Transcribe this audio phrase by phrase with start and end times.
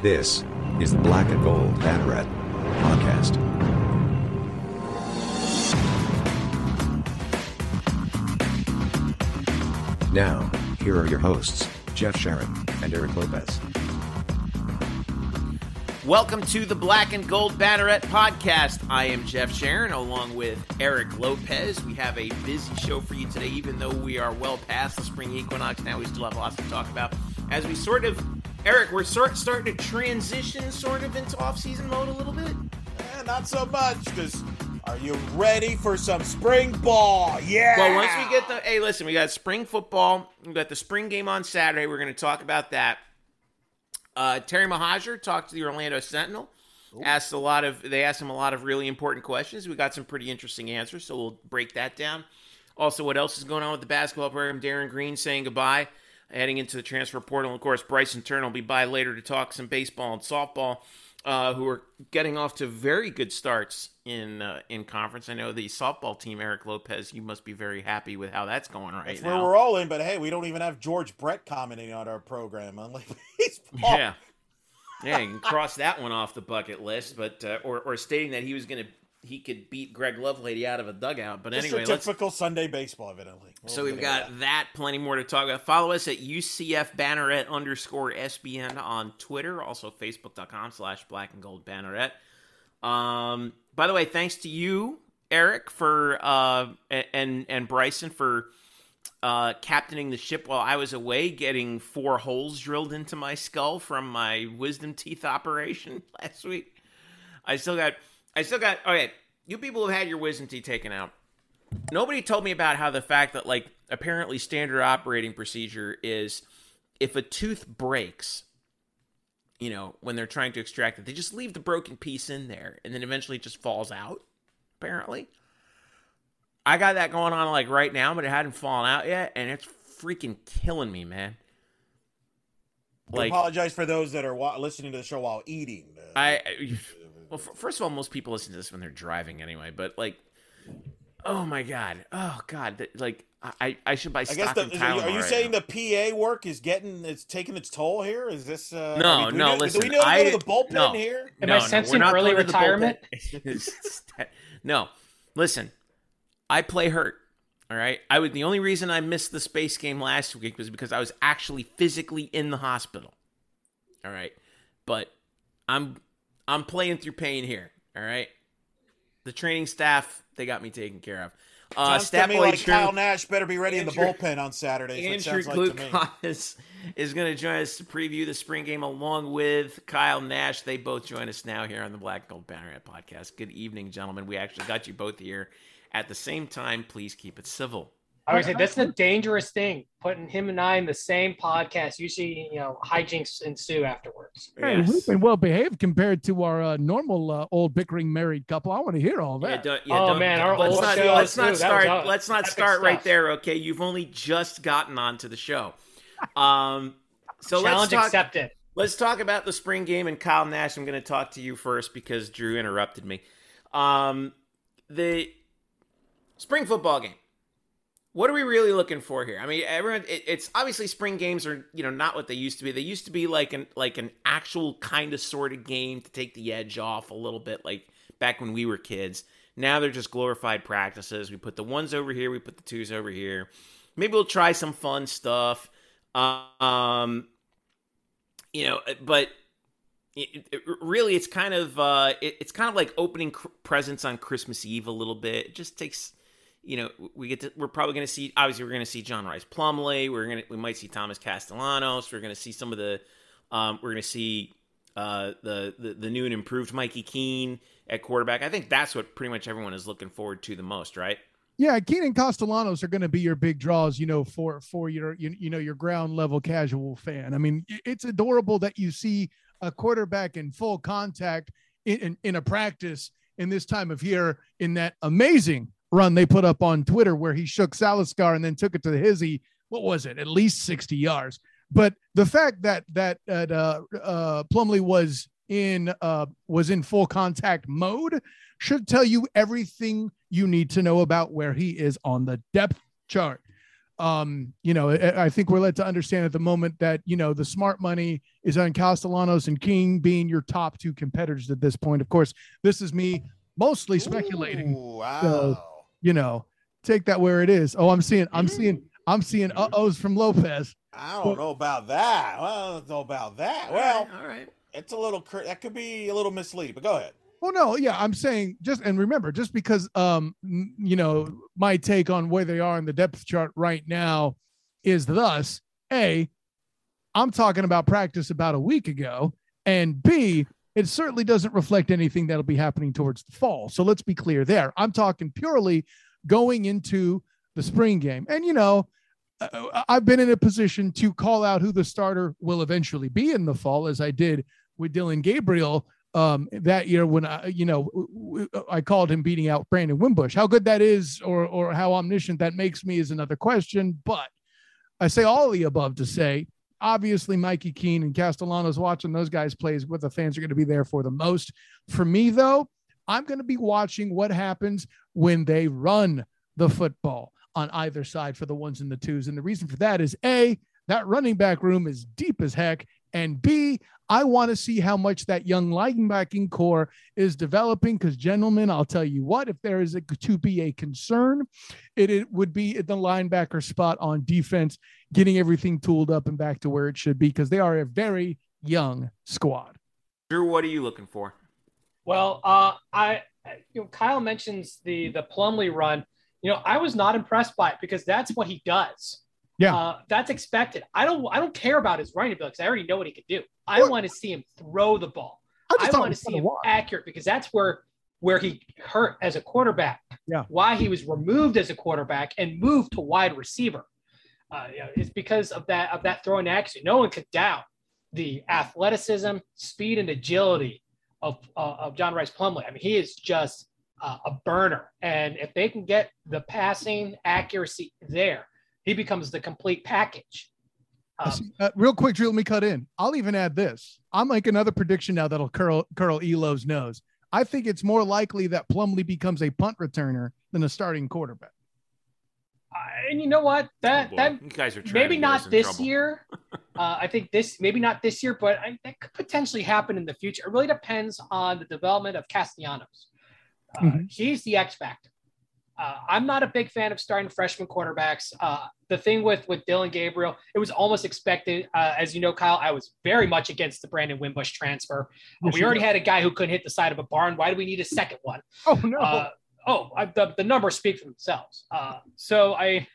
[0.00, 0.44] This
[0.80, 2.24] is the Black and Gold Banneret
[2.82, 3.34] podcast.
[10.12, 10.48] Now,
[10.84, 12.46] here are your hosts, Jeff Sharon
[12.80, 13.60] and Eric Lopez.
[16.06, 18.80] Welcome to the Black and Gold Banneret podcast.
[18.88, 21.84] I am Jeff Sharon along with Eric Lopez.
[21.84, 25.02] We have a busy show for you today, even though we are well past the
[25.02, 25.98] spring equinox now.
[25.98, 27.14] We still have lots to talk about
[27.50, 28.16] as we sort of,
[28.64, 32.54] Eric, we're sort starting to transition sort of into off-season mode a little bit.
[32.98, 34.42] Eh, not so much, because
[34.84, 37.38] are you ready for some spring ball?
[37.46, 37.76] Yeah.
[37.78, 40.32] Well, once we get the, hey, listen, we got spring football.
[40.44, 41.86] We got the spring game on Saturday.
[41.86, 42.98] We're going to talk about that.
[44.16, 46.50] Uh, Terry Mohajir talked to the Orlando Sentinel.
[47.04, 49.68] Asked a lot of they asked him a lot of really important questions.
[49.68, 52.24] We got some pretty interesting answers, so we'll break that down.
[52.78, 54.58] Also, what else is going on with the basketball program?
[54.58, 55.88] Darin Green saying goodbye,
[56.30, 57.54] heading into the transfer portal.
[57.54, 60.78] Of course, Bryson Turner will be by later to talk some baseball and softball,
[61.24, 65.28] uh, who are getting off to very good starts in uh, in conference.
[65.28, 67.12] I know the softball team, Eric Lopez.
[67.12, 69.36] You must be very happy with how that's going right That's now.
[69.36, 72.18] where we're all in, but hey, we don't even have George Brett commenting on our
[72.18, 72.78] program.
[72.78, 73.96] Unlike baseball.
[73.98, 74.14] Yeah.
[75.04, 78.32] Yeah, you can cross that one off the bucket list, but uh, or or stating
[78.32, 78.90] that he was going to
[79.22, 81.42] he could beat Greg Lovelady out of a dugout.
[81.42, 83.50] But Just anyway, a let's typical Sunday baseball, evidently.
[83.62, 85.66] We'll so we've got into that plenty more to talk about.
[85.66, 91.64] Follow us at UCF Banneret underscore SBN on Twitter, also Facebook.com slash black and gold
[91.64, 92.12] banneret.
[92.82, 98.46] Um, by the way, thanks to you, Eric, for uh and and Bryson for
[99.22, 103.80] uh captaining the ship while I was away, getting four holes drilled into my skull
[103.80, 106.72] from my wisdom teeth operation last week.
[107.44, 107.94] I still got
[108.36, 109.12] I still got okay,
[109.46, 111.12] you people have had your wisdom teeth taken out.
[111.92, 116.42] Nobody told me about how the fact that like apparently standard operating procedure is
[117.00, 118.44] if a tooth breaks
[119.58, 122.48] you know when they're trying to extract it they just leave the broken piece in
[122.48, 124.20] there and then eventually it just falls out
[124.80, 125.28] apparently.
[126.66, 129.50] I got that going on like right now but it hadn't fallen out yet and
[129.50, 129.66] it's
[130.00, 131.36] freaking killing me man.
[133.10, 135.86] Like apologize for those that are wa- listening to the show while eating.
[135.96, 136.78] Uh, I, I
[137.30, 139.70] well, f- first of all, most people listen to this when they're driving anyway.
[139.74, 140.16] But like,
[141.24, 143.24] oh my god, oh god, th- like
[143.60, 145.50] I, I should buy I stock guess the, in is- Tylenol are you right saying
[145.52, 145.60] now.
[145.66, 148.28] the PA work is getting it's taking its toll here?
[148.28, 150.24] Is this uh No, I mean, do we no, know, listen, Do we know to
[150.24, 150.92] go to the bullpen no.
[150.92, 151.30] here?
[151.40, 152.98] Am I sensing we're early going to the retirement?
[154.64, 154.88] no,
[155.34, 155.70] listen,
[156.50, 157.14] I play hurt.
[157.70, 158.32] All right, I would.
[158.32, 161.64] The only reason I missed the space game last week was because I was actually
[161.76, 163.12] physically in the hospital.
[164.04, 164.32] All right,
[164.86, 165.12] but
[165.68, 165.96] I'm
[166.48, 167.70] I'm playing through pain here.
[167.96, 168.28] All right,
[169.24, 171.32] the training staff they got me taken care of.
[171.76, 174.52] Uh, Sounds to me like Drew- Kyle Nash better be ready in the bullpen on
[174.52, 175.06] Saturday.
[175.06, 176.56] Is Andrew like is,
[176.96, 180.62] is going to join us to preview the spring game along with Kyle Nash.
[180.62, 183.36] They both join us now here on the Black Gold Banneret podcast.
[183.36, 184.26] Good evening, gentlemen.
[184.26, 185.50] We actually got you both here
[185.92, 186.84] at the same time.
[186.88, 187.92] Please keep it civil.
[188.28, 191.98] I would say that's the dangerous thing, putting him and I in the same podcast.
[191.98, 194.52] Usually, you know, hijinks ensue afterwards.
[194.58, 194.88] Hey, Yes.
[194.88, 198.70] we've been well behaved compared to our uh, normal uh, old bickering married couple.
[198.70, 199.62] I want to hear all Yeah, that.
[199.62, 201.58] don't, yeah, Oh, don't- man, our let's old not, show, let's too, not that was,
[201.60, 201.86] start.
[201.86, 203.32] uh, let's not start right there.
[203.32, 205.72] Okay, you've only just gotten onto the show.
[206.36, 206.94] Um,
[207.40, 208.04] so let's Challenge talk.
[208.04, 208.50] accepted.
[208.74, 210.76] Let's talk about the spring game and Kyle Nash.
[210.76, 213.22] I'm going to talk to you first because Drew interrupted me.
[213.72, 214.32] Um,
[214.90, 215.30] the
[216.36, 217.14] spring football game.
[218.12, 219.38] What are we really looking for here?
[219.40, 220.04] I mean, everyone.
[220.08, 222.72] It, it's obviously spring games are you know not what they used to be.
[222.72, 226.10] They used to be like an like an actual kind of sort of game to
[226.10, 227.86] take the edge off a little bit, like
[228.18, 229.24] back when we were kids.
[229.56, 231.30] Now they're just glorified practices.
[231.30, 233.50] We put the ones over here, we put the twos over here.
[233.96, 235.68] Maybe we'll try some fun stuff.
[236.14, 237.26] Um,
[238.52, 239.28] you know, but
[240.16, 244.04] it, it- really it's kind of uh it, it's kind of like opening cr- presents
[244.04, 246.12] on christmas eve a little bit it just takes
[246.68, 249.00] you know we get to we're probably going to see obviously we're going to see
[249.00, 252.52] john rice plumlee we're going to we might see thomas castellanos we're going to see
[252.52, 253.00] some of the
[253.50, 254.52] um we're going to see
[254.94, 257.58] uh the, the the new and improved mikey keene
[257.88, 260.96] at quarterback i think that's what pretty much everyone is looking forward to the most
[260.96, 261.18] right
[261.60, 265.14] Yeah, Keenan Castellanos are going to be your big draws, you know, for for your
[265.14, 267.34] you, you know your ground level casual fan.
[267.34, 269.28] I mean, it's adorable that you see
[269.60, 271.50] a quarterback in full contact
[271.84, 276.26] in, in, in a practice in this time of year in that amazing run they
[276.26, 279.40] put up on Twitter where he shook Saliscar and then took it to the hizzy.
[279.68, 280.18] What was it?
[280.18, 281.40] At least 60 yards.
[281.70, 287.66] But the fact that that uh, uh, Plumlee was in uh, was in full contact
[287.68, 288.20] mode
[288.58, 292.78] should tell you everything you need to know about where he is on the depth
[293.08, 293.40] chart.
[293.98, 297.16] um, you know, I, I think we're led to understand at the moment that you
[297.16, 301.60] know the smart money is on Castellanos and King being your top two competitors at
[301.60, 302.00] this point.
[302.00, 302.32] Of course,
[302.62, 303.24] this is me
[303.58, 304.74] mostly speculating.
[304.74, 305.20] Ooh, wow.
[305.20, 305.64] So-
[306.00, 306.44] You know,
[306.84, 307.74] take that where it is.
[307.78, 310.74] Oh, I'm seeing, I'm seeing, I'm seeing uh ohs from Lopez.
[310.92, 312.40] I don't know about that.
[312.40, 313.72] Well, I don't know about that.
[313.72, 314.48] Well, right, all right.
[314.72, 317.12] it's a little cur- that could be a little misleading, but go ahead.
[317.40, 321.76] Well, no, yeah, I'm saying just and remember, just because um n- you know my
[321.76, 324.36] take on where they are in the depth chart right now
[324.84, 325.60] is thus
[325.92, 326.28] a,
[327.14, 329.32] I'm talking about practice about a week ago,
[329.66, 333.68] and b, it certainly doesn't reflect anything that'll be happening towards the fall.
[333.68, 334.72] So let's be clear there.
[334.76, 335.84] I'm talking purely
[336.26, 337.22] going into
[337.54, 338.88] the spring game, and you know.
[339.40, 343.30] uh, I've been in a position to call out who the starter will eventually be
[343.30, 344.44] in the fall, as I did
[344.78, 347.88] with Dillon Gabriel um, that year when I, you know,
[348.70, 350.34] I called him beating out Brandon Wimbush.
[350.34, 353.98] How good that is, or or how omniscient that makes me, is another question.
[354.04, 354.28] But
[354.98, 356.48] I say all the above to say,
[356.80, 360.48] obviously, Mikey Keene and Castellanos watching those guys play is what the fans are going
[360.50, 361.52] to be there for the most.
[361.88, 362.68] For me, though,
[363.06, 366.24] I'm going to be watching what happens when they run
[366.56, 369.28] the football on either side for the ones and the twos.
[369.28, 370.58] And the reason for that is A,
[370.88, 372.86] that running back room is deep as heck.
[373.18, 377.98] And B, I want to see how much that young linebacking core is developing.
[377.98, 381.46] Because, gentlemen, I'll tell you what, if there is a, to be a concern,
[381.96, 384.78] it, it would be at the linebacker spot on defense,
[385.12, 387.84] getting everything tooled up and back to where it should be, because they are a
[387.84, 389.76] very young squad.
[390.30, 391.34] Drew, what are you looking for?
[392.04, 393.22] Well, uh, I,
[393.72, 396.04] you know, Kyle mentions the the Plumlee run.
[396.40, 399.22] You know, I was not impressed by it because that's what he does.
[399.58, 399.74] Yeah.
[399.74, 400.84] uh, that's expected.
[400.94, 403.12] I don't, I don't care about his running ability because I already know what he
[403.12, 403.42] can do.
[403.66, 405.40] I Well- want to see him throw the ball.
[405.70, 406.58] I I just want to see him watch.
[406.64, 407.82] accurate because that's where
[408.20, 410.00] where he hurt as a quarterback.
[410.26, 410.44] Yeah.
[410.48, 413.84] Why he was removed as a quarterback and moved to wide receiver.
[414.50, 416.82] Uh, you know, it's because of that of that throwing action.
[416.84, 417.62] No one could doubt
[418.12, 420.82] the athleticism, speed, and agility
[421.22, 422.66] of uh, of John Rice Plumlee.
[422.66, 423.68] I mean, he is just
[424.00, 428.48] uh, a burner, and if they can get the passing accuracy there,
[428.88, 430.50] he becomes the complete package.
[431.18, 432.86] Um, Uh, real quick, Drew, let me cut in.
[432.96, 433.98] I'll even add this.
[434.12, 437.02] I'm like another prediction now that'll curl curl Elo's nose.
[437.30, 441.50] I think it's more likely that Plumlee becomes a punt returner than a starting quarterback.
[442.74, 443.68] uh, and you know what?
[443.82, 445.84] That Oh, that you guys are maybe to get us not this trouble.
[445.84, 446.26] year.
[446.78, 450.04] Uh, I think this maybe not this year, but I, that could potentially happen in
[450.04, 450.44] the future.
[450.46, 453.08] It really depends on the development of Castellanos.
[453.76, 454.06] Uh, Mhm.
[454.08, 455.10] He's the X factor.
[455.78, 458.32] Uh, I'm not a big fan of starting freshman quarterbacks.
[458.40, 461.68] Uh, the thing with with Dillon Gabriel, it was almost expected.
[461.74, 465.08] Uh, as you know, Kyle, I was very much against the Brandon Wimbush transfer.
[465.40, 467.36] We already had a guy who couldn't hit the side of a barn.
[467.36, 468.40] Why do we need a second one?
[468.66, 468.98] Oh no!
[468.98, 469.30] uh,
[469.68, 471.64] oh, I, the, the numbers speak for themselves.
[471.70, 472.88] Uh, so I,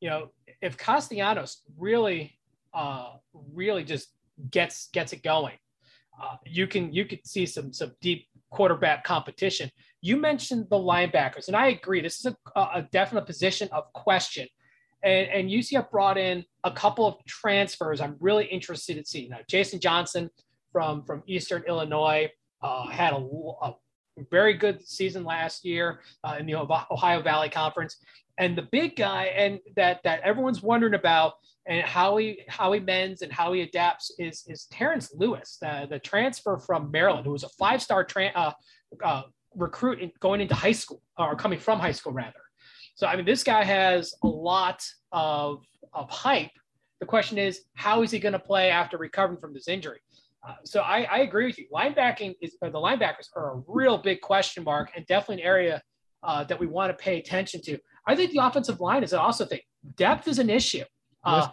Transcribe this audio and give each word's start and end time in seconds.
you 0.00 0.10
know, 0.10 0.30
if 0.60 0.76
Castellanos 0.76 1.62
really, 1.78 2.38
uh, 2.74 3.10
really 3.52 3.84
just 3.84 4.08
gets 4.50 4.88
gets 4.88 5.12
it 5.12 5.22
going, 5.22 5.56
uh, 6.20 6.36
you 6.44 6.66
can 6.66 6.92
you 6.92 7.04
could 7.04 7.24
see 7.26 7.46
some 7.46 7.72
some 7.72 7.92
deep 8.00 8.26
quarterback 8.50 9.04
competition. 9.04 9.70
You 10.02 10.16
mentioned 10.16 10.66
the 10.70 10.76
linebackers, 10.76 11.48
and 11.48 11.56
I 11.56 11.68
agree. 11.68 12.00
This 12.00 12.24
is 12.24 12.26
a, 12.26 12.60
a 12.60 12.86
definite 12.92 13.26
position 13.26 13.68
of 13.72 13.92
question. 13.92 14.46
And, 15.02 15.28
and 15.28 15.50
UCF 15.50 15.90
brought 15.90 16.18
in 16.18 16.44
a 16.64 16.70
couple 16.70 17.06
of 17.06 17.24
transfers. 17.26 18.00
I'm 18.00 18.16
really 18.20 18.46
interested 18.46 18.96
in 18.96 19.04
seeing. 19.04 19.30
Now, 19.30 19.38
Jason 19.48 19.80
Johnson 19.80 20.30
from 20.72 21.04
from 21.04 21.22
Eastern 21.26 21.62
Illinois 21.66 22.30
uh, 22.62 22.88
had 22.88 23.12
a, 23.12 23.16
a 23.16 23.74
very 24.30 24.54
good 24.54 24.86
season 24.86 25.24
last 25.24 25.64
year 25.64 26.00
uh, 26.24 26.36
in 26.38 26.46
the 26.46 26.54
Ohio 26.54 27.22
Valley 27.22 27.48
Conference. 27.48 27.96
And 28.38 28.56
the 28.56 28.68
big 28.70 28.96
guy, 28.96 29.26
and 29.26 29.60
that 29.76 30.00
that 30.04 30.20
everyone's 30.20 30.62
wondering 30.62 30.94
about, 30.94 31.34
and 31.66 31.82
how 31.82 32.16
he 32.16 32.42
how 32.48 32.72
he 32.72 32.80
mends 32.80 33.22
and 33.22 33.32
how 33.32 33.52
he 33.52 33.62
adapts 33.62 34.12
is 34.18 34.44
is 34.46 34.66
Terrence 34.66 35.12
Lewis, 35.14 35.58
the, 35.60 35.86
the 35.88 35.98
transfer 35.98 36.58
from 36.58 36.90
Maryland, 36.90 37.24
who 37.26 37.32
was 37.32 37.44
a 37.44 37.48
five 37.50 37.82
star 37.82 38.04
tra- 38.04 38.32
uh, 38.34 38.52
uh, 39.04 39.22
recruit 39.56 40.00
in, 40.00 40.12
going 40.20 40.40
into 40.40 40.54
high 40.54 40.72
school 40.72 41.02
or 41.18 41.34
coming 41.34 41.58
from 41.58 41.78
high 41.78 41.92
school 41.92 42.12
rather. 42.12 42.32
So 42.94 43.06
I 43.06 43.16
mean, 43.16 43.26
this 43.26 43.42
guy 43.42 43.64
has 43.64 44.14
a 44.22 44.28
lot 44.28 44.84
of 45.12 45.64
of 45.92 46.10
hype. 46.10 46.50
The 47.00 47.06
question 47.06 47.38
is, 47.38 47.62
how 47.74 48.02
is 48.02 48.10
he 48.10 48.18
going 48.18 48.32
to 48.32 48.38
play 48.38 48.70
after 48.70 48.96
recovering 48.96 49.38
from 49.38 49.52
this 49.52 49.68
injury? 49.68 50.00
Uh, 50.46 50.54
so 50.64 50.80
I, 50.80 51.02
I 51.10 51.18
agree 51.18 51.46
with 51.46 51.58
you. 51.58 51.66
Linebacking 51.72 52.36
is 52.40 52.56
the 52.60 52.70
linebackers 52.70 53.28
are 53.34 53.56
a 53.56 53.62
real 53.66 53.98
big 53.98 54.20
question 54.20 54.62
mark 54.64 54.92
and 54.94 55.04
definitely 55.06 55.42
an 55.42 55.48
area 55.48 55.82
uh, 56.22 56.44
that 56.44 56.58
we 56.58 56.66
want 56.66 56.96
to 56.96 57.02
pay 57.02 57.18
attention 57.18 57.60
to. 57.62 57.78
I 58.06 58.14
think 58.14 58.30
the 58.30 58.38
offensive 58.38 58.80
line 58.80 59.02
is 59.02 59.12
also 59.12 59.44
a 59.44 59.46
thing. 59.48 59.60
Depth 59.96 60.28
is 60.28 60.38
an 60.38 60.48
issue. 60.48 60.84
Uh, 61.24 61.48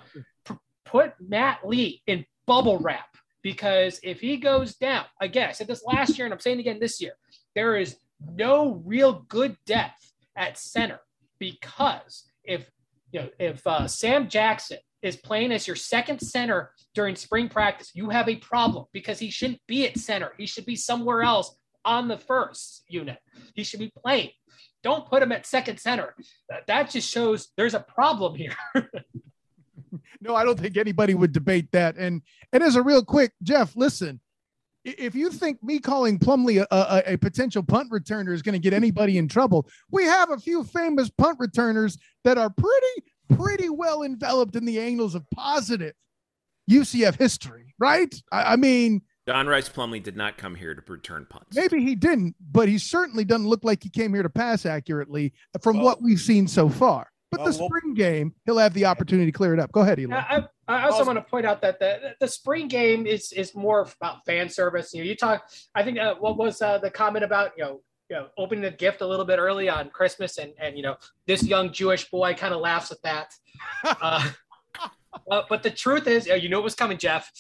p- 0.48 0.56
put 0.86 1.14
Matt 1.20 1.68
Lee 1.68 2.04
in 2.06 2.26
bubble 2.46 2.78
wrap 2.78 3.18
because 3.42 4.00
if 4.04 4.22
he 4.22 4.38
goes 4.38 4.76
down 4.76 5.06
again, 5.20 5.50
I 5.50 5.52
said 5.52 5.68
this 5.68 5.84
last 5.84 6.18
year 6.18 6.26
and 6.26 6.34
I'm 6.34 6.40
saying 6.40 6.60
again 6.60 6.80
this 6.80 7.02
year, 7.02 7.14
there 7.56 7.78
is 7.78 7.98
no 8.36 8.82
real 8.86 9.26
good 9.28 9.58
depth 9.66 10.14
at 10.36 10.58
center 10.58 11.00
because 11.40 12.24
if 12.44 12.70
you 13.12 13.22
know 13.22 13.30
if 13.40 13.66
uh, 13.68 13.88
Sam 13.88 14.28
Jackson 14.28 14.78
is 15.02 15.18
playing 15.18 15.52
as 15.52 15.68
your 15.68 15.76
second 15.76 16.20
center 16.20 16.72
during 16.96 17.16
spring 17.16 17.50
practice, 17.50 17.92
you 17.94 18.10
have 18.10 18.30
a 18.30 18.38
problem 18.38 18.86
because 18.94 19.20
he 19.20 19.30
shouldn't 19.30 19.62
be 19.68 19.86
at 19.86 19.98
center. 19.98 20.32
He 20.38 20.46
should 20.46 20.66
be 20.66 20.78
somewhere 20.78 21.22
else 21.22 21.56
on 21.86 22.08
the 22.08 22.18
first 22.18 22.84
unit. 22.88 23.18
He 23.54 23.64
should 23.64 23.82
be 23.82 23.92
playing. 24.02 24.30
Don't 24.82 25.06
put 25.06 25.22
him 25.22 25.32
at 25.32 25.46
second 25.46 25.80
center. 25.80 26.16
That, 26.68 26.90
just 26.90 27.10
shows 27.10 27.50
there's 27.58 27.74
a 27.74 27.82
problem 27.82 28.36
here. 28.36 28.56
no, 30.22 30.36
I 30.36 30.44
don't 30.44 30.60
think 30.60 30.78
anybody 30.78 31.14
would 31.14 31.32
debate 31.32 31.72
that. 31.72 31.98
And 31.98 32.22
and 32.52 32.64
as 32.64 32.76
a 32.76 32.82
real 32.82 33.04
quick, 33.04 33.34
Jeff, 33.44 33.76
listen, 33.76 34.20
if 34.84 35.16
you 35.16 35.32
think 35.32 35.62
me 35.64 35.80
calling 35.80 36.20
Plumlee 36.20 36.62
a, 36.70 36.76
a, 37.08 37.14
a 37.14 37.18
potential 37.18 37.64
punt 37.64 37.92
returner 37.92 38.34
is 38.34 38.42
going 38.42 38.54
to 38.54 38.60
get 38.60 38.74
anybody 38.74 39.18
in 39.18 39.28
trouble, 39.28 39.68
we 39.92 40.04
have 40.06 40.30
a 40.32 40.38
few 40.38 40.64
famous 40.64 41.10
punt 41.10 41.38
returners 41.40 41.98
that 42.24 42.38
are 42.38 42.50
pretty 42.50 43.04
pretty 43.42 43.70
well 43.70 44.04
enveloped 44.04 44.56
in 44.56 44.66
the 44.66 44.80
angles 44.80 45.16
of 45.16 45.24
positive 45.32 45.94
UCF 46.70 47.18
history, 47.18 47.74
right? 47.80 48.14
I, 48.32 48.54
I 48.54 48.56
mean, 48.56 49.02
John 49.28 49.48
Rice 49.48 49.70
Plumlee 49.70 50.04
did 50.04 50.18
not 50.18 50.38
come 50.38 50.54
here 50.56 50.74
to 50.76 50.82
return 50.92 51.26
punts. 51.30 51.56
maybe 51.56 51.82
he 51.82 51.96
didn't, 51.96 52.36
but 52.52 52.68
he 52.68 52.78
certainly 52.78 53.24
doesn't 53.24 53.48
look 53.48 53.64
like 53.64 53.82
he 53.82 53.90
came 53.90 54.14
here 54.14 54.24
to 54.24 54.30
pass 54.30 54.66
accurately 54.66 55.34
from 55.62 55.78
Well- 55.78 55.86
what 55.86 56.02
we've 56.02 56.20
seen 56.20 56.48
so 56.48 56.68
far. 56.70 57.08
But 57.32 57.40
Well, 57.40 57.52
the 57.52 57.58
we'll- 57.60 57.70
spring 57.70 57.94
game, 57.96 58.34
he'll 58.46 58.58
have 58.60 58.74
the 58.74 58.86
opportunity 58.86 59.32
to 59.32 59.36
clear 59.36 59.54
it 59.54 59.60
up. 59.60 59.72
Go 59.72 59.82
ahead, 59.82 60.00
Eli. 60.00 60.16
I, 60.16 60.44
I 60.68 60.84
also 60.86 61.06
want 61.06 61.18
to 61.18 61.24
point 61.30 61.46
out 61.46 61.62
that 61.62 61.80
the 61.80 62.16
the 62.20 62.28
spring 62.28 62.68
game 62.68 63.06
is 63.06 63.32
is 63.34 63.54
more 63.54 63.88
about 64.00 64.26
fan 64.26 64.48
service. 64.50 64.94
You 64.94 65.04
know, 65.04 65.10
you 65.10 65.16
talk. 65.16 65.44
I 65.76 65.84
think 65.84 66.00
uh, 66.00 66.16
what 66.16 66.38
was 66.38 66.62
uh, 66.62 66.78
the 66.78 66.90
comment 66.90 67.26
about 67.26 67.52
you 67.58 67.64
know 67.64 67.82
you 68.10 68.16
know 68.16 68.28
opening 68.38 68.64
the 68.64 68.72
gift 68.72 69.02
a 69.02 69.08
little 69.08 69.26
bit 69.26 69.40
early 69.40 69.68
on 69.70 69.90
Christmas, 69.90 70.38
and 70.38 70.54
and 70.60 70.78
you 70.78 70.84
know 70.84 70.96
this 71.28 71.44
young 71.44 71.72
Jewish 71.74 72.10
boy 72.10 72.34
kind 72.34 72.54
of 72.54 72.62
laughs 72.62 72.92
at 72.92 73.02
that. 73.04 73.34
Uh, 75.30 75.44
but 75.48 75.62
the 75.62 75.70
truth 75.70 76.08
is, 76.08 76.26
you 76.26 76.50
know 76.50 76.58
it 76.60 76.64
was 76.64 76.74
coming, 76.74 76.98
Jeff. 76.98 77.32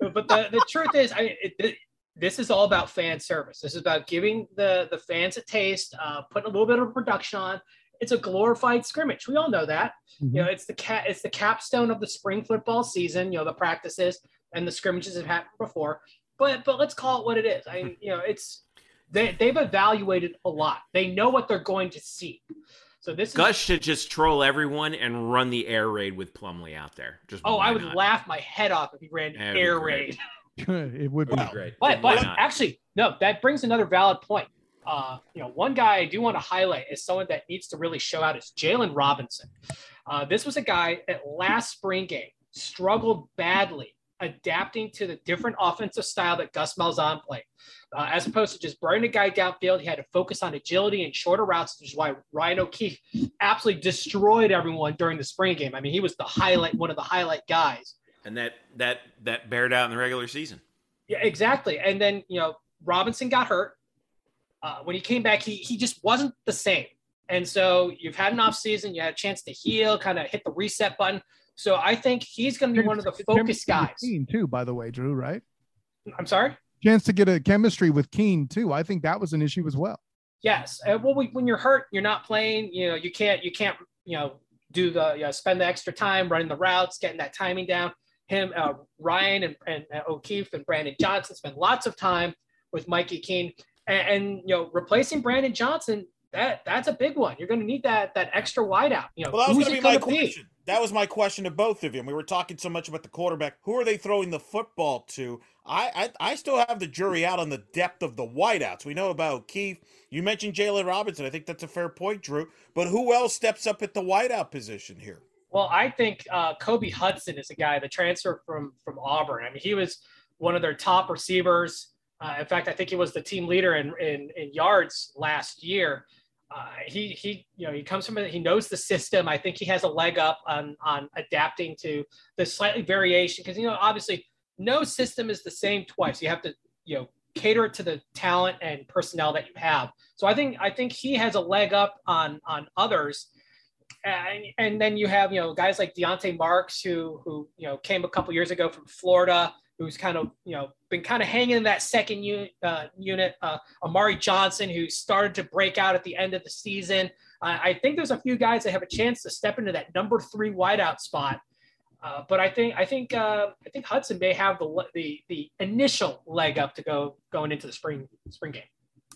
But 0.00 0.28
the, 0.28 0.48
the 0.52 0.62
truth 0.68 0.94
is, 0.94 1.12
I 1.12 1.34
it, 1.42 1.54
it- 1.58 1.76
this 2.14 2.38
is 2.38 2.50
all 2.50 2.64
about 2.64 2.90
fan 2.90 3.18
service. 3.18 3.60
This 3.60 3.74
is 3.74 3.80
about 3.80 4.06
giving 4.06 4.46
the 4.54 4.86
the 4.90 4.98
fans 4.98 5.38
a 5.38 5.40
taste, 5.40 5.94
uh, 5.98 6.20
putting 6.30 6.50
a 6.50 6.52
little 6.52 6.66
bit 6.66 6.78
of 6.78 6.92
production 6.92 7.38
on. 7.38 7.60
It's 8.02 8.10
a 8.10 8.18
glorified 8.18 8.84
scrimmage. 8.84 9.28
We 9.28 9.36
all 9.36 9.48
know 9.48 9.64
that. 9.64 9.92
You 10.18 10.28
know, 10.28 10.42
mm-hmm. 10.42 10.50
it's 10.50 10.66
the 10.66 10.74
cat. 10.74 11.04
It's 11.06 11.22
the 11.22 11.30
capstone 11.30 11.88
of 11.88 12.00
the 12.00 12.06
spring 12.08 12.42
football 12.42 12.82
season. 12.82 13.32
You 13.32 13.38
know, 13.38 13.44
the 13.44 13.52
practices 13.52 14.18
and 14.52 14.66
the 14.66 14.72
scrimmages 14.72 15.16
have 15.16 15.24
happened 15.24 15.56
before. 15.56 16.00
But 16.36 16.64
but 16.64 16.80
let's 16.80 16.94
call 16.94 17.20
it 17.20 17.24
what 17.24 17.38
it 17.38 17.46
is. 17.46 17.62
I 17.70 17.84
mean, 17.84 17.96
you 18.00 18.10
know, 18.10 18.18
it's 18.18 18.64
they 19.08 19.36
they've 19.38 19.56
evaluated 19.56 20.34
a 20.44 20.50
lot. 20.50 20.78
They 20.92 21.12
know 21.14 21.28
what 21.28 21.46
they're 21.46 21.60
going 21.60 21.90
to 21.90 22.00
see. 22.00 22.42
So 22.98 23.14
this 23.14 23.28
is 23.28 23.34
Gus 23.36 23.56
should 23.56 23.82
just 23.82 24.10
troll 24.10 24.42
everyone 24.42 24.94
and 24.94 25.32
run 25.32 25.50
the 25.50 25.68
air 25.68 25.88
raid 25.88 26.16
with 26.16 26.34
Plumlee 26.34 26.76
out 26.76 26.96
there. 26.96 27.20
Just 27.28 27.42
oh, 27.44 27.58
I 27.58 27.70
would 27.70 27.82
not? 27.82 27.94
laugh 27.94 28.26
my 28.26 28.38
head 28.38 28.72
off 28.72 28.94
if 28.94 29.00
he 29.00 29.08
ran 29.12 29.34
That'd 29.34 29.56
air 29.56 29.78
raid. 29.78 30.18
it 30.56 31.10
would 31.10 31.28
be. 31.28 31.36
Wow. 31.36 31.50
Great. 31.52 31.74
But 31.78 32.02
Why 32.02 32.16
but 32.16 32.26
actually, 32.36 32.80
no, 32.96 33.14
that 33.20 33.40
brings 33.40 33.62
another 33.62 33.84
valid 33.84 34.20
point. 34.22 34.48
Uh, 34.86 35.18
you 35.34 35.42
know, 35.42 35.48
one 35.48 35.74
guy 35.74 35.96
I 35.96 36.06
do 36.06 36.20
want 36.20 36.36
to 36.36 36.40
highlight 36.40 36.86
is 36.90 37.04
someone 37.04 37.26
that 37.28 37.42
needs 37.48 37.68
to 37.68 37.76
really 37.76 37.98
show 37.98 38.22
out 38.22 38.36
is 38.36 38.52
Jaylon 38.56 38.92
Robinson. 38.94 39.48
Uh, 40.10 40.24
this 40.24 40.44
was 40.44 40.56
a 40.56 40.62
guy 40.62 41.00
that 41.06 41.22
last 41.26 41.70
spring 41.72 42.06
game 42.06 42.30
struggled 42.50 43.28
badly 43.36 43.94
adapting 44.20 44.90
to 44.92 45.06
the 45.06 45.18
different 45.24 45.56
offensive 45.60 46.04
style 46.04 46.36
that 46.36 46.52
Gus 46.52 46.74
Malzahn 46.74 47.22
played. 47.22 47.42
Uh, 47.96 48.08
as 48.10 48.26
opposed 48.26 48.54
to 48.54 48.58
just 48.58 48.80
burning 48.80 49.04
a 49.04 49.08
guy 49.08 49.30
downfield, 49.30 49.80
he 49.80 49.86
had 49.86 49.96
to 49.96 50.04
focus 50.12 50.42
on 50.42 50.54
agility 50.54 51.04
and 51.04 51.14
shorter 51.14 51.44
routes, 51.44 51.78
which 51.80 51.90
is 51.90 51.96
why 51.96 52.14
Ryan 52.32 52.60
O'Keefe 52.60 52.98
absolutely 53.40 53.82
destroyed 53.82 54.52
everyone 54.52 54.94
during 54.98 55.18
the 55.18 55.24
spring 55.24 55.56
game. 55.56 55.74
I 55.74 55.80
mean, 55.80 55.92
he 55.92 56.00
was 56.00 56.16
the 56.16 56.24
highlight, 56.24 56.74
one 56.74 56.90
of 56.90 56.96
the 56.96 57.02
highlight 57.02 57.42
guys. 57.48 57.96
and 58.24 58.36
that 58.36 58.52
that 58.76 58.98
that 59.24 59.50
bared 59.50 59.72
out 59.72 59.86
in 59.86 59.90
the 59.90 59.96
regular 59.96 60.28
season. 60.28 60.60
Yeah, 61.08 61.18
exactly. 61.18 61.78
And 61.78 62.00
then 62.00 62.22
you 62.28 62.38
know 62.38 62.54
Robinson 62.84 63.28
got 63.28 63.48
hurt. 63.48 63.74
Uh, 64.62 64.78
when 64.84 64.94
he 64.94 65.00
came 65.00 65.22
back, 65.22 65.42
he 65.42 65.56
he 65.56 65.76
just 65.76 66.02
wasn't 66.04 66.34
the 66.46 66.52
same. 66.52 66.86
And 67.28 67.46
so 67.46 67.92
you've 67.98 68.16
had 68.16 68.32
an 68.32 68.40
off 68.40 68.54
season, 68.54 68.94
you 68.94 69.00
had 69.00 69.12
a 69.12 69.16
chance 69.16 69.42
to 69.42 69.52
heal, 69.52 69.98
kind 69.98 70.18
of 70.18 70.26
hit 70.26 70.42
the 70.44 70.52
reset 70.52 70.98
button. 70.98 71.22
So 71.54 71.76
I 71.76 71.94
think 71.94 72.22
he's 72.22 72.58
going 72.58 72.74
to 72.74 72.80
be 72.80 72.86
one 72.86 72.98
of 72.98 73.04
the 73.04 73.12
focus 73.12 73.64
guys. 73.64 73.90
Keene 74.00 74.26
too, 74.26 74.46
by 74.46 74.64
the 74.64 74.74
way, 74.74 74.90
Drew. 74.90 75.14
Right? 75.14 75.42
I'm 76.18 76.26
sorry. 76.26 76.56
Chance 76.82 77.04
to 77.04 77.12
get 77.12 77.28
a 77.28 77.38
chemistry 77.40 77.90
with 77.90 78.10
Keene 78.10 78.48
too. 78.48 78.72
I 78.72 78.82
think 78.82 79.02
that 79.02 79.20
was 79.20 79.32
an 79.32 79.42
issue 79.42 79.66
as 79.66 79.76
well. 79.76 80.00
Yes. 80.42 80.80
Uh, 80.84 80.98
well, 81.00 81.14
we, 81.14 81.28
when 81.28 81.46
you're 81.46 81.56
hurt, 81.56 81.86
you're 81.92 82.02
not 82.02 82.24
playing. 82.24 82.72
You 82.72 82.90
know, 82.90 82.94
you 82.96 83.12
can't 83.12 83.42
you 83.44 83.52
can't 83.52 83.76
you 84.04 84.18
know 84.18 84.40
do 84.72 84.90
the 84.90 85.14
you 85.14 85.22
know, 85.22 85.30
spend 85.30 85.60
the 85.60 85.66
extra 85.66 85.92
time 85.92 86.28
running 86.28 86.48
the 86.48 86.56
routes, 86.56 86.98
getting 86.98 87.18
that 87.18 87.32
timing 87.32 87.66
down. 87.66 87.92
Him, 88.26 88.52
uh, 88.56 88.74
Ryan, 88.98 89.42
and, 89.42 89.56
and 89.66 89.84
uh, 89.94 90.00
O'Keefe 90.08 90.52
and 90.54 90.64
Brandon 90.64 90.94
Johnson 91.00 91.36
spend 91.36 91.56
lots 91.56 91.86
of 91.86 91.96
time 91.96 92.34
with 92.72 92.88
Mikey 92.88 93.18
Keene, 93.18 93.52
and, 93.92 94.08
and 94.08 94.38
you 94.46 94.54
know 94.54 94.70
replacing 94.72 95.20
Brandon 95.20 95.54
Johnson. 95.54 96.06
That 96.32 96.62
that's 96.64 96.88
a 96.88 96.94
big 96.94 97.16
one. 97.16 97.36
You're 97.38 97.48
going 97.48 97.60
to 97.60 97.66
need 97.66 97.82
that 97.82 98.14
that 98.14 98.30
extra 98.32 98.64
wideout. 98.64 99.08
You 99.16 99.26
know, 99.26 99.32
Well, 99.32 99.46
that 99.46 99.54
was 99.54 99.66
going 99.66 99.76
to 99.76 99.82
be 99.82 99.86
my 99.86 99.98
question. 99.98 100.46
That 100.64 100.80
was 100.80 100.92
my 100.92 101.04
question 101.04 101.44
to 101.44 101.50
both 101.50 101.84
of 101.84 101.92
you. 101.92 102.00
And 102.00 102.06
we 102.06 102.14
were 102.14 102.22
talking 102.22 102.56
so 102.56 102.70
much 102.70 102.88
about 102.88 103.02
the 103.02 103.08
quarterback. 103.10 103.58
Who 103.62 103.78
are 103.78 103.84
they 103.84 103.96
throwing 103.96 104.30
the 104.30 104.40
football 104.40 105.00
to? 105.10 105.40
I 105.66 106.10
I, 106.20 106.30
I 106.30 106.34
still 106.36 106.56
have 106.56 106.78
the 106.78 106.86
jury 106.86 107.26
out 107.26 107.38
on 107.38 107.50
the 107.50 107.62
depth 107.74 108.02
of 108.02 108.16
the 108.16 108.26
wideouts. 108.26 108.86
We 108.86 108.94
know 108.94 109.10
about 109.10 109.46
Keith. 109.46 109.78
You 110.08 110.22
mentioned 110.22 110.54
Jaylon 110.54 110.86
Robinson. 110.86 111.26
I 111.26 111.30
think 111.30 111.44
that's 111.44 111.64
a 111.64 111.68
fair 111.68 111.90
point, 111.90 112.22
Drew. 112.22 112.48
But 112.74 112.88
who 112.88 113.12
else 113.12 113.34
steps 113.34 113.66
up 113.66 113.82
at 113.82 113.92
the 113.92 114.02
wideout 114.02 114.50
position 114.50 114.96
here? 114.98 115.20
Well, 115.50 115.68
I 115.70 115.90
think 115.90 116.24
uh, 116.32 116.54
Kobe 116.54 116.88
Hudson 116.88 117.36
is 117.36 117.50
a 117.50 117.54
guy, 117.54 117.78
the 117.78 117.88
transfer 117.88 118.40
from 118.46 118.72
from 118.84 118.98
Auburn. 118.98 119.44
I 119.44 119.50
mean, 119.50 119.60
he 119.60 119.74
was 119.74 119.98
one 120.38 120.56
of 120.56 120.62
their 120.62 120.74
top 120.74 121.10
receivers. 121.10 121.91
Uh, 122.22 122.36
in 122.40 122.46
fact, 122.46 122.68
I 122.68 122.72
think 122.72 122.88
he 122.88 122.96
was 122.96 123.12
the 123.12 123.20
team 123.20 123.46
leader 123.46 123.74
in 123.74 123.92
in, 124.00 124.30
in 124.36 124.52
yards 124.52 125.12
last 125.16 125.64
year. 125.64 126.06
Uh, 126.54 126.68
he 126.86 127.08
he 127.08 127.46
you 127.56 127.66
know 127.66 127.72
he 127.72 127.82
comes 127.82 128.06
from 128.06 128.16
he 128.16 128.38
knows 128.38 128.68
the 128.68 128.76
system. 128.76 129.28
I 129.28 129.36
think 129.36 129.56
he 129.56 129.64
has 129.66 129.82
a 129.82 129.88
leg 129.88 130.18
up 130.18 130.38
on 130.46 130.76
on 130.84 131.08
adapting 131.16 131.76
to 131.80 132.04
the 132.36 132.46
slightly 132.46 132.82
variation 132.82 133.42
because 133.42 133.58
you 133.58 133.66
know 133.66 133.76
obviously 133.80 134.24
no 134.58 134.84
system 134.84 135.30
is 135.30 135.42
the 135.42 135.50
same 135.50 135.84
twice. 135.86 136.22
You 136.22 136.28
have 136.28 136.42
to 136.42 136.54
you 136.84 136.98
know 136.98 137.08
cater 137.34 137.64
it 137.64 137.74
to 137.74 137.82
the 137.82 138.00
talent 138.14 138.58
and 138.62 138.86
personnel 138.86 139.32
that 139.32 139.46
you 139.48 139.54
have. 139.56 139.90
So 140.16 140.26
I 140.26 140.34
think 140.34 140.56
I 140.60 140.70
think 140.70 140.92
he 140.92 141.14
has 141.14 141.34
a 141.34 141.40
leg 141.40 141.72
up 141.72 142.00
on 142.06 142.40
on 142.46 142.68
others 142.76 143.28
and, 144.04 144.44
and 144.58 144.80
then 144.80 144.96
you 144.96 145.06
have 145.06 145.32
you 145.32 145.40
know 145.40 145.54
guys 145.54 145.78
like 145.78 145.94
Deontay 145.94 146.36
Marks 146.38 146.80
who 146.80 147.20
who 147.24 147.48
you 147.56 147.68
know 147.68 147.76
came 147.78 148.04
a 148.04 148.08
couple 148.08 148.32
years 148.34 148.50
ago 148.50 148.68
from 148.68 148.86
Florida 148.86 149.54
who's 149.84 149.96
kind 149.96 150.16
of 150.16 150.30
you 150.44 150.52
know 150.52 150.68
been 150.90 151.02
kind 151.02 151.22
of 151.22 151.28
hanging 151.28 151.56
in 151.56 151.62
that 151.64 151.82
second 151.82 152.22
unit 152.22 152.52
uh, 152.62 152.84
unit 152.98 153.34
uh, 153.42 153.58
Amari 153.82 154.16
Johnson 154.16 154.68
who 154.68 154.88
started 154.88 155.34
to 155.36 155.44
break 155.44 155.78
out 155.78 155.94
at 155.94 156.04
the 156.04 156.16
end 156.16 156.34
of 156.34 156.42
the 156.44 156.50
season 156.50 157.10
uh, 157.42 157.58
I 157.62 157.74
think 157.74 157.96
there's 157.96 158.10
a 158.10 158.20
few 158.20 158.36
guys 158.36 158.64
that 158.64 158.70
have 158.70 158.82
a 158.82 158.86
chance 158.86 159.22
to 159.22 159.30
step 159.30 159.58
into 159.58 159.72
that 159.72 159.94
number 159.94 160.20
three 160.20 160.50
wideout 160.50 161.00
spot 161.00 161.40
uh, 162.02 162.24
but 162.28 162.40
I 162.40 162.48
think 162.48 162.74
I 162.76 162.84
think 162.84 163.14
uh, 163.14 163.48
I 163.64 163.70
think 163.70 163.86
Hudson 163.86 164.18
may 164.18 164.32
have 164.32 164.58
the 164.58 164.84
the 164.92 165.20
the 165.28 165.50
initial 165.60 166.22
leg 166.26 166.58
up 166.58 166.74
to 166.74 166.82
go 166.82 167.16
going 167.32 167.52
into 167.52 167.68
the 167.68 167.72
spring 167.72 168.08
spring 168.30 168.52
game. 168.52 168.62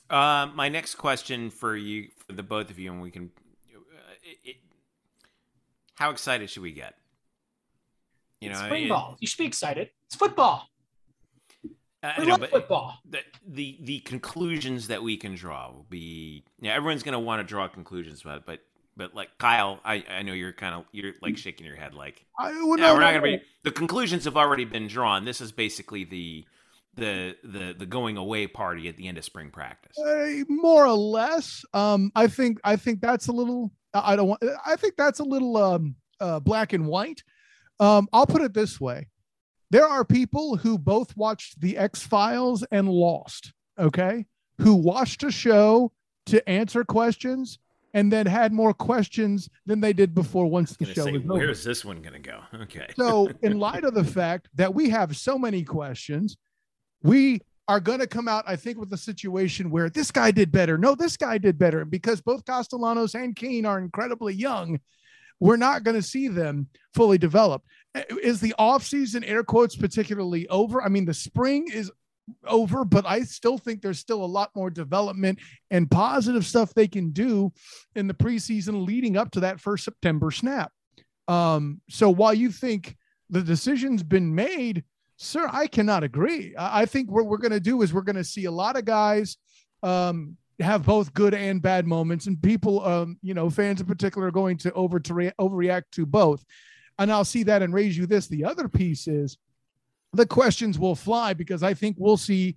Uh, 0.09 0.47
my 0.55 0.69
next 0.69 0.95
question 0.95 1.51
for 1.51 1.77
you, 1.77 2.09
for 2.27 2.33
the 2.33 2.45
both 2.45 2.71
of 2.71 2.79
you, 2.79 2.93
and 2.93 3.03
we 3.03 3.11
can. 3.11 3.31
Uh, 3.75 4.13
it, 4.23 4.51
it, 4.51 4.57
how 5.95 6.11
excited 6.11 6.49
should 6.49 6.63
we 6.63 6.71
get? 6.71 6.95
You 8.41 8.51
it's 8.51 8.61
know, 8.61 8.67
spring 8.67 8.85
it- 8.85 8.89
ball. 8.89 9.17
You 9.21 9.27
should 9.27 9.39
be 9.39 9.47
excited. 9.47 9.91
It's 10.07 10.17
football. 10.17 10.69
I 12.03 12.15
We 12.21 12.27
know, 12.27 12.33
love 12.33 12.41
but 12.41 12.51
football. 12.51 12.95
the, 13.09 13.19
the 13.49 13.79
the 13.83 13.99
conclusions 14.01 14.89
that 14.89 15.03
we 15.03 15.17
can 15.17 15.35
draw 15.35 15.71
will 15.73 15.87
be. 15.89 16.45
Yeah, 16.61 16.75
everyone's 16.75 17.03
going 17.03 17.15
to 17.15 17.19
want 17.19 17.41
to 17.41 17.45
draw 17.45 17.67
conclusions 17.69 18.21
about 18.21 18.39
it, 18.39 18.43
but 18.47 18.61
but 18.97 19.15
like 19.15 19.31
Kyle, 19.39 19.81
I 19.85 20.05
I 20.09 20.23
know 20.23 20.33
you're 20.33 20.53
kind 20.53 20.75
of 20.75 20.85
you're 20.93 21.15
like 21.23 21.37
shaking 21.37 21.67
your 21.67 21.75
head 21.77 21.95
like. 21.95 22.25
I, 22.39 22.53
well, 22.53 22.77
no, 22.77 22.95
we're 22.95 23.01
not 23.01 23.13
going 23.21 23.33
to 23.33 23.39
be. 23.39 23.45
The 23.65 23.73
conclusions 23.73 24.25
have 24.27 24.37
already 24.37 24.65
been 24.65 24.87
drawn. 24.87 25.25
This 25.25 25.41
is 25.41 25.51
basically 25.51 26.05
the 26.05 26.45
the 26.95 27.35
the 27.43 27.75
the 27.77 27.87
going 27.87 28.17
away 28.19 28.47
party 28.47 28.89
at 28.89 28.97
the 28.97 29.09
end 29.09 29.19
of 29.19 29.25
spring 29.25 29.51
practice. 29.51 29.99
Uh, 29.99 30.45
more 30.49 30.87
or 30.87 30.95
less. 30.95 31.65
Um, 31.75 32.13
I 32.15 32.29
think 32.29 32.61
I 32.63 32.77
think 32.77 33.01
that's 33.01 33.27
a 33.27 33.33
little. 33.33 33.73
I 33.95 34.13
I 34.13 34.17
don't 34.17 34.29
want. 34.29 34.45
I 34.65 34.77
think 34.77 34.95
that's 34.97 35.19
a 35.19 35.25
little 35.25 35.57
um, 35.57 35.97
uh, 36.21 36.39
black 36.41 36.73
and 36.73 36.87
white. 36.87 37.25
Um, 37.79 38.09
I'll 38.13 38.27
put 38.27 38.43
it 38.43 38.55
this 38.55 38.81
way: 38.81 39.09
there 39.71 39.87
are 39.87 40.05
people 40.05 40.57
who 40.57 40.79
both 40.79 41.17
watched 41.17 41.61
the 41.61 41.77
X 41.77 42.03
Files 42.03 42.65
and 42.71 42.89
Lost. 42.89 43.53
Okay, 43.79 44.27
who 44.59 44.75
watched 44.75 45.23
a 45.23 45.31
show 45.31 45.93
to 46.27 46.47
answer 46.49 46.85
questions 46.85 47.59
and 47.97 48.13
then 48.13 48.27
had 48.27 48.53
more 48.53 48.75
questions 48.75 49.49
than 49.65 49.81
they 49.81 49.95
did 49.95 50.15
before 50.15 50.47
once 50.47 50.77
the 50.77 50.85
show 50.85 51.07
say, 51.07 51.13
was 51.13 51.23
over. 51.23 51.35
where's 51.35 51.65
this 51.65 51.83
one 51.83 52.03
going 52.03 52.13
to 52.13 52.19
go? 52.19 52.41
Okay. 52.63 52.87
So, 52.97 53.31
in 53.43 53.59
light 53.59 53.85
of 53.85 53.95
the 53.95 54.05
fact 54.05 54.49
that 54.55 54.75
we 54.75 54.91
have 54.91 55.17
so 55.17 55.39
many 55.39 55.63
questions, 55.63 56.37
we 57.03 57.41
are 57.69 57.81
going 57.81 58.01
to 58.01 58.07
come 58.07 58.29
out, 58.29 58.45
I 58.47 58.57
think, 58.57 58.79
with 58.79 58.93
a 58.93 58.99
situation 58.99 59.71
where 59.71 59.89
this 59.89 60.11
guy 60.11 60.31
did 60.31 60.53
better. 60.53 60.77
No, 60.79 60.95
this 60.95 61.17
guy 61.17 61.39
did 61.39 61.59
better. 61.59 61.81
And 61.81 61.91
because 61.91 62.21
both 62.21 62.45
Castellanos 62.45 63.15
and 63.15 63.35
Keene 63.35 63.65
are 63.67 63.79
incredibly 63.79 64.35
young, 64.35 64.81
we're 65.41 65.57
not 65.57 65.83
going 65.83 65.97
to 65.97 66.03
see 66.03 66.29
them 66.29 66.69
fully 66.95 67.19
developed. 67.19 67.67
Is 68.23 68.41
the 68.41 68.55
offseason, 68.59 69.23
air 69.27 69.45
quotes, 69.45 69.77
particularly 69.77 70.49
over? 70.49 70.83
I 70.83 70.89
mean, 70.89 71.05
the 71.05 71.15
spring 71.15 71.69
is 71.73 71.91
over, 72.45 72.85
but 72.85 73.07
I 73.07 73.23
still 73.23 73.59
think 73.59 73.81
there's 73.81 73.99
still 73.99 74.25
a 74.25 74.27
lot 74.27 74.51
more 74.55 74.71
development 74.71 75.39
and 75.71 75.91
positive 75.91 76.45
stuff 76.45 76.75
they 76.75 76.89
can 76.89 77.11
do 77.11 77.53
in 77.95 78.07
the 78.07 78.15
preseason 78.15 78.87
leading 78.87 79.17
up 79.17 79.31
to 79.33 79.41
that 79.41 79.61
first 79.61 79.85
September 79.85 80.31
snap. 80.31 80.73
Um, 81.29 81.81
so 81.89 82.11
while 82.11 82.35
you 82.35 82.51
think 82.51 82.97
the 83.31 83.43
decision's 83.43 84.03
been 84.03 84.35
made, 84.35 84.85
sir, 85.17 85.49
I 85.51 85.67
cannot 85.67 86.05
agree. 86.05 86.55
I, 86.57 86.83
I 86.83 86.87
think 86.87 87.11
what 87.11 87.27
we're 87.27 87.39
going 87.39 87.53
to 87.53 87.61
do 87.61 87.83
is 87.83 87.93
we're 87.93 88.03
going 88.03 88.17
to 88.17 88.25
see 88.25 88.45
a 88.45 88.51
lot 88.51 88.77
of 88.77 88.85
guys 88.85 89.37
um, 89.83 90.37
have 90.61 90.85
both 90.85 91.13
good 91.13 91.35
and 91.35 91.61
bad 91.61 91.87
moments, 91.87 92.27
and 92.27 92.43
people, 92.43 92.85
um, 92.85 93.19
you 93.23 93.35
know, 93.35 93.51
fans 93.51 93.81
in 93.81 93.87
particular, 93.87 94.29
are 94.29 94.33
going 94.33 94.57
to 94.59 94.73
over 94.73 94.99
to 95.01 95.15
re- 95.15 95.33
overreact 95.39 95.85
to 95.93 96.07
both. 96.07 96.45
And 96.99 97.13
I'll 97.13 97.25
see 97.25 97.43
that 97.45 97.63
and 97.63 97.75
raise 97.75 97.97
you 97.97 98.07
this. 98.07 98.27
The 98.27 98.45
other 98.45 98.69
piece 98.69 99.07
is 99.07 99.37
the 100.13 100.27
questions 100.27 100.79
will 100.79 100.95
fly 100.95 101.35
because 101.35 101.63
I 101.63 101.75
think 101.75 101.97
we'll 101.99 102.17
see 102.17 102.57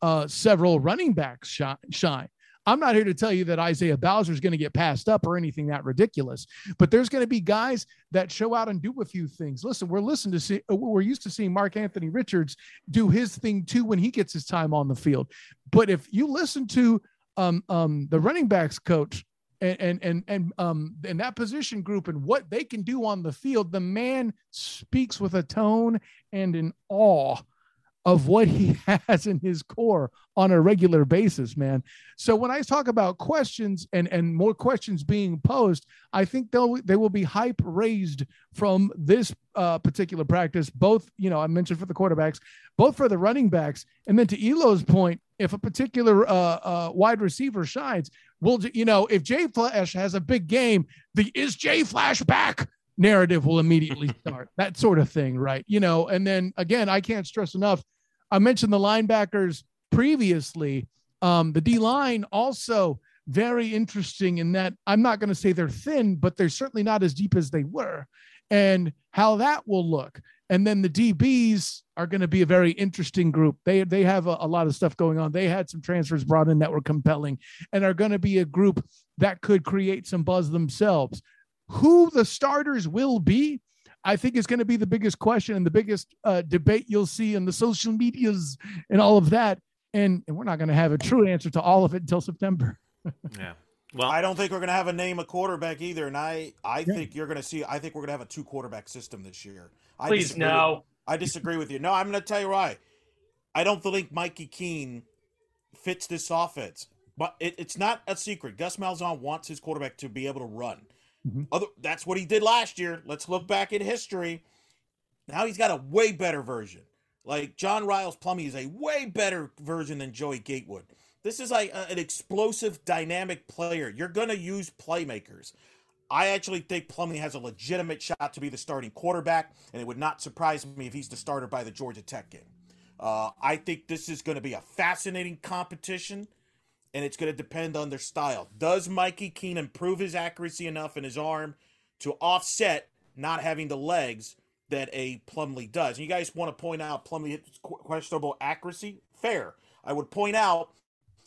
uh, 0.00 0.26
several 0.26 0.80
running 0.80 1.12
backs 1.12 1.48
shine. 1.90 2.28
I'm 2.66 2.80
not 2.80 2.94
here 2.94 3.04
to 3.04 3.14
tell 3.14 3.32
you 3.32 3.44
that 3.44 3.58
Isaiah 3.58 3.96
Bowser 3.96 4.32
is 4.32 4.40
going 4.40 4.52
to 4.52 4.58
get 4.58 4.72
passed 4.72 5.08
up 5.08 5.26
or 5.26 5.36
anything 5.36 5.66
that 5.66 5.84
ridiculous, 5.84 6.46
but 6.78 6.90
there's 6.90 7.10
going 7.10 7.22
to 7.22 7.28
be 7.28 7.40
guys 7.40 7.86
that 8.12 8.32
show 8.32 8.54
out 8.54 8.68
and 8.68 8.80
do 8.80 8.94
a 9.02 9.04
few 9.04 9.28
things. 9.28 9.64
Listen, 9.64 9.86
we're 9.86 10.00
listening 10.00 10.32
to 10.32 10.40
see, 10.40 10.62
uh, 10.72 10.76
we're 10.76 11.02
used 11.02 11.22
to 11.24 11.30
seeing 11.30 11.52
Mark 11.52 11.76
Anthony 11.76 12.08
Richards 12.08 12.56
do 12.90 13.10
his 13.10 13.36
thing 13.36 13.64
too 13.64 13.84
when 13.84 13.98
he 13.98 14.10
gets 14.10 14.32
his 14.32 14.46
time 14.46 14.72
on 14.72 14.88
the 14.88 14.94
field. 14.94 15.30
But 15.70 15.90
if 15.90 16.06
you 16.10 16.26
listen 16.26 16.66
to 16.68 17.02
um, 17.36 17.64
um, 17.68 18.08
the 18.10 18.20
running 18.20 18.48
backs 18.48 18.78
coach 18.78 19.24
and 19.60 19.80
and 19.80 20.00
and 20.02 20.24
and 20.28 20.52
um 20.58 20.96
in 21.04 21.16
that 21.18 21.36
position 21.36 21.80
group 21.82 22.08
and 22.08 22.22
what 22.22 22.50
they 22.50 22.64
can 22.64 22.82
do 22.82 23.04
on 23.04 23.22
the 23.22 23.32
field, 23.32 23.72
the 23.72 23.80
man 23.80 24.32
speaks 24.50 25.20
with 25.20 25.34
a 25.34 25.42
tone 25.42 26.00
and 26.32 26.54
an 26.56 26.72
awe 26.88 27.36
of 28.04 28.28
what 28.28 28.48
he 28.48 28.76
has 29.08 29.26
in 29.26 29.40
his 29.40 29.62
core 29.62 30.10
on 30.36 30.50
a 30.50 30.60
regular 30.60 31.04
basis, 31.04 31.56
man. 31.56 31.82
So 32.16 32.34
when 32.36 32.50
I 32.50 32.60
talk 32.60 32.88
about 32.88 33.18
questions 33.18 33.86
and 33.92 34.08
and 34.08 34.34
more 34.34 34.54
questions 34.54 35.02
being 35.02 35.40
posed, 35.40 35.86
I 36.12 36.24
think 36.24 36.50
they'll 36.50 36.76
they 36.84 36.96
will 36.96 37.10
be 37.10 37.22
hype 37.22 37.60
raised 37.64 38.26
from 38.52 38.90
this 38.96 39.34
uh, 39.54 39.78
particular 39.78 40.24
practice. 40.24 40.70
Both, 40.70 41.08
you 41.16 41.30
know, 41.30 41.40
I 41.40 41.46
mentioned 41.46 41.80
for 41.80 41.86
the 41.86 41.94
quarterbacks, 41.94 42.40
both 42.76 42.96
for 42.96 43.08
the 43.08 43.18
running 43.18 43.48
backs, 43.48 43.86
and 44.06 44.18
then 44.18 44.26
to 44.28 44.48
Elo's 44.48 44.82
point, 44.82 45.20
if 45.38 45.52
a 45.52 45.58
particular 45.58 46.28
uh, 46.28 46.32
uh, 46.32 46.90
wide 46.92 47.20
receiver 47.20 47.64
shines, 47.64 48.10
we'll 48.40 48.60
you 48.74 48.84
know 48.84 49.06
if 49.06 49.22
Jay 49.22 49.46
Flash 49.46 49.92
has 49.94 50.14
a 50.14 50.20
big 50.20 50.46
game, 50.46 50.86
the 51.14 51.30
is 51.34 51.56
Jay 51.56 51.84
Flash 51.84 52.20
back 52.22 52.68
narrative 52.96 53.44
will 53.44 53.58
immediately 53.58 54.08
start 54.26 54.48
that 54.56 54.76
sort 54.76 55.00
of 55.00 55.10
thing 55.10 55.36
right 55.36 55.64
you 55.66 55.80
know 55.80 56.06
and 56.06 56.24
then 56.24 56.52
again 56.56 56.88
i 56.88 57.00
can't 57.00 57.26
stress 57.26 57.56
enough 57.56 57.82
I 58.34 58.40
mentioned 58.40 58.72
the 58.72 58.78
linebackers 58.78 59.62
previously. 59.92 60.88
Um, 61.22 61.52
the 61.52 61.60
D 61.60 61.78
line 61.78 62.24
also 62.32 62.98
very 63.28 63.72
interesting 63.72 64.38
in 64.38 64.50
that 64.52 64.74
I'm 64.88 65.02
not 65.02 65.20
going 65.20 65.28
to 65.28 65.36
say 65.36 65.52
they're 65.52 65.68
thin, 65.68 66.16
but 66.16 66.36
they're 66.36 66.48
certainly 66.48 66.82
not 66.82 67.04
as 67.04 67.14
deep 67.14 67.36
as 67.36 67.50
they 67.50 67.62
were, 67.62 68.08
and 68.50 68.92
how 69.12 69.36
that 69.36 69.68
will 69.68 69.88
look. 69.88 70.20
And 70.50 70.66
then 70.66 70.82
the 70.82 70.88
DBs 70.88 71.82
are 71.96 72.08
going 72.08 72.22
to 72.22 72.28
be 72.28 72.42
a 72.42 72.46
very 72.46 72.72
interesting 72.72 73.30
group. 73.30 73.56
They 73.64 73.84
they 73.84 74.02
have 74.02 74.26
a, 74.26 74.36
a 74.40 74.48
lot 74.48 74.66
of 74.66 74.74
stuff 74.74 74.96
going 74.96 75.20
on. 75.20 75.30
They 75.30 75.46
had 75.46 75.70
some 75.70 75.80
transfers 75.80 76.24
brought 76.24 76.48
in 76.48 76.58
that 76.58 76.72
were 76.72 76.82
compelling, 76.82 77.38
and 77.72 77.84
are 77.84 77.94
going 77.94 78.10
to 78.10 78.18
be 78.18 78.38
a 78.38 78.44
group 78.44 78.84
that 79.18 79.42
could 79.42 79.64
create 79.64 80.08
some 80.08 80.24
buzz 80.24 80.50
themselves. 80.50 81.22
Who 81.68 82.10
the 82.10 82.24
starters 82.24 82.88
will 82.88 83.20
be, 83.20 83.60
I 84.04 84.16
think 84.16 84.36
is 84.36 84.46
going 84.46 84.58
to 84.58 84.64
be 84.64 84.76
the 84.76 84.86
biggest 84.86 85.18
question 85.18 85.56
and 85.56 85.64
the 85.64 85.70
biggest 85.70 86.14
uh, 86.24 86.42
debate 86.42 86.86
you'll 86.88 87.06
see 87.06 87.34
in 87.34 87.44
the 87.44 87.52
social 87.52 87.92
medias 87.92 88.58
and 88.90 89.00
all 89.00 89.16
of 89.16 89.30
that. 89.30 89.58
And, 89.94 90.22
and 90.26 90.36
we're 90.36 90.44
not 90.44 90.58
going 90.58 90.68
to 90.68 90.74
have 90.74 90.92
a 90.92 90.98
true 90.98 91.26
answer 91.26 91.50
to 91.50 91.60
all 91.60 91.84
of 91.84 91.94
it 91.94 92.02
until 92.02 92.20
September. 92.20 92.78
yeah. 93.38 93.52
Well, 93.94 94.10
I 94.10 94.20
don't 94.20 94.34
think 94.34 94.50
we're 94.50 94.58
going 94.58 94.68
to 94.68 94.74
have 94.74 94.88
a 94.88 94.92
name 94.92 95.20
a 95.20 95.24
quarterback 95.24 95.80
either, 95.80 96.08
and 96.08 96.16
I 96.16 96.52
I 96.64 96.80
yeah. 96.80 96.94
think 96.94 97.14
you're 97.14 97.28
going 97.28 97.36
to 97.36 97.44
see. 97.44 97.64
I 97.64 97.78
think 97.78 97.94
we're 97.94 98.00
going 98.00 98.08
to 98.08 98.12
have 98.14 98.20
a 98.20 98.26
two 98.26 98.42
quarterback 98.42 98.88
system 98.88 99.22
this 99.22 99.44
year. 99.44 99.70
I 100.00 100.08
Please 100.08 100.36
no. 100.36 100.72
With, 100.72 100.82
I 101.06 101.16
disagree 101.16 101.56
with 101.56 101.70
you. 101.70 101.78
No, 101.78 101.92
I'm 101.92 102.10
going 102.10 102.20
to 102.20 102.26
tell 102.26 102.40
you 102.40 102.48
why. 102.48 102.78
I 103.54 103.62
don't 103.62 103.82
think 103.82 104.10
Mikey 104.10 104.46
Keene 104.46 105.04
fits 105.76 106.08
this 106.08 106.28
offense, 106.30 106.88
but 107.16 107.36
it, 107.38 107.54
it's 107.56 107.78
not 107.78 108.02
a 108.08 108.16
secret. 108.16 108.56
Gus 108.56 108.78
Malzahn 108.78 109.20
wants 109.20 109.46
his 109.46 109.60
quarterback 109.60 109.96
to 109.98 110.08
be 110.08 110.26
able 110.26 110.40
to 110.40 110.46
run. 110.46 110.80
Mm-hmm. 111.26 111.42
Other, 111.52 111.66
that's 111.80 112.06
what 112.06 112.18
he 112.18 112.24
did 112.24 112.42
last 112.42 112.78
year. 112.78 113.02
Let's 113.06 113.28
look 113.28 113.46
back 113.46 113.72
in 113.72 113.80
history. 113.80 114.42
Now 115.28 115.46
he's 115.46 115.58
got 115.58 115.70
a 115.70 115.76
way 115.76 116.12
better 116.12 116.42
version. 116.42 116.82
Like 117.24 117.56
John 117.56 117.86
Rice 117.86 118.16
Plumlee 118.16 118.46
is 118.46 118.54
a 118.54 118.66
way 118.66 119.06
better 119.06 119.50
version 119.60 119.98
than 119.98 120.12
Joey 120.12 120.38
Gatewood. 120.38 120.84
This 121.22 121.40
is 121.40 121.50
like 121.50 121.72
a, 121.72 121.90
an 121.90 121.98
explosive, 121.98 122.84
dynamic 122.84 123.48
player. 123.48 123.88
You're 123.88 124.08
going 124.08 124.28
to 124.28 124.36
use 124.36 124.70
playmakers. 124.70 125.52
I 126.10 126.28
actually 126.28 126.60
think 126.60 126.88
Plumlee 126.88 127.16
has 127.16 127.34
a 127.34 127.38
legitimate 127.38 128.02
shot 128.02 128.34
to 128.34 128.40
be 128.40 128.50
the 128.50 128.58
starting 128.58 128.90
quarterback, 128.90 129.54
and 129.72 129.80
it 129.80 129.86
would 129.86 129.96
not 129.98 130.20
surprise 130.20 130.66
me 130.66 130.86
if 130.86 130.92
he's 130.92 131.08
the 131.08 131.16
starter 131.16 131.46
by 131.46 131.64
the 131.64 131.70
Georgia 131.70 132.02
Tech 132.02 132.28
game. 132.28 132.42
Uh, 133.00 133.30
I 133.42 133.56
think 133.56 133.88
this 133.88 134.10
is 134.10 134.20
going 134.20 134.36
to 134.36 134.42
be 134.42 134.52
a 134.52 134.60
fascinating 134.60 135.38
competition 135.42 136.28
and 136.94 137.04
it's 137.04 137.16
going 137.16 137.30
to 137.30 137.36
depend 137.36 137.76
on 137.76 137.90
their 137.90 137.98
style. 137.98 138.48
Does 138.56 138.88
Mikey 138.88 139.30
Keene 139.30 139.58
improve 139.58 139.98
his 139.98 140.14
accuracy 140.14 140.68
enough 140.68 140.96
in 140.96 141.02
his 141.02 141.18
arm 141.18 141.56
to 141.98 142.12
offset 142.20 142.88
not 143.16 143.42
having 143.42 143.66
the 143.66 143.76
legs 143.76 144.36
that 144.70 144.88
a 144.92 145.20
Plumlee 145.26 145.70
does? 145.70 145.98
And 145.98 146.04
you 146.04 146.08
guys 146.08 146.34
want 146.34 146.56
to 146.56 146.60
point 146.60 146.80
out 146.80 147.04
Plumlee 147.04 147.40
questionable 147.62 148.36
accuracy? 148.40 149.00
Fair. 149.20 149.54
I 149.84 149.92
would 149.92 150.10
point 150.10 150.36
out 150.36 150.70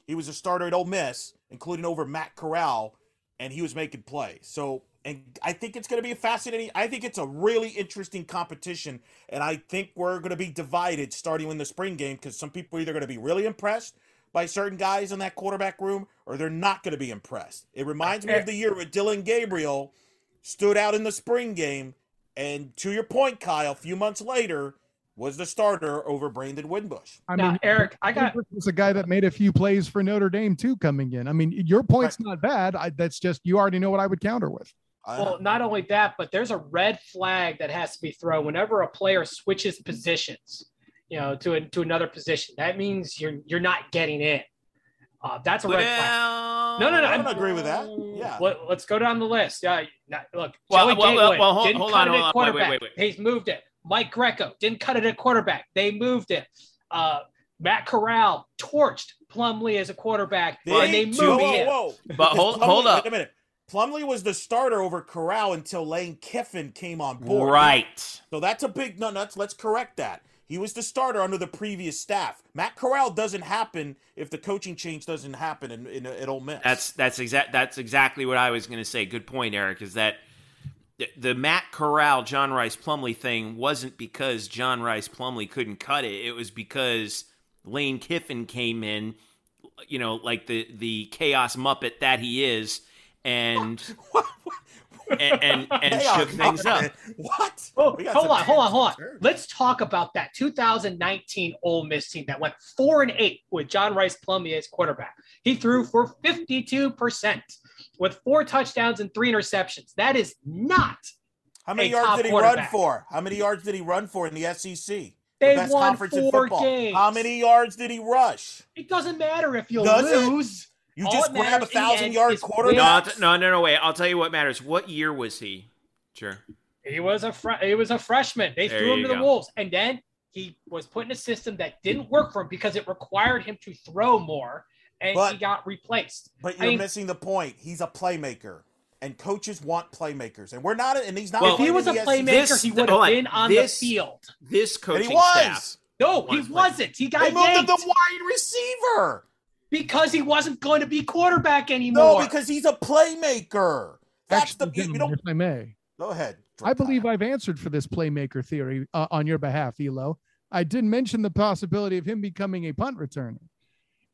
he 0.07 0.15
was 0.15 0.29
a 0.29 0.33
starter 0.33 0.65
at 0.65 0.73
Ole 0.73 0.85
Miss, 0.85 1.33
including 1.51 1.85
over 1.85 2.05
Matt 2.05 2.35
Corral, 2.35 2.95
and 3.37 3.51
he 3.51 3.61
was 3.61 3.75
making 3.75 4.03
plays. 4.03 4.39
So, 4.43 4.83
and 5.03 5.37
I 5.43 5.51
think 5.51 5.75
it's 5.75 5.87
going 5.87 6.01
to 6.01 6.03
be 6.03 6.11
a 6.11 6.15
fascinating. 6.15 6.71
I 6.75 6.87
think 6.87 7.03
it's 7.03 7.17
a 7.17 7.25
really 7.25 7.69
interesting 7.69 8.23
competition, 8.23 9.01
and 9.29 9.43
I 9.43 9.57
think 9.57 9.91
we're 9.95 10.19
going 10.19 10.31
to 10.31 10.37
be 10.37 10.49
divided 10.49 11.11
starting 11.11 11.51
in 11.51 11.57
the 11.57 11.65
spring 11.65 11.97
game 11.97 12.15
because 12.15 12.37
some 12.37 12.49
people 12.49 12.79
are 12.79 12.81
either 12.81 12.93
going 12.93 13.01
to 13.01 13.07
be 13.07 13.17
really 13.17 13.45
impressed 13.45 13.97
by 14.37 14.45
certain 14.45 14.77
guys 14.77 15.11
in 15.11 15.17
that 15.17 15.33
quarterback 15.33 15.81
room, 15.81 16.05
or 16.27 16.37
they're 16.37 16.47
not 16.47 16.83
going 16.83 16.91
to 16.91 16.97
be 16.97 17.09
impressed. 17.09 17.65
It 17.73 17.87
reminds 17.87 18.23
me 18.23 18.35
of 18.35 18.45
the 18.45 18.53
year 18.53 18.71
when 18.71 18.87
Dillon 18.89 19.23
Gabriel 19.23 19.93
stood 20.43 20.77
out 20.77 20.93
in 20.93 21.03
the 21.03 21.11
spring 21.11 21.55
game, 21.55 21.95
and 22.35 22.77
to 22.77 22.91
your 22.91 23.01
point, 23.01 23.39
Kyle, 23.39 23.71
a 23.71 23.75
few 23.75 23.95
months 23.95 24.21
later 24.21 24.75
was 25.15 25.37
the 25.37 25.45
starter 25.47 26.07
over 26.07 26.29
Brandon 26.29 26.69
Wimbush. 26.69 27.17
I 27.27 27.35
now, 27.35 27.49
mean, 27.49 27.59
Eric, 27.63 27.97
I 28.03 28.11
got 28.11 28.35
was 28.51 28.67
a 28.67 28.71
guy 28.71 28.93
that 28.93 29.07
made 29.07 29.23
a 29.23 29.31
few 29.31 29.51
plays 29.51 29.87
for 29.87 30.03
Notre 30.03 30.29
Dame 30.29 30.55
too 30.55 30.77
coming 30.77 31.13
in. 31.13 31.27
I 31.27 31.33
mean, 31.33 31.51
your 31.51 31.81
point's 31.81 32.19
right. 32.19 32.27
not 32.27 32.41
bad. 32.43 32.75
I, 32.75 32.91
that's 32.91 33.19
just 33.19 33.41
you 33.43 33.57
already 33.57 33.79
know 33.79 33.89
what 33.89 33.99
I 33.99 34.05
would 34.05 34.21
counter 34.21 34.51
with. 34.51 34.71
Well, 35.07 35.39
not 35.41 35.63
only 35.63 35.81
that, 35.89 36.13
but 36.15 36.31
there's 36.31 36.51
a 36.51 36.57
red 36.57 36.99
flag 36.99 37.57
that 37.57 37.71
has 37.71 37.95
to 37.95 38.01
be 38.03 38.11
thrown 38.11 38.45
whenever 38.45 38.81
a 38.81 38.87
player 38.87 39.25
switches 39.25 39.79
positions 39.79 40.65
you 41.09 41.19
know, 41.19 41.35
to 41.37 41.53
a, 41.53 41.61
to 41.61 41.81
another 41.81 42.07
position. 42.07 42.55
That 42.57 42.77
means 42.77 43.19
you're 43.19 43.37
you're 43.45 43.59
not 43.59 43.91
getting 43.91 44.21
in. 44.21 44.41
Uh, 45.21 45.39
that's 45.43 45.65
a 45.65 45.67
red 45.67 45.79
well, 45.79 45.97
flag. 45.97 46.79
No, 46.79 46.89
no, 46.91 47.01
no. 47.01 47.07
I 47.07 47.17
don't 47.17 47.27
agree 47.27 47.53
with 47.53 47.63
that. 47.63 47.87
Yeah. 48.15 48.37
Let, 48.39 48.57
us 48.69 48.85
go 48.85 48.99
down 48.99 49.19
the 49.19 49.25
list. 49.25 49.63
Yeah. 49.63 49.85
look, 50.33 50.53
well, 50.69 50.85
Joey 50.85 50.95
well, 50.95 51.11
Gatewood 51.11 51.39
well, 51.39 51.53
hold, 51.53 51.67
didn't 51.67 51.79
hold 51.79 51.91
cut 51.91 52.07
on, 52.07 52.13
it 52.13 52.17
at 52.19 52.31
quarterback. 52.31 52.69
Wait, 52.69 52.81
wait, 52.81 52.91
wait. 52.97 53.05
He's 53.05 53.19
moved 53.19 53.49
it. 53.49 53.63
Mike 53.83 54.11
Greco 54.11 54.53
didn't 54.59 54.79
cut 54.79 54.95
it 54.95 55.05
at 55.05 55.17
quarterback. 55.17 55.65
They 55.73 55.91
moved 55.91 56.31
it. 56.31 56.45
Uh, 56.91 57.19
Matt 57.59 57.85
Corral 57.85 58.47
torched 58.59 59.13
Plumlee 59.33 59.79
as 59.79 59.89
a 59.89 59.93
quarterback, 59.93 60.59
they, 60.65 60.83
and 60.83 60.93
they 60.93 61.05
moved 61.05 61.19
whoa, 61.19 61.37
whoa, 61.37 61.65
whoa. 61.65 61.93
But 62.17 62.29
hold, 62.29 62.57
Plumlee, 62.57 62.65
hold 62.65 62.87
up. 62.87 63.03
Wait 63.03 63.09
a 63.09 63.11
minute. 63.11 63.31
Plumlee 63.71 64.07
was 64.07 64.23
the 64.23 64.33
starter 64.33 64.81
over 64.81 65.01
Corral 65.01 65.53
until 65.53 65.85
Lane 65.85 66.17
Kiffin 66.21 66.71
came 66.71 67.01
on 67.01 67.17
board. 67.17 67.51
Right. 67.51 68.21
So 68.29 68.39
that's 68.39 68.63
a 68.63 68.69
big 68.69 68.99
no. 68.99 69.09
Let's 69.09 69.35
let's 69.35 69.53
correct 69.53 69.97
that. 69.97 70.21
He 70.47 70.57
was 70.57 70.73
the 70.73 70.81
starter 70.81 71.21
under 71.21 71.37
the 71.37 71.47
previous 71.47 71.99
staff. 71.99 72.41
Matt 72.53 72.77
Corral 72.77 73.11
doesn't 73.11 73.41
happen 73.41 73.97
if 74.15 74.29
the 74.29 74.37
coaching 74.37 74.77
change 74.77 75.05
doesn't 75.05 75.33
happen 75.33 75.71
in, 75.71 75.85
in 75.87 76.05
at 76.05 76.29
Ole 76.29 76.39
Miss. 76.39 76.61
That's 76.63 76.91
that's 76.91 77.19
exact 77.19 77.51
that's 77.51 77.77
exactly 77.77 78.25
what 78.25 78.37
I 78.37 78.49
was 78.51 78.65
going 78.65 78.79
to 78.79 78.85
say. 78.85 79.05
Good 79.05 79.27
point, 79.27 79.53
Eric. 79.53 79.81
Is 79.81 79.95
that 79.95 80.15
the, 80.97 81.09
the 81.17 81.35
Matt 81.35 81.65
Corral 81.71 82.23
John 82.23 82.53
Rice 82.53 82.77
Plumlee 82.77 83.15
thing 83.15 83.57
wasn't 83.57 83.97
because 83.97 84.47
John 84.47 84.81
Rice 84.81 85.09
Plumlee 85.09 85.49
couldn't 85.49 85.81
cut 85.81 86.05
it. 86.05 86.25
It 86.25 86.31
was 86.31 86.49
because 86.49 87.25
Lane 87.65 87.99
Kiffin 87.99 88.45
came 88.45 88.85
in, 88.85 89.15
you 89.89 89.99
know, 89.99 90.15
like 90.15 90.47
the 90.47 90.67
the 90.73 91.05
chaos 91.11 91.57
muppet 91.57 91.99
that 91.99 92.21
he 92.21 92.45
is, 92.45 92.81
and 93.25 93.83
and 95.09 95.43
and, 95.43 95.67
and 95.71 96.01
shook 96.01 96.29
things 96.29 96.65
up. 96.65 96.91
What? 97.17 97.71
Oh, 97.77 97.97
hold 98.11 98.27
on, 98.29 98.43
hold 98.43 98.59
on, 98.59 98.71
hold 98.71 98.87
on. 98.87 98.95
Let's 99.21 99.47
talk 99.47 99.81
about 99.81 100.13
that 100.13 100.33
2019 100.35 101.55
Ole 101.63 101.85
Miss 101.85 102.09
team 102.09 102.25
that 102.27 102.39
went 102.39 102.53
four 102.75 103.01
and 103.03 103.11
eight 103.17 103.41
with 103.51 103.67
John 103.67 103.95
Rice 103.95 104.17
Plumlee 104.27 104.57
as 104.57 104.67
quarterback. 104.67 105.15
He 105.43 105.55
threw 105.55 105.85
for 105.85 106.15
52 106.23 106.91
percent 106.91 107.43
with 107.99 108.19
four 108.23 108.43
touchdowns 108.43 108.99
and 108.99 109.13
three 109.13 109.31
interceptions. 109.31 109.93
That 109.95 110.15
is 110.15 110.35
not. 110.45 110.97
How 111.65 111.73
many 111.73 111.89
yards 111.89 112.15
did 112.15 112.25
he 112.27 112.31
run 112.31 112.65
for? 112.71 113.05
How 113.09 113.21
many 113.21 113.35
yards 113.37 113.63
did 113.63 113.75
he 113.75 113.81
run 113.81 114.07
for 114.07 114.27
in 114.27 114.33
the 114.33 114.53
SEC? 114.53 115.13
They 115.39 115.55
the 115.55 115.67
won 115.69 115.95
four 115.97 116.47
games. 116.47 116.95
How 116.95 117.11
many 117.11 117.39
yards 117.39 117.75
did 117.75 117.91
he 117.91 117.99
rush? 117.99 118.63
It 118.75 118.89
doesn't 118.89 119.17
matter 119.17 119.55
if 119.55 119.69
you 119.71 119.83
Does 119.83 120.09
it? 120.09 120.29
lose. 120.29 120.66
You 120.97 121.05
All 121.05 121.11
just 121.11 121.29
it 121.29 121.33
grab 121.33 121.45
a 121.45 121.51
matters 121.51 121.53
in 121.55 121.59
the 121.61 121.79
thousand 121.87 122.05
end 122.05 122.13
yard 122.15 122.33
is 122.33 122.39
quarterback. 122.41 123.19
No, 123.19 123.35
no, 123.35 123.37
no, 123.37 123.51
no. 123.51 123.61
Wait. 123.61 123.75
I'll 123.77 123.93
tell 123.93 124.07
you 124.07 124.17
what 124.17 124.31
matters. 124.31 124.63
What 124.63 124.89
year 124.89 125.13
was 125.13 125.39
he? 125.39 125.69
Sure. 126.13 126.39
He 126.83 126.99
was 126.99 127.23
a 127.23 127.31
fr- 127.31 127.51
he 127.61 127.75
was 127.75 127.91
a 127.91 127.99
freshman. 127.99 128.53
They 128.57 128.67
There 128.67 128.79
threw 128.79 128.93
him 128.93 128.99
you 129.01 129.07
to 129.07 129.13
the 129.13 129.21
wolves, 129.21 129.51
and 129.57 129.69
then 129.69 130.01
he 130.31 130.57
was 130.67 130.87
put 130.87 131.05
in 131.05 131.11
a 131.11 131.15
system 131.15 131.55
that 131.57 131.83
didn't 131.83 132.09
work 132.09 132.33
for 132.33 132.41
him 132.41 132.47
because 132.47 132.75
it 132.75 132.87
required 132.87 133.43
him 133.43 133.59
to 133.61 133.75
throw 133.75 134.17
more, 134.17 134.65
and 134.99 135.13
But- 135.13 135.33
he 135.33 135.37
got 135.37 135.67
replaced. 135.67 136.31
But 136.41 136.57
you're 136.57 136.69
mean- 136.69 136.79
missing 136.79 137.05
the 137.05 137.13
point. 137.15 137.57
He's 137.59 137.79
a 137.79 137.87
playmaker, 137.87 138.63
and 138.99 139.15
coaches 139.19 139.61
want 139.61 139.91
playmakers, 139.91 140.51
and 140.51 140.63
we're 140.63 140.73
not. 140.73 140.97
And 140.97 141.15
he's 141.15 141.31
not. 141.31 141.43
Well, 141.43 141.53
If 141.55 141.59
he 141.59 141.69
was 141.69 141.85
a 141.85 141.89
in 141.91 141.95
the 141.97 142.01
SEC. 142.01 142.07
playmaker, 142.07 142.25
This- 142.25 142.61
he 142.63 142.71
would 142.71 142.89
have 142.89 143.05
been 143.05 143.27
on 143.27 143.51
This- 143.51 143.79
the 143.79 143.85
field. 143.87 144.25
This 144.41 144.75
And 144.77 144.81
coaching 144.83 145.09
he 145.09 145.15
was. 145.15 145.37
staff. 145.37 145.77
No, 145.99 146.25
he 146.27 146.41
wasn't. 146.41 146.95
He 146.97 147.07
got 147.07 147.19
They 147.21 147.31
moved 147.31 147.47
him 147.49 147.65
yanked. 147.65 147.81
to 147.81 147.87
wide 147.87 148.21
receiver. 148.27 149.27
Because 149.69 150.11
he 150.11 150.21
wasn't 150.21 150.59
going 150.59 150.81
to 150.81 150.87
be 150.87 151.03
quarterback 151.03 151.71
anymore. 151.71 152.19
No, 152.19 152.25
because 152.25 152.47
he's 152.47 152.65
a 152.65 152.73
playmaker. 152.73 153.97
That's 154.29 154.51
Actually, 154.51 154.65
the 154.65 154.71
you 154.75 154.83
gentlemen, 154.83 154.99
don't 154.99 155.13
if 155.13 155.19
I 155.27 155.33
may, 155.33 155.75
go 155.99 156.09
ahead. 156.09 156.37
I 156.63 156.73
believe 156.73 157.03
Drakaya. 157.03 157.11
I've 157.11 157.21
answered 157.21 157.59
for 157.59 157.69
this 157.69 157.87
playmaker 157.87 158.45
theory 158.45 158.87
uh, 158.93 159.07
on 159.11 159.27
your 159.27 159.37
behalf, 159.37 159.75
Elo. 159.79 160.17
I 160.51 160.63
did 160.63 160.83
mention 160.83 161.21
the 161.21 161.29
possibility 161.29 161.97
of 161.97 162.05
him 162.05 162.21
becoming 162.21 162.65
a 162.65 162.73
punt 162.73 162.97
returner, 162.97 163.39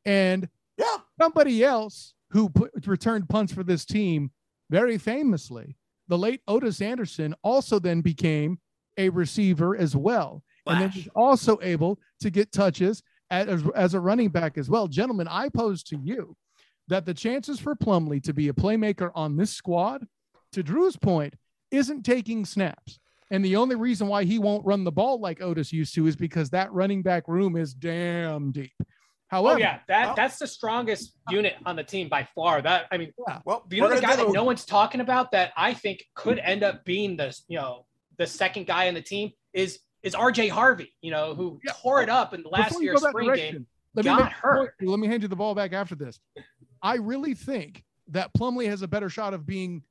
and 0.06 0.50
yeah. 0.78 0.98
somebody 1.22 1.64
else 1.64 2.16
who 2.32 2.50
put, 2.50 2.72
returned 2.88 3.30
punts 3.30 3.54
for 3.54 3.64
this 3.64 3.86
team 3.86 4.32
very 4.70 4.98
famously, 4.98 5.78
the 6.08 6.18
late 6.18 6.42
Otis 6.48 6.82
Anderson, 6.82 7.36
also 7.44 7.78
then 7.78 8.02
became 8.02 8.60
a 8.98 9.10
receiver 9.10 9.76
as 9.76 9.96
well, 9.96 10.44
and 10.66 10.82
then 10.82 10.92
Flash. 10.92 11.06
was 11.06 11.14
also 11.16 11.60
able 11.62 12.00
to 12.20 12.30
get 12.30 12.52
touches 12.52 13.04
as, 13.34 13.64
as 13.76 13.94
a 13.94 14.00
running 14.00 14.30
back 14.30 14.58
as 14.58 14.70
well. 14.70 14.88
Gentlemen, 14.88 15.28
I 15.30 15.50
pose 15.50 15.84
to 15.84 15.98
you 15.98 16.36
that 16.88 17.06
the 17.06 17.14
chances 17.14 17.60
for 17.60 17.76
Plumlee 17.76 18.24
to 18.24 18.34
be 18.34 18.50
a 18.50 18.54
playmaker 18.54 19.12
on 19.16 19.38
this 19.38 19.52
squad, 19.52 20.06
to 20.52 20.64
Drew's 20.64 20.98
point, 20.98 21.34
isn't 21.72 22.04
taking 22.04 22.46
snaps. 22.46 23.00
And 23.32 23.44
the 23.44 23.56
only 23.56 23.76
reason 23.76 24.08
why 24.08 24.26
he 24.26 24.38
won't 24.38 24.66
run 24.66 24.84
the 24.84 24.92
ball 24.92 25.20
like 25.20 25.42
Otis 25.42 25.74
used 25.74 25.96
to 25.96 26.06
is 26.06 26.16
because 26.16 26.52
that 26.52 26.72
running 26.72 27.02
back 27.02 27.28
room 27.28 27.56
is 27.56 27.74
damn 27.74 28.52
deep. 28.52 28.74
Oh, 28.80 28.86
However, 29.28 29.56
Oh 29.56 29.60
yeah, 29.60 29.80
that 29.88 30.06
Well- 30.08 30.16
that's 30.16 30.38
the 30.38 30.46
strongest 30.46 31.14
unit 31.32 31.56
on 31.66 31.76
the 31.76 31.84
team 31.84 32.10
by 32.10 32.28
far. 32.36 32.62
That 32.62 32.86
I 32.92 32.98
mean, 32.98 33.12
Well, 33.46 33.66
you 33.72 33.82
know 33.82 33.90
the 33.90 33.96
guy 34.00 34.16
get 34.16 34.18
that 34.18 34.32
no 34.32 34.44
one's 34.44 34.66
talking 34.66 35.02
about 35.02 35.32
that 35.32 35.52
I 35.58 35.74
think 35.74 36.04
could 36.14 36.38
end 36.38 36.62
up 36.64 36.86
being 36.86 37.18
the 37.18 37.36
you 37.48 37.58
know 37.58 37.88
the 38.18 38.28
second 38.28 38.68
guy 38.68 38.88
on 38.88 38.94
the 38.94 39.02
team 39.02 39.32
is 39.54 39.80
is 40.04 40.14
RJ 40.14 40.50
Harvey. 40.50 40.94
You 41.02 41.12
know 41.12 41.34
who 41.34 41.60
Yeah. 41.66 41.72
tore 41.82 42.02
it 42.04 42.10
up 42.10 42.34
in 42.34 42.44
the 42.44 42.50
last 42.50 42.80
year's 42.82 43.02
spring 43.02 43.26
direction, 43.28 43.54
game. 43.54 43.68
let 43.96 44.06
me 44.06 44.10
got 44.12 44.24
make 44.26 44.34
hurt. 44.34 44.76
Let 44.82 45.00
me 45.00 45.08
hand 45.08 45.22
you 45.24 45.28
the 45.30 45.36
ball 45.36 45.56
back 45.56 45.74
after 45.74 45.96
this. 45.96 46.20
I 46.82 46.96
really 46.96 47.34
think 47.34 47.84
that 48.10 48.34
Plumlee 48.34 48.68
has 48.68 48.82
a 48.82 48.88
better 48.88 49.10
shot 49.10 49.34
of 49.34 49.46
being 49.46 49.84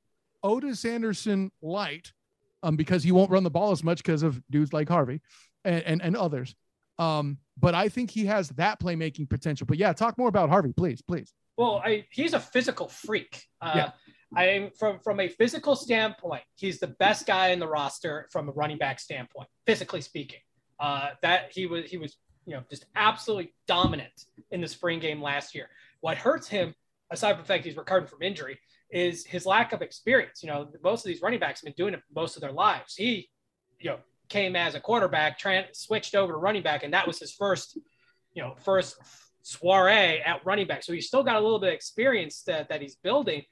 Otis 0.43 0.85
Anderson 0.85 1.51
light, 1.61 2.13
um, 2.61 2.75
because 2.75 3.03
he 3.03 3.11
won't 3.11 3.31
run 3.31 3.43
the 3.43 3.49
ball 3.49 3.71
as 3.71 3.83
much 3.83 3.97
because 4.03 4.23
of 4.23 4.41
dudes 4.49 4.71
like 4.71 4.87
Harvey 4.87 5.19
and, 5.65 5.81
and 5.83 6.01
and 6.01 6.15
others. 6.15 6.55
Um, 6.99 7.39
but 7.57 7.73
I 7.73 7.89
think 7.89 8.11
he 8.11 8.25
has 8.27 8.49
that 8.49 8.79
playmaking 8.79 9.29
potential. 9.29 9.65
But 9.67 9.77
yeah, 9.77 9.93
talk 9.93 10.17
more 10.17 10.27
about 10.27 10.49
Harvey, 10.49 10.73
please, 10.73 11.01
please. 11.01 11.33
Well, 11.57 11.81
I, 11.85 12.05
he's 12.11 12.33
a 12.33 12.39
physical 12.39 12.87
freak. 12.87 13.43
Uh, 13.61 13.71
Yeah. 13.75 13.91
I 14.35 14.45
am 14.49 14.71
from 14.77 14.99
from 14.99 15.19
a 15.19 15.27
physical 15.27 15.75
standpoint, 15.75 16.43
he's 16.55 16.79
the 16.79 16.87
best 16.87 17.25
guy 17.25 17.49
in 17.49 17.59
the 17.59 17.67
roster 17.67 18.27
from 18.31 18.49
a 18.49 18.51
running 18.51 18.77
back 18.77 18.99
standpoint, 18.99 19.47
physically 19.65 20.01
speaking. 20.01 20.39
Uh, 20.79 21.09
that 21.21 21.51
he 21.51 21.65
was 21.65 21.89
he 21.89 21.97
was 21.97 22.17
you 22.45 22.53
know 22.53 22.63
just 22.69 22.85
absolutely 22.95 23.53
dominant 23.67 24.25
in 24.51 24.61
the 24.61 24.67
spring 24.67 24.99
game 24.99 25.21
last 25.21 25.55
year. 25.55 25.69
What 26.01 26.17
hurts 26.17 26.47
him, 26.47 26.73
aside 27.11 27.33
from 27.33 27.41
the 27.41 27.47
fact 27.47 27.65
he's 27.65 27.77
recovering 27.77 28.07
from 28.07 28.21
injury, 28.21 28.59
is 28.89 29.25
his 29.25 29.45
lack 29.45 29.73
of 29.73 29.81
experience. 29.81 30.43
You 30.43 30.49
know, 30.49 30.67
most 30.83 31.05
of 31.05 31.09
these 31.09 31.21
running 31.21 31.39
backs 31.39 31.61
have 31.61 31.65
been 31.65 31.85
doing 31.85 31.93
it 31.93 32.01
most 32.13 32.35
of 32.35 32.41
their 32.41 32.51
lives. 32.51 32.95
He, 32.95 33.29
you 33.79 33.89
know, 33.89 33.97
came 34.29 34.55
as 34.55 34.75
a 34.75 34.79
quarterback, 34.79 35.39
tran 35.39 35.65
switched 35.73 36.15
over 36.15 36.33
to 36.33 36.37
running 36.37 36.63
back, 36.63 36.83
and 36.83 36.93
that 36.93 37.07
was 37.07 37.19
his 37.19 37.31
first, 37.31 37.77
you 38.33 38.41
know, 38.41 38.55
first 38.63 38.97
soiree 39.43 40.21
at 40.21 40.45
running 40.45 40.67
back. 40.67 40.83
So 40.83 40.93
he's 40.93 41.07
still 41.07 41.23
got 41.23 41.35
a 41.35 41.39
little 41.39 41.59
bit 41.59 41.69
of 41.69 41.75
experience 41.75 42.43
that, 42.43 42.69
that 42.69 42.81
he's 42.81 42.95
building. 42.95 43.43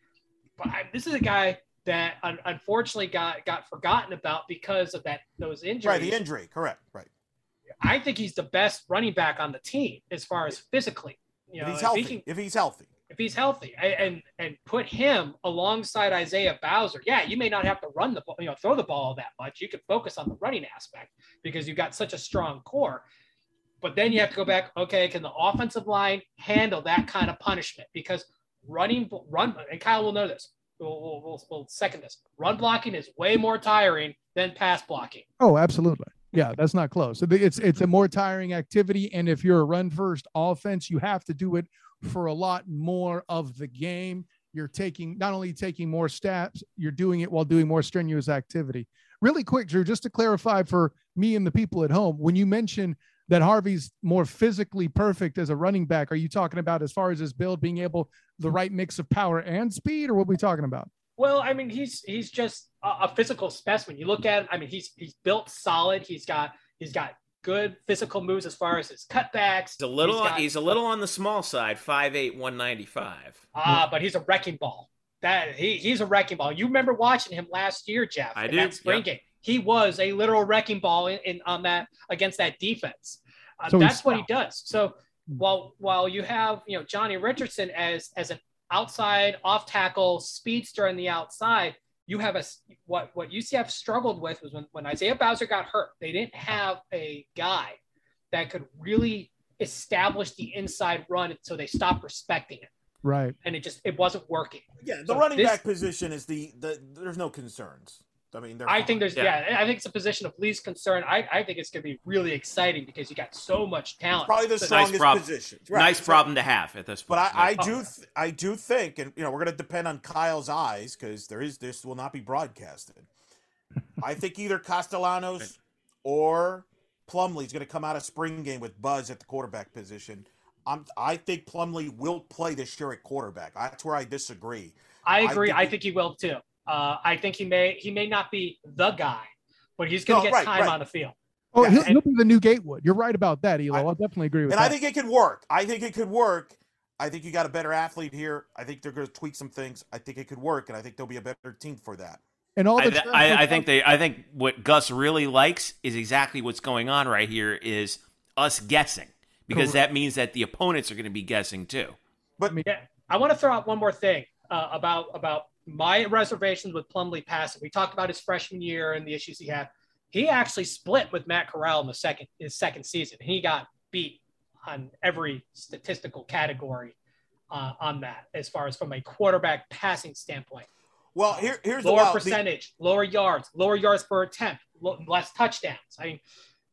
But 0.62 0.74
I, 0.74 0.84
this 0.93 1.08
is 1.08 1.13
a 1.13 1.19
guy 1.19 1.58
that 1.86 2.15
un- 2.24 2.39
unfortunately 2.45 3.08
got 3.08 3.45
got 3.45 3.67
forgotten 3.67 4.13
about 4.13 4.43
because 4.47 4.93
of 4.93 5.04
that 5.04 5.21
those 5.39 5.63
injuries. 5.63 5.86
right 5.86 6.02
the 6.02 6.12
injury. 6.12 6.50
Correct. 6.54 6.82
Right. 6.93 7.08
I 7.82 8.00
think 8.00 8.17
he's 8.17 8.36
the 8.36 8.43
best 8.43 8.84
running 8.89 9.13
back 9.13 9.39
on 9.39 9.52
the 9.52 9.60
team 9.60 10.02
as 10.12 10.26
far 10.26 10.45
as 10.45 10.60
physically. 10.71 11.17
You 11.52 11.62
know, 11.62 11.67
if 11.67 11.74
he's 11.74 11.80
if 11.80 11.82
healthy. 11.82 12.02
he 12.02 12.08
can, 12.08 12.24
if 12.28 12.38
he's 12.38 12.54
healthy. 12.54 12.86
if 13.10 13.17
he's 13.17 13.34
healthy 13.34 13.74
and, 13.82 13.93
and 13.93 14.24
and 14.39 14.58
put 14.65 14.86
him 14.86 15.36
alongside 15.43 16.13
Isaiah 16.13 16.60
Bowser, 16.62 17.02
yeah, 17.06 17.24
you 17.24 17.38
may 17.38 17.50
not 17.50 17.65
have 17.65 17.82
to 17.82 17.88
run 17.95 18.13
the 18.13 18.21
ball, 18.21 18.36
you 18.39 18.45
know, 18.45 18.56
throw 18.62 18.76
the 18.76 18.84
ball 18.84 19.15
that 19.15 19.32
much. 19.39 19.62
You 19.62 19.69
could 19.69 19.82
focus 19.88 20.17
on 20.17 20.30
the 20.30 20.38
running 20.39 20.65
aspect 20.76 21.10
because 21.43 21.67
you've 21.67 21.78
got 21.78 21.95
such 21.95 22.13
a 22.13 22.17
strong 22.17 22.62
core. 22.62 23.04
But 23.82 23.95
then 23.95 24.13
you 24.13 24.19
have 24.19 24.30
to 24.30 24.36
go 24.36 24.45
back. 24.45 24.71
Okay, 24.78 25.08
can 25.08 25.24
the 25.24 25.32
offensive 25.32 25.88
line 25.88 26.21
handle 26.38 26.84
that 26.84 27.08
kind 27.08 27.32
of 27.32 27.39
punishment? 27.39 27.89
Because 27.93 28.24
running, 28.67 29.10
run, 29.30 29.56
and 29.71 29.80
Kyle 29.80 30.04
will 30.04 30.13
know 30.13 30.28
this. 30.28 30.50
We'll, 30.80 31.21
we'll, 31.24 31.43
we'll, 31.50 31.67
second 31.69 32.02
this. 32.02 32.17
Run 32.38 32.58
blocking 32.58 32.95
is 32.95 33.10
way 33.17 33.38
more 33.38 33.58
tiring 33.58 34.15
than 34.36 34.54
pass 34.56 34.82
blocking. 34.82 35.24
Oh, 35.39 35.58
absolutely. 35.58 36.08
Yeah, 36.34 36.54
that's 36.58 36.74
not 36.74 36.89
close. 36.89 37.21
It's 37.21 37.60
it's 37.60 37.82
a 37.82 37.88
more 37.88 38.08
tiring 38.08 38.54
activity, 38.54 39.13
and 39.13 39.28
if 39.28 39.43
you're 39.43 39.60
a 39.60 39.65
run 39.65 39.89
first 39.89 40.28
offense, 40.34 40.89
you 40.89 40.97
have 40.97 41.26
to 41.26 41.34
do 41.34 41.58
it 41.58 41.67
for 42.04 42.28
a 42.28 42.34
lot 42.34 42.63
more 42.67 43.24
of 43.28 43.58
the 43.58 43.67
game. 43.67 44.26
You're 44.54 44.69
taking 44.69 45.17
not 45.17 45.34
only 45.34 45.54
taking 45.54 45.89
more 45.89 46.10
steps, 46.10 46.63
you're 46.78 46.91
doing 46.91 47.19
it 47.19 47.32
while 47.32 47.45
doing 47.45 47.67
more 47.67 47.84
strenuous 47.84 48.30
activity. 48.30 48.88
Really 49.21 49.43
quick, 49.43 49.67
Drew, 49.67 49.84
just 49.84 50.04
to 50.04 50.10
clarify 50.10 50.63
for 50.63 50.93
me 51.15 51.36
and 51.36 51.45
the 51.45 51.52
people 51.52 51.84
at 51.84 51.91
home, 51.91 52.17
when 52.17 52.36
you 52.36 52.45
mention 52.45 52.95
that 53.32 53.41
Harvey's 53.41 53.91
more 54.04 54.26
physically 54.26 54.89
perfect 54.89 55.38
as 55.38 55.50
a 55.50 55.56
running 55.56 55.86
back, 55.86 56.12
are 56.12 56.15
you 56.15 56.28
talking 56.28 56.60
about 56.60 56.82
as 56.82 56.91
far 56.91 57.12
as 57.12 57.20
his 57.20 57.32
build 57.32 57.62
being 57.62 57.78
able 57.78 58.10
the 58.39 58.52
right 58.52 58.72
mix 58.72 59.00
of 59.00 59.10
power 59.10 59.39
and 59.39 59.74
speed, 59.74 60.10
or 60.10 60.15
what 60.15 60.24
are 60.24 60.26
we 60.26 60.36
talking 60.36 60.65
about? 60.65 60.89
Well, 61.15 61.41
I 61.41 61.54
mean, 61.54 61.70
he's 61.70 62.02
he's 62.02 62.30
just 62.30 62.70
a, 62.84 62.89
a 63.04 63.13
physical 63.15 63.50
specimen. 63.50 63.98
You 63.98 64.06
look 64.06 64.26
at 64.26 64.44
him. 64.44 64.50
I 64.52 64.58
mean, 64.58 64.67
he's 64.67 64.91
he's 64.98 65.15
built 65.24 65.50
solid. 65.50 66.06
He's 66.06 66.26
got 66.26 66.52
he's 66.78 66.91
got 66.91 67.13
good 67.41 67.78
physical 67.88 68.22
moves 68.22 68.46
as 68.46 68.54
far 68.54 68.80
as 68.80 68.89
his 68.89 69.06
cutbacks. 69.10 69.76
He's 69.80 69.86
a 69.86 69.88
little. 69.88 70.20
got- 70.20 70.38
He's, 70.38 70.56
a 70.56 70.62
little 70.62 70.86
on 70.86 71.00
the 71.00 71.08
small 71.08 71.41
side. 71.41 71.78
5'8", 71.78 72.38
195. 72.38 73.15
Ah, 73.56 73.88
but 73.89 74.02
he's 74.02 74.15
a 74.15 74.20
wrecking 74.22 74.58
ball. 74.60 74.89
That 75.22 75.56
he 75.56 75.78
he's 75.78 76.02
a 76.02 76.06
wrecking 76.06 76.38
ball. 76.38 76.52
You 76.52 76.65
remember 76.65 76.94
watching 76.94 77.34
him 77.34 77.48
last 77.50 77.88
year, 77.88 78.06
Jeff? 78.06 78.34
I 78.36 78.46
in 78.46 78.52
do, 78.52 78.58
That 78.58 78.74
spring 78.74 78.98
yep. 78.98 79.06
game. 79.06 79.20
He 79.41 79.58
was 79.58 80.00
a 80.00 80.13
literal 80.13 80.44
wrecking 80.44 80.80
ball 80.80 81.08
in, 81.08 81.20
in 81.26 81.41
on 81.46 81.63
that 81.63 81.88
against 82.10 82.38
that 82.38 82.60
defense. 82.60 83.21
Uh, 83.62 83.69
So 83.69 83.80
that's 83.80 84.04
what 84.04 84.17
he 84.17 84.24
does. 84.28 84.62
So 84.65 84.95
while 85.28 85.76
while 85.78 86.08
you 86.10 86.24
have 86.24 86.62
you 86.67 86.78
know 86.78 86.84
Johnny 86.84 87.17
Richardson 87.17 87.69
as 87.71 88.10
as 88.17 88.32
an 88.32 88.39
outside 88.71 89.38
off 89.43 89.65
tackle 89.65 90.19
speedster 90.19 90.88
on 90.88 90.95
the 90.95 91.10
outside, 91.10 91.76
you 92.08 92.17
have 92.19 92.36
a 92.36 92.43
what 92.86 93.12
what 93.13 93.30
UCF 93.32 93.69
struggled 93.69 94.21
with 94.21 94.41
was 94.41 94.54
when 94.54 94.65
when 94.71 94.86
Isaiah 94.86 95.15
Bowser 95.15 95.45
got 95.45 95.65
hurt, 95.65 95.89
they 96.00 96.12
didn't 96.12 96.36
have 96.36 96.78
a 96.93 97.26
guy 97.36 97.74
that 98.32 98.50
could 98.50 98.65
really 98.80 99.32
establish 99.60 100.32
the 100.36 100.56
inside 100.56 101.06
run, 101.10 101.38
so 101.43 101.56
they 101.56 101.67
stopped 101.67 102.04
respecting 102.04 102.58
it, 102.62 102.69
Right. 103.04 103.36
and 103.45 103.56
it 103.56 103.62
just 103.63 103.80
it 103.84 103.97
wasn't 103.97 104.28
working. 104.30 104.62
Yeah, 104.84 105.02
the 105.02 105.13
So 105.13 105.19
running 105.19 105.38
this- 105.38 105.47
back 105.50 105.63
position 105.63 106.12
is 106.12 106.26
the 106.26 106.52
the. 106.58 106.80
There's 106.93 107.17
no 107.17 107.30
concerns. 107.30 108.02
I 108.34 108.39
mean, 108.39 108.58
they're 108.58 108.70
I 108.70 108.80
fine. 108.80 108.88
think 108.88 109.00
there's 109.02 109.15
Yeah. 109.15 109.46
yeah. 109.50 109.60
I 109.62 109.65
think 109.65 109.78
it's 109.78 109.86
a 109.86 109.91
position 109.91 110.26
of 110.26 110.34
least 110.38 110.63
concern. 110.63 111.04
I, 111.06 111.28
I 111.32 111.44
think 111.44 111.58
it's 111.58 111.70
going 111.70 111.84
to 111.84 111.89
be 111.89 112.00
really 112.06 112.32
exciting 112.32 112.86
because 112.86 113.10
you 113.10 113.15
got 113.15 113.36
so 113.36 113.65
much 113.67 113.98
talent. 113.98 114.28
probably 114.28 114.48
the 114.48 114.60
So- 114.60 114.65
strongest 114.67 115.00
problem. 115.00 115.20
position. 115.22 115.60
Right. 115.70 115.80
nice 115.80 115.98
So- 116.00 116.06
problem 116.06 116.36
to 116.36 116.41
have 116.41 116.76
at 116.76 116.86
this 116.86 117.02
point. 117.02 117.20
But 117.20 117.36
I, 117.36 117.50
I 117.50 117.54
do, 117.56 117.76
th- 117.84 118.08
I 118.15 118.32
do 118.32 118.56
think, 118.56 119.00
and 119.00 119.12
you 119.15 119.24
know, 119.24 119.32
we're 119.32 119.44
going 119.44 119.52
to 119.52 119.58
depend 119.58 119.88
on 119.88 120.00
Kyle's 120.00 120.50
eyes 120.50 120.96
because 120.96 121.28
there 121.28 121.41
is 121.41 121.58
this 121.58 121.84
will 121.86 121.96
not 121.96 122.13
be 122.13 122.20
broadcasted. 122.22 123.06
I 124.04 124.13
think 124.13 124.39
either 124.39 124.60
Castellanos 124.60 125.60
or 126.04 126.65
Plumlee 127.10 127.46
is 127.46 127.52
going 127.54 127.65
to 127.65 127.72
come 127.72 127.84
out 127.84 127.96
of 127.96 128.04
spring 128.04 128.44
game 128.44 128.60
with 128.62 128.82
Buzz 128.82 129.10
at 129.12 129.20
the 129.20 129.26
quarterback 129.26 129.74
position. 129.74 130.26
I'm, 130.65 130.86
I 130.96 131.17
think 131.17 131.46
Plumlee 131.48 131.96
will 131.98 132.20
play 132.22 132.54
this 132.54 132.80
year 132.80 132.91
at 132.94 133.04
quarterback. 133.04 133.54
That's 133.56 133.84
where 133.84 133.96
I 133.96 134.04
disagree. 134.04 134.74
I 135.06 135.22
I 135.22 135.32
agree. 135.32 135.48
think 135.48 135.58
I 135.58 135.65
think 135.65 135.84
he 135.84 135.91
will 135.91 136.13
too. 136.13 136.36
Uh, 136.72 136.98
I 137.04 137.18
think 137.18 137.36
he 137.36 137.44
may 137.46 137.76
he 137.80 137.92
may 137.92 138.08
not 138.08 138.32
be 138.32 138.60
the 138.64 138.92
guy, 138.92 139.24
but 139.78 139.90
he's 139.90 140.06
going 140.06 140.20
No, 140.20 140.24
to 140.24 140.30
get 140.30 140.34
right, 140.36 140.46
time 140.46 140.62
right. 140.62 140.70
on 140.70 140.80
the 140.80 140.86
field. 140.86 141.12
Oh, 141.54 141.64
Yeah, 141.64 141.70
he'll, 141.72 141.80
and- 141.82 141.90
he'll 141.90 142.02
be 142.02 142.14
the 142.16 142.24
new 142.26 142.40
Gatewood. 142.40 142.86
You're 142.86 142.96
right 142.96 143.14
about 143.14 143.42
that, 143.42 143.60
Elo. 143.60 143.78
I- 143.78 143.82
I'll 143.82 143.96
definitely 143.96 144.28
agree 144.28 144.46
with 144.46 144.54
And 144.54 144.62
that. 144.62 144.66
I 144.66 144.70
think 144.70 144.84
it 144.84 144.94
could 144.94 145.08
work. 145.08 145.44
I 145.50 145.66
think 145.66 145.84
it 145.84 145.94
could 145.94 146.10
work. 146.10 146.54
I 146.98 147.10
think 147.10 147.26
you 147.26 147.32
got 147.32 147.46
a 147.46 147.50
better 147.50 147.74
athlete 147.74 148.14
here. 148.14 148.46
I 148.56 148.64
think 148.64 148.82
they're 148.82 148.92
going 148.94 149.08
to 149.08 149.12
tweak 149.12 149.36
some 149.36 149.50
things. 149.50 149.84
I 149.92 149.98
think 149.98 150.18
it 150.18 150.28
could 150.30 150.38
work, 150.38 150.70
and 150.70 150.78
I 150.78 150.82
think 150.82 150.96
they'll 150.96 151.08
be 151.08 151.18
a 151.18 151.22
better 151.22 151.52
team 151.60 151.76
for 151.76 151.96
that. 151.98 152.20
and 152.56 152.68
all 152.70 152.80
I, 152.80 152.86
the 152.86 152.92
th- 152.92 153.06
I, 153.08 153.44
I 153.44 153.48
think 153.48 153.66
they. 153.66 153.84
I 153.84 153.98
think 153.98 154.24
what 154.34 154.64
Gus 154.64 154.92
really 154.92 155.26
likes 155.28 155.74
is 155.84 155.96
exactly 155.96 156.42
what's 156.42 156.60
going 156.62 156.88
on 156.90 157.08
right 157.08 157.28
here. 157.28 157.54
Is 157.56 158.00
us 158.38 158.60
guessing 158.62 159.08
because 159.48 159.72
Correct. 159.72 159.90
that 159.90 159.94
means 159.94 160.16
that 160.16 160.32
the 160.34 160.42
opponents 160.44 160.90
are 160.92 160.96
going 160.96 161.04
to 161.06 161.10
be 161.10 161.24
guessing 161.24 161.66
too. 161.66 161.88
But 162.40 162.54
Yeah, 162.66 162.78
I 163.10 163.18
want 163.18 163.32
to 163.34 163.38
throw 163.38 163.52
out 163.52 163.68
one 163.68 163.78
more 163.80 163.92
thing 163.92 164.24
uh, 164.50 164.70
about 164.72 165.08
about 165.14 165.48
my 165.65 166.06
reservations 166.06 166.74
with 166.74 166.89
Plumlee 166.89 167.26
passing. 167.26 167.60
We 167.62 167.69
talked 167.69 167.93
about 167.93 168.10
his 168.10 168.19
freshman 168.19 168.62
year 168.62 168.93
and 168.93 169.08
the 169.08 169.13
issues 169.13 169.38
he 169.39 169.47
had. 169.47 169.69
He 170.10 170.28
actually 170.28 170.65
split 170.65 171.12
with 171.12 171.28
Matt 171.28 171.50
Corral 171.50 171.82
in 171.82 171.88
the 171.88 171.93
second 171.93 172.28
his 172.39 172.56
second 172.56 172.86
season. 172.86 173.17
He 173.21 173.41
got 173.41 173.67
beat 173.91 174.21
on 174.67 174.91
every 175.02 175.43
statistical 175.54 176.24
category 176.24 176.95
uh, 177.50 177.74
on 177.80 178.02
that, 178.02 178.26
as 178.34 178.50
far 178.50 178.67
as 178.67 178.76
from 178.76 178.93
a 178.93 179.02
quarterback 179.02 179.69
passing 179.69 180.13
standpoint. 180.15 180.67
well, 181.15 181.34
here, 181.34 181.60
here's 181.63 181.84
lower 181.86 182.06
the- 182.06 182.12
percentage, 182.12 182.74
lower 182.80 183.04
yards, 183.04 183.50
lower 183.56 183.76
yards 183.76 184.04
per 184.04 184.24
attempt, 184.24 184.62
lo- 184.82 185.00
less 185.08 185.32
touchdowns. 185.34 185.78
I 186.00 186.06
mean, 186.06 186.19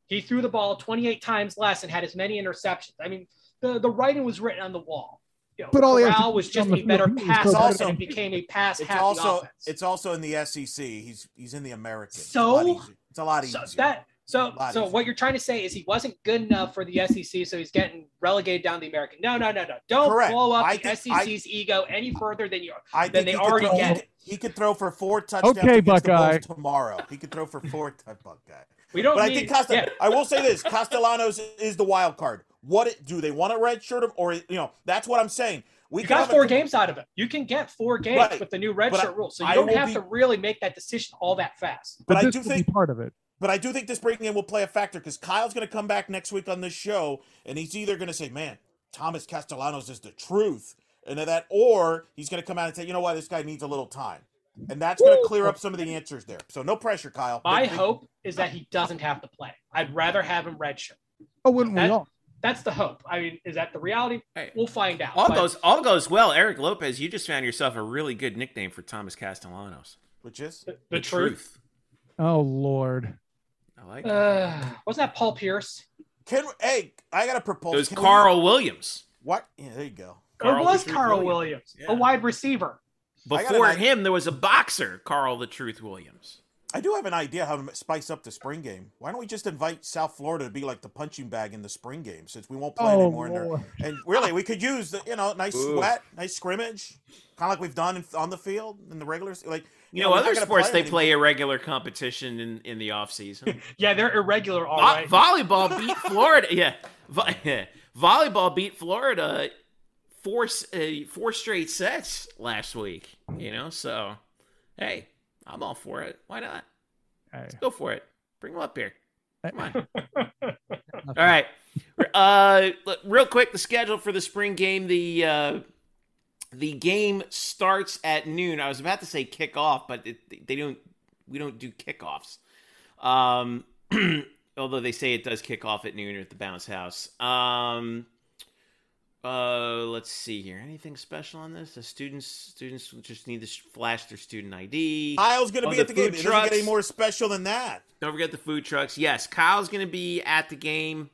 he 0.08 0.20
threw 0.20 0.40
the 0.42 0.48
ball 0.48 0.76
28 0.76 1.20
times 1.22 1.56
less 1.58 1.82
and 1.82 1.92
had 1.92 2.04
as 2.04 2.16
many 2.16 2.42
interceptions. 2.42 2.92
I 3.00 3.08
mean, 3.08 3.26
the, 3.60 3.78
the 3.78 3.90
writing 3.90 4.24
was 4.24 4.40
written 4.40 4.62
on 4.62 4.72
the 4.72 4.78
wall. 4.80 5.20
You 5.58 5.64
know, 5.64 5.70
But 5.72 5.84
all 5.84 5.96
he 5.96 6.04
Corral 6.04 6.32
was 6.32 6.48
just 6.48 6.70
a 6.70 6.82
better 6.82 7.06
field. 7.06 7.18
He's 7.18 7.28
passer 7.28 7.56
also- 7.56 7.88
and 7.88 7.98
became 7.98 8.32
a 8.32 8.42
pass 8.42 8.80
It's 8.80 8.90
also 8.90 9.38
offense. 9.38 9.52
it's 9.66 9.82
also 9.82 10.12
in 10.12 10.20
the 10.20 10.34
SEC. 10.46 10.84
He's 10.84 11.28
he's 11.34 11.54
in 11.54 11.62
the 11.62 11.72
American. 11.72 12.20
So? 12.20 12.80
it's 13.10 13.18
a 13.18 13.24
lot 13.24 13.44
easier. 13.44 13.58
A 13.58 13.60
lot 13.62 13.68
so 13.70 13.76
that 13.78 14.06
so 14.26 14.52
so 14.56 14.68
easier. 14.82 14.92
what 14.92 15.04
you're 15.06 15.14
trying 15.14 15.32
to 15.32 15.40
say 15.40 15.64
is 15.64 15.72
he 15.72 15.84
wasn't 15.88 16.14
good 16.22 16.42
enough 16.42 16.74
for 16.74 16.84
the 16.84 17.00
SEC, 17.08 17.44
so 17.46 17.58
he's 17.58 17.70
getting 17.72 18.06
relegated 18.20 18.62
down 18.62 18.78
the 18.78 18.86
American. 18.88 19.18
No, 19.20 19.36
no, 19.36 19.50
no, 19.50 19.64
no. 19.64 19.76
Don't 19.88 20.08
Correct. 20.10 20.32
blow 20.32 20.52
up 20.52 20.64
I 20.64 20.76
the 20.76 20.94
think- 20.96 21.14
I- 21.16 21.24
SEC's 21.24 21.46
ego 21.46 21.84
any 21.88 22.12
further 22.14 22.48
than 22.48 22.62
you. 22.62 22.74
I 22.94 23.08
then 23.08 23.24
think 23.24 23.26
they 23.26 23.32
he 23.32 23.38
already 23.38 23.66
throw, 23.66 23.76
get 23.78 24.08
he 24.18 24.36
could- 24.36 24.54
throw 24.54 24.74
for 24.74 24.90
four 24.92 25.22
touchdowns 25.22 25.58
Okay, 25.58 25.78
against 25.78 26.04
the 26.04 26.10
Buckeye. 26.12 26.38
tomorrow. 26.38 26.98
He 27.10 27.16
could 27.16 27.30
throw 27.32 27.46
for 27.46 27.60
four 27.60 27.90
touchdowns, 27.92 28.18
Buckeye. 28.22 28.62
We 28.94 29.02
don't 29.02 29.16
But 29.16 29.24
I 29.30 29.34
think 29.34 29.50
Costa, 29.50 29.74
yeah, 29.74 29.88
I 30.00 30.08
will 30.08 30.24
say 30.24 30.40
this: 30.40 30.62
Castellanos 30.62 31.38
is 31.58 31.76
the 31.76 31.84
wild 31.84 32.16
card. 32.16 32.42
What 32.62 32.88
it, 32.88 33.04
do 33.04 33.20
they 33.20 33.30
want 33.30 33.52
to 33.52 33.58
redshirt 33.58 34.02
him, 34.02 34.12
or 34.16 34.32
you 34.34 34.42
know? 34.50 34.72
That's 34.84 35.06
what 35.06 35.20
I'm 35.20 35.28
saying. 35.28 35.62
We 35.90 36.02
you 36.02 36.08
got 36.08 36.18
have 36.20 36.28
a- 36.30 36.32
four 36.32 36.44
games 36.46 36.74
out 36.74 36.90
of 36.90 36.98
it. 36.98 37.06
You 37.16 37.28
can 37.28 37.44
get 37.44 37.70
four 37.70 37.98
games 37.98 38.18
Right. 38.18 38.40
with 38.40 38.50
the 38.50 38.58
new 38.58 38.72
red 38.72 38.90
But 38.92 39.00
shirt 39.00 39.16
rule, 39.16 39.30
so 39.30 39.44
you 39.44 39.50
I 39.50 39.54
don't 39.54 39.72
have 39.72 39.88
be- 39.88 39.94
to 39.94 40.00
really 40.00 40.36
make 40.36 40.60
that 40.60 40.74
decision 40.74 41.16
all 41.20 41.36
that 41.36 41.58
fast. 41.58 42.04
But 42.06 42.14
But, 42.14 42.26
I 42.26 42.30
do 42.30 42.42
think- 42.42 42.66
part 42.72 42.90
of 42.90 43.00
it. 43.00 43.12
But 43.40 43.50
I 43.50 43.56
do 43.58 43.72
think 43.72 43.86
this 43.86 44.00
breaking 44.00 44.26
in 44.26 44.34
will 44.34 44.42
play 44.42 44.64
a 44.64 44.66
factor 44.66 44.98
because 44.98 45.16
Kyle's 45.16 45.54
going 45.54 45.66
to 45.66 45.72
come 45.72 45.86
back 45.86 46.10
next 46.10 46.32
week 46.32 46.48
on 46.48 46.60
this 46.60 46.72
show, 46.72 47.22
and 47.46 47.56
he's 47.56 47.76
either 47.76 47.96
going 47.96 48.08
to 48.08 48.12
say, 48.14 48.28
"Man, 48.28 48.58
Thomas 48.92 49.24
Castellanos 49.24 49.88
is 49.88 50.00
the 50.00 50.10
truth," 50.10 50.74
and 51.06 51.18
that, 51.20 51.46
or 51.48 52.08
he's 52.16 52.28
going 52.28 52.42
to 52.42 52.46
come 52.46 52.58
out 52.58 52.66
and 52.66 52.74
say, 52.76 52.84
"You 52.84 52.92
know 52.92 53.00
what? 53.00 53.14
This 53.14 53.28
guy 53.28 53.42
needs 53.42 53.62
a 53.62 53.68
little 53.68 53.86
time," 53.86 54.22
and 54.68 54.82
that's 54.82 55.00
going 55.00 55.16
to 55.22 55.28
clear 55.28 55.46
up 55.46 55.56
some 55.56 55.72
of 55.72 55.78
the 55.78 55.94
answers 55.94 56.24
there. 56.24 56.40
So 56.48 56.62
no 56.62 56.74
pressure, 56.74 57.12
Kyle. 57.12 57.40
My 57.44 57.60
Big- 57.62 57.70
big- 57.70 57.78
hope 57.78 58.10
is 58.24 58.34
that 58.36 58.50
he 58.50 58.66
doesn't 58.72 59.00
have 59.00 59.20
to 59.22 59.28
play. 59.28 59.54
I'd 59.72 59.94
rather 59.94 60.20
have 60.20 60.44
him 60.48 60.56
redshirt. 60.58 60.96
Oh, 61.44 61.52
wouldn't 61.52 61.76
we 61.76 61.80
That- 61.82 61.90
all? 61.92 62.08
That's 62.40 62.62
the 62.62 62.70
hope. 62.70 63.02
I 63.10 63.20
mean, 63.20 63.38
is 63.44 63.56
that 63.56 63.72
the 63.72 63.78
reality? 63.80 64.20
Hey, 64.34 64.52
We'll 64.54 64.66
find 64.68 65.00
out. 65.02 65.16
all 65.16 65.28
But 65.28 65.34
goes 65.34 65.54
all 65.56 65.82
goes 65.82 66.08
well. 66.08 66.32
Eric 66.32 66.58
Lopez, 66.58 67.00
you 67.00 67.08
just 67.08 67.26
found 67.26 67.44
yourself 67.44 67.74
a 67.76 67.82
really 67.82 68.14
good 68.14 68.36
nickname 68.36 68.70
for 68.70 68.82
Thomas 68.82 69.14
Castellanos. 69.16 69.96
which 70.22 70.38
is 70.40 70.60
the, 70.64 70.78
the 70.90 71.00
truth. 71.00 71.58
Oh 72.18 72.40
Lord. 72.40 73.18
I 73.80 73.84
like 73.86 74.04
it. 74.04 74.10
Uh, 74.10 74.52
wasn't 74.86 75.08
that 75.08 75.14
Paul 75.16 75.32
Pierce? 75.32 75.84
can. 76.26 76.44
Hey, 76.60 76.92
I 77.12 77.26
got 77.26 77.36
a 77.36 77.40
proposal. 77.40 77.74
It 77.74 77.78
was 77.78 77.88
Can 77.88 77.96
we- 77.98 78.02
Carl 78.04 78.42
Williams. 78.42 79.04
What? 79.22 79.46
Yeah, 79.56 79.70
there 79.74 79.84
you 79.84 79.90
go. 79.90 80.18
Carl 80.38 80.62
it 80.62 80.64
was 80.72 80.84
Carl 80.84 81.18
Williams. 81.24 81.26
Williams, 81.26 81.76
Yeah. 81.78 81.86
a 81.88 81.94
wide 81.94 82.22
receiver. 82.22 82.80
Before 83.26 83.68
him, 83.70 84.04
there 84.04 84.12
was 84.12 84.26
a 84.26 84.32
boxer, 84.32 85.02
Carl 85.04 85.36
the 85.38 85.46
Truth 85.46 85.82
Williams. 85.82 86.40
I 86.74 86.80
do 86.82 86.92
have 86.96 87.06
an 87.06 87.14
idea 87.14 87.46
how 87.46 87.56
to 87.56 87.74
spice 87.74 88.10
up 88.10 88.22
the 88.22 88.30
spring 88.30 88.60
game. 88.60 88.90
Why 88.98 89.10
don't 89.10 89.18
we 89.20 89.26
just 89.26 89.46
invite 89.46 89.86
South 89.86 90.16
Florida 90.18 90.44
to 90.44 90.50
be 90.50 90.60
like 90.60 90.82
the 90.82 90.88
punching 90.90 91.28
bag 91.28 91.54
in 91.54 91.62
the 91.62 91.68
spring 91.68 92.02
game 92.02 92.28
since 92.28 92.50
we 92.50 92.58
won't 92.58 92.76
play 92.76 92.92
Oh, 92.94 93.00
anymore? 93.00 93.26
In 93.26 93.32
there. 93.32 93.64
And 93.84 93.96
really, 94.06 94.32
we 94.32 94.42
could 94.42 94.62
use 94.62 94.90
the 94.90 95.00
you 95.06 95.16
know 95.16 95.32
nice 95.32 95.54
Ooh. 95.56 95.76
sweat, 95.76 96.02
nice 96.16 96.34
scrimmage, 96.34 96.98
kind 97.36 97.50
of 97.50 97.58
like 97.58 97.60
we've 97.60 97.74
done 97.74 97.96
in, 97.96 98.04
on 98.14 98.28
the 98.28 98.36
field 98.36 98.78
in 98.90 98.98
the 98.98 99.06
regulars. 99.06 99.46
Like 99.46 99.64
You 99.92 100.02
know, 100.02 100.10
we're 100.10 100.18
other 100.18 100.34
sports 100.34 100.68
play 100.68 100.82
they 100.82 100.90
play 100.90 101.10
irregular 101.12 101.58
competition 101.58 102.38
in, 102.38 102.60
in 102.64 102.78
the 102.78 102.90
off 102.90 103.12
season. 103.12 103.62
Yeah, 103.78 103.94
they're 103.94 104.12
irregular, 104.14 104.66
all 104.66 104.76
Vo- 104.76 104.82
right. 104.84 105.08
Volleyball 105.08 105.78
beat 105.78 105.96
Florida. 106.12 106.48
Yeah, 106.54 106.74
Vo- 107.08 107.22
volleyball 107.96 108.54
beat 108.54 108.76
Florida 108.78 109.48
four 110.22 110.44
s- 110.44 110.66
uh, 110.74 111.06
four 111.10 111.32
straight 111.32 111.70
sets 111.70 112.28
last 112.38 112.74
week. 112.76 113.08
You 113.38 113.52
know, 113.52 113.70
so 113.70 114.16
hey, 114.78 115.08
I'm 115.48 115.62
all 115.62 115.74
for 115.74 116.02
it. 116.02 116.18
Why 116.26 116.40
not? 116.40 116.64
Hey. 117.32 117.48
Go 117.60 117.70
for 117.70 117.92
it. 117.92 118.04
Bring 118.40 118.52
them 118.52 118.62
up 118.62 118.76
here. 118.76 118.92
Come 119.44 119.60
on. 119.60 119.86
All 121.08 121.14
right. 121.16 121.46
Uh, 122.14 122.70
real 123.04 123.26
quick, 123.26 123.52
the 123.52 123.58
schedule 123.58 123.98
for 123.98 124.12
the 124.12 124.20
spring 124.20 124.54
game. 124.54 124.86
The 124.86 125.24
uh, 125.24 125.58
the 126.52 126.72
game 126.72 127.22
starts 127.28 127.98
at 128.02 128.26
noon. 128.26 128.60
I 128.60 128.68
was 128.68 128.80
about 128.80 129.00
to 129.00 129.06
say 129.06 129.24
kickoff, 129.24 129.82
but 129.88 130.06
it, 130.06 130.46
they 130.46 130.56
don't. 130.56 130.78
We 131.28 131.38
don't 131.38 131.58
do 131.58 131.70
kickoffs. 131.70 132.38
Um, 133.00 133.64
although 134.56 134.80
they 134.80 134.92
say 134.92 135.14
it 135.14 135.24
does 135.24 135.42
kick 135.42 135.64
off 135.64 135.84
at 135.84 135.94
noon 135.94 136.16
at 136.16 136.30
the 136.30 136.36
bounce 136.36 136.66
house. 136.66 137.10
Um, 137.20 138.06
uh, 139.24 139.84
let's 139.86 140.10
see 140.10 140.42
here. 140.42 140.60
Anything 140.62 140.96
special 140.96 141.40
on 141.40 141.52
this? 141.52 141.74
The 141.74 141.82
students 141.82 142.26
students 142.26 142.88
just 143.02 143.26
need 143.26 143.40
to 143.40 143.46
flash 143.46 144.04
their 144.06 144.18
student 144.18 144.54
ID. 144.54 145.16
Kyle's 145.18 145.50
going 145.50 145.62
to 145.62 145.68
Oh, 145.68 145.70
be 145.70 145.76
the 145.76 145.82
at 145.82 145.88
the 145.88 145.94
game. 145.94 146.12
food 146.12 146.20
It 146.20 146.22
doesn't 146.22 146.44
get 146.44 146.52
any 146.52 146.62
more 146.62 146.82
special 146.82 147.28
than 147.28 147.44
that. 147.44 147.82
Don't 148.00 148.12
forget 148.12 148.30
the 148.30 148.38
food 148.38 148.64
trucks. 148.64 148.96
Yes, 148.96 149.26
Kyle's 149.26 149.68
going 149.68 149.84
to 149.84 149.90
be 149.90 150.22
at 150.22 150.48
the 150.48 150.56
game. 150.56 151.10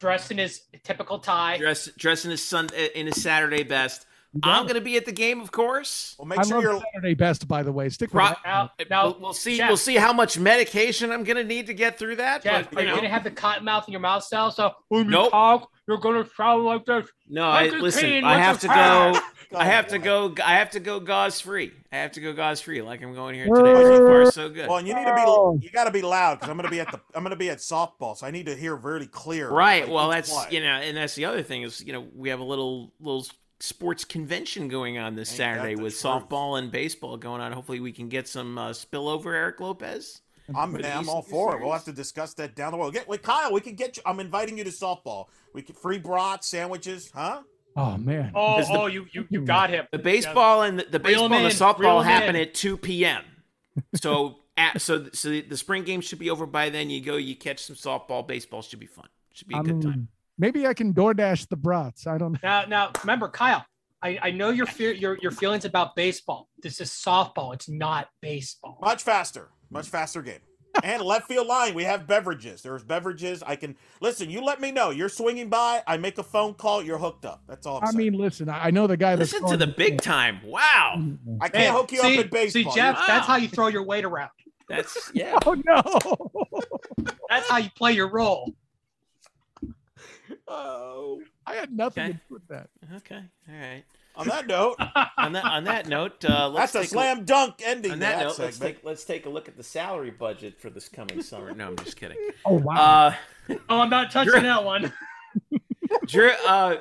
Dressed 0.00 0.30
in 0.30 0.38
his 0.38 0.62
typical 0.84 1.18
tie. 1.20 1.56
dressed 1.56 1.96
dressed 1.96 2.24
in 2.26 2.30
his 2.30 2.42
sun 2.42 2.68
in 2.94 3.06
his 3.06 3.22
Saturday 3.22 3.62
best. 3.62 4.06
I'm 4.42 4.64
going 4.64 4.74
to 4.74 4.80
be 4.80 4.96
at 4.96 5.04
the 5.06 5.12
game, 5.12 5.40
of 5.40 5.50
course. 5.52 6.14
Well, 6.18 6.26
make 6.26 6.38
I 6.38 6.42
sure 6.42 6.54
love 6.56 6.62
you're. 6.62 6.82
Saturday 6.94 7.14
best, 7.14 7.46
by 7.48 7.62
the 7.62 7.72
way. 7.72 7.88
Stick 7.88 8.08
with 8.12 8.20
Pro- 8.20 8.28
that. 8.28 8.38
Now, 8.44 8.70
now 8.90 9.04
we'll, 9.06 9.20
we'll 9.20 9.32
see. 9.32 9.56
Jeff, 9.56 9.68
We'll 9.68 9.76
see 9.76 9.96
how 9.96 10.12
much 10.12 10.38
medication 10.38 11.10
I'm 11.12 11.24
going 11.24 11.36
to 11.36 11.44
need 11.44 11.66
to 11.66 11.74
get 11.74 11.98
through 11.98 12.16
that. 12.16 12.42
Jeff, 12.42 12.70
but, 12.70 12.78
are 12.78 12.82
you 12.82 12.90
you 12.90 12.96
gonna 12.96 13.08
have 13.08 13.24
the 13.24 13.30
cotton 13.30 13.64
mouth 13.64 13.86
in 13.88 13.92
your 13.92 14.00
mouth 14.00 14.24
style? 14.24 14.50
So 14.50 14.74
when 14.88 15.08
Nope. 15.08 15.24
you 15.26 15.30
talk, 15.30 15.70
you're 15.88 15.98
gonna 15.98 16.26
sound 16.36 16.64
like 16.64 16.84
this. 16.84 17.06
no, 17.28 17.42
I 17.44 17.68
listen. 17.68 18.24
I 18.24 18.38
have 18.38 18.60
to 18.60 18.66
plan? 18.66 19.14
go. 19.14 19.20
I 19.56 19.64
have 19.66 19.86
to 19.88 19.98
go. 19.98 20.34
I 20.44 20.54
have 20.56 20.70
to 20.70 20.80
go 20.80 20.98
gauze 20.98 21.40
free. 21.40 21.72
I 21.92 21.98
have 21.98 22.10
to 22.12 22.20
go 22.20 22.32
gauze 22.32 22.60
free, 22.60 22.82
like 22.82 23.00
I'm 23.02 23.14
going 23.14 23.36
here 23.36 23.46
today. 23.46 23.74
So 23.74 23.98
far, 24.06 24.30
so 24.32 24.48
good. 24.48 24.68
Well, 24.68 24.78
and 24.78 24.88
you 24.88 24.94
need 24.94 25.04
to 25.04 25.14
be. 25.14 25.64
You 25.64 25.70
got 25.70 25.84
to 25.84 25.92
be 25.92 26.02
loud 26.02 26.34
because 26.40 26.50
I'm 26.50 26.56
going 26.56 26.64
to 26.64 26.70
be 26.70 26.80
at 26.80 26.90
the. 26.90 27.00
I'm 27.14 27.22
going 27.22 27.30
to 27.30 27.36
be 27.36 27.50
at 27.50 27.58
softball, 27.58 28.16
so 28.16 28.26
I 28.26 28.32
need 28.32 28.46
to 28.46 28.56
hear 28.56 28.76
very 28.76 29.06
clear. 29.06 29.48
Right. 29.48 29.84
like, 29.84 29.92
Well, 29.92 30.08
that's 30.08 30.32
play. 30.32 30.48
you 30.50 30.60
know, 30.60 30.66
and 30.66 30.96
that's 30.96 31.14
the 31.14 31.26
other 31.26 31.44
thing 31.44 31.62
is 31.62 31.80
you 31.84 31.92
know 31.92 32.04
we 32.16 32.30
have 32.30 32.40
a 32.40 32.44
little 32.44 32.92
little 32.98 33.24
sports 33.60 34.04
convention 34.04 34.68
going 34.68 34.98
on 34.98 35.14
this 35.14 35.30
Ain't 35.30 35.36
Saturday 35.38 35.74
with 35.76 35.98
truth. 35.98 36.02
softball 36.02 36.58
and 36.58 36.70
baseball 36.70 37.16
going 37.16 37.40
on. 37.40 37.52
Hopefully, 37.52 37.80
we 37.80 37.92
can 37.92 38.08
get 38.08 38.28
some 38.28 38.58
uh, 38.58 38.70
spillover. 38.70 39.34
Eric 39.34 39.60
Lopez. 39.60 40.20
I'm, 40.54 40.72
But 40.72 40.84
I'm 40.86 41.08
all 41.08 41.22
he's 41.22 41.30
for 41.30 41.56
it. 41.56 41.60
We'll 41.62 41.72
have 41.72 41.84
to 41.86 41.92
discuss 41.92 42.34
that 42.34 42.54
down 42.54 42.70
the 42.72 42.78
road. 42.78 42.92
Get 42.94 43.08
with 43.08 43.22
Kyle. 43.22 43.52
We 43.52 43.60
can 43.60 43.74
get 43.74 43.96
you. 43.96 44.02
I'm 44.06 44.20
inviting 44.20 44.56
you 44.56 44.62
to 44.64 44.70
softball. 44.70 45.26
We 45.52 45.62
can 45.62 45.74
free 45.74 45.98
brats, 45.98 46.46
sandwiches, 46.46 47.10
huh? 47.12 47.42
Oh 47.76 47.96
man. 47.98 48.30
Oh, 48.34 48.60
Is 48.60 48.68
the- 48.68 48.74
oh, 48.78 48.86
you, 48.86 49.06
you, 49.12 49.26
you 49.28 49.40
got 49.42 49.70
him. 49.70 49.86
The 49.90 49.98
baseball 49.98 50.62
and 50.62 50.78
the, 50.78 50.84
the 50.84 51.00
Reel 51.00 51.24
'em 51.24 51.30
baseball 51.30 51.32
and 51.32 51.32
the 51.32 51.36
in, 51.38 51.44
reel 51.44 51.52
softball 51.52 52.00
'em 52.00 52.06
happen 52.06 52.36
in. 52.36 52.42
at 52.42 52.54
two 52.54 52.76
p.m. 52.78 53.22
So 53.96 54.36
at, 54.56 54.80
so 54.80 55.08
so 55.12 55.30
the, 55.30 55.40
the 55.42 55.56
spring 55.56 55.82
game 55.82 56.00
should 56.00 56.18
be 56.20 56.30
over 56.30 56.46
by 56.46 56.70
then. 56.70 56.90
You 56.90 57.02
go, 57.02 57.16
you 57.16 57.34
catch 57.36 57.58
some 57.64 57.76
softball, 57.76 58.26
baseball 58.26 58.62
should 58.62 58.78
be 58.80 58.86
fun. 58.86 59.08
Should 59.32 59.48
be 59.48 59.56
a 59.56 59.58
I 59.58 59.62
good 59.62 59.82
time. 59.82 60.08
Mean, 60.38 60.52
maybe 60.52 60.66
I 60.66 60.74
can 60.74 60.92
DoorDash 60.94 61.48
the 61.48 61.56
brats. 61.56 62.06
I 62.06 62.18
don't 62.18 62.32
know. 62.32 62.38
Now, 62.42 62.64
now, 62.66 62.90
remember, 63.02 63.28
Kyle. 63.28 63.64
I, 64.02 64.18
I 64.22 64.30
know 64.30 64.50
your 64.50 64.66
fear, 64.66 64.92
your 64.92 65.18
your 65.22 65.30
feelings 65.30 65.64
about 65.64 65.96
baseball. 65.96 66.48
This 66.62 66.80
is 66.82 66.90
softball. 66.90 67.54
It's 67.54 67.68
not 67.68 68.08
baseball. 68.20 68.78
Much 68.82 69.02
faster, 69.02 69.48
much 69.70 69.88
faster 69.88 70.20
game. 70.20 70.40
and 70.84 71.00
left 71.00 71.26
field 71.26 71.46
line, 71.46 71.72
we 71.74 71.82
have 71.84 72.06
beverages. 72.06 72.60
There's 72.60 72.84
beverages. 72.84 73.42
I 73.42 73.56
can 73.56 73.74
listen. 74.02 74.28
You 74.28 74.42
let 74.44 74.60
me 74.60 74.70
know. 74.70 74.90
You're 74.90 75.08
swinging 75.08 75.48
by. 75.48 75.82
I 75.86 75.96
make 75.96 76.18
a 76.18 76.22
phone 76.22 76.52
call. 76.52 76.82
You're 76.82 76.98
hooked 76.98 77.24
up. 77.24 77.42
That's 77.48 77.66
all. 77.66 77.78
I'm 77.78 77.84
I 77.84 77.86
saying. 77.92 78.12
mean, 78.12 78.20
listen, 78.20 78.50
I 78.50 78.66
I 78.66 78.70
know 78.70 78.86
the 78.86 78.98
guy 78.98 79.16
that's 79.16 79.32
Listen 79.32 79.48
to 79.48 79.56
the 79.56 79.66
big 79.66 80.02
time. 80.02 80.40
Wow, 80.44 81.02
I 81.40 81.48
can't 81.48 81.54
Man, 81.64 81.72
hook 81.72 81.90
you 81.90 81.98
see, 82.02 82.18
up 82.18 82.24
in 82.26 82.30
baseball. 82.30 82.72
See, 82.72 82.78
Jeff, 82.78 82.96
Wow. 82.96 83.04
that's 83.08 83.26
how 83.26 83.36
you 83.36 83.48
throw 83.48 83.68
your 83.68 83.84
weight 83.84 84.04
around. 84.04 84.30
that's 84.68 85.10
yeah. 85.14 85.38
Oh 85.46 85.54
no. 85.54 85.82
That's 87.30 87.48
how 87.48 87.56
you 87.56 87.70
play 87.76 87.92
your 87.92 88.10
role. 88.10 88.52
Oh. 90.48 91.20
I 91.46 91.54
had 91.54 91.72
nothing 91.72 92.02
Okay. 92.04 92.12
to 92.12 92.18
do 92.28 92.34
with 92.34 92.48
that. 92.48 92.68
Okay, 92.96 93.20
all 93.48 93.54
right. 93.54 93.84
On 94.16 94.26
that 94.28 94.46
note, 94.46 94.76
On 95.18 95.32
that 95.32 95.44
on 95.44 95.64
that 95.64 95.88
note, 95.88 96.24
uh, 96.24 96.48
let's 96.48 96.72
that's 96.72 96.74
a 96.74 96.80
take 96.80 96.88
slam 96.90 97.24
dunk 97.24 97.56
ending. 97.64 97.92
On 97.92 97.98
that 97.98 98.18
that 98.18 98.24
note, 98.28 98.38
let's 98.38 98.58
take 98.58 98.82
let's 98.84 99.04
take 99.04 99.26
a 99.26 99.28
look 99.28 99.46
at 99.48 99.56
the 99.58 99.62
salary 99.62 100.10
budget 100.10 100.58
for 100.58 100.70
this 100.70 100.88
coming 100.88 101.20
summer. 101.22 101.52
No, 101.52 101.66
I'm 101.68 101.76
just 101.76 101.96
kidding. 101.96 102.16
Oh 102.46 102.54
wow. 102.54 102.74
Uh, 103.08 103.14
Oh, 103.68 103.80
I'm 103.80 103.90
not 103.90 104.10
touching 104.10 104.32
Drew- 104.32 104.40
that 104.42 104.64
one. 104.64 104.92
Drew, 106.06 106.30
uh, 106.48 106.76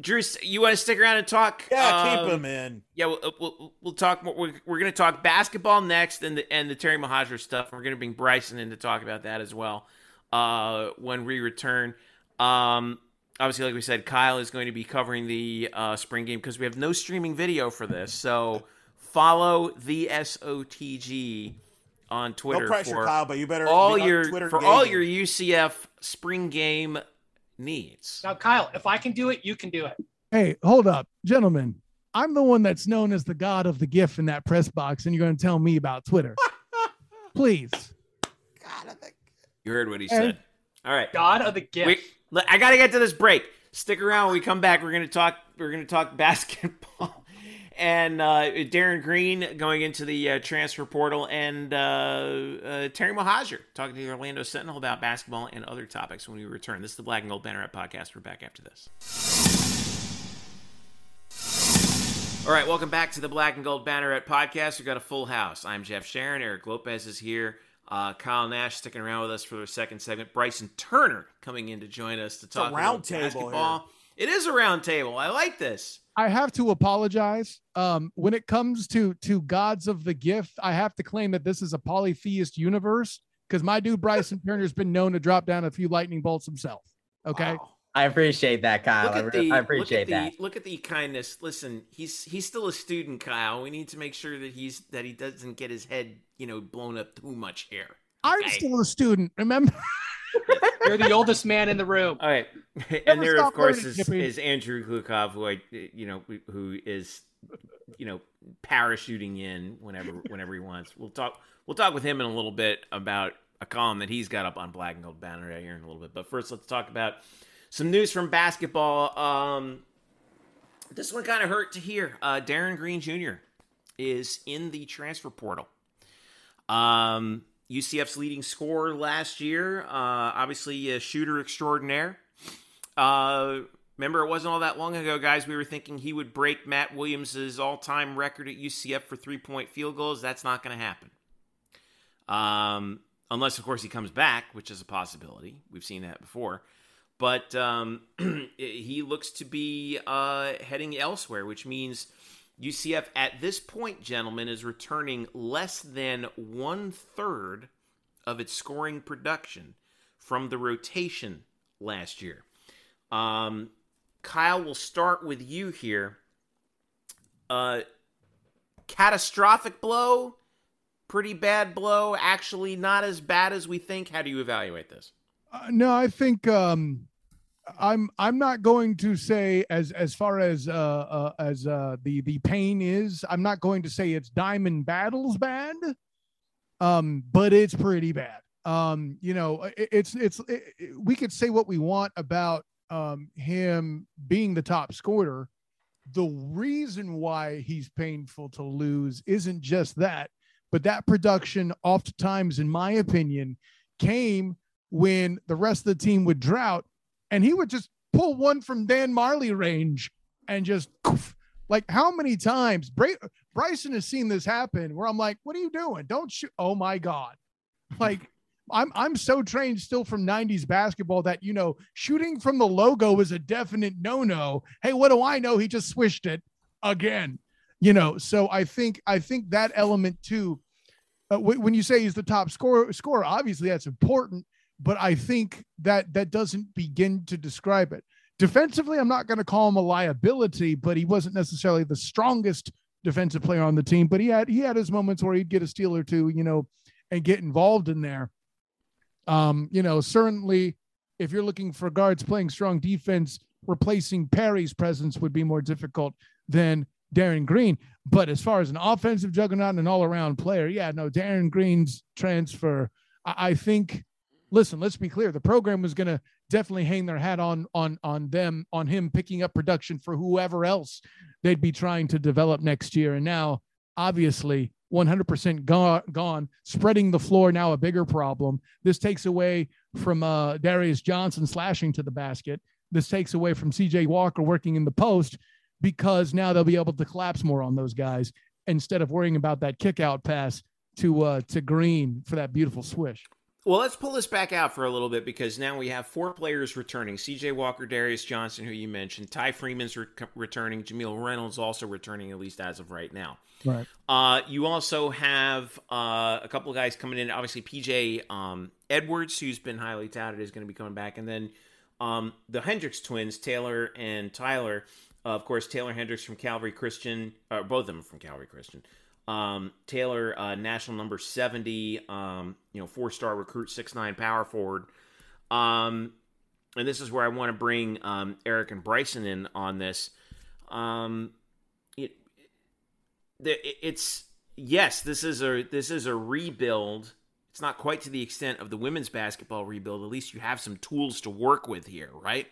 Drew, 0.00 0.20
you 0.42 0.60
want 0.62 0.72
to 0.72 0.76
stick 0.76 0.98
around 0.98 1.18
and 1.18 1.26
talk? 1.26 1.64
yeah, 1.70 2.10
keep 2.14 2.20
um, 2.20 2.30
him 2.30 2.44
in. 2.44 2.82
Yeah, 2.94 3.06
we'll, 3.06 3.34
we'll, 3.40 3.72
we'll 3.82 3.92
talk 3.94 4.22
more. 4.22 4.34
We're, 4.34 4.54
we're 4.64 4.78
going 4.78 4.90
to 4.92 4.96
talk 4.96 5.22
basketball 5.22 5.80
next 5.82 6.22
and 6.22 6.38
the, 6.38 6.50
and 6.52 6.70
the 6.70 6.74
Terry 6.74 6.96
Mohajir 6.96 7.38
stuff. 7.40 7.72
We're 7.72 7.82
going 7.82 7.92
to 7.94 7.98
bring 7.98 8.12
Bryson 8.12 8.58
in 8.58 8.70
to 8.70 8.76
talk 8.76 9.02
about 9.02 9.24
that 9.24 9.40
as 9.42 9.54
well 9.54 9.86
uh, 10.32 10.90
when 10.98 11.24
we 11.26 11.40
return. 11.40 11.94
Um, 12.38 12.98
obviously, 13.40 13.64
like 13.64 13.74
we 13.74 13.80
said, 13.80 14.06
Kyle 14.06 14.38
is 14.38 14.50
going 14.50 14.66
to 14.66 14.72
be 14.72 14.84
covering 14.84 15.26
the 15.26 15.68
uh, 15.72 15.96
spring 15.96 16.24
game 16.24 16.38
because 16.38 16.58
we 16.58 16.64
have 16.64 16.76
no 16.76 16.92
streaming 16.92 17.34
video 17.34 17.70
for 17.70 17.86
this. 17.86 18.12
So 18.12 18.64
follow 18.96 19.70
the 19.70 20.08
SOTG 20.12 21.54
on 22.10 22.34
Twitter 22.34 22.62
No 22.64 22.68
pressure, 22.68 22.90
for 22.94 23.04
Kyle, 23.04 23.24
but 23.26 23.38
you 23.38 23.46
better 23.46 23.66
all 23.66 23.94
be 23.96 24.02
on 24.02 24.08
your 24.08 24.28
Twitter 24.28 24.48
for 24.50 24.64
all 24.64 24.84
your 24.86 25.02
UCF 25.02 25.72
spring 26.00 26.48
game 26.48 26.98
needs. 27.58 28.20
Now, 28.24 28.34
Kyle, 28.34 28.70
if 28.74 28.86
I 28.86 28.96
can 28.98 29.12
do 29.12 29.30
it, 29.30 29.44
you 29.44 29.56
can 29.56 29.70
do 29.70 29.86
it. 29.86 29.96
Hey, 30.30 30.56
hold 30.62 30.86
up, 30.86 31.06
gentlemen. 31.24 31.74
I'm 32.14 32.34
the 32.34 32.42
one 32.42 32.62
that's 32.62 32.86
known 32.86 33.12
as 33.12 33.24
the 33.24 33.34
god 33.34 33.66
of 33.66 33.78
the 33.78 33.86
GIF 33.86 34.18
in 34.18 34.26
that 34.26 34.44
press 34.46 34.68
box, 34.68 35.04
and 35.06 35.14
you're 35.14 35.24
going 35.24 35.36
to 35.36 35.42
tell 35.42 35.58
me 35.58 35.76
about 35.76 36.04
Twitter. 36.06 36.34
Please. 37.34 37.70
God, 37.70 38.88
I 38.88 38.94
think- 38.94 39.14
You 39.64 39.72
heard 39.72 39.88
what 39.90 40.00
he 40.00 40.06
Hey. 40.08 40.16
said. 40.16 40.38
All 40.84 40.94
right. 40.94 41.12
God 41.12 41.42
of 41.42 41.54
the 41.54 41.60
gift. 41.60 41.86
Wait, 41.86 41.98
l- 41.98 42.04
I 42.34 42.58
got 42.58 42.70
to 42.70 42.76
get 42.76 42.92
to 42.92 42.98
this 42.98 43.12
break. 43.12 43.44
Stick 43.72 44.02
around. 44.02 44.26
When 44.26 44.34
we 44.34 44.40
come 44.40 44.60
back, 44.60 44.82
we're 44.82 44.92
gonna 44.92 45.08
talk. 45.08 45.36
We're 45.58 45.70
gonna 45.70 45.84
talk 45.84 46.16
basketball. 46.16 47.24
And 47.76 48.20
uh, 48.20 48.64
Darin 48.64 49.02
Green 49.02 49.56
going 49.56 49.82
into 49.82 50.04
the 50.04 50.30
uh, 50.32 50.38
transfer 50.40 50.84
portal, 50.84 51.28
and 51.30 51.72
uh, 51.72 51.76
uh, 51.76 52.88
Terry 52.88 53.14
Mohajir 53.14 53.60
talking 53.72 53.94
to 53.94 54.00
the 54.00 54.10
Orlando 54.10 54.42
Sentinel 54.42 54.76
about 54.76 55.00
basketball 55.00 55.48
and 55.52 55.64
other 55.64 55.86
topics 55.86 56.28
when 56.28 56.38
we 56.38 56.44
return. 56.44 56.82
This 56.82 56.92
is 56.92 56.96
the 56.96 57.04
Black 57.04 57.22
and 57.22 57.30
Gold 57.30 57.44
Banneret 57.44 57.70
podcast. 57.70 58.16
We're 58.16 58.20
back 58.20 58.42
after 58.42 58.62
this. 58.62 58.88
All 62.48 62.52
right, 62.52 62.66
welcome 62.66 62.88
back 62.90 63.12
to 63.12 63.20
the 63.20 63.28
Black 63.28 63.54
and 63.54 63.64
Gold 63.64 63.86
Banneret 63.86 64.24
podcast. 64.24 64.80
We've 64.80 64.86
got 64.86 64.96
a 64.96 65.00
full 65.00 65.26
house. 65.26 65.64
I'm 65.64 65.84
Jeff 65.84 66.04
Sharon. 66.04 66.42
Eric 66.42 66.66
Lopez 66.66 67.06
is 67.06 67.18
here. 67.18 67.58
Uh, 67.90 68.12
Kyle 68.14 68.48
Nash 68.48 68.76
sticking 68.76 69.00
around 69.00 69.22
with 69.22 69.30
us 69.30 69.44
for 69.44 69.56
the 69.56 69.66
second 69.66 70.00
segment. 70.00 70.32
Bryson 70.32 70.70
Turner 70.76 71.26
coming 71.40 71.70
in 71.70 71.80
to 71.80 71.88
join 71.88 72.18
us 72.18 72.38
to 72.38 72.46
talk 72.46 72.72
round 72.74 72.96
about 72.96 73.04
table 73.04 73.22
basketball. 73.22 73.88
It 74.16 74.28
is 74.28 74.46
a 74.46 74.52
round 74.52 74.82
table. 74.82 75.16
I 75.16 75.28
like 75.28 75.58
this. 75.58 76.00
I 76.16 76.28
have 76.28 76.50
to 76.52 76.70
apologize. 76.70 77.60
Um, 77.76 78.10
when 78.16 78.34
it 78.34 78.46
comes 78.46 78.88
to 78.88 79.14
to 79.14 79.40
gods 79.42 79.88
of 79.88 80.04
the 80.04 80.14
gift, 80.14 80.52
I 80.62 80.72
have 80.72 80.94
to 80.96 81.02
claim 81.02 81.30
that 81.30 81.44
this 81.44 81.62
is 81.62 81.72
a 81.72 81.78
polytheist 81.78 82.58
universe 82.58 83.20
because 83.48 83.62
my 83.62 83.80
dude 83.80 84.00
Bryson 84.00 84.40
Turner's 84.46 84.72
been 84.72 84.92
known 84.92 85.12
to 85.12 85.20
drop 85.20 85.46
down 85.46 85.64
a 85.64 85.70
few 85.70 85.88
lightning 85.88 86.20
bolts 86.20 86.44
himself. 86.44 86.82
Okay. 87.24 87.52
Wow. 87.52 87.68
I 87.94 88.04
appreciate 88.04 88.62
that, 88.62 88.84
Kyle. 88.84 89.06
Look 89.06 89.14
I, 89.14 89.26
at 89.26 89.32
the, 89.32 89.52
I 89.52 89.58
appreciate 89.58 90.08
look 90.08 90.16
at 90.16 90.24
that. 90.24 90.36
The, 90.36 90.42
look 90.42 90.56
at 90.56 90.64
the 90.64 90.76
kindness. 90.76 91.38
Listen, 91.40 91.82
he's 91.90 92.24
he's 92.24 92.46
still 92.46 92.68
a 92.68 92.72
student, 92.72 93.20
Kyle. 93.20 93.62
We 93.62 93.70
need 93.70 93.88
to 93.88 93.98
make 93.98 94.14
sure 94.14 94.38
that 94.38 94.52
he's 94.52 94.80
that 94.90 95.04
he 95.04 95.12
doesn't 95.12 95.56
get 95.56 95.70
his 95.70 95.84
head, 95.84 96.16
you 96.36 96.46
know, 96.46 96.60
blown 96.60 96.98
up 96.98 97.16
too 97.16 97.34
much 97.34 97.66
here. 97.70 97.96
I'm 98.22 98.48
still 98.48 98.80
a 98.80 98.84
student. 98.84 99.32
Remember? 99.38 99.72
You're 100.86 100.98
the 100.98 101.12
oldest 101.12 101.44
man 101.44 101.68
in 101.68 101.76
the 101.76 101.84
room. 101.84 102.18
All 102.20 102.28
right, 102.28 102.46
and 102.90 103.02
Never 103.06 103.20
there, 103.20 103.44
of 103.44 103.52
course, 103.52 103.82
learning, 103.82 104.22
is, 104.22 104.36
is 104.36 104.38
Andrew 104.38 104.86
Glukov, 104.86 105.32
who 105.32 105.48
I, 105.48 105.60
you 105.70 106.06
know, 106.06 106.22
who 106.50 106.78
is, 106.86 107.20
you 107.98 108.06
know, 108.06 108.20
parachuting 108.62 109.40
in 109.40 109.76
whenever 109.80 110.12
whenever 110.28 110.54
he 110.54 110.60
wants. 110.60 110.94
We'll 110.96 111.10
talk. 111.10 111.40
We'll 111.66 111.74
talk 111.74 111.94
with 111.94 112.02
him 112.02 112.20
in 112.20 112.26
a 112.26 112.34
little 112.34 112.52
bit 112.52 112.80
about 112.92 113.32
a 113.60 113.66
column 113.66 113.98
that 113.98 114.08
he's 114.08 114.28
got 114.28 114.46
up 114.46 114.56
on 114.56 114.70
Black 114.70 114.94
and 114.94 115.04
Gold 115.04 115.20
Banner 115.20 115.48
right 115.48 115.62
here 115.62 115.74
in 115.74 115.82
a 115.82 115.86
little 115.86 116.00
bit. 116.00 116.14
But 116.14 116.30
first, 116.30 116.50
let's 116.50 116.66
talk 116.66 116.88
about 116.88 117.14
some 117.70 117.90
news 117.90 118.10
from 118.10 118.30
basketball. 118.30 119.18
Um, 119.18 119.82
this 120.90 121.12
one 121.12 121.24
kind 121.24 121.42
of 121.42 121.48
hurt 121.48 121.72
to 121.72 121.80
hear. 121.80 122.16
Uh, 122.22 122.40
Darin 122.40 122.76
Green 122.76 123.00
Jr. 123.00 123.34
is 123.98 124.40
in 124.46 124.70
the 124.70 124.86
transfer 124.86 125.30
portal. 125.30 125.68
Um, 126.68 127.42
UCF's 127.70 128.16
leading 128.16 128.42
scorer 128.42 128.94
last 128.94 129.40
year, 129.40 129.82
uh, 129.82 129.86
obviously 129.90 130.90
a 130.90 131.00
shooter 131.00 131.40
extraordinaire. 131.40 132.18
Uh, 132.96 133.60
remember, 133.96 134.24
it 134.24 134.28
wasn't 134.28 134.52
all 134.52 134.60
that 134.60 134.78
long 134.78 134.96
ago, 134.96 135.18
guys. 135.18 135.46
We 135.46 135.54
were 135.54 135.64
thinking 135.64 135.98
he 135.98 136.12
would 136.12 136.32
break 136.32 136.66
Matt 136.66 136.94
Williams' 136.96 137.58
all-time 137.58 138.18
record 138.18 138.48
at 138.48 138.56
UCF 138.56 139.02
for 139.02 139.16
three-point 139.16 139.68
field 139.68 139.96
goals. 139.96 140.22
That's 140.22 140.44
not 140.44 140.62
going 140.62 140.76
to 140.76 140.82
happen, 140.82 141.10
um, 142.28 143.00
unless, 143.30 143.58
of 143.58 143.64
course, 143.64 143.82
he 143.82 143.88
comes 143.88 144.10
back, 144.10 144.44
which 144.52 144.70
is 144.70 144.80
a 144.80 144.86
possibility. 144.86 145.60
We've 145.70 145.84
seen 145.84 146.02
that 146.02 146.20
before. 146.20 146.62
But 147.18 147.54
um, 147.54 148.02
he 148.56 149.02
looks 149.02 149.30
to 149.32 149.44
be 149.44 149.98
uh, 150.06 150.52
heading 150.60 150.96
elsewhere, 150.96 151.44
which 151.44 151.66
means 151.66 152.06
UCF 152.62 153.06
at 153.14 153.40
this 153.40 153.60
point, 153.60 154.02
gentlemen, 154.02 154.48
is 154.48 154.64
returning 154.64 155.26
less 155.32 155.80
than 155.80 156.26
one 156.36 156.92
third 156.92 157.68
of 158.26 158.40
its 158.40 158.52
scoring 158.52 159.00
production 159.00 159.74
from 160.18 160.48
the 160.48 160.58
rotation 160.58 161.44
last 161.80 162.22
year. 162.22 162.44
Um, 163.10 163.70
Kyle, 164.22 164.62
we'll 164.62 164.74
start 164.74 165.24
with 165.24 165.40
you 165.40 165.70
here. 165.70 166.18
Uh, 167.48 167.80
catastrophic 168.86 169.80
blow, 169.80 170.36
pretty 171.06 171.32
bad 171.32 171.74
blow, 171.74 172.14
actually 172.16 172.76
not 172.76 173.04
as 173.04 173.20
bad 173.20 173.52
as 173.52 173.66
we 173.66 173.78
think. 173.78 174.10
How 174.10 174.22
do 174.22 174.30
you 174.30 174.40
evaluate 174.40 174.90
this? 174.90 175.12
Uh, 175.50 175.68
no, 175.70 175.92
I 175.92 176.08
think 176.08 176.46
um, 176.46 177.08
I'm 177.78 178.10
I'm 178.18 178.38
not 178.38 178.62
going 178.62 178.96
to 178.98 179.16
say 179.16 179.64
as 179.70 179.92
as 179.92 180.14
far 180.14 180.40
as 180.40 180.68
uh, 180.68 180.72
uh 180.72 181.32
as 181.38 181.66
uh 181.66 181.96
the 182.02 182.20
the 182.22 182.38
pain 182.38 182.82
is. 182.82 183.24
I'm 183.28 183.42
not 183.42 183.60
going 183.60 183.82
to 183.82 183.90
say 183.90 184.12
it's 184.12 184.28
Diamond 184.28 184.86
Battles 184.86 185.36
bad, 185.36 185.76
um, 186.80 187.22
but 187.32 187.52
it's 187.52 187.74
pretty 187.74 188.12
bad. 188.12 188.40
Um, 188.64 189.16
you 189.20 189.34
know, 189.34 189.62
it, 189.76 189.88
it's 189.90 190.14
it's 190.14 190.40
it, 190.48 190.74
we 190.98 191.16
could 191.16 191.32
say 191.32 191.50
what 191.50 191.68
we 191.68 191.78
want 191.78 192.12
about 192.16 192.64
um 192.90 193.30
him 193.36 194.06
being 194.28 194.54
the 194.54 194.62
top 194.62 194.92
scorer. 194.92 195.48
The 196.12 196.28
reason 196.52 197.14
why 197.14 197.60
he's 197.60 197.90
painful 197.90 198.48
to 198.50 198.62
lose 198.62 199.22
isn't 199.26 199.60
just 199.60 199.96
that, 199.96 200.30
but 200.72 200.82
that 200.84 201.06
production 201.06 201.72
oftentimes, 201.82 202.58
in 202.58 202.68
my 202.68 202.92
opinion, 202.92 203.58
came 203.98 204.56
when 204.90 205.38
the 205.46 205.56
rest 205.56 205.86
of 205.86 205.98
the 205.98 206.04
team 206.04 206.24
would 206.24 206.40
drought 206.40 206.84
and 207.30 207.44
he 207.44 207.52
would 207.52 207.68
just 207.68 207.88
pull 208.12 208.34
one 208.34 208.60
from 208.60 208.86
Dan 208.86 209.12
Marley 209.12 209.52
range 209.52 210.10
and 210.48 210.64
just 210.64 210.88
like 211.68 211.84
how 211.90 212.10
many 212.10 212.36
times 212.36 212.90
Bra- 212.90 213.28
Bryson 213.54 213.92
has 213.92 214.06
seen 214.06 214.28
this 214.28 214.44
happen 214.44 214.94
where 214.94 215.06
I'm 215.06 215.18
like, 215.18 215.38
what 215.42 215.56
are 215.56 215.60
you 215.60 215.70
doing? 215.70 216.06
Don't 216.06 216.30
shoot. 216.30 216.50
Oh 216.58 216.74
my 216.74 216.98
God. 216.98 217.34
Like 217.98 218.30
I'm 218.70 218.92
I'm 218.94 219.16
so 219.16 219.42
trained 219.42 219.80
still 219.80 220.04
from 220.04 220.26
90s 220.26 220.66
basketball 220.66 221.22
that 221.22 221.42
you 221.42 221.54
know 221.54 221.76
shooting 221.94 222.38
from 222.38 222.58
the 222.58 222.66
logo 222.66 223.18
is 223.20 223.32
a 223.32 223.38
definite 223.38 223.94
no-no. 223.98 224.62
Hey, 224.82 224.92
what 224.92 225.08
do 225.08 225.22
I 225.22 225.38
know? 225.38 225.56
He 225.56 225.68
just 225.68 225.88
swished 225.88 226.26
it 226.26 226.42
again. 226.82 227.38
You 227.80 227.92
know, 227.92 228.18
so 228.18 228.48
I 228.50 228.64
think 228.64 229.00
I 229.06 229.20
think 229.20 229.50
that 229.50 229.72
element 229.74 230.22
too. 230.22 230.60
Uh, 231.30 231.36
wh- 231.38 231.60
when 231.60 231.74
you 231.74 231.82
say 231.82 232.00
he's 232.00 232.14
the 232.14 232.22
top 232.22 232.50
scorer, 232.50 232.92
scorer, 232.92 233.24
obviously 233.24 233.68
that's 233.68 233.86
important 233.86 234.44
but 234.80 234.96
I 235.00 235.14
think 235.14 235.64
that 235.82 236.12
that 236.14 236.30
doesn't 236.30 236.74
begin 236.74 237.24
to 237.26 237.36
describe 237.36 237.92
it. 237.92 238.04
Defensively, 238.38 238.98
I'm 238.98 239.08
not 239.08 239.26
going 239.26 239.38
to 239.38 239.44
call 239.44 239.68
him 239.68 239.76
a 239.76 239.80
liability, 239.80 240.76
but 240.76 240.96
he 240.96 241.04
wasn't 241.04 241.34
necessarily 241.34 241.84
the 241.84 241.96
strongest 241.96 242.70
defensive 243.02 243.42
player 243.42 243.62
on 243.62 243.74
the 243.74 243.82
team. 243.82 244.06
But 244.06 244.20
he 244.20 244.28
had 244.28 244.48
he 244.48 244.60
had 244.60 244.76
his 244.76 244.92
moments 244.92 245.22
where 245.22 245.34
he'd 245.34 245.48
get 245.48 245.62
a 245.62 245.66
steal 245.66 245.96
or 245.96 246.04
two, 246.04 246.28
you 246.28 246.44
know, 246.44 246.66
and 247.10 247.24
get 247.24 247.40
involved 247.40 247.88
in 247.88 248.00
there. 248.00 248.30
Um, 249.26 249.68
you 249.72 249.82
know, 249.82 250.00
certainly 250.00 250.76
if 251.18 251.32
you're 251.32 251.42
looking 251.42 251.72
for 251.72 251.90
guards 251.90 252.22
playing 252.22 252.50
strong 252.50 252.78
defense, 252.78 253.38
replacing 253.66 254.28
Perry's 254.28 254.72
presence 254.72 255.18
would 255.18 255.32
be 255.32 255.44
more 255.44 255.60
difficult 255.60 256.14
than 256.48 256.86
Darin 257.12 257.44
Green. 257.44 257.76
But 258.06 258.28
as 258.28 258.40
far 258.40 258.60
as 258.60 258.70
an 258.70 258.78
offensive 258.78 259.32
juggernaut 259.32 259.70
and 259.70 259.80
an 259.80 259.88
all-around 259.88 260.36
player, 260.36 260.68
yeah, 260.68 260.92
no, 260.94 261.08
Darin 261.08 261.50
Green's 261.50 262.02
transfer, 262.16 262.88
I, 263.24 263.34
I 263.48 263.54
think 263.54 264.04
listen, 264.50 264.80
let's 264.80 264.96
be 264.96 265.08
clear. 265.08 265.32
The 265.32 265.40
program 265.40 265.82
was 265.82 265.94
going 265.94 266.06
to 266.06 266.20
definitely 266.50 266.84
hang 266.84 267.06
their 267.06 267.18
hat 267.18 267.40
on 267.40 267.66
on 267.74 267.98
on 268.02 268.30
them 268.30 268.66
on 268.72 268.86
him 268.86 269.10
picking 269.10 269.42
up 269.42 269.54
production 269.54 269.98
for 269.98 270.16
whoever 270.16 270.64
else 270.64 271.02
they'd 271.42 271.60
be 271.60 271.72
trying 271.72 272.08
to 272.08 272.18
develop 272.18 272.60
next 272.60 272.96
year. 272.96 273.14
And 273.14 273.24
now, 273.24 273.62
obviously, 273.96 274.72
100% 274.92 275.64
gone. 275.64 276.02
Gone. 276.12 276.48
Spreading 276.64 277.10
the 277.10 277.18
floor 277.18 277.52
now 277.52 277.72
a 277.72 277.76
bigger 277.76 278.04
problem. 278.04 278.60
This 278.82 278.98
takes 278.98 279.26
away 279.26 279.68
from 279.96 280.22
uh, 280.22 280.58
Darius 280.58 281.02
Johnson 281.02 281.46
slashing 281.46 281.92
to 281.94 282.02
the 282.02 282.10
basket. 282.10 282.60
This 282.90 283.08
takes 283.08 283.34
away 283.34 283.54
from 283.54 283.70
C.J. 283.70 284.06
Walker 284.06 284.42
working 284.42 284.76
in 284.76 284.84
the 284.84 284.90
post 284.90 285.36
because 285.80 286.32
now 286.32 286.52
they'll 286.52 286.64
be 286.64 286.76
able 286.76 286.94
to 286.94 287.04
collapse 287.04 287.44
more 287.44 287.62
on 287.62 287.76
those 287.76 287.94
guys 287.94 288.32
instead 288.66 289.02
of 289.02 289.10
worrying 289.10 289.36
about 289.36 289.60
that 289.60 289.78
kick 289.78 290.00
out 290.00 290.24
pass 290.24 290.62
to 290.96 291.22
uh, 291.22 291.40
to 291.48 291.60
Green 291.60 292.22
for 292.26 292.36
that 292.36 292.52
beautiful 292.52 292.82
swish. 292.82 293.24
Well, 293.68 293.80
let's 293.80 293.96
pull 293.96 294.12
this 294.12 294.26
back 294.26 294.54
out 294.54 294.74
for 294.74 294.86
a 294.86 294.90
little 294.90 295.10
bit 295.10 295.26
because 295.26 295.58
now 295.58 295.76
we 295.76 295.90
have 295.90 296.06
four 296.06 296.32
players 296.32 296.74
returning: 296.74 297.18
C.J. 297.18 297.52
Walker, 297.52 297.84
Darius 297.84 298.24
Johnson, 298.24 298.64
who 298.64 298.70
you 298.70 298.88
mentioned, 298.88 299.30
Ty 299.30 299.52
Freeman's 299.52 299.94
re- 299.94 300.06
returning, 300.34 300.84
Jamille 300.84 301.22
Reynolds 301.22 301.58
also 301.58 301.86
returning, 301.86 302.30
at 302.30 302.38
least 302.38 302.62
as 302.62 302.80
of 302.80 302.90
right 302.90 303.12
now. 303.12 303.36
Right. 303.66 303.86
Uh, 304.08 304.40
you 304.48 304.64
also 304.64 305.10
have 305.10 305.78
uh, 305.92 306.40
a 306.42 306.48
couple 306.48 306.70
of 306.70 306.76
guys 306.76 306.96
coming 306.96 307.18
in. 307.18 307.30
Obviously, 307.30 307.60
PJ 307.60 308.30
um, 308.30 308.70
Edwards, 308.88 309.38
who's 309.38 309.58
been 309.58 309.76
highly 309.76 310.08
touted, 310.08 310.40
is 310.40 310.50
going 310.50 310.66
to 310.66 310.68
be 310.68 310.72
coming 310.72 310.94
back, 310.94 311.18
and 311.18 311.28
then 311.28 311.50
um, 312.00 312.32
the 312.48 312.62
Hendricks 312.62 313.00
twins, 313.00 313.36
Taylor 313.36 313.90
and 313.96 314.32
Tyler. 314.32 314.86
Uh, 315.26 315.34
of 315.34 315.44
course, 315.44 315.66
Taylor 315.66 315.92
Hendricks 315.92 316.24
from 316.24 316.36
Calvary 316.36 316.72
Christian, 316.72 317.34
uh, 317.50 317.62
both 317.62 317.80
of 317.80 317.86
them 317.88 318.02
from 318.02 318.18
Calvary 318.18 318.46
Christian. 318.46 318.82
Um, 319.28 319.72
Taylor, 319.86 320.36
uh, 320.38 320.54
national 320.54 320.96
number 320.96 321.18
70, 321.18 322.00
um, 322.08 322.56
you 322.72 322.80
know, 322.80 322.86
four 322.86 323.10
star 323.10 323.36
recruit, 323.36 323.70
six 323.70 323.94
nine 323.94 324.14
power 324.14 324.44
forward. 324.44 324.86
Um, 325.50 326.14
and 326.76 326.88
this 326.88 327.02
is 327.02 327.12
where 327.12 327.24
I 327.24 327.28
want 327.28 327.50
to 327.50 327.52
bring 327.52 327.98
um, 328.02 328.36
Eric 328.46 328.70
and 328.70 328.82
Bryson 328.82 329.26
in 329.26 329.46
on 329.54 329.78
this. 329.78 330.10
Um, 330.68 331.32
it, 331.98 332.12
it, 333.44 333.76
it's 333.82 334.24
yes, 334.56 335.02
this 335.02 335.24
is 335.24 335.42
a 335.42 335.62
this 335.62 335.90
is 335.90 336.06
a 336.06 336.14
rebuild. 336.14 337.12
It's 337.50 337.60
not 337.60 337.76
quite 337.76 338.02
to 338.02 338.10
the 338.10 338.22
extent 338.22 338.60
of 338.60 338.70
the 338.70 338.76
women's 338.78 339.10
basketball 339.10 339.66
rebuild. 339.66 340.02
At 340.02 340.08
least 340.08 340.32
you 340.32 340.40
have 340.40 340.60
some 340.60 340.78
tools 340.78 341.20
to 341.22 341.30
work 341.30 341.68
with 341.68 341.86
here, 341.86 342.10
right? 342.14 342.46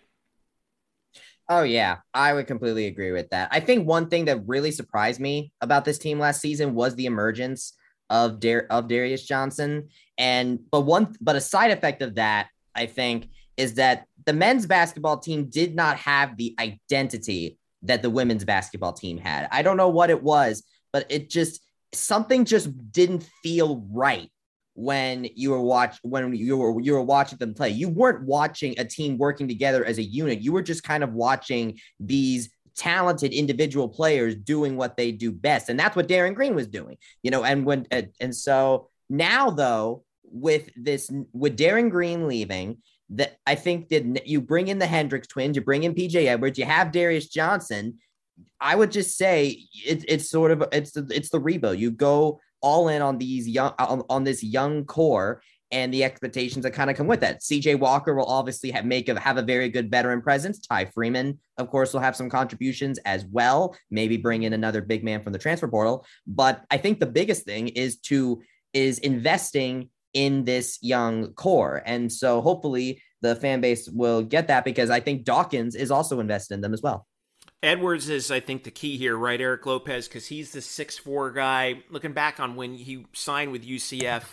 Oh 1.49 1.62
yeah, 1.62 1.99
I 2.12 2.32
would 2.32 2.47
completely 2.49 2.86
agree 2.86 3.12
with 3.12 3.30
that. 3.30 3.49
I 3.53 3.61
think 3.61 3.86
one 3.86 4.09
thing 4.09 4.24
that 4.24 4.47
really 4.47 4.72
surprised 4.72 5.20
me 5.20 5.53
about 5.61 5.84
this 5.84 5.99
team 5.99 6.18
last 6.18 6.40
season 6.40 6.74
was 6.74 6.94
the 6.97 7.07
emergence 7.07 7.74
of 8.11 8.40
Dar- 8.40 8.66
of 8.68 8.88
Darius 8.88 9.24
Johnson, 9.24 9.88
and 10.18 10.59
but 10.70 10.80
one 10.80 11.14
but 11.20 11.36
a 11.36 11.40
side 11.40 11.70
effect 11.70 12.03
of 12.03 12.16
that, 12.16 12.49
I 12.74 12.86
think, 12.86 13.28
is 13.57 13.74
that 13.74 14.07
the 14.24 14.32
men's 14.32 14.66
basketball 14.66 15.18
team 15.18 15.49
did 15.49 15.76
not 15.76 15.99
have 15.99 16.36
the 16.36 16.55
identity 16.59 17.59
that 17.82 18.03
the 18.03 18.11
women's 18.11 18.44
basketball 18.44 18.92
team 18.92 19.16
had. 19.18 19.49
I 19.53 19.62
don't 19.62 19.76
know 19.76 19.88
what 19.88 20.11
it 20.11 20.22
was, 20.22 20.64
but 20.92 21.07
it 21.11 21.30
just 21.30 21.62
something 21.92 22.44
just 22.44 22.70
didn't 22.90 23.28
feel 23.44 23.86
right 23.92 24.30
when 24.77 25.27
you 25.35 25.51
were 25.51 25.61
watch 25.61 25.99
when 26.03 26.35
you 26.35 26.57
were 26.59 26.81
you 26.81 26.93
were 26.93 27.03
watching 27.03 27.39
them 27.39 27.55
play. 27.55 27.70
You 27.70 27.89
weren't 27.89 28.24
watching 28.24 28.79
a 28.79 28.85
team 28.85 29.16
working 29.16 29.49
together 29.49 29.85
as 29.85 29.99
a 29.99 30.03
unit. 30.03 30.41
You 30.41 30.53
were 30.53 30.62
just 30.62 30.83
kind 30.83 31.03
of 31.03 31.14
watching 31.14 31.81
these 31.99 32.51
talented 32.77 33.33
individual 33.33 33.89
players 33.89 34.35
doing 34.35 34.77
what 34.77 34.99
they 34.99 35.12
do 35.12 35.33
best, 35.33 35.70
and 35.70 35.81
that's 35.81 35.97
what 35.97 36.09
Darin 36.09 36.35
Green 36.35 36.55
was 36.55 36.68
doing. 36.68 36.99
You 37.22 37.31
know, 37.31 37.43
and 37.43 37.64
when 37.64 37.87
and, 37.91 38.09
and 38.20 38.37
so 38.37 38.91
now 39.09 39.51
though 39.51 40.05
with 40.24 40.68
this 40.77 41.11
with 41.33 41.57
Darin 41.57 41.89
Green 41.89 42.29
leaving. 42.29 42.79
That 43.11 43.39
I 43.47 43.55
think 43.55 43.89
that 43.91 44.27
you 44.27 44.41
bring 44.41 44.66
in 44.66 44.81
the 44.81 44.87
Hendricks 44.87 45.29
twins, 45.29 45.55
you 45.55 45.62
bring 45.62 45.85
in 45.85 45.95
PJ 45.95 46.27
Edwards, 46.27 46.59
you 46.59 46.64
have 46.64 46.91
Darius 46.91 47.29
Johnson. 47.29 47.99
I 48.61 48.74
would 48.74 48.91
just 48.91 49.16
say 49.16 49.62
it, 49.87 50.05
it's 50.09 50.29
sort 50.29 50.51
of 50.51 50.64
it's 50.72 50.91
the, 50.91 51.07
it's 51.14 51.31
the 51.31 51.39
rebuild. 51.39 51.79
You 51.79 51.93
go 51.93 52.41
all 52.61 52.88
in 52.88 53.02
on 53.02 53.18
these 53.18 53.48
young 53.48 53.72
on, 53.78 54.02
on 54.09 54.24
this 54.24 54.42
young 54.42 54.84
core 54.84 55.42
and 55.72 55.92
the 55.92 56.04
expectations 56.04 56.62
that 56.62 56.70
kind 56.70 56.90
of 56.90 56.96
come 56.96 57.07
with 57.07 57.20
that. 57.20 57.40
CJ 57.40 57.78
Walker 57.78 58.14
will 58.14 58.26
obviously 58.26 58.70
have 58.70 58.84
make 58.84 59.09
a, 59.09 59.18
have 59.18 59.36
a 59.36 59.42
very 59.42 59.68
good 59.68 59.90
veteran 59.90 60.22
presence. 60.22 60.61
Ty 60.61 60.86
Freeman, 60.86 61.38
of 61.59 61.68
course, 61.70 61.92
will 61.92 62.00
have 62.00 62.14
some 62.14 62.30
contributions 62.30 62.98
as 63.04 63.24
well. 63.26 63.76
Maybe 63.90 64.16
bring 64.16 64.44
in 64.44 64.52
another 64.52 64.80
big 64.80 65.02
man 65.02 65.22
from 65.22 65.32
the 65.32 65.38
transfer 65.38 65.68
portal. 65.68 66.07
But 66.26 66.64
I 66.70 66.78
think 66.78 67.00
the 67.00 67.07
biggest 67.07 67.44
thing 67.44 67.68
is 67.68 67.98
to 68.02 68.42
is 68.72 68.98
investing 69.00 69.90
in 70.14 70.44
this 70.44 70.78
young 70.80 71.32
core, 71.34 71.82
and 71.84 72.11
so 72.11 72.40
hopefully 72.40 73.02
the 73.22 73.34
fan 73.34 73.61
base 73.61 73.88
will 73.88 74.22
get 74.22 74.48
that 74.48 74.64
because 74.64 74.90
I 74.90 75.00
think 75.00 75.24
Dawkins 75.24 75.74
is 75.74 75.90
also 75.90 76.20
invested 76.20 76.54
in 76.54 76.61
them 76.61 76.74
as 76.74 76.82
well. 76.82 77.07
Edwards 77.62 78.09
is, 78.09 78.30
I 78.30 78.40
think, 78.40 78.64
the 78.64 78.70
key 78.70 78.96
here, 78.96 79.16
right, 79.16 79.40
Eric 79.40 79.64
Lopez, 79.66 80.09
because 80.09 80.26
he's 80.26 80.52
the 80.52 80.61
six 80.61 80.98
four 80.98 81.30
guy. 81.30 81.82
Looking 81.90 82.12
back 82.12 82.38
on 82.38 82.57
when 82.57 82.74
he 82.74 83.07
signed 83.12 83.52
with 83.52 83.64
UCF 83.66 84.24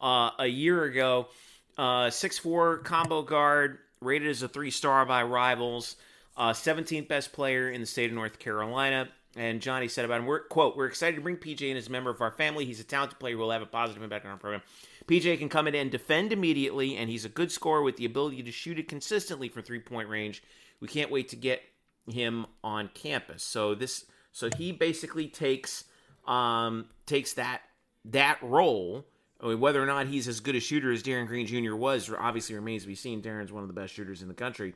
uh, 0.00 0.30
a 0.38 0.46
year 0.46 0.84
ago, 0.84 1.28
uh, 1.76 2.10
six 2.10 2.38
four 2.38 2.78
combo 2.78 3.22
guard, 3.22 3.78
rated 4.00 4.28
as 4.28 4.42
a 4.42 4.48
three 4.48 4.70
star 4.70 5.04
by 5.06 5.22
rivals, 5.22 5.96
uh, 6.36 6.52
17th 6.52 7.08
best 7.08 7.32
player 7.32 7.70
in 7.70 7.80
the 7.80 7.86
state 7.86 8.10
of 8.10 8.14
North 8.14 8.38
Carolina. 8.38 9.08
And 9.36 9.60
Johnny 9.60 9.88
said 9.88 10.04
about 10.04 10.20
him, 10.20 10.26
we're, 10.26 10.40
quote, 10.40 10.76
we're 10.76 10.86
excited 10.86 11.16
to 11.16 11.22
bring 11.22 11.36
PJ 11.36 11.62
in 11.62 11.76
as 11.76 11.88
a 11.88 11.90
member 11.90 12.10
of 12.10 12.20
our 12.20 12.30
family. 12.30 12.64
He's 12.64 12.80
a 12.80 12.84
talented 12.84 13.18
player 13.18 13.34
who 13.34 13.40
will 13.40 13.50
have 13.50 13.62
a 13.62 13.66
positive 13.66 14.02
impact 14.02 14.24
on 14.24 14.32
our 14.32 14.38
program. 14.38 14.62
PJ 15.06 15.38
can 15.38 15.48
come 15.48 15.68
in 15.68 15.74
and 15.74 15.90
defend 15.90 16.32
immediately, 16.32 16.96
and 16.96 17.10
he's 17.10 17.24
a 17.24 17.28
good 17.28 17.52
scorer 17.52 17.82
with 17.82 17.96
the 17.96 18.04
ability 18.04 18.42
to 18.42 18.50
shoot 18.50 18.78
it 18.78 18.88
consistently 18.88 19.48
from 19.48 19.62
three 19.62 19.80
point 19.80 20.08
range. 20.08 20.42
We 20.80 20.88
can't 20.88 21.10
wait 21.10 21.28
to 21.28 21.36
get 21.36 21.62
him 22.10 22.46
on 22.62 22.90
campus. 22.94 23.42
So 23.42 23.74
this 23.74 24.04
so 24.32 24.50
he 24.56 24.72
basically 24.72 25.28
takes 25.28 25.84
um 26.26 26.86
takes 27.06 27.34
that 27.34 27.62
that 28.04 28.38
role. 28.42 29.06
I 29.40 29.48
mean, 29.48 29.60
whether 29.60 29.80
or 29.80 29.86
not 29.86 30.08
he's 30.08 30.26
as 30.26 30.40
good 30.40 30.56
a 30.56 30.60
shooter 30.60 30.90
as 30.90 31.02
Darin 31.02 31.26
Green 31.26 31.46
Jr. 31.46 31.76
was, 31.76 32.10
obviously 32.18 32.56
remains 32.56 32.82
to 32.82 32.88
be 32.88 32.96
seen. 32.96 33.20
Darin's 33.20 33.52
one 33.52 33.62
of 33.62 33.68
the 33.68 33.74
best 33.74 33.94
shooters 33.94 34.20
in 34.20 34.26
the 34.26 34.34
country. 34.34 34.74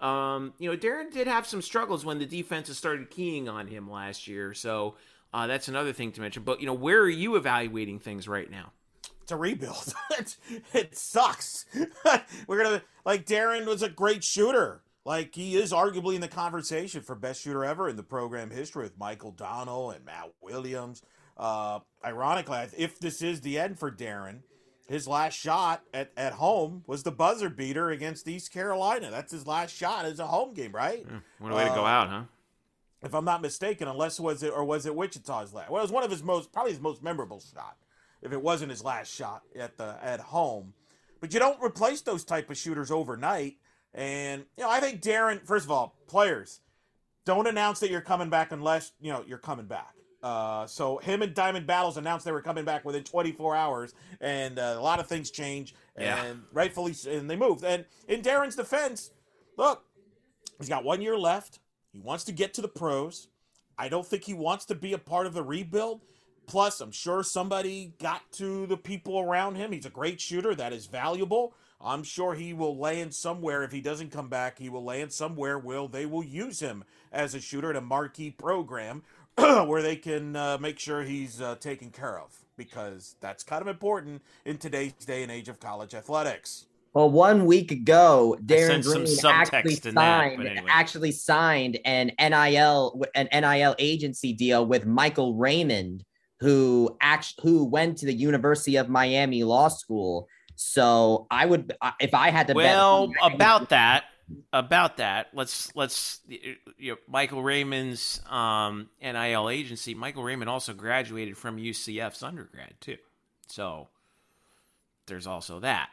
Um, 0.00 0.54
you 0.58 0.68
know, 0.68 0.76
Darin 0.76 1.10
did 1.10 1.26
have 1.26 1.46
some 1.46 1.62
struggles 1.62 2.04
when 2.04 2.18
the 2.18 2.26
defenses 2.26 2.76
started 2.76 3.10
keying 3.10 3.48
on 3.48 3.68
him 3.68 3.88
last 3.88 4.26
year. 4.26 4.52
So 4.54 4.96
uh, 5.32 5.46
that's 5.46 5.68
another 5.68 5.92
thing 5.92 6.12
to 6.12 6.20
mention. 6.20 6.42
But 6.42 6.60
you 6.60 6.66
know, 6.66 6.74
where 6.74 7.00
are 7.00 7.08
you 7.08 7.36
evaluating 7.36 8.00
things 8.00 8.26
right 8.26 8.50
now? 8.50 8.72
It's 9.22 9.32
a 9.32 9.36
rebuild. 9.36 9.94
it, 10.18 10.36
it 10.72 10.96
sucks. 10.96 11.66
We're 12.46 12.62
gonna 12.62 12.82
like 13.04 13.26
Darin 13.26 13.66
was 13.66 13.82
a 13.82 13.88
great 13.88 14.24
shooter. 14.24 14.82
Like 15.04 15.34
he 15.34 15.56
is 15.56 15.72
arguably 15.72 16.14
in 16.14 16.20
the 16.20 16.28
conversation 16.28 17.02
for 17.02 17.14
best 17.14 17.42
shooter 17.42 17.64
ever 17.64 17.88
in 17.88 17.96
the 17.96 18.02
program 18.02 18.50
history 18.50 18.84
with 18.84 18.98
Michael 18.98 19.32
Donnell 19.32 19.90
and 19.90 20.04
Matt 20.04 20.32
Williams. 20.42 21.02
Uh, 21.36 21.80
ironically, 22.04 22.58
if 22.76 22.98
this 22.98 23.22
is 23.22 23.40
the 23.40 23.58
end 23.58 23.78
for 23.78 23.90
Darin, 23.90 24.42
his 24.90 25.06
last 25.08 25.38
shot 25.38 25.82
at, 25.94 26.10
at 26.16 26.34
home 26.34 26.82
was 26.86 27.02
the 27.02 27.12
buzzer 27.12 27.48
beater 27.48 27.90
against 27.90 28.28
East 28.28 28.52
Carolina. 28.52 29.10
That's 29.10 29.32
his 29.32 29.46
last 29.46 29.74
shot 29.74 30.04
as 30.04 30.18
a 30.18 30.26
home 30.26 30.52
game, 30.52 30.72
right? 30.72 31.06
Yeah, 31.08 31.18
what 31.38 31.52
a 31.52 31.54
way 31.54 31.64
uh, 31.64 31.68
to 31.68 31.74
go 31.74 31.84
uh, 31.84 31.88
out, 31.88 32.08
huh? 32.08 32.22
If 33.02 33.14
I'm 33.14 33.24
not 33.24 33.40
mistaken, 33.40 33.88
unless 33.88 34.20
was 34.20 34.42
it 34.42 34.52
or 34.52 34.64
was 34.64 34.84
it 34.84 34.94
Wichita's 34.94 35.54
last? 35.54 35.70
Well, 35.70 35.80
it 35.80 35.84
was 35.84 35.92
one 35.92 36.02
of 36.02 36.10
his 36.10 36.22
most 36.22 36.52
probably 36.52 36.72
his 36.72 36.80
most 36.80 37.02
memorable 37.02 37.40
shot. 37.40 37.76
If 38.20 38.32
it 38.32 38.42
wasn't 38.42 38.70
his 38.70 38.84
last 38.84 39.14
shot 39.14 39.42
at 39.56 39.78
the 39.78 39.96
at 40.02 40.20
home, 40.20 40.74
but 41.20 41.32
you 41.32 41.38
don't 41.38 41.62
replace 41.62 42.02
those 42.02 42.24
type 42.24 42.50
of 42.50 42.58
shooters 42.58 42.90
overnight. 42.90 43.56
And 43.94 44.44
you 44.56 44.64
know, 44.64 44.70
I 44.70 44.80
think 44.80 45.00
Darin. 45.00 45.40
First 45.44 45.64
of 45.64 45.70
all, 45.70 45.96
players 46.06 46.60
don't 47.24 47.46
announce 47.46 47.80
that 47.80 47.90
you're 47.90 48.00
coming 48.00 48.30
back 48.30 48.52
unless 48.52 48.92
you 49.00 49.12
know 49.12 49.24
you're 49.26 49.38
coming 49.38 49.66
back. 49.66 49.94
Uh, 50.22 50.66
so 50.66 50.98
him 50.98 51.22
and 51.22 51.34
Diamond 51.34 51.66
Battles 51.66 51.96
announced 51.96 52.24
they 52.24 52.32
were 52.32 52.42
coming 52.42 52.64
back 52.64 52.84
within 52.84 53.02
24 53.04 53.56
hours, 53.56 53.94
and 54.20 54.58
uh, 54.58 54.74
a 54.76 54.80
lot 54.80 55.00
of 55.00 55.06
things 55.06 55.30
change, 55.30 55.74
and 55.96 56.06
yeah. 56.06 56.34
rightfully, 56.52 56.94
and 57.08 57.28
they 57.28 57.36
moved. 57.36 57.64
And 57.64 57.84
in 58.06 58.20
Darin's 58.20 58.56
defense, 58.56 59.10
look, 59.56 59.82
he's 60.58 60.68
got 60.68 60.84
one 60.84 61.00
year 61.00 61.16
left. 61.16 61.60
He 61.92 62.00
wants 62.00 62.24
to 62.24 62.32
get 62.32 62.54
to 62.54 62.60
the 62.60 62.68
pros. 62.68 63.28
I 63.78 63.88
don't 63.88 64.06
think 64.06 64.24
he 64.24 64.34
wants 64.34 64.66
to 64.66 64.74
be 64.74 64.92
a 64.92 64.98
part 64.98 65.26
of 65.26 65.32
the 65.32 65.42
rebuild. 65.42 66.02
Plus, 66.46 66.80
I'm 66.80 66.92
sure 66.92 67.22
somebody 67.22 67.94
got 68.00 68.20
to 68.32 68.66
the 68.66 68.76
people 68.76 69.20
around 69.20 69.54
him. 69.54 69.72
He's 69.72 69.86
a 69.86 69.90
great 69.90 70.20
shooter. 70.20 70.54
That 70.54 70.72
is 70.72 70.86
valuable. 70.86 71.54
I'm 71.82 72.02
sure 72.02 72.34
he 72.34 72.52
will 72.52 72.76
land 72.76 73.14
somewhere. 73.14 73.62
If 73.62 73.72
he 73.72 73.80
doesn't 73.80 74.12
come 74.12 74.28
back, 74.28 74.58
he 74.58 74.68
will 74.68 74.84
land 74.84 75.12
somewhere 75.12 75.58
where 75.58 75.88
they 75.88 76.04
will 76.04 76.24
use 76.24 76.60
him 76.60 76.84
as 77.10 77.34
a 77.34 77.40
shooter 77.40 77.70
in 77.70 77.76
a 77.76 77.80
marquee 77.80 78.30
program 78.30 79.02
where 79.36 79.82
they 79.82 79.96
can 79.96 80.36
uh, 80.36 80.58
make 80.58 80.78
sure 80.78 81.02
he's 81.02 81.40
uh, 81.40 81.56
taken 81.56 81.90
care 81.90 82.18
of 82.18 82.36
because 82.56 83.16
that's 83.20 83.42
kind 83.42 83.62
of 83.62 83.68
important 83.68 84.20
in 84.44 84.58
today's 84.58 84.92
day 84.92 85.22
and 85.22 85.32
age 85.32 85.48
of 85.48 85.58
college 85.58 85.94
athletics. 85.94 86.66
Well, 86.92 87.08
one 87.08 87.46
week 87.46 87.70
ago, 87.70 88.36
Darin 88.44 88.82
Green 88.82 89.06
actually 89.24 89.76
signed 89.76 89.96
that, 89.96 90.32
anyway. 90.32 90.64
actually 90.68 91.12
signed 91.12 91.78
an 91.84 92.10
NIL 92.18 93.00
an 93.14 93.28
NIL 93.32 93.76
agency 93.78 94.32
deal 94.32 94.66
with 94.66 94.86
Michael 94.86 95.36
Raymond, 95.36 96.04
who 96.40 96.96
actually 97.00 97.48
who 97.48 97.64
went 97.64 97.98
to 97.98 98.06
the 98.06 98.12
University 98.12 98.74
of 98.74 98.88
Miami 98.88 99.44
Law 99.44 99.68
School 99.68 100.26
so 100.62 101.26
I 101.30 101.46
would, 101.46 101.72
if 102.00 102.12
I 102.12 102.28
had 102.28 102.48
to. 102.48 102.52
Well, 102.52 103.10
about 103.22 103.70
that, 103.70 104.04
about 104.52 104.98
that, 104.98 105.28
let's 105.32 105.74
let's 105.74 106.20
you 106.28 106.56
know, 106.78 106.96
Michael 107.08 107.42
Raymond's 107.42 108.20
um, 108.28 108.90
NIL 109.00 109.48
agency. 109.48 109.94
Michael 109.94 110.22
Raymond 110.22 110.50
also 110.50 110.74
graduated 110.74 111.38
from 111.38 111.56
UCF's 111.56 112.22
undergrad 112.22 112.74
too, 112.78 112.98
so 113.46 113.88
there's 115.06 115.26
also 115.26 115.60
that. 115.60 115.88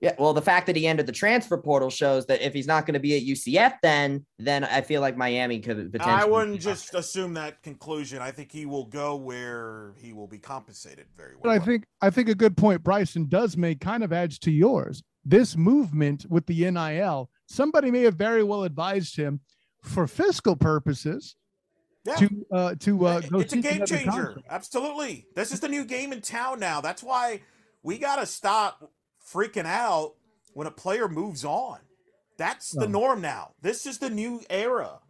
Yeah, 0.00 0.14
well, 0.18 0.32
the 0.32 0.40
fact 0.40 0.66
that 0.66 0.76
he 0.76 0.86
entered 0.86 1.06
the 1.06 1.12
transfer 1.12 1.58
portal 1.58 1.90
shows 1.90 2.24
that 2.26 2.40
if 2.40 2.54
he's 2.54 2.66
not 2.66 2.86
going 2.86 2.94
to 2.94 3.00
be 3.00 3.16
at 3.16 3.22
UCF, 3.22 3.74
then 3.82 4.24
then 4.38 4.64
I 4.64 4.80
feel 4.80 5.02
like 5.02 5.14
Miami 5.14 5.60
could 5.60 5.92
potentially. 5.92 6.22
I 6.22 6.24
wouldn't 6.24 6.60
just 6.60 6.94
assume 6.94 7.34
that 7.34 7.62
conclusion. 7.62 8.22
I 8.22 8.30
think 8.30 8.50
he 8.50 8.64
will 8.64 8.86
go 8.86 9.16
where 9.16 9.92
he 9.98 10.14
will 10.14 10.26
be 10.26 10.38
compensated 10.38 11.04
very 11.18 11.34
well. 11.34 11.42
But 11.42 11.50
I 11.50 11.58
think 11.58 11.84
I 12.00 12.08
think 12.08 12.30
a 12.30 12.34
good 12.34 12.56
point 12.56 12.82
Bryson 12.82 13.26
does 13.28 13.58
make 13.58 13.80
kind 13.80 14.02
of 14.02 14.10
adds 14.10 14.38
to 14.40 14.50
yours. 14.50 15.02
This 15.22 15.54
movement 15.54 16.24
with 16.30 16.46
the 16.46 16.70
NIL, 16.70 17.28
somebody 17.46 17.90
may 17.90 18.02
have 18.02 18.14
very 18.14 18.42
well 18.42 18.64
advised 18.64 19.16
him 19.16 19.40
for 19.82 20.06
fiscal 20.06 20.56
purposes. 20.56 21.36
Yeah. 22.06 22.14
To 22.14 22.46
uh, 22.50 22.74
to 22.80 23.06
uh, 23.06 23.20
go 23.20 23.40
it's 23.40 23.52
a 23.52 23.58
game 23.58 23.84
changer. 23.84 24.38
Absolutely, 24.48 25.26
this 25.36 25.52
is 25.52 25.60
the 25.60 25.68
new 25.68 25.84
game 25.84 26.14
in 26.14 26.22
town 26.22 26.58
now. 26.58 26.80
That's 26.80 27.02
why 27.02 27.42
we 27.82 27.98
got 27.98 28.16
to 28.16 28.24
stop 28.24 28.90
freaking 29.32 29.66
out 29.66 30.14
when 30.54 30.66
a 30.66 30.70
player 30.70 31.08
moves 31.08 31.44
on. 31.44 31.78
That's 32.36 32.70
the 32.72 32.88
norm 32.88 33.20
now. 33.20 33.50
This 33.60 33.84
is 33.84 33.98
the 33.98 34.08
new 34.08 34.40
era. 34.48 35.00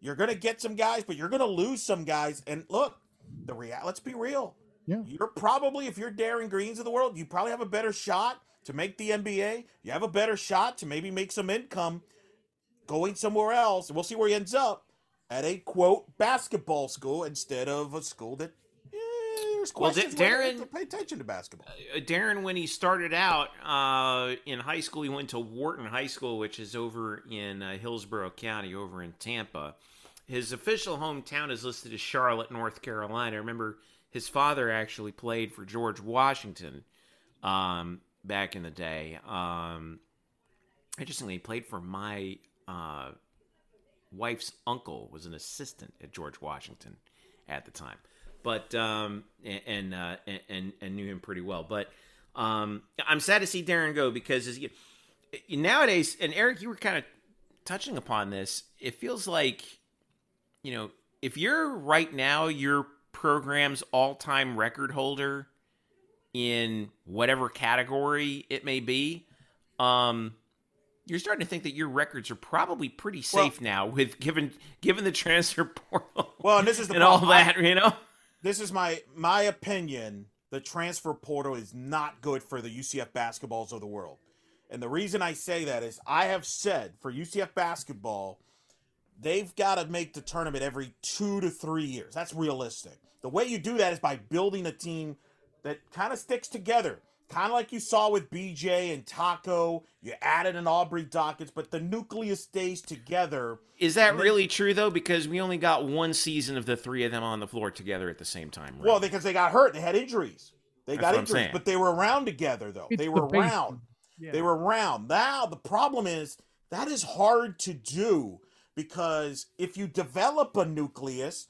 You're 0.00 0.14
going 0.14 0.30
to 0.30 0.36
get 0.36 0.60
some 0.60 0.74
guys, 0.74 1.04
but 1.04 1.16
you're 1.16 1.28
going 1.28 1.40
to 1.40 1.46
lose 1.46 1.82
some 1.82 2.04
guys. 2.04 2.42
And 2.46 2.64
look, 2.70 2.98
the 3.44 3.54
real 3.54 3.76
let's 3.84 4.00
be 4.00 4.14
real. 4.14 4.56
Yeah. 4.86 5.02
You're 5.06 5.28
probably 5.28 5.86
if 5.86 5.98
you're 5.98 6.10
Darin 6.10 6.48
Greens 6.48 6.78
of 6.78 6.86
the 6.86 6.90
world, 6.90 7.18
you 7.18 7.26
probably 7.26 7.50
have 7.50 7.60
a 7.60 7.66
better 7.66 7.92
shot 7.92 8.40
to 8.64 8.72
make 8.72 8.96
the 8.96 9.10
NBA. 9.10 9.64
You 9.82 9.92
have 9.92 10.02
a 10.02 10.08
better 10.08 10.36
shot 10.36 10.78
to 10.78 10.86
maybe 10.86 11.10
make 11.10 11.30
some 11.30 11.50
income 11.50 12.02
going 12.86 13.14
somewhere 13.16 13.52
else. 13.52 13.88
And 13.88 13.96
we'll 13.96 14.04
see 14.04 14.16
where 14.16 14.28
he 14.28 14.34
ends 14.34 14.54
up 14.54 14.86
at 15.30 15.44
a 15.44 15.58
quote 15.58 16.16
basketball 16.16 16.88
school 16.88 17.24
instead 17.24 17.68
of 17.68 17.92
a 17.92 18.02
school 18.02 18.36
that 18.36 18.52
Well, 19.74 19.90
questions 19.90 20.14
whether 20.14 20.28
Darin- 20.28 20.60
to 20.60 20.66
pay 20.66 20.82
attention 20.82 21.18
to 21.18 21.24
basketball. 21.24 21.72
Uh, 21.94 22.00
Darin, 22.00 22.42
when 22.42 22.56
he 22.56 22.66
started 22.66 23.14
out 23.14 23.48
uh, 23.64 24.36
in 24.46 24.60
high 24.60 24.80
school, 24.80 25.02
he 25.02 25.08
went 25.08 25.30
to 25.30 25.38
Wharton 25.38 25.86
High 25.86 26.06
School, 26.06 26.38
which 26.38 26.58
is 26.58 26.74
over 26.76 27.22
in 27.30 27.62
uh, 27.62 27.78
Hillsborough 27.78 28.30
County, 28.30 28.74
over 28.74 29.02
in 29.02 29.12
Tampa. 29.18 29.74
His 30.26 30.52
official 30.52 30.98
hometown 30.98 31.50
is 31.50 31.64
listed 31.64 31.94
as 31.94 32.00
Charlotte, 32.00 32.50
North 32.50 32.82
Carolina. 32.82 33.38
Remember, 33.38 33.78
his 34.10 34.28
father 34.28 34.70
actually 34.70 35.12
played 35.12 35.52
for 35.52 35.64
George 35.64 36.00
Washington 36.00 36.84
um, 37.42 38.00
back 38.24 38.54
in 38.54 38.62
the 38.62 38.70
day. 38.70 39.18
Um, 39.26 40.00
interestingly, 40.98 41.34
he 41.34 41.38
played 41.38 41.66
for 41.66 41.80
my 41.80 42.36
uh, 42.66 43.12
wife's 44.12 44.52
uncle, 44.66 45.08
was 45.10 45.24
an 45.24 45.34
assistant 45.34 45.94
at 46.02 46.12
George 46.12 46.40
Washington 46.40 46.96
at 47.48 47.64
the 47.64 47.70
time 47.70 47.96
but 48.48 48.74
um, 48.74 49.24
and 49.44 49.60
and, 49.66 49.94
uh, 49.94 50.16
and 50.48 50.72
and 50.80 50.96
knew 50.96 51.04
him 51.04 51.20
pretty 51.20 51.42
well. 51.42 51.66
But 51.68 51.90
um, 52.34 52.82
I'm 53.06 53.20
sad 53.20 53.40
to 53.40 53.46
see 53.46 53.60
Darin 53.60 53.94
go 53.94 54.10
because 54.10 54.48
as 54.48 54.58
you, 54.58 54.70
nowadays, 55.50 56.16
and 56.18 56.32
Eric, 56.32 56.62
you 56.62 56.70
were 56.70 56.74
kind 56.76 56.96
of 56.96 57.04
touching 57.66 57.98
upon 57.98 58.30
this. 58.30 58.62
It 58.80 58.94
feels 58.94 59.26
like 59.26 59.62
you 60.62 60.72
know 60.72 60.90
if 61.20 61.36
you're 61.36 61.76
right 61.76 62.10
now 62.10 62.46
your 62.46 62.86
program's 63.12 63.82
all-time 63.92 64.56
record 64.56 64.92
holder 64.92 65.46
in 66.32 66.88
whatever 67.04 67.50
category 67.50 68.46
it 68.48 68.64
may 68.64 68.80
be. 68.80 69.26
Um, 69.78 70.36
you're 71.04 71.18
starting 71.18 71.44
to 71.44 71.48
think 71.48 71.64
that 71.64 71.74
your 71.74 71.88
records 71.88 72.30
are 72.30 72.34
probably 72.34 72.88
pretty 72.88 73.20
safe 73.20 73.60
now 73.60 73.86
with 73.86 74.18
given 74.20 74.52
given 74.80 75.04
the 75.04 75.12
transfer 75.12 75.64
portal 75.90 76.32
Well, 76.40 76.58
and 76.60 76.66
this 76.66 76.78
is 76.78 76.88
the 76.88 76.94
and 76.94 77.02
all 77.02 77.18
problem. 77.18 77.36
I- 77.36 77.44
that, 77.44 77.60
you 77.62 77.74
know. 77.74 77.92
This 78.42 78.60
is 78.60 78.72
my 78.72 79.00
my 79.14 79.42
opinion. 79.42 80.26
The 80.50 80.60
transfer 80.60 81.12
portal 81.12 81.54
is 81.54 81.74
not 81.74 82.22
good 82.22 82.42
for 82.42 82.62
the 82.62 82.70
UCF 82.70 83.12
basketballs 83.12 83.72
of 83.72 83.80
the 83.80 83.86
world. 83.86 84.16
And 84.70 84.82
the 84.82 84.88
reason 84.88 85.20
I 85.20 85.34
say 85.34 85.64
that 85.64 85.82
is 85.82 86.00
I 86.06 86.26
have 86.26 86.46
said 86.46 86.92
for 87.00 87.12
UCF 87.12 87.54
basketball, 87.54 88.38
they've 89.20 89.54
got 89.56 89.76
to 89.76 89.86
make 89.86 90.14
the 90.14 90.20
tournament 90.20 90.62
every 90.62 90.94
two 91.02 91.40
to 91.40 91.50
three 91.50 91.84
years. 91.84 92.14
That's 92.14 92.34
realistic. 92.34 92.98
The 93.22 93.28
way 93.28 93.44
you 93.44 93.58
do 93.58 93.76
that 93.78 93.92
is 93.92 93.98
by 93.98 94.16
building 94.16 94.66
a 94.66 94.72
team 94.72 95.16
that 95.64 95.78
kind 95.92 96.12
of 96.12 96.18
sticks 96.18 96.48
together. 96.48 97.00
Kind 97.28 97.46
of 97.46 97.52
like 97.52 97.72
you 97.72 97.80
saw 97.80 98.08
with 98.10 98.30
BJ 98.30 98.94
and 98.94 99.04
Tacko. 99.04 99.82
You 100.00 100.14
added 100.22 100.56
an 100.56 100.66
Aubrey 100.66 101.04
Dawkins, 101.04 101.50
but 101.50 101.70
the 101.70 101.78
nucleus 101.80 102.42
stays 102.42 102.80
together. 102.80 103.58
Is 103.78 103.94
that 103.96 104.10
And 104.10 104.18
then- 104.18 104.24
really 104.24 104.46
true 104.46 104.72
though? 104.72 104.90
Because 104.90 105.28
we 105.28 105.40
only 105.40 105.58
got 105.58 105.86
one 105.86 106.14
season 106.14 106.56
of 106.56 106.64
the 106.64 106.76
three 106.76 107.04
of 107.04 107.12
them 107.12 107.22
on 107.22 107.40
the 107.40 107.46
floor 107.46 107.70
together 107.70 108.08
at 108.08 108.16
the 108.18 108.24
same 108.24 108.50
time. 108.50 108.76
right? 108.76 108.84
Well, 108.86 109.00
because 109.00 109.22
they 109.24 109.34
got 109.34 109.52
hurt, 109.52 109.74
they 109.74 109.80
had 109.80 109.94
injuries. 109.94 110.52
They 110.86 110.94
That's 110.96 111.02
got 111.02 111.14
what 111.14 111.18
injuries, 111.20 111.48
but 111.52 111.64
they 111.66 111.76
were 111.76 111.92
around 111.94 112.24
together 112.24 112.72
though. 112.72 112.86
It's 112.90 112.98
they 112.98 113.10
were 113.10 113.26
base. 113.26 113.40
around. 113.42 113.80
Yeah. 114.18 114.32
They 114.32 114.40
were 114.42 114.56
around. 114.56 115.06
Now 115.08 115.44
the 115.44 115.56
problem 115.56 116.06
is 116.06 116.38
that 116.70 116.88
is 116.88 117.02
hard 117.02 117.58
to 117.60 117.74
do 117.74 118.40
because 118.74 119.46
if 119.58 119.76
you 119.76 119.86
develop 119.86 120.56
a 120.56 120.64
nucleus, 120.64 121.46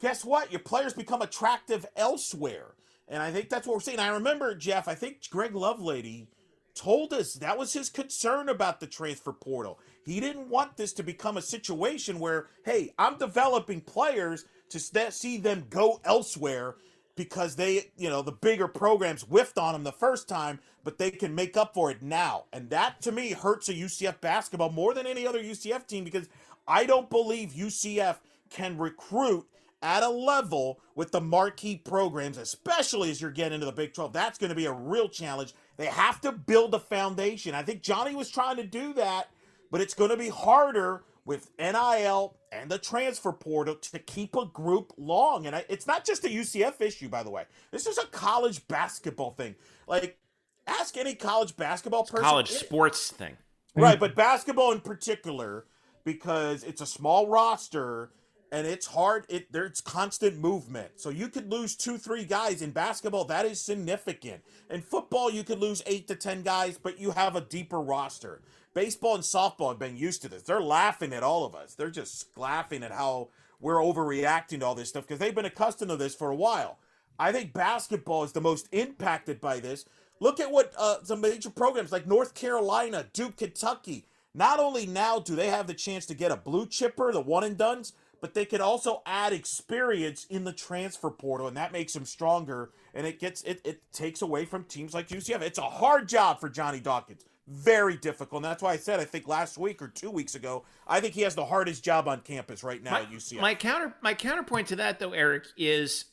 guess 0.00 0.24
what? 0.24 0.50
Your 0.50 0.60
players 0.60 0.92
become 0.92 1.22
attractive 1.22 1.86
elsewhere. 1.94 2.74
And 3.10 3.22
I 3.22 3.32
think 3.32 3.48
that's 3.48 3.66
what 3.66 3.74
we're 3.74 3.80
seeing. 3.80 3.98
I 3.98 4.08
remember, 4.08 4.54
Jeff, 4.54 4.86
I 4.88 4.94
think 4.94 5.28
Greg 5.30 5.52
Lovelady 5.52 6.28
told 6.74 7.12
us 7.12 7.34
that 7.34 7.58
was 7.58 7.72
his 7.72 7.90
concern 7.90 8.48
about 8.48 8.78
the 8.78 8.86
transfer 8.86 9.32
portal. 9.32 9.80
He 10.06 10.20
didn't 10.20 10.48
want 10.48 10.76
this 10.76 10.92
to 10.94 11.02
become 11.02 11.36
a 11.36 11.42
situation 11.42 12.20
where, 12.20 12.46
hey, 12.64 12.94
I'm 12.98 13.18
developing 13.18 13.80
players 13.80 14.44
to 14.70 14.78
see 15.10 15.36
them 15.36 15.66
go 15.68 16.00
elsewhere 16.04 16.76
because 17.16 17.56
they, 17.56 17.90
you 17.98 18.08
know, 18.08 18.22
the 18.22 18.32
bigger 18.32 18.68
programs 18.68 19.22
whiffed 19.22 19.58
on 19.58 19.72
them 19.72 19.82
the 19.84 19.92
first 19.92 20.28
time, 20.28 20.60
but 20.84 20.96
they 20.96 21.10
can 21.10 21.34
make 21.34 21.56
up 21.56 21.74
for 21.74 21.90
it 21.90 22.00
now. 22.00 22.44
And 22.52 22.70
that 22.70 23.02
to 23.02 23.12
me 23.12 23.32
hurts 23.32 23.68
a 23.68 23.74
UCF 23.74 24.20
basketball 24.20 24.70
more 24.70 24.94
than 24.94 25.06
any 25.06 25.26
other 25.26 25.42
UCF 25.42 25.86
team 25.86 26.04
because 26.04 26.28
I 26.66 26.86
don't 26.86 27.10
believe 27.10 27.50
UCF 27.50 28.18
can 28.48 28.78
recruit 28.78 29.46
at 29.82 30.02
a 30.02 30.08
level 30.08 30.80
with 30.94 31.10
the 31.10 31.20
marquee 31.20 31.76
programs, 31.76 32.36
especially 32.36 33.10
as 33.10 33.20
you're 33.20 33.30
getting 33.30 33.54
into 33.54 33.66
the 33.66 33.72
Big 33.72 33.94
12. 33.94 34.12
That's 34.12 34.38
going 34.38 34.50
to 34.50 34.56
be 34.56 34.66
a 34.66 34.72
real 34.72 35.08
challenge. 35.08 35.54
They 35.76 35.86
have 35.86 36.20
to 36.22 36.32
build 36.32 36.74
a 36.74 36.78
foundation. 36.78 37.54
I 37.54 37.62
think 37.62 37.82
Johnny 37.82 38.14
was 38.14 38.28
trying 38.30 38.56
to 38.56 38.64
do 38.64 38.92
that, 38.94 39.30
but 39.70 39.80
it's 39.80 39.94
going 39.94 40.10
to 40.10 40.16
be 40.16 40.28
harder 40.28 41.04
with 41.24 41.50
NIL 41.58 42.36
and 42.52 42.70
the 42.70 42.78
transfer 42.78 43.32
portal 43.32 43.76
to 43.76 43.98
keep 43.98 44.34
a 44.36 44.46
group 44.46 44.92
long. 44.96 45.46
And 45.46 45.56
I, 45.56 45.64
it's 45.68 45.86
not 45.86 46.04
just 46.04 46.24
a 46.24 46.28
UCF 46.28 46.80
issue, 46.80 47.08
by 47.08 47.22
the 47.22 47.30
way. 47.30 47.44
This 47.70 47.86
is 47.86 47.96
a 47.98 48.06
college 48.08 48.66
basketball 48.68 49.30
thing. 49.30 49.54
Like, 49.86 50.18
ask 50.66 50.96
any 50.96 51.14
college 51.14 51.56
basketball 51.56 52.04
person. 52.04 52.24
college 52.24 52.50
It- 52.50 52.58
sports 52.58 53.10
thing. 53.10 53.36
Right, 53.76 54.00
but 54.00 54.16
basketball 54.16 54.72
in 54.72 54.80
particular, 54.80 55.64
because 56.04 56.64
it's 56.64 56.80
a 56.80 56.86
small 56.86 57.28
roster 57.28 58.10
and 58.52 58.66
it's 58.66 58.86
hard. 58.86 59.26
It 59.28 59.52
there's 59.52 59.80
constant 59.80 60.38
movement, 60.38 60.92
so 60.96 61.10
you 61.10 61.28
could 61.28 61.50
lose 61.50 61.76
two, 61.76 61.98
three 61.98 62.24
guys 62.24 62.62
in 62.62 62.70
basketball. 62.70 63.24
That 63.24 63.46
is 63.46 63.60
significant. 63.60 64.42
In 64.68 64.82
football, 64.82 65.30
you 65.30 65.44
could 65.44 65.60
lose 65.60 65.82
eight 65.86 66.08
to 66.08 66.16
ten 66.16 66.42
guys, 66.42 66.78
but 66.78 67.00
you 67.00 67.12
have 67.12 67.36
a 67.36 67.40
deeper 67.40 67.80
roster. 67.80 68.42
Baseball 68.74 69.16
and 69.16 69.24
softball 69.24 69.70
have 69.70 69.78
been 69.78 69.96
used 69.96 70.22
to 70.22 70.28
this. 70.28 70.42
They're 70.42 70.60
laughing 70.60 71.12
at 71.12 71.22
all 71.22 71.44
of 71.44 71.54
us. 71.54 71.74
They're 71.74 71.90
just 71.90 72.36
laughing 72.36 72.82
at 72.82 72.92
how 72.92 73.28
we're 73.60 73.76
overreacting 73.76 74.60
to 74.60 74.66
all 74.66 74.74
this 74.74 74.88
stuff 74.88 75.06
because 75.06 75.18
they've 75.18 75.34
been 75.34 75.44
accustomed 75.44 75.90
to 75.90 75.96
this 75.96 76.14
for 76.14 76.30
a 76.30 76.36
while. 76.36 76.78
I 77.18 77.32
think 77.32 77.52
basketball 77.52 78.24
is 78.24 78.32
the 78.32 78.40
most 78.40 78.68
impacted 78.72 79.40
by 79.40 79.60
this. 79.60 79.84
Look 80.20 80.40
at 80.40 80.50
what 80.50 80.72
uh, 80.78 81.02
some 81.02 81.20
major 81.20 81.50
programs 81.50 81.92
like 81.92 82.06
North 82.06 82.34
Carolina, 82.34 83.06
Duke, 83.12 83.36
Kentucky. 83.36 84.06
Not 84.34 84.60
only 84.60 84.86
now 84.86 85.18
do 85.18 85.34
they 85.34 85.48
have 85.48 85.66
the 85.66 85.74
chance 85.74 86.06
to 86.06 86.14
get 86.14 86.30
a 86.30 86.36
blue 86.36 86.66
chipper, 86.66 87.12
the 87.12 87.20
one 87.20 87.42
and 87.42 87.58
duns, 87.58 87.92
but 88.20 88.34
they 88.34 88.44
can 88.44 88.60
also 88.60 89.02
add 89.06 89.32
experience 89.32 90.24
in 90.30 90.44
the 90.44 90.52
transfer 90.52 91.10
portal, 91.10 91.46
and 91.48 91.56
that 91.56 91.72
makes 91.72 91.92
them 91.92 92.04
stronger. 92.04 92.70
And 92.94 93.06
it 93.06 93.18
gets 93.20 93.42
it 93.42 93.60
it 93.64 93.82
takes 93.92 94.22
away 94.22 94.44
from 94.44 94.64
teams 94.64 94.94
like 94.94 95.08
UCF. 95.08 95.40
It's 95.42 95.58
a 95.58 95.62
hard 95.62 96.08
job 96.08 96.40
for 96.40 96.48
Johnny 96.48 96.80
Dawkins. 96.80 97.24
Very 97.46 97.96
difficult. 97.96 98.44
And 98.44 98.44
that's 98.44 98.62
why 98.62 98.72
I 98.72 98.76
said 98.76 99.00
I 99.00 99.04
think 99.04 99.26
last 99.26 99.58
week 99.58 99.80
or 99.82 99.88
two 99.88 100.10
weeks 100.10 100.34
ago, 100.34 100.64
I 100.86 101.00
think 101.00 101.14
he 101.14 101.22
has 101.22 101.34
the 101.34 101.44
hardest 101.44 101.82
job 101.84 102.06
on 102.08 102.20
campus 102.20 102.62
right 102.62 102.82
now 102.82 102.92
My, 102.92 103.00
at 103.02 103.10
UCF. 103.10 103.40
my 103.40 103.54
counter 103.54 103.94
my 104.02 104.14
counterpoint 104.14 104.68
to 104.68 104.76
that 104.76 104.98
though, 104.98 105.12
Eric, 105.12 105.46
is 105.56 106.06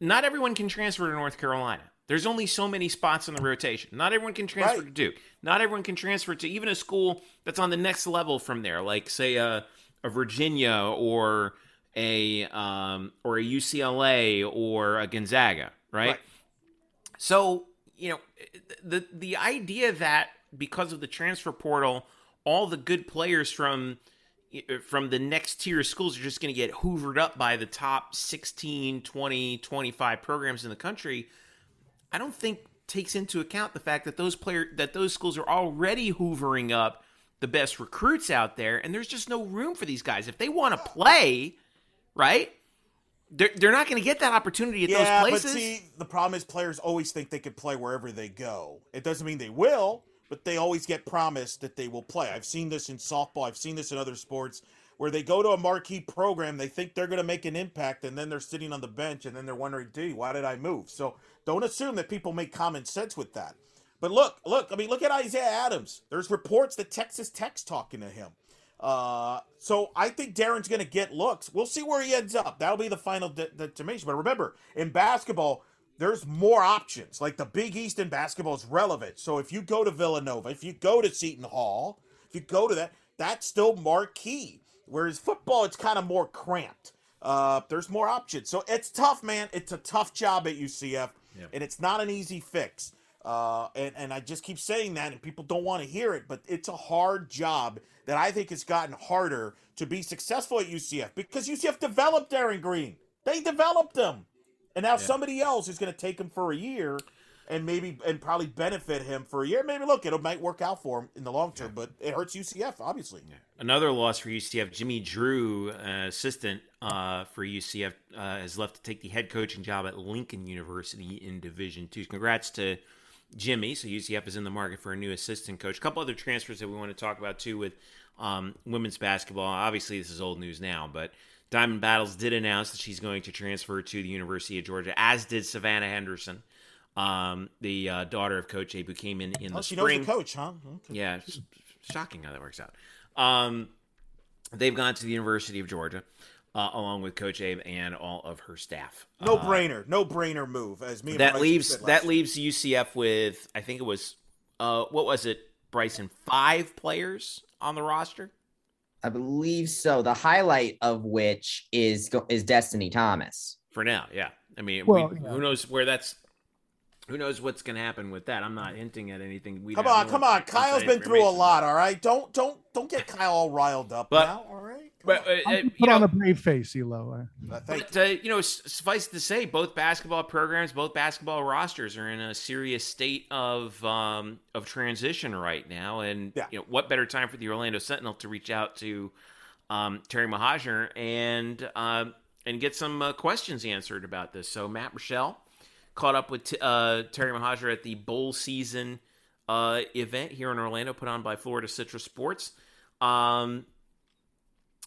not 0.00 0.24
everyone 0.24 0.54
can 0.54 0.68
transfer 0.68 1.06
to 1.08 1.12
North 1.12 1.38
Carolina. 1.38 1.82
There's 2.06 2.24
only 2.24 2.46
so 2.46 2.66
many 2.66 2.88
spots 2.88 3.28
in 3.28 3.34
the 3.34 3.42
rotation. 3.42 3.90
Not 3.92 4.14
everyone 4.14 4.32
can 4.32 4.46
transfer 4.46 4.78
Right. 4.78 4.86
to 4.86 4.90
Duke. 4.90 5.16
Not 5.42 5.60
everyone 5.60 5.82
can 5.82 5.94
transfer 5.94 6.34
to 6.34 6.48
even 6.48 6.68
a 6.70 6.74
school 6.74 7.22
that's 7.44 7.58
on 7.58 7.68
the 7.68 7.76
next 7.76 8.06
level 8.06 8.38
from 8.38 8.62
there, 8.62 8.80
like 8.80 9.10
say 9.10 9.36
a, 9.36 9.66
a 10.04 10.08
Virginia 10.08 10.92
or 10.96 11.54
a 11.96 12.44
um, 12.46 13.12
or 13.24 13.38
a 13.38 13.42
UCLA 13.42 14.48
or 14.50 15.00
a 15.00 15.06
Gonzaga, 15.06 15.72
right? 15.90 16.10
Right. 16.10 16.20
So 17.18 17.64
you 17.96 18.10
know 18.10 18.20
the 18.82 19.04
the 19.12 19.36
idea 19.36 19.92
that 19.92 20.28
because 20.56 20.92
of 20.92 21.00
the 21.00 21.06
transfer 21.06 21.52
portal, 21.52 22.06
all 22.44 22.66
the 22.66 22.76
good 22.76 23.06
players 23.06 23.50
from 23.50 23.98
from 24.86 25.10
the 25.10 25.18
next 25.18 25.56
tier 25.56 25.80
of 25.80 25.86
schools 25.86 26.18
are 26.18 26.22
just 26.22 26.40
going 26.40 26.52
to 26.54 26.58
get 26.58 26.72
hoovered 26.72 27.18
up 27.18 27.36
by 27.36 27.56
the 27.56 27.66
top 27.66 28.14
16, 28.14 29.02
20, 29.02 29.58
25 29.58 30.22
programs 30.22 30.64
in 30.64 30.70
the 30.70 30.76
country. 30.76 31.28
I 32.10 32.16
don't 32.16 32.34
think 32.34 32.60
takes 32.86 33.14
into 33.14 33.40
account 33.40 33.74
the 33.74 33.80
fact 33.80 34.06
that 34.06 34.16
those 34.16 34.34
player 34.34 34.66
that 34.76 34.94
those 34.94 35.12
schools 35.12 35.36
are 35.36 35.46
already 35.46 36.12
hoovering 36.12 36.72
up 36.72 37.04
the 37.40 37.48
best 37.48 37.78
recruits 37.78 38.30
out 38.30 38.56
there 38.56 38.78
and 38.78 38.94
there's 38.94 39.06
just 39.06 39.28
no 39.28 39.44
room 39.44 39.74
for 39.74 39.86
these 39.86 40.02
guys. 40.02 40.28
If 40.28 40.38
they 40.38 40.48
want 40.48 40.74
to 40.74 40.90
play, 40.90 41.54
right? 42.14 42.52
They're, 43.30 43.50
they're 43.56 43.72
not 43.72 43.86
going 43.86 44.00
to 44.00 44.04
get 44.04 44.20
that 44.20 44.32
opportunity 44.32 44.84
at 44.84 44.90
yeah, 44.90 44.98
those 44.98 45.22
but 45.22 45.30
places. 45.30 45.52
see, 45.52 45.82
the 45.98 46.04
problem 46.04 46.34
is 46.34 46.44
players 46.44 46.78
always 46.78 47.12
think 47.12 47.30
they 47.30 47.38
could 47.38 47.56
play 47.56 47.76
wherever 47.76 48.10
they 48.10 48.28
go. 48.28 48.80
It 48.92 49.04
doesn't 49.04 49.26
mean 49.26 49.36
they 49.36 49.50
will, 49.50 50.02
but 50.30 50.44
they 50.44 50.56
always 50.56 50.86
get 50.86 51.04
promised 51.04 51.60
that 51.60 51.76
they 51.76 51.88
will 51.88 52.02
play. 52.02 52.30
I've 52.30 52.46
seen 52.46 52.70
this 52.70 52.88
in 52.88 52.96
softball. 52.96 53.46
I've 53.46 53.56
seen 53.56 53.76
this 53.76 53.92
in 53.92 53.98
other 53.98 54.14
sports 54.14 54.62
where 54.98 55.10
they 55.10 55.22
go 55.22 55.42
to 55.42 55.50
a 55.50 55.56
marquee 55.56 56.00
program, 56.00 56.58
they 56.58 56.68
think 56.68 56.94
they're 56.94 57.06
going 57.06 57.18
to 57.18 57.24
make 57.24 57.44
an 57.44 57.56
impact, 57.56 58.04
and 58.04 58.18
then 58.18 58.28
they're 58.28 58.40
sitting 58.40 58.72
on 58.72 58.80
the 58.80 58.88
bench, 58.88 59.24
and 59.24 59.34
then 59.34 59.46
they're 59.46 59.54
wondering, 59.54 59.88
"Gee, 59.94 60.12
why 60.12 60.32
did 60.32 60.44
I 60.44 60.56
move?" 60.56 60.90
So 60.90 61.14
don't 61.46 61.64
assume 61.64 61.94
that 61.94 62.08
people 62.08 62.32
make 62.32 62.52
common 62.52 62.84
sense 62.84 63.16
with 63.16 63.32
that. 63.34 63.54
But 64.00 64.10
look, 64.10 64.38
look. 64.46 64.68
I 64.70 64.76
mean, 64.76 64.88
look 64.88 65.02
at 65.02 65.10
Isaiah 65.10 65.42
Adams. 65.66 66.02
There's 66.10 66.30
reports 66.30 66.76
that 66.76 66.90
Texas 66.90 67.30
Tech's 67.30 67.64
talking 67.64 68.00
to 68.00 68.08
him. 68.08 68.28
Uh, 68.80 69.40
so 69.58 69.90
I 69.96 70.08
think 70.08 70.34
Darin's 70.34 70.68
going 70.68 70.80
to 70.80 70.86
get 70.86 71.12
looks. 71.12 71.52
We'll 71.52 71.66
see 71.66 71.82
where 71.82 72.00
he 72.02 72.14
ends 72.14 72.34
up. 72.36 72.60
That'll 72.60 72.76
be 72.76 72.86
the 72.88 72.96
final 72.96 73.28
de- 73.28 73.48
determination. 73.50 74.06
But 74.06 74.14
remember, 74.14 74.54
in 74.76 74.90
basketball, 74.90 75.64
there's 75.98 76.24
more 76.24 76.62
options. 76.62 77.20
Like 77.20 77.36
the 77.36 77.44
Big 77.44 77.74
East 77.74 77.98
in 77.98 78.08
basketball 78.08 78.54
is 78.54 78.64
relevant. 78.64 79.18
So 79.18 79.38
if 79.38 79.52
you 79.52 79.62
go 79.62 79.82
to 79.82 79.90
Villanova, 79.90 80.50
if 80.50 80.62
you 80.62 80.72
go 80.74 81.02
to 81.02 81.12
Seton 81.12 81.42
Hall, 81.44 81.98
if 82.28 82.36
you 82.36 82.40
go 82.40 82.68
to 82.68 82.74
that, 82.76 82.92
that's 83.16 83.46
still 83.48 83.74
marquee. 83.74 84.60
Whereas 84.86 85.18
football, 85.18 85.64
it's 85.64 85.76
kind 85.76 85.98
of 85.98 86.06
more 86.06 86.28
cramped. 86.28 86.92
uh, 87.20 87.62
there's 87.68 87.90
more 87.90 88.06
options. 88.08 88.48
So 88.48 88.62
it's 88.68 88.90
tough, 88.90 89.24
man. 89.24 89.48
It's 89.52 89.72
a 89.72 89.76
tough 89.78 90.14
job 90.14 90.46
at 90.46 90.54
UCF, 90.56 91.10
Yeah. 91.36 91.46
and 91.52 91.64
it's 91.64 91.80
not 91.80 92.00
an 92.00 92.08
easy 92.10 92.38
fix. 92.38 92.92
Uh, 93.28 93.68
and, 93.76 93.92
and 93.94 94.10
I 94.10 94.20
just 94.20 94.42
keep 94.42 94.58
saying 94.58 94.94
that, 94.94 95.12
and 95.12 95.20
people 95.20 95.44
don't 95.44 95.62
want 95.62 95.82
to 95.82 95.88
hear 95.88 96.14
it, 96.14 96.24
but 96.26 96.40
it's 96.48 96.66
a 96.66 96.76
hard 96.76 97.28
job 97.28 97.78
that 98.06 98.16
I 98.16 98.30
think 98.30 98.48
has 98.48 98.64
gotten 98.64 98.96
harder 98.98 99.54
to 99.76 99.84
be 99.84 100.00
successful 100.00 100.60
at 100.60 100.66
UCF 100.66 101.10
because 101.14 101.46
UCF 101.46 101.78
developed 101.78 102.30
Darin 102.30 102.62
Green. 102.62 102.96
They 103.24 103.40
developed 103.40 103.98
him. 103.98 104.24
And 104.74 104.84
now 104.84 104.96
somebody 104.96 105.42
else 105.42 105.68
is 105.68 105.76
going 105.76 105.92
to 105.92 105.98
take 105.98 106.18
him 106.18 106.30
for 106.30 106.52
a 106.52 106.56
year 106.56 106.98
and 107.50 107.66
maybe 107.66 107.98
and 108.06 108.18
probably 108.18 108.46
benefit 108.46 109.02
him 109.02 109.26
for 109.28 109.44
a 109.44 109.46
year. 109.46 109.62
Maybe 109.62 109.84
look, 109.84 110.06
it 110.06 110.22
might 110.22 110.40
work 110.40 110.62
out 110.62 110.82
for 110.82 111.00
him 111.00 111.08
in 111.14 111.24
the 111.24 111.32
long 111.32 111.52
term, 111.52 111.72
but 111.74 111.90
it 112.00 112.14
hurts 112.14 112.34
UCF, 112.34 112.76
obviously. 112.80 113.20
Another 113.58 113.92
loss 113.92 114.18
for 114.18 114.30
UCF. 114.30 114.72
Jimmy 114.72 115.00
Drew, 115.00 115.70
uh, 115.72 116.06
assistant 116.06 116.62
uh, 116.80 117.24
for 117.24 117.44
UCF, 117.44 117.92
uh, 118.16 118.38
has 118.38 118.56
left 118.56 118.76
to 118.76 118.82
take 118.82 119.02
the 119.02 119.08
head 119.08 119.28
coaching 119.28 119.62
job 119.62 119.86
at 119.86 119.98
Lincoln 119.98 120.46
University 120.46 121.16
in 121.16 121.40
Division 121.40 121.88
Two. 121.88 122.06
Congrats 122.06 122.48
to 122.50 122.78
Jimmy. 123.36 123.74
So 123.74 123.88
UCF 123.88 124.26
is 124.26 124.36
in 124.36 124.44
the 124.44 124.50
market 124.50 124.80
for 124.80 124.92
a 124.92 124.96
new 124.96 125.12
assistant 125.12 125.60
coach. 125.60 125.78
A 125.78 125.80
couple 125.80 126.02
other 126.02 126.14
transfers 126.14 126.60
that 126.60 126.68
we 126.68 126.74
want 126.76 126.90
to 126.90 126.94
talk 126.96 127.18
about 127.18 127.38
too 127.38 127.58
with 127.58 127.74
um, 128.18 128.54
women's 128.66 128.98
basketball. 128.98 129.46
Obviously, 129.46 129.98
this 129.98 130.10
is 130.10 130.20
old 130.20 130.40
news 130.40 130.60
now, 130.60 130.88
but 130.92 131.12
Diamond 131.50 131.80
Battles 131.80 132.16
did 132.16 132.32
announce 132.32 132.70
that 132.72 132.80
she's 132.80 133.00
going 133.00 133.22
to 133.22 133.32
transfer 133.32 133.80
to 133.80 134.02
the 134.02 134.08
University 134.08 134.58
of 134.58 134.64
Georgia, 134.64 134.92
as 134.96 135.24
did 135.24 135.46
Savannah 135.46 135.88
Henderson, 135.88 136.42
um, 136.96 137.48
the 137.60 137.88
uh, 137.88 138.04
daughter 138.04 138.36
of 138.38 138.48
Coach 138.48 138.74
Abe, 138.74 138.88
who 138.88 138.94
came 138.94 139.20
in 139.20 139.32
in 139.40 139.52
the 139.52 139.58
Oh, 139.58 139.62
she 139.62 139.76
spring. 139.76 139.98
knows 139.98 140.06
the 140.06 140.12
coach, 140.12 140.34
huh? 140.34 140.52
Okay. 140.74 140.94
Yeah, 140.98 141.20
shocking 141.92 142.22
how 142.24 142.32
that 142.32 142.40
works 142.40 142.60
out. 142.60 142.74
Um, 143.16 143.68
they've 144.52 144.74
gone 144.74 144.94
to 144.94 145.02
the 145.04 145.10
University 145.12 145.60
of 145.60 145.66
Georgia, 145.68 146.02
uh, 146.54 146.70
along 146.72 147.02
with 147.02 147.14
Coach 147.14 147.40
Abe 147.40 147.60
and 147.64 147.94
all 147.94 148.20
of 148.24 148.40
her 148.40 148.56
staff. 148.56 149.06
No 149.20 149.36
Uh, 149.36 149.44
brainer, 149.44 149.86
no 149.86 150.04
brainer 150.04 150.48
move. 150.48 150.82
As 150.82 151.04
me 151.04 151.12
and 151.12 151.20
that 151.20 151.32
Bryson 151.32 151.42
leaves 151.42 151.78
that 151.78 152.02
week. 152.02 152.08
leaves 152.08 152.36
UCF 152.38 152.94
with 152.94 153.48
I 153.54 153.60
think 153.60 153.80
it 153.80 153.84
was 153.84 154.16
uh, 154.60 154.84
what 154.90 155.04
was 155.06 155.24
it, 155.26 155.38
Bryson? 155.70 156.10
Five 156.26 156.74
players 156.76 157.42
on 157.60 157.74
the 157.74 157.82
roster. 157.82 158.30
I 159.04 159.10
believe 159.10 159.68
so. 159.70 160.02
The 160.02 160.14
highlight 160.14 160.78
of 160.82 161.04
which 161.04 161.68
is 161.70 162.10
is 162.28 162.42
Destiny 162.44 162.90
Thomas. 162.90 163.56
For 163.70 163.84
now, 163.84 164.06
yeah. 164.12 164.30
I 164.56 164.62
mean, 164.62 164.86
Well, 164.86 165.08
we, 165.08 165.20
yeah. 165.20 165.28
who 165.28 165.40
knows 165.40 165.68
where 165.70 165.84
that's. 165.84 166.16
Who 167.08 167.16
knows 167.16 167.40
what's 167.40 167.62
going 167.62 167.76
to 167.76 167.80
happen 167.82 168.10
with 168.10 168.26
that? 168.26 168.42
I'm 168.42 168.54
not 168.54 168.74
hinting 168.74 169.10
at 169.12 169.22
anything. 169.22 169.64
We 169.64 169.74
Come 169.74 169.86
on, 169.86 170.06
know 170.06 170.10
come 170.12 170.24
on. 170.24 170.42
Kyle's 170.42 170.84
been 170.84 171.00
through 171.00 171.26
a 171.26 171.30
lot. 171.30 171.64
All 171.64 171.74
right, 171.74 172.00
don't 172.02 172.30
don't 172.34 172.58
don't 172.74 172.90
get 172.90 173.06
Kyle 173.06 173.32
all 173.32 173.50
riled 173.50 173.92
up 173.94 174.10
But- 174.10 174.26
now. 174.26 174.44
All 174.50 174.56
right, 174.56 174.67
Come 174.67 174.67
But 175.08 175.26
on. 175.26 175.32
uh, 175.46 175.50
uh, 175.50 175.56
you 175.62 175.70
Put 175.80 175.88
on 175.88 176.00
know, 176.02 176.04
a 176.04 176.08
brave 176.08 176.38
face, 176.38 176.76
Elo. 176.76 177.26
Uh, 177.50 177.60
thank 177.66 177.90
But, 177.92 177.96
uh, 177.96 178.02
you 178.22 178.28
know, 178.28 178.40
suffice 178.40 179.08
to 179.08 179.18
say, 179.18 179.44
both 179.44 179.74
basketball 179.74 180.22
programs, 180.22 180.70
both 180.72 180.94
basketball 180.94 181.42
rosters 181.42 181.96
are 181.96 182.08
in 182.08 182.20
a 182.20 182.34
serious 182.34 182.84
state 182.84 183.26
of 183.30 183.84
um, 183.84 184.38
of 184.54 184.66
transition 184.66 185.34
right 185.34 185.68
now. 185.68 186.00
And 186.00 186.32
Yeah. 186.36 186.46
you 186.52 186.58
know, 186.60 186.64
what 186.68 186.88
better 186.88 187.06
time 187.06 187.28
for 187.28 187.36
the 187.38 187.48
Orlando 187.48 187.78
Sentinel 187.78 188.14
to 188.14 188.28
reach 188.28 188.50
out 188.50 188.76
to 188.76 189.10
um, 189.70 190.02
Terry 190.08 190.28
Mohajir 190.28 190.90
and 190.96 191.68
um, 191.74 192.14
and 192.46 192.60
get 192.60 192.76
some 192.76 193.02
uh, 193.02 193.12
questions 193.12 193.64
answered 193.64 194.04
about 194.04 194.32
this. 194.32 194.48
So 194.48 194.68
Matt 194.68 194.92
Rochelle 194.94 195.38
caught 195.94 196.14
up 196.14 196.30
with 196.30 196.44
t- 196.44 196.56
uh, 196.60 197.02
Terry 197.12 197.32
Mohajir 197.32 197.72
at 197.72 197.82
the 197.82 197.94
bowl 197.96 198.32
season 198.32 199.00
uh, 199.48 199.80
event 199.94 200.32
here 200.32 200.50
in 200.52 200.58
Orlando, 200.58 200.92
put 200.92 201.08
on 201.08 201.22
by 201.22 201.34
Florida 201.36 201.66
Citrus 201.68 202.04
Sports. 202.04 202.52
Um, 203.00 203.66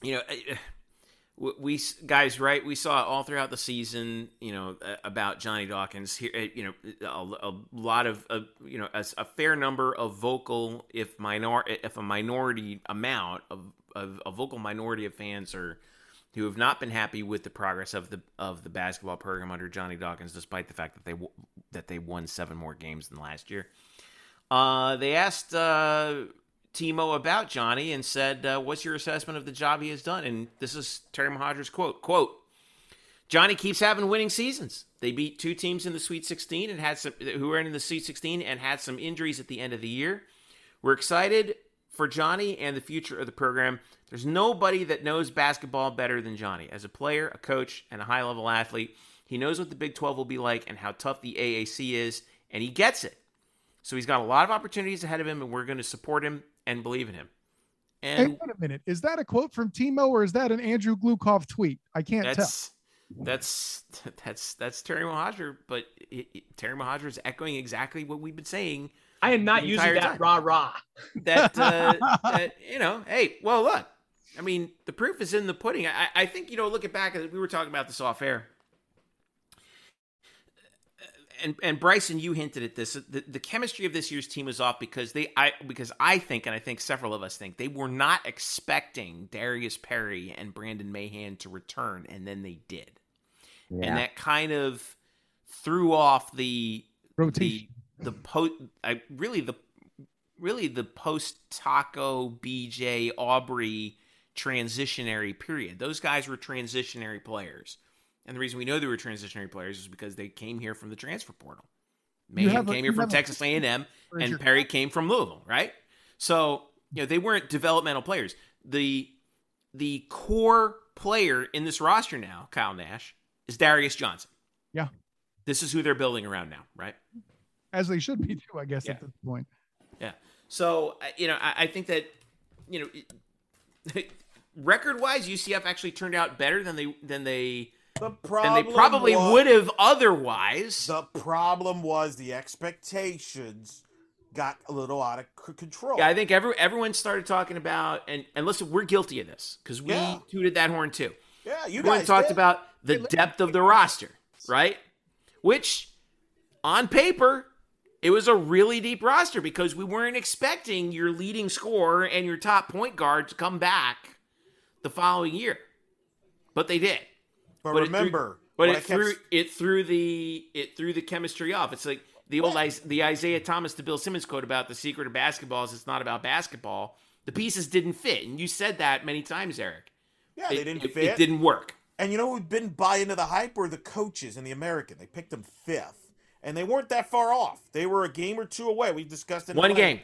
you 0.02 0.14
know. 0.16 0.22
We- 1.38 1.54
we 1.58 1.80
guys 2.06 2.40
right 2.40 2.64
we 2.64 2.76
saw 2.76 3.04
all 3.04 3.24
throughout 3.24 3.50
the 3.50 3.58
season 3.58 4.30
you 4.40 4.52
know 4.52 4.76
about 5.04 5.40
johnny 5.40 5.66
dawkins 5.66 6.16
here 6.16 6.30
uh, 6.36 6.40
you 6.54 6.64
know 6.66 6.74
a, 7.42 7.48
a 7.48 7.62
lot 7.72 8.06
of 8.06 8.24
uh, 8.30 8.42
you 8.64 8.78
know 8.78 8.88
a, 8.94 9.04
a 9.18 9.26
fair 9.26 9.56
number 9.56 9.96
of 9.96 10.18
vocal 10.18 10.86
if 10.94 11.18
minor 11.18 11.64
if 11.66 11.98
a 11.98 12.02
minority 12.04 12.82
amount 12.88 13.42
of, 13.50 13.62
of 13.96 14.22
a 14.24 14.30
vocal 14.30 14.60
minority 14.60 15.06
of 15.06 15.16
fans 15.16 15.56
are 15.56 15.80
who 16.36 16.46
have 16.46 16.58
not 16.58 16.80
been 16.80 16.92
happy 16.92 17.24
with 17.24 17.44
the 17.44 17.50
progress 17.50 17.96
of 17.96 18.12
the 18.12 18.22
of 18.38 18.64
the 18.64 18.70
basketball 18.70 19.18
program 19.18 19.50
under 19.50 19.68
johnny 19.68 19.96
dawkins 19.96 20.34
despite 20.34 20.68
the 20.68 20.76
fact 20.76 20.94
that 20.94 21.06
they 21.06 21.16
that 21.72 21.88
they 21.88 21.98
won 21.98 22.28
seven 22.28 22.56
more 22.56 22.76
games 22.76 23.08
than 23.08 23.20
last 23.20 23.50
year 23.50 23.66
uh, 24.52 24.96
they 24.98 25.16
asked 25.16 25.56
uh, 25.56 26.26
Timo 26.74 27.16
about 27.16 27.50
Johnny 27.50 27.92
and 27.92 28.04
said, 28.04 28.46
uh, 28.46 28.60
"What's 28.60 28.86
your 28.86 28.96
assessment 28.96 29.38
of 29.38 29.46
the 29.46 29.52
job 29.52 29.82
he 29.82 29.90
has 29.90 30.02
done?" 30.02 30.24
And 30.24 30.48
this 30.60 30.76
is 30.76 31.02
Terry 31.12 31.30
Mohajir's 31.30 31.70
quote: 31.70 32.02
"Quote: 32.02 32.38
Johnny 33.32 33.56
keeps 33.56 33.80
having 33.80 34.10
winning 34.10 34.30
seasons. 34.30 34.84
They 35.00 35.14
beat 35.14 35.40
two 35.40 35.54
teams 35.54 35.86
in 35.86 35.94
the 35.94 36.00
Sweet 36.00 36.26
16 36.26 36.70
and 36.70 36.82
had 36.82 36.98
some 36.98 37.14
who 37.14 37.48
were 37.48 37.60
in 37.60 37.72
the 37.72 37.80
Sweet 37.80 38.04
16 38.04 38.42
and 38.42 38.60
had 38.60 38.82
some 38.82 39.00
injuries 39.00 39.40
at 39.40 39.48
the 39.48 39.62
end 39.62 39.72
of 39.72 39.80
the 39.80 39.88
year. 39.88 40.24
We're 40.82 40.92
excited 40.92 41.56
for 41.90 42.10
Johnny 42.10 42.58
and 42.58 42.76
the 42.76 42.82
future 42.82 43.18
of 43.18 43.26
the 43.26 43.32
program. 43.32 43.80
There's 44.10 44.26
nobody 44.26 44.84
that 44.86 45.06
knows 45.06 45.32
basketball 45.32 45.92
better 45.92 46.22
than 46.22 46.36
Johnny. 46.36 46.68
As 46.70 46.84
a 46.84 46.90
player, 46.90 47.30
a 47.30 47.38
coach, 47.38 47.86
and 47.90 48.02
a 48.02 48.06
high-level 48.06 48.50
athlete, 48.50 48.98
he 49.26 49.38
knows 49.38 49.60
what 49.60 49.70
the 49.70 49.76
Big 49.76 49.96
12 49.96 50.18
will 50.18 50.26
be 50.26 50.38
like 50.38 50.66
and 50.68 50.78
how 50.78 50.92
tough 50.92 51.22
the 51.22 51.36
AAC 51.40 51.94
is, 51.94 52.24
and 52.50 52.62
he 52.62 52.70
gets 52.70 53.06
it. 53.06 53.18
So 53.82 53.96
he's 53.96 54.06
got 54.06 54.20
a 54.20 54.26
lot 54.26 54.44
of 54.44 54.52
opportunities 54.52 55.06
ahead 55.06 55.22
of 55.22 55.28
him, 55.28 55.42
and 55.42 55.52
we're 55.52 55.66
going 55.66 55.78
to 55.78 55.84
support 55.84 56.26
him 56.26 56.44
and 56.68 56.84
believe 56.84 57.10
in 57.10 57.16
him. 57.16 57.30
Hey, 58.02 58.16
And 58.26 58.32
wait 58.42 58.52
a 58.56 58.60
minute. 58.60 58.82
Is 58.86 59.02
that 59.02 59.20
a 59.20 59.26
quote 59.26 59.54
from 59.54 59.70
Timo 59.70 60.08
or 60.10 60.24
is 60.24 60.32
that 60.34 60.52
an 60.52 60.60
Andrew 60.60 60.96
Glukov 60.96 61.46
tweet? 61.48 61.80
I 61.94 62.02
can't 62.02 62.24
tell. 62.26 62.34
that's 62.36 62.72
that's 63.20 63.84
that's 64.26 64.54
that's 64.56 64.82
Terry 64.82 65.04
Mohajir, 65.04 65.58
but 65.68 65.86
it, 66.10 66.28
it- 66.34 66.58
Terry 66.58 66.76
Mohajir 66.76 67.06
is 67.06 67.20
echoing 67.26 67.56
exactly 67.56 68.04
what 68.04 68.20
we've 68.20 68.36
been 68.36 68.46
saying. 68.46 68.90
I 69.22 69.34
am 69.34 69.46
not 69.46 69.66
using 69.66 69.94
that 69.96 70.02
time. 70.04 70.18
rah 70.18 70.38
rah. 70.42 70.74
That, 71.24 71.58
uh, 71.60 71.94
that 72.24 72.54
you 72.72 72.80
know, 72.80 73.04
hey, 73.08 73.36
well, 73.44 73.62
look, 73.64 73.86
I 74.38 74.42
mean, 74.42 74.72
the 74.86 74.94
proof 74.94 75.22
is 75.22 75.34
in 75.36 75.46
the 75.46 75.54
pudding. 75.54 75.86
I, 75.86 76.08
I 76.16 76.26
think 76.26 76.50
you 76.50 76.58
know, 76.58 76.68
looking 76.68 76.92
back, 76.92 77.14
we 77.14 77.28
were 77.40 77.48
talking 77.48 77.70
about 77.70 77.88
this 77.88 78.02
off 78.02 78.22
air. 78.24 78.48
And 81.44 81.56
and 81.64 81.80
Bryson, 81.80 82.20
you 82.20 82.34
hinted 82.34 82.64
at 82.64 82.76
this. 82.76 82.94
The, 82.94 83.24
the 83.28 83.40
chemistry 83.40 83.86
of 83.86 83.94
this 83.94 84.12
year's 84.12 84.28
team 84.28 84.46
was 84.46 84.60
off 84.60 84.80
because 84.80 85.14
they, 85.14 85.32
I 85.36 85.54
because 85.66 85.92
I 86.00 86.18
think, 86.20 86.46
and 86.46 86.56
I 86.56 86.60
think 86.60 86.80
several 86.82 87.14
of 87.14 87.24
us 87.24 87.38
think, 87.38 87.58
they 87.58 87.68
were 87.68 87.88
not 87.88 88.26
expecting 88.26 89.28
Darius 89.32 89.78
Perry 89.78 90.34
and 90.38 90.54
Brandon 90.54 90.92
Mahan 90.92 91.38
to 91.38 91.50
return, 91.50 92.06
and 92.10 92.28
then 92.28 92.42
they 92.44 92.60
did, 92.68 92.92
Yeah. 93.70 93.86
and 93.88 93.98
that 93.98 94.16
kind 94.16 94.52
of 94.52 94.96
threw 95.64 95.94
off 95.94 96.32
the 96.34 96.86
Rotation. 97.18 97.68
the 98.00 98.06
the 98.06 98.12
post. 98.12 98.54
I 98.84 99.02
really 99.10 99.42
the 99.42 99.56
really 100.40 100.68
the 100.68 100.84
post 100.84 101.38
Tacko 101.52 102.40
BJ 102.40 103.12
Aubrey 103.18 103.98
transitionary 104.36 105.38
period. 105.38 105.80
Those 105.80 106.00
guys 106.00 106.28
were 106.28 106.38
transitionary 106.38 107.24
players. 107.24 107.78
And 108.26 108.36
the 108.36 108.40
reason 108.40 108.60
we 108.60 108.66
know 108.66 108.80
they 108.80 108.88
were 108.88 108.98
transitionary 108.98 109.52
players 109.52 109.80
is 109.80 109.88
because 109.88 110.16
they 110.16 110.28
came 110.30 110.60
here 110.60 110.74
from 110.76 110.90
the 110.90 110.96
transfer 110.96 111.34
portal. 111.34 111.66
Mahan 112.30 112.50
have 112.52 112.70
a- 112.70 112.72
came 112.74 112.84
here 112.84 112.94
from 112.94 113.10
Texas 113.10 113.42
A&M, 113.42 113.86
and 114.14 114.30
your- 114.30 114.40
Perry 114.40 114.64
came 114.64 114.90
from 114.90 115.10
Louisville, 115.10 115.44
right? 115.46 115.74
So 116.18 116.64
you 116.94 117.02
know 117.02 117.06
they 117.08 117.18
weren't 117.18 117.50
developmental 117.50 118.02
players. 118.02 118.36
The 118.64 119.10
the 119.74 120.06
core 120.10 120.76
player 120.96 121.44
in 121.46 121.64
this 121.66 121.82
roster 121.82 122.18
now, 122.18 122.48
Kyle 122.52 122.74
Nash, 122.74 123.16
is 123.48 123.58
Darius 123.58 123.96
Johnson. 123.96 124.30
Yeah. 124.74 124.90
This 125.46 125.64
is 125.64 125.72
who 125.72 125.82
they're 125.82 125.96
building 125.96 126.26
around 126.26 126.50
now, 126.50 126.64
right? 126.76 126.96
as 127.74 127.88
they 127.88 128.00
should 128.00 128.22
be 128.28 128.36
too, 128.36 128.60
I 128.60 128.66
guess, 128.66 128.86
Yeah. 128.86 128.92
at 128.92 129.00
this 129.02 129.12
point. 129.26 129.48
Yeah. 130.00 130.12
So 130.50 130.98
you 131.18 131.28
know, 131.28 131.38
I, 131.42 131.64
I 131.64 131.68
think 131.68 131.88
that 131.88 132.06
you 132.70 132.82
know, 132.82 134.02
record 134.56 135.00
wise, 135.02 135.28
UCF 135.28 135.66
actually 135.66 135.92
turned 135.92 136.16
out 136.16 136.38
better 136.38 136.64
than 136.64 136.76
they 136.76 136.94
than 137.04 137.24
they 137.24 137.72
The 138.00 138.10
problem 138.10 138.66
they 138.66 138.74
probably 138.74 139.16
was- 139.16 139.32
would 139.34 139.48
have 139.48 139.70
otherwise. 139.78 140.88
The 140.88 141.04
problem 141.04 141.84
was 141.84 142.16
the 142.16 142.34
expectations 142.34 143.84
got 144.34 144.58
a 144.68 144.72
little 144.72 145.04
out 145.04 145.20
of 145.20 145.26
c- 145.46 145.54
control. 145.54 145.98
Yeah, 145.98 146.08
I 146.08 146.14
think 146.14 146.32
every 146.32 146.58
everyone 146.58 146.94
started 146.94 147.26
talking 147.26 147.58
about 147.58 148.02
and 148.08 148.26
and 148.36 148.46
listen, 148.46 148.72
we're 148.72 148.84
guilty 148.86 149.20
of 149.20 149.28
this 149.28 149.58
because 149.64 149.82
we 149.82 149.94
Yeah. 149.94 150.20
tooted 150.30 150.56
that 150.56 150.70
horn 150.70 150.90
too. 150.92 151.14
yeah, 151.44 151.66
you 151.68 151.80
Everyone 151.80 152.00
guys 152.00 152.08
talked 152.08 152.28
did. 152.30 152.34
about 152.34 152.60
the 152.84 153.00
depth 153.00 153.42
of 153.42 153.52
the 153.54 153.62
roster, 153.62 154.12
right? 154.48 154.78
Which, 155.42 155.90
on 156.64 156.88
paper, 156.88 157.48
it 158.02 158.12
was 158.12 158.28
a 158.28 158.36
really 158.36 158.80
deep 158.80 159.04
roster 159.04 159.42
because 159.42 159.76
we 159.76 159.84
weren't 159.84 160.16
expecting 160.16 160.92
your 160.92 161.12
leading 161.12 161.50
scorer 161.50 162.06
and 162.06 162.26
your 162.26 162.38
top 162.38 162.70
point 162.70 162.96
guard 162.96 163.28
to 163.30 163.36
come 163.36 163.60
back 163.60 164.18
the 164.84 164.90
following 164.90 165.36
year, 165.36 165.60
but 166.56 166.68
they 166.68 166.80
did. 166.80 167.00
But, 167.64 167.74
but 167.74 167.84
it 167.84 167.88
threw- 167.88 167.98
remember, 167.98 168.40
But 168.58 168.70
I 168.70 168.72
it 168.74 168.76
kept 168.76 168.88
threw 168.88 169.14
it 169.32 169.52
threw 169.52 169.84
the 169.84 170.46
it 170.54 170.78
threw 170.78 170.94
the 170.94 171.02
chemistry 171.02 171.54
off. 171.54 171.74
It's 171.74 171.86
like 171.86 172.02
the 172.30 172.42
old 172.42 172.56
the 172.86 173.04
Isaiah 173.04 173.40
Thomas 173.40 173.74
to 173.76 173.84
Bill 173.84 173.98
Simmons 173.98 174.26
quote 174.26 174.44
about 174.44 174.68
the 174.68 174.76
secret 174.76 175.08
of 175.08 175.14
basketball 175.14 175.64
is 175.66 175.74
it's 175.74 175.88
not 175.88 176.02
about 176.02 176.24
basketball. 176.24 176.98
The 177.26 177.32
pieces 177.32 177.68
didn't 177.68 177.94
fit, 177.94 178.26
and 178.26 178.40
you 178.40 178.48
said 178.48 178.80
that 178.80 179.06
many 179.06 179.22
times, 179.22 179.60
Eric. 179.60 179.92
yeah, 180.36 180.48
It, 180.52 180.56
they 180.56 180.64
didn't 180.64 180.86
it- 180.86 180.94
fit. 180.94 181.04
It 181.04 181.18
didn't 181.18 181.42
work. 181.42 181.76
And 182.00 182.12
you 182.12 182.18
know 182.18 182.34
who 182.34 182.40
didn't 182.40 182.76
buy 182.78 182.98
into 182.98 183.16
the 183.16 183.26
hype 183.26 183.56
were 183.56 183.68
the 183.68 183.78
coaches 183.78 184.36
in 184.36 184.44
the 184.44 184.50
American. 184.50 184.98
They 184.98 185.06
picked 185.06 185.30
them 185.30 185.44
fifth, 185.66 186.10
and 186.42 186.58
they 186.58 186.64
weren't 186.64 186.90
that 186.90 187.12
far 187.12 187.32
off. 187.32 187.60
They 187.74 187.86
were 187.86 188.04
a 188.06 188.12
game 188.12 188.40
or 188.40 188.46
two 188.46 188.68
away. 188.68 188.92
We 188.92 189.04
discussed 189.04 189.50
it. 189.50 189.56
One 189.56 189.76
game, 189.76 190.00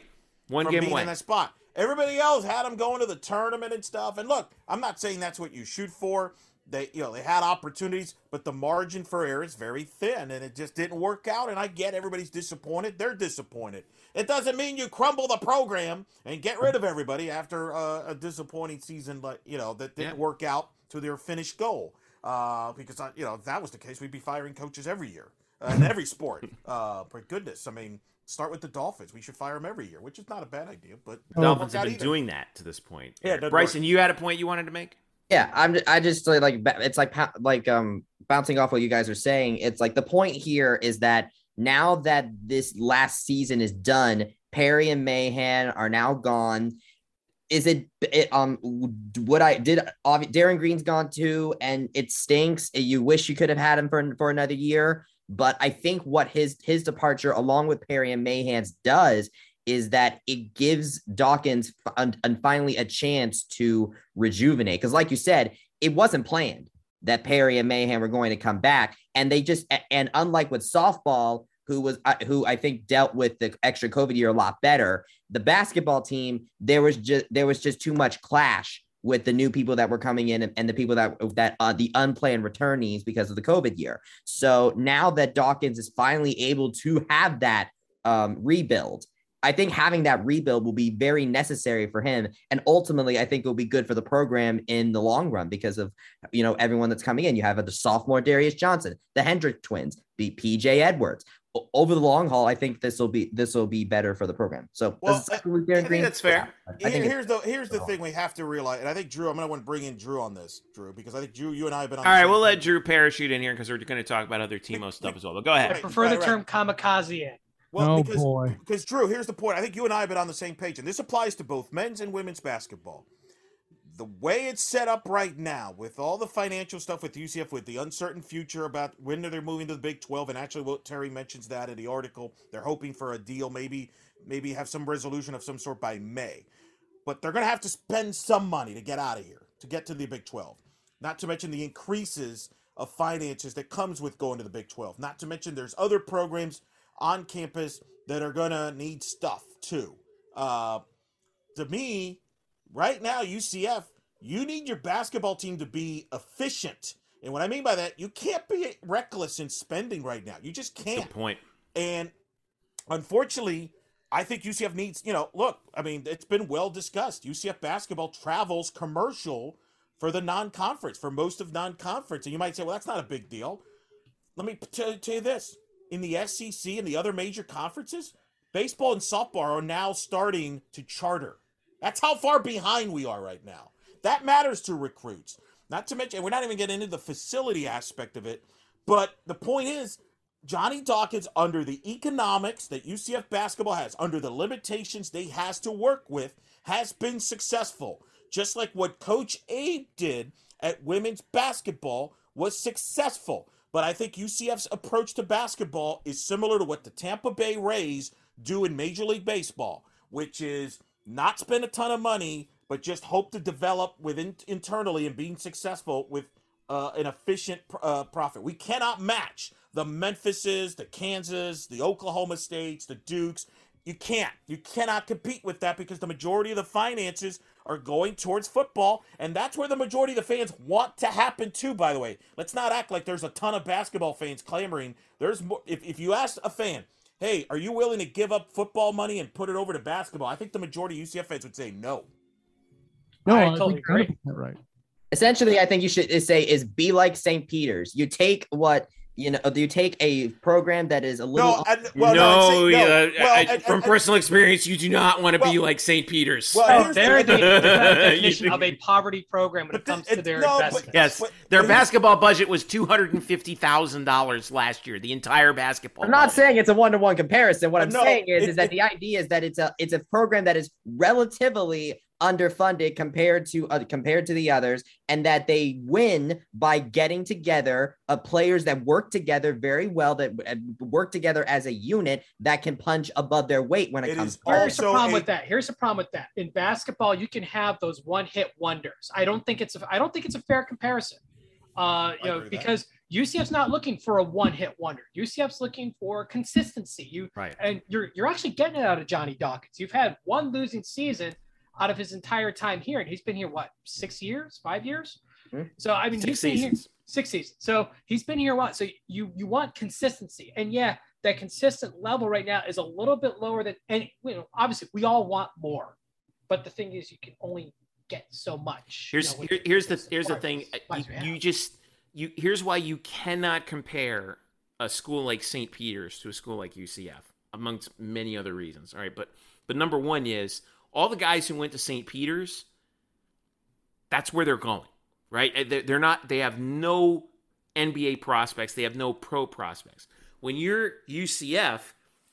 one 0.46 0.70
game 0.70 0.80
being 0.80 0.92
away. 0.92 1.00
in 1.00 1.06
that 1.08 1.18
spot. 1.18 1.54
Everybody 1.74 2.18
else 2.18 2.44
had 2.44 2.64
them 2.66 2.76
going 2.76 3.00
to 3.00 3.06
the 3.06 3.16
tournament 3.16 3.72
and 3.72 3.84
stuff. 3.84 4.16
And 4.16 4.28
look, 4.28 4.52
I'm 4.68 4.80
not 4.80 5.00
saying 5.00 5.18
that's 5.18 5.40
what 5.40 5.52
you 5.52 5.64
shoot 5.64 5.90
for. 5.90 6.34
They, 6.70 6.90
you 6.92 7.02
know, 7.02 7.12
they 7.12 7.22
had 7.22 7.42
opportunities, 7.42 8.14
but 8.30 8.44
the 8.44 8.52
margin 8.52 9.04
for 9.04 9.24
error 9.24 9.42
is 9.42 9.54
very 9.54 9.84
thin, 9.84 10.30
and 10.30 10.44
it 10.44 10.54
just 10.54 10.74
didn't 10.74 11.00
work 11.00 11.26
out. 11.26 11.48
And 11.48 11.58
I 11.58 11.66
get 11.66 11.94
everybody's 11.94 12.30
disappointed; 12.30 12.98
they're 12.98 13.14
disappointed. 13.14 13.84
It 14.14 14.26
doesn't 14.26 14.56
mean 14.56 14.76
you 14.76 14.88
crumble 14.88 15.28
the 15.28 15.36
program 15.38 16.04
and 16.24 16.42
get 16.42 16.60
rid 16.60 16.74
of 16.74 16.84
everybody 16.84 17.30
after 17.30 17.72
uh, 17.74 18.04
a 18.08 18.14
disappointing 18.14 18.80
season, 18.80 19.20
like 19.22 19.40
you 19.46 19.56
know 19.58 19.74
that 19.74 19.96
didn't 19.96 20.14
Yeah. 20.14 20.18
work 20.18 20.42
out 20.42 20.70
to 20.90 21.00
their 21.00 21.16
finished 21.16 21.56
goal. 21.58 21.94
Uh, 22.24 22.72
because 22.72 22.98
I, 23.00 23.10
you 23.16 23.24
know, 23.24 23.34
if 23.34 23.44
that 23.44 23.62
was 23.62 23.70
the 23.70 23.78
case, 23.78 24.00
we'd 24.00 24.10
be 24.10 24.18
firing 24.18 24.52
coaches 24.52 24.86
every 24.88 25.08
year 25.08 25.28
uh, 25.60 25.72
in 25.74 25.82
every 25.84 26.04
sport. 26.04 26.44
Uh, 26.66 27.04
but 27.10 27.28
goodness, 27.28 27.66
I 27.66 27.70
mean, 27.70 28.00
start 28.26 28.50
with 28.50 28.60
the 28.60 28.68
Dolphins. 28.68 29.14
We 29.14 29.22
should 29.22 29.36
fire 29.36 29.54
them 29.54 29.64
every 29.64 29.86
year, 29.88 30.00
which 30.02 30.18
is 30.18 30.28
not 30.28 30.42
a 30.42 30.46
bad 30.46 30.68
idea. 30.68 30.96
But 31.02 31.20
The 31.34 31.40
Dolphins 31.42 31.72
have 31.72 31.84
been 31.84 31.94
either. 31.94 32.04
doing 32.04 32.26
that 32.26 32.54
to 32.56 32.64
this 32.64 32.78
point. 32.80 33.14
Yeah, 33.22 33.38
Bryson, 33.48 33.82
you 33.84 33.96
had 33.98 34.10
a 34.10 34.14
point 34.14 34.38
you 34.38 34.46
wanted 34.46 34.64
to 34.66 34.70
make. 34.72 34.98
Yeah, 35.30 35.50
I'm. 35.52 35.76
I 35.86 36.00
just 36.00 36.26
like 36.26 36.60
it's 36.64 36.96
like 36.96 37.14
like 37.40 37.68
um 37.68 38.04
bouncing 38.28 38.58
off 38.58 38.72
what 38.72 38.80
you 38.80 38.88
guys 38.88 39.08
are 39.08 39.14
saying. 39.14 39.58
It's 39.58 39.80
like 39.80 39.94
the 39.94 40.02
point 40.02 40.36
here 40.36 40.78
is 40.80 41.00
that 41.00 41.30
now 41.56 41.96
that 41.96 42.30
this 42.44 42.74
last 42.78 43.26
season 43.26 43.60
is 43.60 43.72
done, 43.72 44.32
Perry 44.52 44.88
and 44.90 45.04
Mahan 45.04 45.68
are 45.70 45.88
now 45.90 46.14
gone. 46.14 46.78
Is 47.50 47.66
it, 47.66 47.88
it 48.00 48.32
um 48.32 48.56
what 49.18 49.42
I 49.42 49.58
did? 49.58 49.80
obvi- 50.06 50.30
Darin 50.30 50.56
Green's 50.56 50.82
gone 50.82 51.10
too, 51.10 51.54
and 51.60 51.90
it 51.94 52.10
stinks. 52.10 52.70
You 52.72 53.02
wish 53.02 53.28
you 53.28 53.36
could 53.36 53.48
have 53.50 53.58
had 53.58 53.78
him 53.78 53.90
for 53.90 54.14
for 54.16 54.30
another 54.30 54.54
year, 54.54 55.06
but 55.28 55.56
I 55.60 55.68
think 55.68 56.02
what 56.02 56.28
his 56.28 56.56
his 56.62 56.84
departure, 56.84 57.32
along 57.32 57.66
with 57.66 57.86
Perry 57.86 58.12
and 58.12 58.26
Mahan's, 58.26 58.72
does 58.82 59.28
is 59.68 59.90
that 59.90 60.20
it 60.26 60.54
gives 60.54 61.02
Dawkins 61.02 61.72
un- 61.96 62.16
and 62.24 62.40
finally 62.40 62.76
a 62.76 62.84
chance 62.84 63.44
to 63.44 63.94
rejuvenate. 64.16 64.80
Because, 64.80 64.92
like 64.92 65.10
you 65.10 65.16
said, 65.16 65.56
it 65.80 65.94
wasn't 65.94 66.26
planned 66.26 66.70
that 67.02 67.22
Perry 67.22 67.58
and 67.58 67.68
Mahan 67.68 68.00
were 68.00 68.08
going 68.08 68.30
to 68.30 68.36
come 68.36 68.58
back, 68.58 68.96
and 69.14 69.30
they 69.30 69.42
just 69.42 69.66
and 69.90 70.10
unlike 70.14 70.50
with 70.50 70.62
softball, 70.62 71.46
who 71.66 71.80
was 71.80 71.98
uh, 72.04 72.14
who 72.26 72.46
I 72.46 72.56
think 72.56 72.86
dealt 72.86 73.14
with 73.14 73.38
the 73.38 73.54
extra 73.62 73.88
COVID 73.88 74.16
year 74.16 74.30
a 74.30 74.32
lot 74.32 74.56
better, 74.62 75.04
the 75.30 75.40
basketball 75.40 76.02
team 76.02 76.46
there 76.60 76.82
was 76.82 76.96
just 76.96 77.26
there 77.30 77.46
was 77.46 77.60
just 77.60 77.80
too 77.80 77.92
much 77.92 78.20
clash 78.22 78.82
with 79.02 79.24
the 79.24 79.32
new 79.32 79.48
people 79.48 79.76
that 79.76 79.88
were 79.88 79.98
coming 79.98 80.30
in 80.30 80.42
and, 80.42 80.52
and 80.56 80.68
the 80.68 80.74
people 80.74 80.96
that 80.96 81.16
that 81.36 81.56
uh, 81.60 81.72
the 81.72 81.90
unplanned 81.94 82.42
returnees 82.42 83.04
because 83.04 83.30
of 83.30 83.36
the 83.36 83.42
COVID 83.42 83.78
year. 83.78 84.00
So 84.24 84.72
now 84.76 85.10
that 85.12 85.34
Dawkins 85.34 85.78
is 85.78 85.90
finally 85.94 86.38
able 86.40 86.72
to 86.72 87.06
have 87.10 87.40
that 87.40 87.70
um, 88.04 88.36
rebuild. 88.40 89.04
I 89.42 89.52
think 89.52 89.70
having 89.70 90.02
that 90.02 90.24
rebuild 90.24 90.64
will 90.64 90.72
be 90.72 90.90
very 90.90 91.24
necessary 91.24 91.86
for 91.90 92.00
him, 92.02 92.28
and 92.50 92.60
ultimately, 92.66 93.18
I 93.18 93.24
think 93.24 93.44
it 93.44 93.48
will 93.48 93.54
be 93.54 93.64
good 93.64 93.86
for 93.86 93.94
the 93.94 94.02
program 94.02 94.60
in 94.66 94.90
the 94.92 95.00
long 95.00 95.30
run 95.30 95.48
because 95.48 95.78
of 95.78 95.92
you 96.32 96.42
know 96.42 96.54
everyone 96.54 96.88
that's 96.90 97.02
coming 97.02 97.24
in. 97.24 97.36
You 97.36 97.42
have 97.42 97.64
the 97.64 97.70
sophomore 97.72 98.20
Darius 98.20 98.54
Johnson, 98.54 98.94
the 99.14 99.22
Hendrick 99.22 99.62
twins, 99.62 100.00
the 100.16 100.30
PJ 100.32 100.66
Edwards. 100.66 101.24
Over 101.74 101.94
the 101.94 102.00
long 102.00 102.28
haul, 102.28 102.46
I 102.46 102.54
think 102.54 102.80
this 102.80 103.00
will 103.00 103.08
be 103.08 103.30
this 103.32 103.54
will 103.54 103.66
be 103.66 103.84
better 103.84 104.14
for 104.14 104.26
the 104.26 104.34
program. 104.34 104.68
So, 104.72 104.96
Well, 105.00 105.14
that's 105.14 105.30
I- 105.30 105.36
I 105.36 105.38
think 105.38 105.86
Green- 105.88 106.02
that's 106.02 106.20
fair. 106.20 106.48
I 106.68 106.72
Here- 106.78 106.90
think 106.90 107.04
here's 107.04 107.26
the 107.26 107.38
here's 107.38 107.68
the 107.68 107.80
thing 107.80 108.00
we 108.00 108.12
have 108.12 108.34
to 108.34 108.44
realize, 108.44 108.80
and 108.80 108.88
I 108.88 108.94
think 108.94 109.08
Drew. 109.10 109.28
I'm 109.28 109.34
gonna 109.36 109.48
want 109.48 109.62
to 109.62 109.66
bring 109.66 109.82
in 109.84 109.96
Drew 109.96 110.20
on 110.20 110.34
this, 110.34 110.60
Drew, 110.74 110.92
because 110.92 111.14
I 111.16 111.20
think 111.20 111.32
Drew, 111.32 111.52
you 111.52 111.66
and 111.66 111.74
I 111.74 111.80
have 111.80 111.90
been 111.90 111.98
on. 112.00 112.06
All 112.06 112.12
the 112.12 112.16
right, 112.16 112.22
same 112.24 112.30
we'll 112.30 112.40
let. 112.40 112.60
Drew 112.60 112.80
parachute 112.82 113.30
in 113.32 113.40
here 113.40 113.52
because 113.54 113.70
we're 113.70 113.78
going 113.78 113.98
to 114.02 114.08
talk 114.08 114.26
about 114.26 114.40
other 114.40 114.58
Timo 114.58 114.92
stuff 114.92 115.16
as 115.16 115.24
well. 115.24 115.34
But 115.34 115.44
go 115.46 115.52
I 115.52 115.58
ahead. 115.58 115.70
Right, 115.72 115.80
prefer 115.82 116.08
the 116.10 116.18
right, 116.18 116.24
term 116.24 116.44
kamikaze 116.44 117.20
in. 117.22 117.36
Well, 117.70 117.90
oh 117.90 118.02
because, 118.02 118.22
boy. 118.22 118.56
because 118.60 118.84
Drew, 118.84 119.08
here's 119.08 119.26
the 119.26 119.32
point. 119.32 119.58
I 119.58 119.60
think 119.60 119.76
you 119.76 119.84
and 119.84 119.92
I 119.92 120.00
have 120.00 120.08
been 120.08 120.18
on 120.18 120.26
the 120.26 120.34
same 120.34 120.54
page, 120.54 120.78
and 120.78 120.88
this 120.88 120.98
applies 120.98 121.34
to 121.36 121.44
both 121.44 121.72
men's 121.72 122.00
and 122.00 122.12
women's 122.12 122.40
basketball. 122.40 123.04
The 123.96 124.08
way 124.20 124.46
it's 124.46 124.62
set 124.62 124.88
up 124.88 125.02
right 125.06 125.36
now, 125.36 125.74
with 125.76 125.98
all 125.98 126.18
the 126.18 126.26
financial 126.26 126.78
stuff 126.80 127.02
with 127.02 127.14
UCF, 127.14 127.52
with 127.52 127.66
the 127.66 127.78
uncertain 127.78 128.22
future 128.22 128.64
about 128.64 128.94
when 129.02 129.20
they're 129.20 129.42
moving 129.42 129.66
to 129.66 129.74
the 129.74 129.80
Big 129.80 130.00
12, 130.00 130.30
and 130.30 130.38
actually, 130.38 130.62
what 130.62 130.84
Terry 130.84 131.10
mentions 131.10 131.48
that 131.48 131.68
in 131.68 131.76
the 131.76 131.88
article, 131.88 132.32
they're 132.52 132.62
hoping 132.62 132.94
for 132.94 133.12
a 133.12 133.18
deal, 133.18 133.50
maybe, 133.50 133.90
maybe 134.24 134.52
have 134.52 134.68
some 134.68 134.86
resolution 134.86 135.34
of 135.34 135.42
some 135.42 135.58
sort 135.58 135.80
by 135.80 135.98
May. 135.98 136.46
But 137.04 137.20
they're 137.20 137.32
going 137.32 137.44
to 137.44 137.50
have 137.50 137.60
to 137.62 137.68
spend 137.68 138.14
some 138.14 138.48
money 138.48 138.72
to 138.74 138.80
get 138.80 138.98
out 138.98 139.18
of 139.18 139.26
here, 139.26 139.42
to 139.60 139.66
get 139.66 139.84
to 139.86 139.94
the 139.94 140.06
Big 140.06 140.24
12. 140.24 140.56
Not 141.00 141.18
to 141.18 141.26
mention 141.26 141.50
the 141.50 141.64
increases 141.64 142.50
of 142.76 142.90
finances 142.90 143.54
that 143.54 143.68
comes 143.68 144.00
with 144.00 144.16
going 144.16 144.38
to 144.38 144.44
the 144.44 144.50
Big 144.50 144.68
12. 144.68 144.98
Not 144.98 145.18
to 145.18 145.26
mention 145.26 145.54
there's 145.54 145.74
other 145.76 145.98
programs 145.98 146.62
on 146.98 147.24
campus 147.24 147.80
that 148.06 148.22
are 148.22 148.32
going 148.32 148.50
to 148.50 148.72
need 148.72 149.02
stuff 149.02 149.44
too. 149.60 149.96
Uh, 150.34 150.80
to 151.56 151.64
me, 151.66 152.20
right 152.72 153.02
now, 153.02 153.22
UCF, 153.22 153.84
you 154.20 154.44
need 154.44 154.68
your 154.68 154.76
basketball 154.76 155.36
team 155.36 155.58
to 155.58 155.66
be 155.66 156.08
efficient. 156.12 156.94
And 157.22 157.32
what 157.32 157.42
I 157.42 157.48
mean 157.48 157.62
by 157.62 157.74
that, 157.74 157.98
you 157.98 158.08
can't 158.08 158.46
be 158.48 158.76
reckless 158.86 159.40
in 159.40 159.48
spending 159.48 160.02
right 160.02 160.24
now. 160.24 160.36
You 160.42 160.52
just 160.52 160.74
can't. 160.74 161.02
Good 161.02 161.10
point. 161.10 161.38
And 161.74 162.10
unfortunately, 162.88 163.72
I 164.10 164.24
think 164.24 164.42
UCF 164.42 164.74
needs, 164.74 165.02
you 165.04 165.12
know, 165.12 165.28
look, 165.34 165.60
I 165.74 165.82
mean, 165.82 166.04
it's 166.06 166.24
been 166.24 166.48
well 166.48 166.70
discussed. 166.70 167.24
UCF 167.24 167.60
basketball 167.60 168.08
travels 168.08 168.70
commercial 168.70 169.56
for 169.98 170.10
the 170.10 170.20
non 170.20 170.50
conference, 170.50 170.96
for 170.96 171.10
most 171.10 171.40
of 171.40 171.52
non 171.52 171.74
conference. 171.74 172.24
And 172.24 172.32
you 172.32 172.38
might 172.38 172.56
say, 172.56 172.62
well, 172.62 172.72
that's 172.72 172.86
not 172.86 173.00
a 173.00 173.02
big 173.02 173.28
deal. 173.28 173.60
Let 174.36 174.46
me 174.46 174.58
tell, 174.70 174.96
tell 174.96 175.16
you 175.16 175.20
this 175.20 175.56
in 175.90 176.00
the 176.00 176.26
SEC 176.26 176.72
and 176.72 176.86
the 176.86 176.96
other 176.96 177.12
major 177.12 177.42
conferences, 177.42 178.14
baseball 178.52 178.92
and 178.92 179.00
softball 179.00 179.56
are 179.56 179.62
now 179.62 179.92
starting 179.92 180.62
to 180.72 180.82
charter. 180.82 181.38
That's 181.80 182.00
how 182.00 182.14
far 182.14 182.40
behind 182.40 182.92
we 182.92 183.04
are 183.04 183.22
right 183.22 183.44
now. 183.44 183.70
That 184.02 184.24
matters 184.24 184.60
to 184.62 184.74
recruits. 184.74 185.38
Not 185.70 185.86
to 185.88 185.96
mention, 185.96 186.22
we're 186.22 186.30
not 186.30 186.44
even 186.44 186.56
getting 186.56 186.76
into 186.76 186.86
the 186.86 186.98
facility 186.98 187.66
aspect 187.66 188.16
of 188.16 188.26
it. 188.26 188.44
But 188.86 189.14
the 189.26 189.34
point 189.34 189.68
is, 189.68 189.98
Johnny 190.44 190.80
Dawkins, 190.80 191.28
under 191.36 191.64
the 191.64 191.80
economics 191.90 192.68
that 192.68 192.86
UCF 192.86 193.28
basketball 193.28 193.74
has, 193.74 193.94
under 193.98 194.18
the 194.20 194.30
limitations 194.30 195.10
they 195.10 195.24
has 195.24 195.60
to 195.60 195.70
work 195.70 196.04
with, 196.08 196.34
has 196.62 196.92
been 196.92 197.20
successful. 197.20 198.00
Just 198.30 198.56
like 198.56 198.70
what 198.72 198.98
Coach 198.98 199.38
Abe 199.48 199.86
did 199.96 200.32
at 200.60 200.84
women's 200.84 201.20
basketball 201.20 202.14
was 202.34 202.58
successful. 202.58 203.50
But 203.72 203.84
I 203.84 203.92
think 203.92 204.14
UCF's 204.14 204.68
approach 204.72 205.14
to 205.14 205.22
basketball 205.22 206.02
is 206.04 206.24
similar 206.24 206.58
to 206.58 206.64
what 206.64 206.84
the 206.84 206.90
Tampa 206.90 207.30
Bay 207.30 207.56
Rays 207.56 208.12
do 208.42 208.64
in 208.64 208.76
Major 208.76 209.04
League 209.04 209.24
Baseball, 209.24 209.84
which 210.10 210.40
is 210.40 210.78
not 211.04 211.38
spend 211.38 211.64
a 211.64 211.68
ton 211.68 211.90
of 211.90 212.00
money, 212.00 212.50
but 212.68 212.82
just 212.82 213.04
hope 213.04 213.30
to 213.32 213.38
develop 213.38 213.94
within 214.00 214.36
internally 214.46 215.06
and 215.06 215.16
being 215.16 215.36
successful 215.36 216.06
with 216.10 216.26
uh, 216.68 216.90
an 216.96 217.06
efficient 217.06 217.62
uh, 217.82 218.04
profit. 218.04 218.42
We 218.42 218.52
cannot 218.52 219.00
match 219.00 219.52
the 219.72 219.84
Memphises, 219.84 220.74
the 220.74 220.84
Kansas, 220.84 221.66
the 221.66 221.82
Oklahoma 221.82 222.36
States, 222.36 222.86
the 222.86 222.94
Dukes. 222.94 223.46
You 223.84 223.94
can't. 223.94 224.32
You 224.46 224.58
cannot 224.58 225.06
compete 225.06 225.44
with 225.44 225.60
that 225.60 225.78
because 225.78 225.98
the 225.98 226.06
majority 226.06 226.50
of 226.50 226.56
the 226.56 226.64
finances 226.64 227.40
are 227.68 227.78
going 227.78 228.14
towards 228.14 228.48
football, 228.48 229.04
and 229.18 229.34
that's 229.36 229.56
where 229.56 229.68
the 229.68 229.76
majority 229.76 230.12
of 230.12 230.16
the 230.16 230.22
fans 230.22 230.52
want 230.58 230.96
to 230.98 231.06
happen 231.06 231.50
too. 231.50 231.74
By 231.74 231.92
the 231.92 231.98
way, 231.98 232.18
let's 232.36 232.54
not 232.54 232.72
act 232.72 232.90
like 232.90 233.04
there's 233.04 233.24
a 233.24 233.28
ton 233.28 233.54
of 233.54 233.64
basketball 233.64 234.14
fans 234.14 234.42
clamoring. 234.42 234.94
There's 235.18 235.42
more. 235.42 235.62
If 235.66 235.84
if 235.84 235.98
you 235.98 236.14
ask 236.14 236.38
a 236.42 236.50
fan, 236.50 236.84
hey, 237.20 237.46
are 237.50 237.56
you 237.56 237.72
willing 237.72 237.98
to 237.98 238.06
give 238.06 238.32
up 238.32 238.50
football 238.52 238.92
money 238.92 239.20
and 239.20 239.32
put 239.32 239.48
it 239.48 239.56
over 239.56 239.72
to 239.72 239.78
basketball? 239.78 240.28
I 240.28 240.36
think 240.36 240.52
the 240.52 240.58
majority 240.58 241.00
of 241.02 241.08
UCF 241.08 241.26
fans 241.26 241.44
would 241.44 241.54
say 241.56 241.70
no. 241.70 242.04
No, 243.26 243.36
I 243.36 243.42
I, 243.42 243.48
totally 243.50 243.78
agree. 243.78 244.16
right. 244.24 244.56
essentially 245.12 245.58
i 245.60 245.66
think 245.66 245.82
you 245.82 245.88
should 245.88 246.22
say 246.22 246.42
is 246.42 246.64
be 246.64 246.92
like 246.92 247.14
st 247.16 247.46
peter's 247.48 247.94
you 247.94 248.06
take 248.06 248.46
what 248.50 248.88
you 249.18 249.32
know 249.32 249.38
do 249.52 249.60
you 249.60 249.66
take 249.66 249.96
a 250.00 250.28
program 250.28 250.86
that 250.88 251.04
is 251.04 251.18
a 251.18 251.26
little 251.26 251.56
No, 251.56 251.64
and, 251.66 251.90
well, 251.96 252.14
no, 252.14 252.20
no, 252.20 252.46
I'd 252.46 252.52
no. 252.52 252.66
yeah, 252.68 253.10
Well, 253.18 253.34
I- 253.36 253.46
and- 253.54 253.62
from 253.64 253.74
and- 253.76 253.84
personal 253.84 254.16
experience, 254.16 254.64
you 254.66 254.76
do 254.76 254.88
not 254.88 255.20
want 255.22 255.34
to 255.34 255.40
be 255.40 255.58
like 255.58 255.80
St. 255.80 256.06
Peter's. 256.06 256.54
Well, 256.54 256.88
Oh, 256.88 256.92
they're 256.92 257.24
the, 257.24 257.32
the- 257.32 257.38
the 257.38 257.60
definition 257.60 258.52
of 258.52 258.62
a 258.68 258.76
poverty 258.76 259.26
program 259.28 259.66
when 259.66 259.74
it 259.76 259.84
But 259.84 259.86
this- 259.86 260.06
comes 260.06 260.16
to 260.18 260.22
their 260.22 260.40
no, 260.40 260.60
but- 260.70 260.88
yes, 260.94 261.18
But- 261.18 261.32
their 261.50 261.62
but 261.62 261.66
here's- 261.66 261.80
basketball 261.80 262.16
budget 262.16 262.48
was 262.48 262.62
two 262.62 262.86
hundred 262.86 263.12
and 263.12 263.22
fifty 263.24 263.56
thousand 263.56 264.04
dollars 264.04 264.52
last 264.52 264.86
year. 264.86 265.00
The 265.00 265.10
entire 265.12 265.52
basketball. 265.52 266.04
I'm 266.04 266.10
not 266.12 266.26
budget. 266.28 266.34
saying 266.36 266.56
it's 266.58 266.68
a 266.68 266.74
one 266.74 266.92
to 266.92 266.98
one 266.98 267.16
comparison. 267.16 267.72
What 267.72 267.82
I'm 267.82 267.88
no, 267.88 268.02
saying 268.04 268.24
is, 268.28 268.44
it- 268.44 268.48
is 268.50 268.56
that 268.56 268.66
it- 268.66 268.70
the 268.70 268.82
idea 268.82 269.18
is 269.20 269.28
that 269.28 269.42
it's 269.42 269.58
a 269.58 269.74
it's 269.80 269.92
a 269.92 269.98
program 269.98 270.44
that 270.44 270.56
is 270.56 270.70
relatively 270.96 272.00
underfunded 272.20 272.96
compared 272.96 273.46
to 273.46 273.68
uh, 273.68 273.84
compared 273.84 274.26
to 274.26 274.34
the 274.34 274.50
others, 274.50 274.82
and 275.08 275.24
that 275.26 275.46
they 275.46 275.80
win 275.84 276.40
by 276.54 276.78
getting 276.78 277.24
together 277.24 277.96
uh, 278.08 278.16
players 278.16 278.64
that 278.64 278.84
work 278.84 279.10
together 279.10 279.52
very 279.52 279.86
well, 279.86 280.14
that 280.16 280.32
uh, 280.46 280.54
work 280.80 281.12
together 281.12 281.44
as 281.48 281.66
a 281.66 281.72
unit 281.72 282.24
that 282.40 282.62
can 282.62 282.76
punch 282.76 283.10
above 283.16 283.48
their 283.48 283.62
weight 283.62 283.92
when 283.92 284.04
it, 284.04 284.10
It 284.10 284.16
comes. 284.16 284.36
to 284.36 284.42
Here's 284.52 284.76
the 284.76 284.82
problem 284.82 285.10
a- 285.10 285.14
with 285.14 285.26
that. 285.26 285.44
Here's 285.44 285.66
the 285.66 285.72
problem 285.74 285.98
with 285.98 286.10
that. 286.12 286.28
In 286.36 286.50
basketball, 286.50 287.14
you 287.14 287.28
can 287.28 287.42
have 287.44 287.78
those 287.80 288.02
one-hit 288.04 288.52
wonders. 288.58 289.10
I 289.14 289.24
don't 289.24 289.44
think 289.46 289.60
it's 289.60 289.76
a, 289.76 289.86
I 289.90 289.98
don't 289.98 290.12
think 290.12 290.24
it's 290.24 290.34
a 290.34 290.42
fair 290.42 290.64
comparison. 290.64 291.18
Uh, 291.76 292.14
you 292.24 292.30
I 292.30 292.32
know, 292.32 292.36
agree 292.38 292.48
that. 292.48 292.50
because 292.50 292.86
UCF's 293.12 293.52
not 293.52 293.70
looking 293.70 293.96
for 293.96 294.18
a 294.18 294.22
one-hit 294.24 294.74
wonder. 294.78 295.02
UCF's 295.16 295.60
looking 295.60 295.94
for 296.00 296.24
consistency. 296.24 297.06
You 297.10 297.28
Right. 297.36 297.54
and 297.60 297.80
you're 297.86 298.08
you're 298.16 298.26
actually 298.26 298.50
getting 298.50 298.80
it 298.80 298.84
out 298.84 298.98
of 298.98 299.06
Johnny 299.06 299.36
Dawkins. 299.38 299.78
You've 299.78 299.92
had 299.92 300.16
one 300.24 300.50
losing 300.50 300.82
season 300.82 301.34
out 301.80 301.90
of 301.90 301.96
his 301.96 302.12
entire 302.12 302.52
time 302.52 302.80
here, 302.80 303.00
and 303.00 303.08
he's 303.08 303.22
been 303.22 303.36
here 303.36 303.48
what 303.48 303.70
six 303.84 304.20
years, 304.20 304.60
five 304.62 304.84
years. 304.84 305.20
Hmm. 305.50 305.62
So 305.78 305.94
I 305.94 306.10
mean, 306.10 306.20
Six 306.20 306.42
he's 306.42 306.42
been 306.42 306.58
here 306.58 306.70
seasons. 306.70 306.88
six 307.06 307.30
seasons. 307.30 307.56
So 307.60 307.88
he's 308.06 308.24
been 308.24 308.38
here 308.38 308.52
a 308.54 308.56
while. 308.56 308.72
So 308.74 308.86
you 309.06 309.32
you 309.34 309.46
want 309.46 309.74
consistency, 309.74 310.52
and 310.56 310.72
yeah, 310.72 310.96
that 311.22 311.38
consistent 311.38 311.94
level 312.00 312.28
right 312.28 312.46
now 312.46 312.62
is 312.68 312.78
a 312.78 312.82
little 312.82 313.16
bit 313.16 313.38
lower 313.40 313.64
than. 313.64 313.76
And 313.88 314.08
you 314.24 314.34
know, 314.34 314.48
obviously, 314.54 314.88
we 314.92 315.04
all 315.04 315.26
want 315.26 315.50
more, 315.58 315.96
but 316.48 316.64
the 316.64 316.70
thing 316.70 316.92
is, 316.92 317.10
you 317.10 317.18
can 317.22 317.34
only 317.40 317.72
get 318.08 318.26
so 318.30 318.56
much. 318.56 319.10
you 319.12 319.16
Here's 319.16 319.38
know, 319.38 319.46
here, 319.48 319.60
here's 319.64 319.86
the 319.86 320.06
here's 320.10 320.26
the 320.26 320.36
thing. 320.36 320.64
Might 320.90 321.00
as 321.00 321.08
well 321.08 321.24
You, 321.24 321.34
you 321.34 321.38
just 321.38 321.78
you 322.12 322.30
here's 322.36 322.62
why 322.62 322.76
you 322.76 322.98
cannot 322.98 323.66
compare 323.66 324.38
a 324.80 324.88
school 324.88 325.24
like 325.24 325.42
St. 325.42 325.70
Peter's 325.70 326.18
to 326.20 326.28
a 326.28 326.32
school 326.32 326.56
like 326.56 326.74
UCF, 326.74 327.22
amongst 327.52 327.98
many 327.98 328.36
other 328.36 328.54
reasons. 328.54 328.94
All 328.94 329.00
right, 329.00 329.14
but 329.14 329.30
but 329.66 329.76
number 329.76 329.98
one 329.98 330.26
is 330.26 330.62
all 330.92 331.08
the 331.08 331.16
guys 331.16 331.48
who 331.48 331.54
went 331.54 331.72
to 331.72 331.78
St. 331.78 332.06
Peter's. 332.06 332.64
That's 334.10 334.32
where 334.32 334.44
they're 334.44 334.56
going, 334.56 334.88
right? 335.30 335.68
They're 335.68 335.98
not. 335.98 336.28
They 336.28 336.38
have 336.38 336.58
no 336.58 337.26
NBA 337.76 338.20
prospects. 338.20 338.74
They 338.74 338.84
have 338.84 338.96
no 338.96 339.12
pro 339.12 339.46
prospects. 339.46 340.06
When 340.40 340.56
you're 340.56 340.92
UCF 341.08 341.80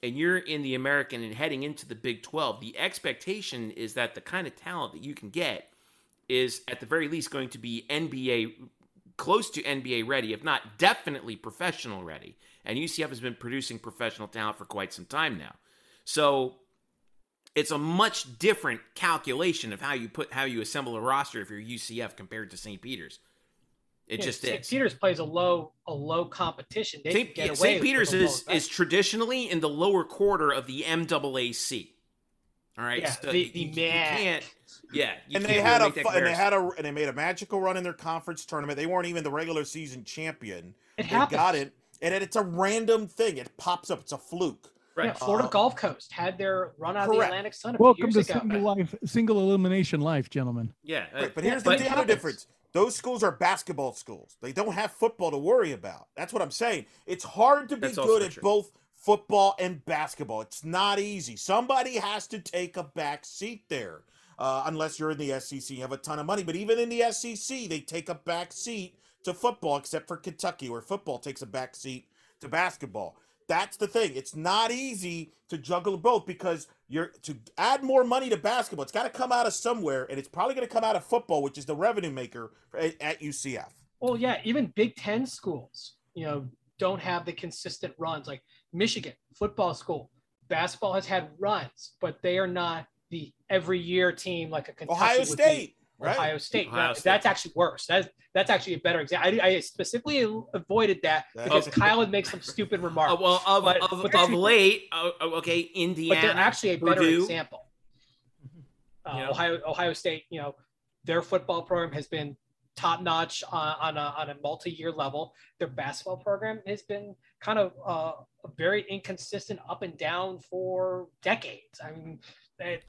and 0.01 0.18
you're 0.18 0.38
in 0.38 0.62
the 0.62 0.76
American 0.76 1.22
and 1.24 1.36
heading 1.36 1.64
into 1.64 1.86
the 1.86 1.95
Big 1.95 2.24
12, 2.24 2.62
the 2.62 2.78
expectation 2.78 3.72
is 3.72 3.95
that 3.95 4.16
the 4.16 4.22
kind 4.22 4.47
of 4.47 4.56
talent 4.56 4.93
that 4.93 5.03
you 5.03 5.14
can 5.14 5.30
get 5.30 5.70
is 6.30 6.62
at 6.68 6.80
the 6.80 6.86
very 6.86 7.08
least 7.08 7.32
going 7.32 7.49
to 7.49 7.58
be 7.58 7.86
NBA 7.89 8.53
close 9.18 9.49
to 9.51 9.64
NBA 9.64 10.08
ready, 10.08 10.34
if 10.34 10.43
not 10.43 10.78
definitely 10.78 11.36
professional 11.36 12.03
ready. 12.03 12.36
And 12.66 12.78
UCF 12.78 13.10
has 13.10 13.20
been 13.20 13.36
producing 13.36 13.80
professional 13.80 14.28
talent 14.28 14.58
for 14.58 14.66
quite 14.66 14.91
some 14.91 15.06
time 15.06 15.38
now. 15.38 15.56
So 16.03 16.56
it's 17.56 17.72
a 17.72 17.78
much 17.78 18.38
different 18.38 18.82
calculation 18.95 19.72
of 19.74 19.82
how 19.82 19.93
you 19.93 20.10
put 20.10 20.32
how 20.34 20.43
you 20.43 20.62
assemble 20.62 20.95
a 20.95 21.01
roster 21.01 21.41
if 21.41 21.49
you're 21.49 21.60
UCF 21.62 22.16
compared 22.16 22.51
to 22.51 22.58
St. 22.58 22.82
Peter's. 22.82 23.20
It 24.08 24.20
Yeah, 24.20 24.26
just 24.26 24.41
St. 24.41 24.60
is. 24.62 24.68
St. 24.68 24.70
Peters 24.80 24.93
plays 24.93 25.20
a 25.20 25.24
low 25.24 25.72
a 25.88 25.93
low 25.93 26.26
competition. 26.26 27.01
They 27.03 27.12
St. 27.14 27.36
get 27.36 27.47
away 27.49 27.56
St. 27.56 27.82
Peter's 27.82 28.14
a 28.14 28.18
low 28.18 28.24
is, 28.26 28.43
is 28.49 28.68
traditionally 28.68 29.49
in 29.49 29.62
the 29.62 29.70
lower 29.70 30.03
quarter 30.03 30.51
of 30.51 30.68
the 30.68 30.84
MAAC. 30.84 31.89
All 32.78 32.84
right, 32.84 33.01
Yeah, 33.01 33.12
so 33.12 33.32
the- 33.32 33.39
you- 33.39 33.51
the 33.51 33.60
you, 33.60 33.68
you 33.68 33.74
can't. 33.74 34.43
Yeah, 34.91 35.14
you 35.28 35.38
and 35.38 35.45
they 35.45 35.62
had 35.62 35.80
really 35.82 36.01
a 36.01 36.03
fu- 36.03 36.10
and 36.10 36.26
they 36.26 36.34
had 36.36 36.53
a 36.53 36.70
and 36.78 36.86
they 36.86 36.91
made 36.91 37.08
a 37.08 37.14
magical 37.14 37.60
run 37.62 37.78
in 37.78 37.84
their 37.84 37.93
conference 37.93 38.45
tournament. 38.45 38.78
They 38.78 38.86
weren't 38.86 39.08
even 39.08 39.24
the 39.24 39.32
regular 39.32 39.64
season 39.66 40.03
champion. 40.03 40.76
It 40.97 41.03
they 41.03 41.08
happens. 41.08 41.38
got 41.38 41.56
it, 41.56 41.74
and 42.01 42.14
it, 42.14 42.22
it's 42.22 42.36
a 42.36 42.43
random 42.43 43.08
thing. 43.08 43.38
It 43.38 43.56
pops 43.58 43.89
up. 43.89 44.01
It's 44.01 44.12
a 44.12 44.18
fluke. 44.18 44.72
Yeah, 44.98 45.04
Right. 45.08 45.18
Florida 45.18 45.48
Uh, 45.48 45.52
Gulf 45.52 45.76
Coast 45.76 46.12
had 46.12 46.38
their 46.38 46.72
run 46.78 46.96
out 46.98 47.10
of 47.10 47.16
the. 47.16 47.22
Atlantic 47.22 47.54
Sun. 47.54 47.76
A 47.76 47.78
few 47.78 47.84
Welcome 47.84 48.04
years 48.12 48.14
to 48.28 48.32
ago. 48.32 48.39
single 48.39 48.62
life, 48.62 48.96
single 49.06 49.39
elimination 49.39 50.02
life, 50.02 50.30
gentlemen. 50.30 50.74
Yeah, 50.84 51.06
uh, 51.14 51.22
Right, 51.22 51.36
but 51.36 51.43
here's 51.43 51.64
but 51.64 51.80
the 51.80 51.86
it 51.86 51.91
other 51.91 52.06
difference. 52.06 52.48
Those 52.72 52.96
schools 52.96 53.24
are 53.24 53.32
basketball 53.32 53.93
schools. 53.93 54.38
They 54.41 54.52
don't 54.52 54.74
have 54.74 54.91
football 54.91 55.32
to 55.32 55.38
worry 55.38 55.72
about. 55.72 56.08
That's 56.16 56.34
what 56.34 56.41
I'm 56.41 56.52
saying. 56.52 56.86
It's 57.06 57.24
hard 57.24 57.70
to 57.70 57.78
be 57.78 57.91
good 57.91 58.22
at 58.24 58.32
true. 58.32 58.43
both 58.43 58.72
football 58.96 59.56
and 59.60 59.84
basketball. 59.86 60.41
It's 60.41 60.64
not 60.66 61.00
easy. 61.00 61.36
Somebody 61.38 61.96
has 61.98 62.28
to 62.28 62.39
take 62.39 62.76
a 62.78 62.84
back 62.84 63.26
seat 63.26 63.64
there. 63.70 64.02
Uh, 64.38 64.64
unless 64.66 65.00
you're 65.00 65.12
in 65.12 65.18
the 65.18 65.39
SEC, 65.39 65.70
you 65.78 65.82
have 65.82 65.93
a 65.93 65.98
ton 65.98 66.20
of 66.20 66.26
money. 66.26 66.43
But 66.43 66.58
even 66.58 66.78
in 66.78 66.89
the 66.89 67.10
SEC, 67.12 67.70
they 67.70 67.80
take 67.80 68.10
a 68.10 68.16
back 68.16 68.52
seat 68.52 68.98
to 69.24 69.34
football, 69.34 69.78
except 69.78 70.08
for 70.10 70.18
Kentucky, 70.18 70.70
where 70.70 70.82
football 70.82 71.20
takes 71.20 71.41
a 71.41 71.46
back 71.46 71.74
seat 71.76 72.10
to 72.41 72.50
basketball. 72.50 73.16
That's 73.48 73.78
the 73.78 73.88
thing. 73.88 74.12
It's 74.16 74.36
not 74.36 74.72
easy 74.72 75.34
to 75.50 75.58
juggle 75.58 75.98
both 75.98 76.26
because 76.26 76.68
you're 76.88 77.12
to 77.24 77.38
add 77.58 77.84
more 77.84 78.04
money 78.04 78.30
to 78.30 78.38
basketball. 78.38 78.84
It's 78.84 78.91
got 78.91 79.04
to 79.04 79.10
come 79.10 79.32
out 79.32 79.46
of 79.46 79.54
somewhere, 79.54 80.08
and 80.10 80.18
it's 80.18 80.28
probably 80.28 80.56
going 80.56 80.68
to 80.68 80.74
come 80.74 80.84
out 80.84 80.96
of 80.96 81.06
football, 81.06 81.43
which 81.43 81.58
is 81.58 81.66
the 81.66 81.76
revenue 81.76 82.12
maker 82.12 82.54
at, 82.78 83.00
at 83.02 83.22
UCF. 83.22 83.70
Well, 84.00 84.18
yeah, 84.18 84.39
even 84.43 84.68
Big 84.76 84.96
Ten 84.96 85.26
schools, 85.26 85.93
you 86.14 86.26
know, 86.26 86.48
don't 86.80 87.00
have 87.00 87.26
the 87.26 87.34
consistent 87.34 87.93
runs. 87.98 88.28
Like 88.28 88.41
Michigan 88.74 89.14
football 89.34 89.74
school, 89.74 90.10
basketball 90.48 90.93
has 90.93 91.06
had 91.06 91.30
runs, 91.39 91.93
but 92.02 92.22
they 92.22 92.38
are 92.38 92.48
not 92.48 92.88
the 93.12 93.32
every 93.50 93.80
year 93.80 94.12
team 94.12 94.50
like 94.50 94.70
a 94.70 94.74
Kentucky 94.74 95.00
Ohio. 95.00 95.24
State, 95.24 95.76
right? 96.00 96.16
Ohio 96.18 96.38
State. 96.38 96.68
Ohio 96.68 96.93
State. 96.93 97.04
That's 97.04 97.26
actually 97.26 97.54
worse. 97.56 97.86
That's 97.86 98.08
that's 98.34 98.50
actually 98.50 98.74
a 98.76 98.80
better 98.80 99.00
example. 99.00 99.39
I, 99.41 99.48
I 99.48 99.60
specifically 99.62 100.22
avoided 100.54 101.00
that 101.04 101.26
That 101.36 101.46
because 101.46 101.68
is- 101.68 101.74
Kyle 101.74 102.00
would 102.00 102.12
make 102.18 102.26
some 102.26 102.41
stupid 102.41 102.82
remarks. 102.82 103.14
Uh, 103.14 103.18
well, 103.22 103.41
of, 103.48 103.64
But- 103.64 103.82
of, 103.82 104.02
but 104.04 104.16
of 104.16 104.32
late, 104.32 104.86
uh, 104.91 105.12
uh, 105.22 105.26
okay, 105.38 105.70
but 106.10 106.22
they're 106.22 106.32
actually 106.36 106.72
a 106.72 106.78
better 106.78 106.96
Purdue. 106.96 107.22
example. 107.24 107.62
Uh, 109.06 109.18
Yeah. 109.18 109.30
Ohio 109.30 109.60
Ohio 109.68 109.93
State, 109.93 110.24
you 110.32 110.41
know, 110.41 110.56
their 111.04 111.22
football 111.22 111.62
program 111.62 111.91
has 111.93 112.08
been 112.08 112.36
top 112.76 113.02
notch 113.04 113.43
on, 113.52 113.76
on 113.80 113.98
a 113.98 114.14
on 114.18 114.30
a 114.32 114.36
multi 114.41 114.72
year 114.72 114.91
level. 114.91 115.34
Their 115.60 115.68
basketball 115.68 116.18
program 116.18 116.60
has 116.66 116.82
been 116.82 117.16
kind 117.39 117.60
of 117.60 117.74
uh, 117.86 118.14
very 118.58 118.84
inconsistent, 118.89 119.60
up 119.70 119.84
and 119.84 119.96
down 119.96 120.39
for 120.39 121.08
decades. 121.22 121.80
I 121.84 121.91
mean, 121.91 122.20
that 122.58 122.82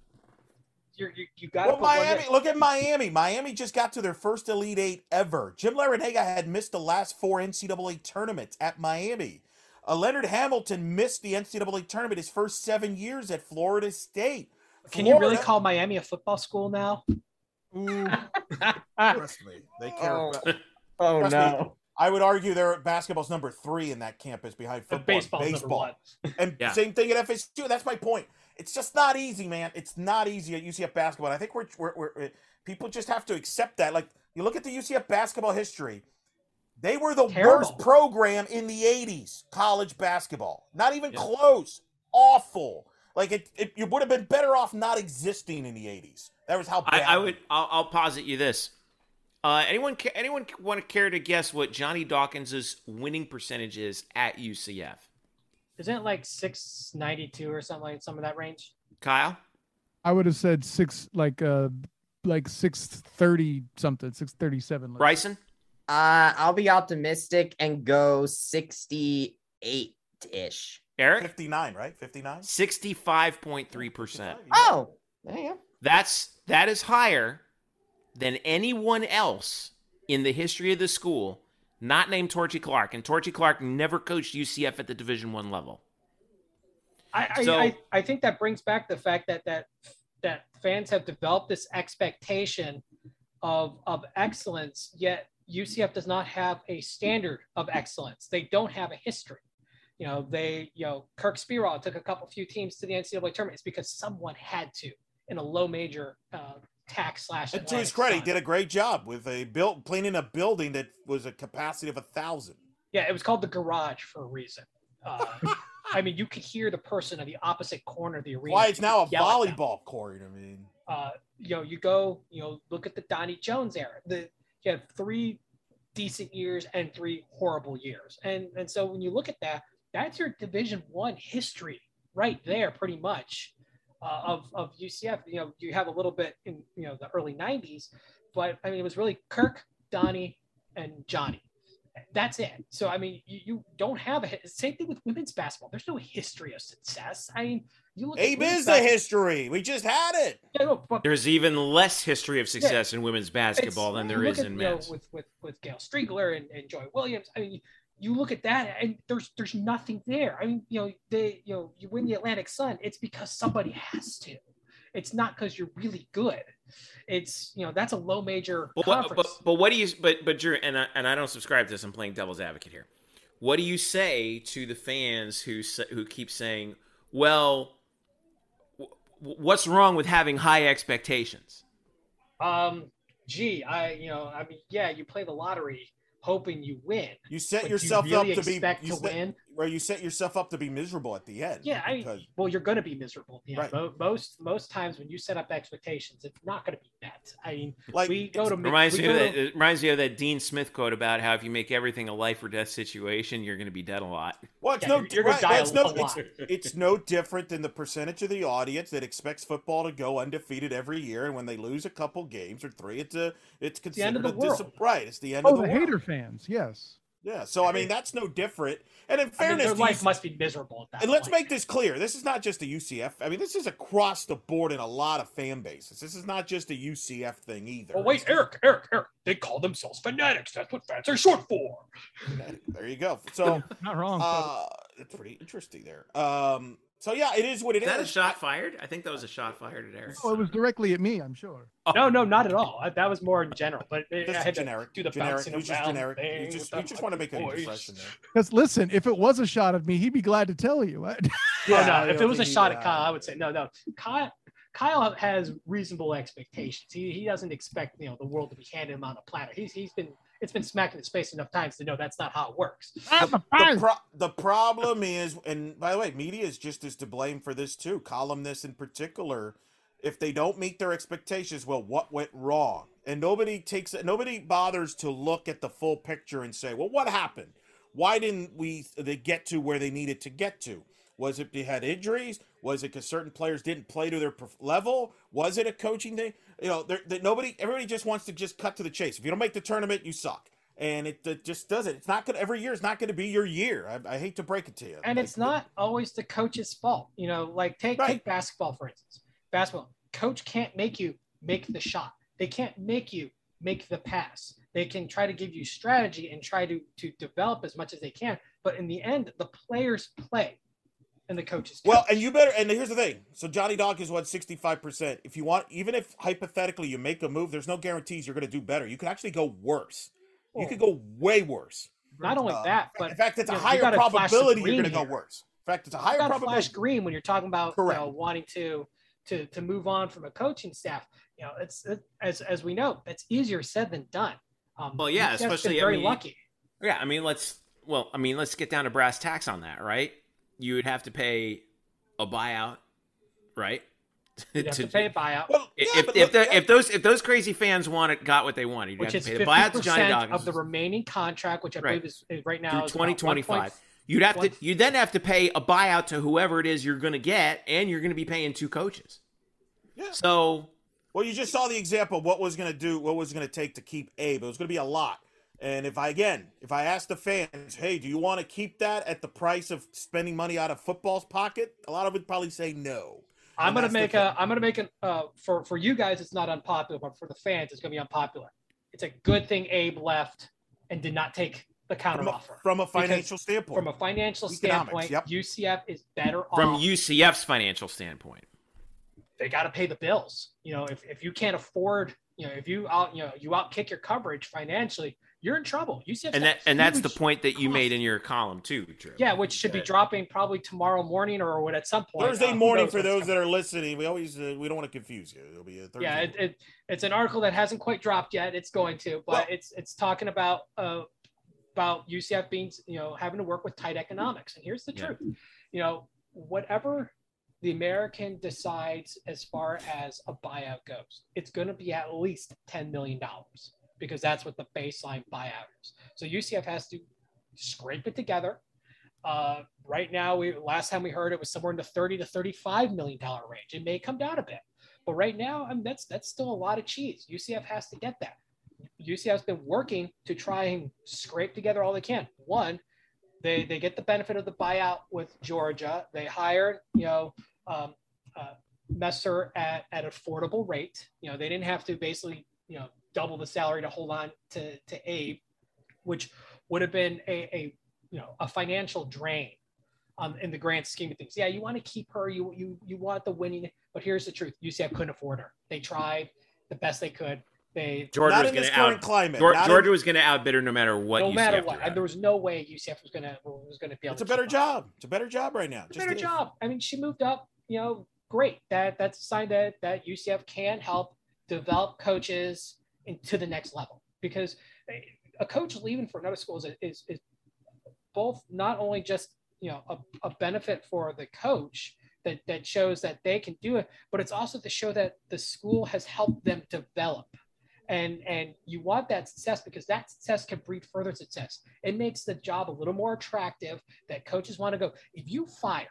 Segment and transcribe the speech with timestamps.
[0.96, 3.10] you're, you you got to Well, Miami, look at Miami.
[3.10, 5.54] Miami just got to their first Elite Eight ever.
[5.56, 9.42] Jim Larrañaga had missed the last four NCAA tournaments at Miami.
[9.86, 14.50] Uh, Leonard Hamilton missed the NCAA tournament his first seven years at Florida State.
[14.90, 17.04] Can you really call Miami a football school now?
[17.76, 18.06] Ooh,
[18.98, 20.12] trust me, they care.
[20.16, 20.30] Oh.
[20.30, 20.56] about-
[20.98, 21.38] Oh Trust me.
[21.40, 21.76] no.
[21.98, 24.96] I would argue their basketball's number three in that campus behind football.
[24.98, 25.78] and baseball's number baseball.
[25.78, 26.34] one.
[26.38, 26.72] And Yeah.
[26.72, 27.68] same thing at FSU.
[27.68, 28.26] That's my point.
[28.56, 29.70] It's just not easy, man.
[29.74, 31.26] It's not easy at UCF basketball.
[31.26, 32.30] And I think we're, we're, we're
[32.64, 33.92] people just have to accept that.
[33.92, 36.02] Like you look at the UCF basketball history,
[36.80, 37.58] they were the Terrible.
[37.58, 40.68] worst program in the '80s college basketball.
[40.74, 41.18] Not even Yeah.
[41.20, 41.80] close.
[42.12, 42.86] Awful.
[43.14, 46.30] Like it, it, you would have been better off not existing in the '80s.
[46.48, 47.08] That was how I, bad.
[47.08, 47.36] I would.
[47.50, 48.70] I'll, I'll posit you this.
[49.44, 49.96] Uh, anyone?
[50.14, 54.96] Anyone want to care to guess what Johnny Dawkins's winning percentage is at UCF?
[55.78, 58.72] Isn't it like six ninety two or something like some of that range?
[59.00, 59.36] Kyle.
[60.04, 61.68] I would have said six, like uh,
[62.24, 64.94] like six thirty something, six thirty seven.
[64.94, 65.36] Bryson.
[65.88, 69.94] Uh, I'll be optimistic and go 68
[70.32, 70.82] ish.
[70.98, 71.22] Eric.
[71.22, 71.96] 59, right?
[71.96, 72.42] 59.
[72.42, 74.38] Sixty-five point three percent.
[74.52, 74.90] Oh,
[75.24, 75.58] there you go.
[75.82, 77.42] That's that is higher
[78.16, 79.72] than anyone else
[80.08, 81.42] in the history of the school,
[81.80, 82.94] not named Torchy Clark.
[82.94, 85.82] And Torchy Clark never coached UCF at the Division One level.
[87.12, 89.66] I I, So- I I think that brings back the fact that that
[90.22, 92.82] that fans have developed this expectation
[93.42, 98.28] of of excellence, yet UCF does not have a standard of excellence.
[98.28, 99.38] They don't have a history.
[99.98, 103.32] You know, they you know Kirk Speraw took a couple few teams to the NCAA
[103.32, 103.54] tournament.
[103.54, 104.90] It's because someone had to
[105.28, 106.54] in a low major uh,
[106.88, 107.54] tax slash.
[107.54, 110.72] And to his credit, he did a great job with a built cleaning a building
[110.72, 112.56] that was a capacity of a thousand.
[112.92, 114.64] Yeah, it was called the garage for a reason.
[115.04, 115.24] Uh,
[115.92, 118.54] I mean, you could hear the person on the opposite corner of the arena.
[118.54, 119.56] Why it's now a yell at them.
[119.56, 120.22] volleyball court.
[120.24, 123.88] I mean, uh, you know, you go, you know, look at the Donnie Jones era.
[124.06, 124.28] The
[124.62, 125.38] you have three
[125.94, 128.18] decent years and three horrible years.
[128.22, 129.62] And and so when you look at that,
[129.92, 131.80] that's your Division One history
[132.14, 133.54] right there, pretty much.
[134.06, 137.08] Uh, of of UCF, you know, you have a little bit in you know the
[137.12, 137.88] early '90s,
[138.34, 140.38] but I mean, it was really Kirk, Donnie,
[140.76, 141.42] and Johnny.
[142.12, 142.64] That's it.
[142.70, 145.70] So I mean, you, you don't have a same thing with women's basketball.
[145.70, 147.30] There's no history of success.
[147.34, 147.64] I mean,
[147.96, 148.18] you look.
[148.18, 149.48] Abe is women's the history.
[149.48, 150.38] We just had it.
[150.58, 154.24] Yeah, no, but There's even less history of success in women's basketball than you there
[154.24, 154.88] look is at, in you know, men's.
[154.88, 157.30] with with with Gail Striegler and, and Joy Williams.
[157.36, 157.60] I mean,
[157.98, 160.38] you look at that and there's there's nothing there.
[160.40, 162.78] I mean, you know, they you know you win the Atlantic Sun.
[162.82, 164.36] It's because somebody has to.
[164.94, 166.42] It's not because you're really good.
[167.06, 169.22] It's you know that's a low major But what, conference.
[169.38, 171.72] but, but what do you but but Drew and I, and I don't subscribe to
[171.74, 171.84] this.
[171.84, 172.86] I'm playing devil's advocate here.
[173.38, 176.74] What do you say to the fans who sa- who keep saying,
[177.12, 177.76] "Well,
[178.78, 178.94] w-
[179.38, 181.64] what's wrong with having high expectations?"
[182.40, 182.90] um,
[183.28, 185.92] gee, I you know I mean yeah, you play the lottery
[186.26, 187.08] hoping you win.
[187.30, 189.34] You set yourself you really up to be you to set- win.
[189.56, 191.60] Where you set yourself up to be miserable at the end.
[191.64, 193.42] Yeah, I because- well, you're going to be miserable.
[193.46, 193.72] Yeah, Right.
[193.72, 197.32] mo- most most times when you set up expectations, it's not going to be met.
[197.44, 199.32] I mean, like we go to Reminds we me of that.
[199.32, 202.08] to- It reminds me of that Dean Smith quote about how if you make everything
[202.08, 204.36] a life or death situation, you're going to be dead a lot.
[204.60, 206.16] Well, it's Yeah, no, you're- you're right, die it's a- no, lot.
[206.18, 210.18] it's, it's no different than the percentage of the audience that expects football to go
[210.18, 213.78] undefeated every year, and when they lose a couple games or three, it's a it's
[213.80, 215.06] the considered end of the a dis- right.
[215.06, 215.80] It's the end Oh, of the, the world.
[215.80, 216.96] hater fans, yes.
[217.26, 218.78] Yeah, so I mean that's no different.
[219.08, 221.02] And in I mean, fairness, their life UC must be miserable at that.
[221.02, 221.40] and let's point.
[221.40, 223.14] make this clear: this is not just a UCF.
[223.20, 225.98] I mean, this is across the board in a lot of fan bases.
[225.98, 227.94] This is not just a UCF thing either.
[227.96, 229.08] Oh wait, Eric, Eric, Eric.
[229.24, 230.52] They call themselves fanatics.
[230.52, 231.78] That's what fans are short for.
[232.68, 233.18] There you go.
[233.32, 234.20] So Not wrong.
[234.22, 234.66] uh,
[234.98, 236.06] it's pretty interesting there.
[236.14, 237.94] Um, so yeah, it is what it Is is.
[237.96, 238.76] that a shot fired?
[238.80, 240.16] I think that was a shot fired at Eric.
[240.24, 241.68] oh, it was directly at me, I'm sure.
[241.84, 241.92] Oh.
[241.92, 242.80] No, no, not at all.
[242.82, 243.84] I- That was more in general.
[243.90, 245.36] But I Just had to do the generic.
[245.36, 246.18] bouncing It was just around generic.
[246.18, 248.04] You just, you just want to make an impression there.
[248.34, 251.06] Because listen, if it was a shot at me, he'd be glad to tell you.
[251.06, 251.14] oh
[251.68, 253.68] no, if it was a shot at uh, Kyle, I would say no, no.
[253.96, 254.32] Kyle,
[254.76, 256.92] Kyle has reasonable expectations.
[256.92, 259.52] He, he doesn't expect you know the world to be handed him on a platter.
[259.54, 260.08] He's he's been
[260.42, 262.92] it's been smacked in his face enough times to know that's not how it works.
[263.76, 267.40] The, pro- the problem is, and by the way, media is just as to blame
[267.40, 268.00] for this too.
[268.00, 269.54] Columnists in particular,
[270.02, 272.88] if they don't meet their expectations, well, what went wrong?
[273.06, 274.04] And nobody takes it.
[274.04, 277.52] Nobody bothers to look at the full picture and say, well, what happened?
[277.94, 280.82] Why didn't we they get to where they needed to get to?
[281.16, 282.40] Was it they had injuries?
[282.66, 285.14] Was it because certain players didn't play to their level?
[285.30, 286.32] Was it a coaching thing?
[286.60, 286.86] You know,
[287.22, 289.20] nobody, everybody just wants to just cut to the chase.
[289.20, 291.94] If you don't make the tournament, you suck, and it, it just doesn't.
[291.94, 292.40] It's not gonna.
[292.40, 293.86] Every year is not going to be your year.
[293.88, 294.98] I, I hate to break it to you.
[295.04, 297.08] And Like, it's not always the coach's fault.
[297.16, 298.08] You know, like take Right.
[298.08, 299.20] take basketball for instance.
[299.52, 302.14] Basketball coach can't make you make the shot.
[302.36, 304.54] They can't make you make the pass.
[304.74, 308.00] They can try to give you strategy and try to to develop as much as
[308.00, 310.58] they can, but in the end, the players play,
[311.28, 311.82] and the coaches.
[311.84, 312.12] Well, coach.
[312.12, 312.52] and you better.
[312.56, 313.20] And here's the thing.
[313.32, 315.20] So Johnny Dawkins won 65 percent.
[315.24, 318.46] If you want, even if hypothetically you make a move, there's no guarantees you're going
[318.46, 318.86] to do better.
[318.86, 320.10] You could actually go worse.
[320.54, 321.90] You could go way worse.
[322.18, 324.62] not only Uh, that, but in fact, it's a know, higher gotta flash the probability
[324.62, 325.44] you're going to go worse.
[325.66, 326.62] In fact, it's a you higher got to probability.
[326.62, 328.86] flash green when you're talking about you know, wanting to
[329.26, 331.06] to to move on from a coaching staff.
[331.36, 334.32] You know, it's it, as as we know, it's easier said than done.
[334.78, 336.36] Um, Well, yeah, UCF's been especially, I very mean, lucky.
[336.80, 339.82] Yeah, I mean, let's well, I mean, let's get down to brass tacks on that,
[339.82, 340.12] right?
[340.58, 341.62] You would have to pay
[342.18, 342.78] a buyout,
[343.56, 343.82] right?
[344.52, 346.90] You have to pay a buyout, Well, yeah, if, but if, the, yeah, if those
[346.90, 349.30] if those crazy fans want it, got what they wanted, you'd which have is to
[349.30, 351.90] pay fifty the buyout to Johnny Dawkins of the remaining contract, which I Right.
[351.92, 353.72] believe is, is right now through is about 1 2025.
[354.06, 356.84] You'd have to one- you then have to pay a buyout to whoever it is
[356.84, 359.20] you're going to get, and you're going to be paying two coaches.
[359.94, 360.12] Yeah.
[360.12, 360.68] So
[361.14, 362.18] Well, you just saw the example.
[362.18, 362.98] of What was going to do?
[362.98, 364.42] What was going to take to keep Abe?
[364.42, 365.18] It was going to be a lot.
[365.60, 368.78] And if I again, if I ask the fans, hey, do you want to keep
[368.78, 371.74] that at the price of spending money out of football's pocket?
[371.88, 373.22] A lot of would probably say no.
[373.58, 374.20] I'm gonna that's the make thing.
[374.20, 374.36] a.
[374.38, 374.88] I'm gonna make an.
[375.02, 377.98] Uh, for for you guys, it's not unpopular, but for the fans, it's gonna be
[377.98, 378.48] unpopular.
[378.92, 380.50] It's a good thing Abe left
[380.90, 382.58] and did not take the counter from a, offer.
[382.62, 383.78] from a financial standpoint.
[383.78, 385.26] From a financial Economics, standpoint, yep.
[385.26, 386.80] UCF is better off from off.
[386.80, 388.44] UCF's financial standpoint,
[389.38, 390.50] they got to pay the bills.
[390.64, 393.50] You know, if, if you can't afford, you know, if you out, you know, you
[393.50, 395.16] outkick your coverage financially,
[395.46, 396.02] you're in trouble.
[396.08, 399.12] UCF and that and that's the point that you made in your column too, Drew.
[399.16, 402.26] Yeah, which should be dropping probably tomorrow morning or what at some point.
[402.28, 403.36] Thursday Uh, morning knows for those coming.
[403.36, 403.96] that are listening.
[403.96, 405.42] We always uh, we don't want to confuse you.
[405.52, 406.00] It'll be a Thursday.
[406.02, 408.56] yeah, it, it, it's an article that hasn't quite dropped yet.
[408.56, 411.02] It's going to, but Well- it's it's talking about uh,
[411.74, 414.56] about UCF being you know having to work with tight economics.
[414.56, 415.06] And here's the Yeah.
[415.06, 415.36] truth,
[415.70, 417.12] you know, whatever
[417.62, 422.52] the American decides as far as a buyout goes, it's going to be at least
[422.66, 423.72] ten million dollars.
[423.98, 425.92] Because that's what the baseline buyout is.
[426.16, 426.98] So UCF has to
[427.54, 428.60] scrape it together.
[429.24, 432.24] Uh, right now, we last time we heard it was somewhere in the 30 to
[432.24, 433.72] 35 million dollar range.
[433.72, 434.60] It may come down a bit,
[435.04, 437.26] but right now, I mean, that's that's still a lot of cheese.
[437.30, 438.36] UCF has to get that.
[439.06, 442.28] UCF's been working to try and scrape together all they can.
[442.36, 442.78] One,
[443.42, 446.06] they they get the benefit of the buyout with Georgia.
[446.12, 447.34] They hired, you know,
[447.66, 447.94] um,
[448.36, 448.54] uh,
[448.88, 451.08] Messer at at affordable rate.
[451.20, 454.30] You know, they didn't have to basically, you know, double the salary to hold on
[454.50, 455.38] to to Abe,
[456.04, 456.30] which
[456.68, 457.74] would have been a, a
[458.10, 459.50] you know a financial drain
[460.18, 461.34] um, in the grand scheme of things.
[461.36, 464.32] Yeah, you want to keep her, you you you want the winning, but here's the
[464.32, 465.52] truth: UCF couldn't afford her.
[465.70, 466.28] They tried
[466.68, 467.42] the best they could.
[467.74, 469.02] They Georgia Not was going to current out.
[469.02, 469.40] climate.
[469.40, 471.18] Geor- Not in- Georgia was going to outbid her no matter what.
[471.20, 474.08] no UCF matter what, at there was no way UCF was gonna was gonna be
[474.08, 474.14] able.
[474.14, 474.84] It's a better keep up.
[474.84, 474.90] job.
[474.96, 475.84] It's a better job right now.
[475.88, 476.20] It's a better is.
[476.20, 476.52] job.
[476.62, 477.48] I mean, she moved up.
[477.68, 478.60] You know, great.
[478.70, 481.16] That that's a sign that that UCF can help
[481.48, 482.76] develop coaches
[483.06, 484.56] into the next level because
[485.40, 487.20] a coach leaving for another school is is, is
[488.14, 489.96] both not only just you know a,
[490.28, 491.94] a benefit for the coach
[492.24, 495.38] that that shows that they can do it, but it's also to show that the
[495.38, 497.26] school has helped them develop.
[497.88, 501.60] And and you want that success because that success can breed further success.
[501.84, 504.92] It makes the job a little more attractive that coaches want to go.
[505.14, 505.86] If you fire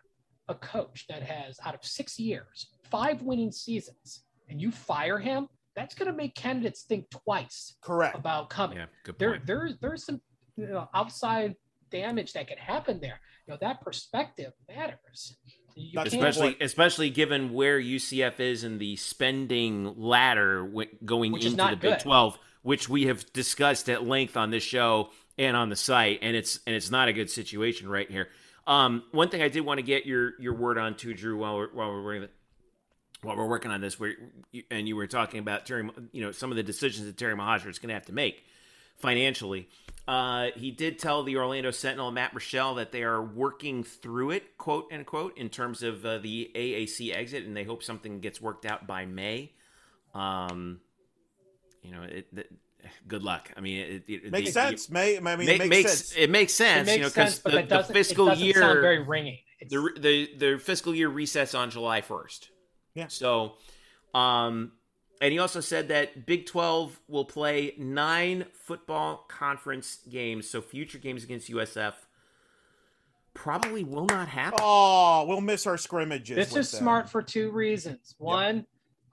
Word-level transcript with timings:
a 0.49 0.55
coach 0.55 1.05
that 1.09 1.23
has 1.23 1.57
out 1.65 1.73
of 1.73 1.83
six 1.83 2.19
years, 2.19 2.67
five 2.91 3.21
winning 3.21 3.51
seasons, 3.51 4.23
and 4.49 4.61
you 4.61 4.71
fire 4.71 5.17
him, 5.17 5.47
that's 5.75 5.95
going 5.95 6.09
to 6.09 6.15
make 6.15 6.35
candidates 6.35 6.83
think 6.83 7.09
twice 7.09 7.75
Correct. 7.81 8.15
about 8.17 8.49
coming 8.49 8.77
Yeah, 8.77 8.85
good 9.03 9.19
there 9.19 9.31
point. 9.31 9.45
there's 9.47 9.77
there's 9.81 10.05
some 10.05 10.21
you 10.57 10.67
know, 10.67 10.89
outside 10.93 11.55
damage 11.91 12.33
that 12.33 12.47
can 12.47 12.57
happen 12.57 12.99
there. 13.01 13.19
You 13.47 13.53
know 13.53 13.57
that 13.61 13.81
perspective 13.81 14.53
matters. 14.67 15.37
You 15.75 15.91
That's 15.93 16.11
can't- 16.11 16.23
especially 16.25 16.57
especially 16.61 17.09
given 17.09 17.53
where 17.53 17.79
UCF 17.79 18.39
is 18.39 18.63
in 18.63 18.77
the 18.77 18.95
spending 18.95 19.99
ladder 19.99 20.63
w- 20.65 20.89
going 21.03 21.31
Which 21.33 21.45
into 21.45 21.57
not 21.57 21.71
the 21.71 21.75
Big 21.77 21.91
good. 21.93 21.99
12 21.99 22.37
which 22.63 22.89
we 22.89 23.05
have 23.05 23.31
discussed 23.31 23.89
at 23.89 24.03
length 24.07 24.35
on 24.35 24.49
this 24.49 24.63
show 24.63 25.11
and 25.37 25.55
on 25.55 25.69
the 25.69 25.75
site 25.75 26.19
and 26.23 26.35
it's 26.35 26.59
and 26.65 26.75
it's 26.75 26.89
not 26.89 27.07
a 27.09 27.13
good 27.13 27.29
situation 27.29 27.87
right 27.89 28.09
here 28.09 28.29
um, 28.67 29.03
one 29.11 29.29
thing 29.29 29.43
I 29.43 29.49
did 29.49 29.61
want 29.61 29.77
to 29.77 29.83
get 29.83 30.05
your 30.07 30.33
your 30.39 30.55
word 30.55 30.77
on 30.79 30.95
too 30.95 31.13
Drew 31.13 31.37
while 31.37 31.57
we're 31.57 31.71
while 31.73 31.89
we're 31.91 32.03
working 32.03 32.27
while 33.21 33.37
we're 33.37 33.47
working 33.47 33.71
on 33.71 33.81
this 33.81 33.99
where 33.99 34.13
and 34.69 34.87
you 34.87 34.95
were 34.95 35.07
talking 35.07 35.39
about 35.39 35.65
Terry 35.65 35.89
you 36.11 36.21
know 36.21 36.31
some 36.31 36.51
of 36.51 36.57
the 36.57 36.63
decisions 36.63 37.05
that 37.05 37.17
Terry 37.17 37.35
Mohajir 37.35 37.69
is 37.69 37.79
going 37.79 37.89
to 37.89 37.93
have 37.95 38.05
to 38.05 38.13
make 38.13 38.45
financially. 38.97 39.67
Uh, 40.07 40.47
he 40.55 40.71
did 40.71 40.99
tell 40.99 41.23
the 41.23 41.35
Orlando 41.37 41.71
Sentinel, 41.71 42.11
Matt 42.11 42.33
Murschel, 42.33 42.75
that 42.75 42.91
they 42.91 43.03
are 43.03 43.21
working 43.21 43.83
through 43.83 44.31
it, 44.31 44.57
quote 44.57 44.91
unquote, 44.91 45.37
in 45.37 45.49
terms 45.49 45.81
of 45.81 46.05
uh, 46.05 46.19
the 46.19 46.51
AAC 46.55 47.15
exit, 47.15 47.45
and 47.45 47.57
they 47.57 47.63
hope 47.63 47.81
something 47.81 48.19
gets 48.19 48.39
worked 48.39 48.65
out 48.65 48.85
by 48.85 49.05
May. 49.05 49.51
Um, 50.13 50.79
you 51.81 51.91
know, 51.91 52.03
it, 52.03 52.27
it, 52.35 52.51
good 53.07 53.23
luck. 53.23 53.51
I 53.57 53.61
mean, 53.61 53.79
it, 53.79 54.03
it, 54.07 54.31
Makes 54.31 54.49
the- 54.49 54.53
sense. 54.53 54.89
May, 54.89 55.17
I 55.17 55.19
mean, 55.19 55.47
ma- 55.47 55.53
it 55.53 55.59
makes, 55.59 55.69
makes 55.69 55.91
sense. 55.91 56.13
it 56.15 56.29
makes 56.29 56.53
sense, 56.53 56.85
makes 56.85 56.97
you 56.97 57.03
know, 57.03 57.09
because 57.09 57.39
the, 57.39 57.61
the 57.67 57.83
fiscal 57.83 58.27
it 58.27 58.31
doesn't 58.31 58.45
year 58.45 58.55
sound 58.59 58.81
very 58.81 58.99
ringing. 58.99 59.39
It's, 59.59 59.71
the 59.71 59.89
the 59.97 60.29
the 60.37 60.59
fiscal 60.59 60.93
year 60.93 61.09
resets 61.09 61.57
on 61.57 61.71
July 61.71 62.01
first. 62.01 62.49
Yeah. 62.95 63.07
So, 63.07 63.53
um, 64.13 64.71
and 65.21 65.31
he 65.31 65.39
also 65.39 65.59
said 65.59 65.89
that 65.89 66.25
Big 66.25 66.45
Twelve 66.47 66.99
will 67.07 67.25
play 67.25 67.75
nine 67.77 68.45
football 68.53 69.25
conference 69.27 69.99
games. 70.09 70.49
So 70.49 70.61
future 70.61 70.97
games 70.97 71.23
against 71.23 71.49
USF 71.51 71.93
probably 73.33 73.83
will 73.83 74.05
not 74.05 74.27
happen. 74.27 74.59
Oh, 74.61 75.25
we'll 75.27 75.41
miss 75.41 75.67
our 75.67 75.77
scrimmages. 75.77 76.35
this 76.35 76.51
with 76.51 76.61
is 76.61 76.71
them. 76.71 76.79
smart 76.79 77.09
for 77.09 77.21
two 77.21 77.51
reasons. 77.51 78.15
One, 78.17 78.65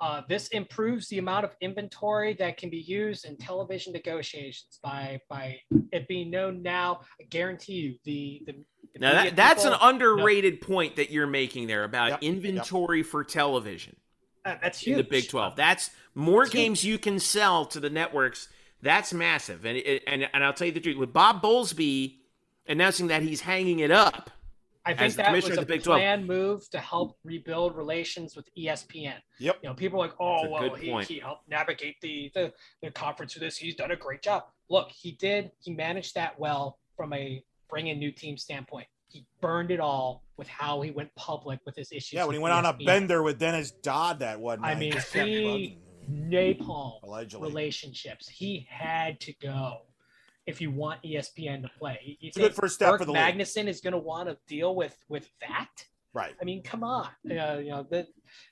uh, 0.02 0.20
this 0.28 0.48
improves 0.48 1.08
the 1.08 1.18
amount 1.18 1.44
of 1.44 1.52
inventory 1.62 2.34
that 2.34 2.56
can 2.58 2.68
be 2.68 2.78
used 2.80 3.24
in 3.24 3.36
television 3.36 3.92
negotiations 3.92 4.78
by 4.82 5.18
by 5.30 5.58
it 5.92 6.06
being 6.08 6.28
known 6.30 6.60
now. 6.62 7.00
I 7.20 7.24
guarantee 7.30 7.72
you, 7.74 7.94
the 8.04 8.42
the, 8.46 8.52
the 8.92 8.98
Now 8.98 9.12
that, 9.12 9.36
that's 9.36 9.64
an 9.64 9.72
people- 9.72 9.88
underrated 9.88 10.60
point 10.60 10.96
that 10.96 11.10
you're 11.10 11.26
making 11.28 11.68
there 11.68 11.84
about 11.84 12.10
Yep, 12.10 12.22
inventory 12.22 13.02
for 13.02 13.22
television 13.24 13.96
uh, 14.44 14.56
that's 14.60 14.80
huge. 14.80 14.96
the 14.96 15.04
Big 15.04 15.28
Twelve. 15.28 15.54
That's 15.56 15.90
more 16.14 16.42
huge. 16.42 16.52
games 16.52 16.84
you 16.84 16.98
can 16.98 17.18
sell 17.20 17.64
to 17.66 17.78
the 17.80 17.88
networks. 17.90 18.48
That's 18.82 19.12
massive, 19.14 19.64
and 19.64 19.76
it, 19.78 20.02
and 20.08 20.28
and 20.34 20.42
I'll 20.44 20.52
tell 20.52 20.66
you 20.66 20.72
the 20.72 20.80
truth. 20.80 20.98
With 20.98 21.12
Bob 21.12 21.40
Bowlesby 21.40 22.16
announcing 22.66 23.06
that 23.06 23.22
he's 23.22 23.40
hanging 23.40 23.78
it 23.78 23.92
up, 23.92 24.30
I 24.84 24.94
think 24.94 25.14
that 25.14 25.32
was 25.32 25.56
a 25.56 25.64
Big 25.64 25.82
12. 25.82 26.22
move 26.22 26.68
to 26.70 26.78
help 26.78 27.16
rebuild 27.24 27.76
relations 27.76 28.34
with 28.34 28.48
ESPN. 28.56 29.14
Yep. 29.38 29.58
You 29.62 29.68
know, 29.68 29.74
people 29.74 30.00
are 30.00 30.08
like, 30.08 30.16
oh, 30.20 30.48
well, 30.48 30.74
he, 30.74 30.90
point. 30.90 31.08
he 31.08 31.18
helped 31.20 31.48
navigate 31.48 32.00
the, 32.00 32.30
the 32.34 32.52
the 32.82 32.90
conference 32.90 33.32
through 33.32 33.40
this. 33.40 33.56
He's 33.56 33.76
done 33.76 33.92
a 33.92 33.96
great 33.96 34.22
job. 34.22 34.44
Look, 34.68 34.90
he 34.90 35.12
did. 35.12 35.52
He 35.60 35.72
managed 35.72 36.14
that 36.16 36.38
well 36.38 36.78
from 36.96 37.12
a 37.12 37.42
bring 37.70 37.86
in 37.88 37.98
new 37.98 38.10
team 38.10 38.36
standpoint. 38.36 38.86
He 39.08 39.26
burned 39.40 39.70
it 39.70 39.78
all 39.78 40.24
with 40.36 40.48
how 40.48 40.80
he 40.80 40.90
went 40.90 41.14
public 41.14 41.60
with 41.66 41.76
his 41.76 41.92
issues. 41.92 42.14
Yeah, 42.14 42.24
when 42.24 42.34
he 42.34 42.38
with 42.38 42.50
went 42.50 42.66
on 42.66 42.74
a 42.74 42.84
bender 42.84 43.22
with 43.22 43.38
Dennis 43.38 43.70
Dodd 43.70 44.20
that 44.20 44.40
one 44.40 44.64
I 44.64 44.74
mean, 44.74 44.92
he 45.14 45.78
napalm 46.10 47.02
Allegedly. 47.02 47.48
relationships. 47.48 48.28
He 48.28 48.66
had 48.68 49.20
to 49.20 49.32
go 49.40 49.82
if 50.46 50.60
you 50.60 50.70
want 50.70 51.02
ESPN 51.02 51.62
to 51.62 51.70
play. 51.78 52.16
You 52.20 52.28
It's 52.28 52.36
a 52.36 52.40
good 52.40 52.46
think 52.48 52.60
first 52.60 52.74
step 52.74 52.90
Kirk 52.90 53.00
for 53.00 53.04
the 53.06 53.12
league. 53.12 53.22
Magnuson 53.22 53.66
is 53.68 53.80
going 53.80 53.92
to 53.92 53.98
want 53.98 54.28
to 54.28 54.36
deal 54.48 54.74
with 54.74 54.96
with 55.08 55.28
that? 55.40 55.68
Right. 56.14 56.34
I 56.40 56.44
mean, 56.44 56.62
come 56.62 56.82
on. 56.84 57.08
Uh, 57.30 57.58
you 57.58 57.70
know, 57.70 57.86
that 57.90 58.06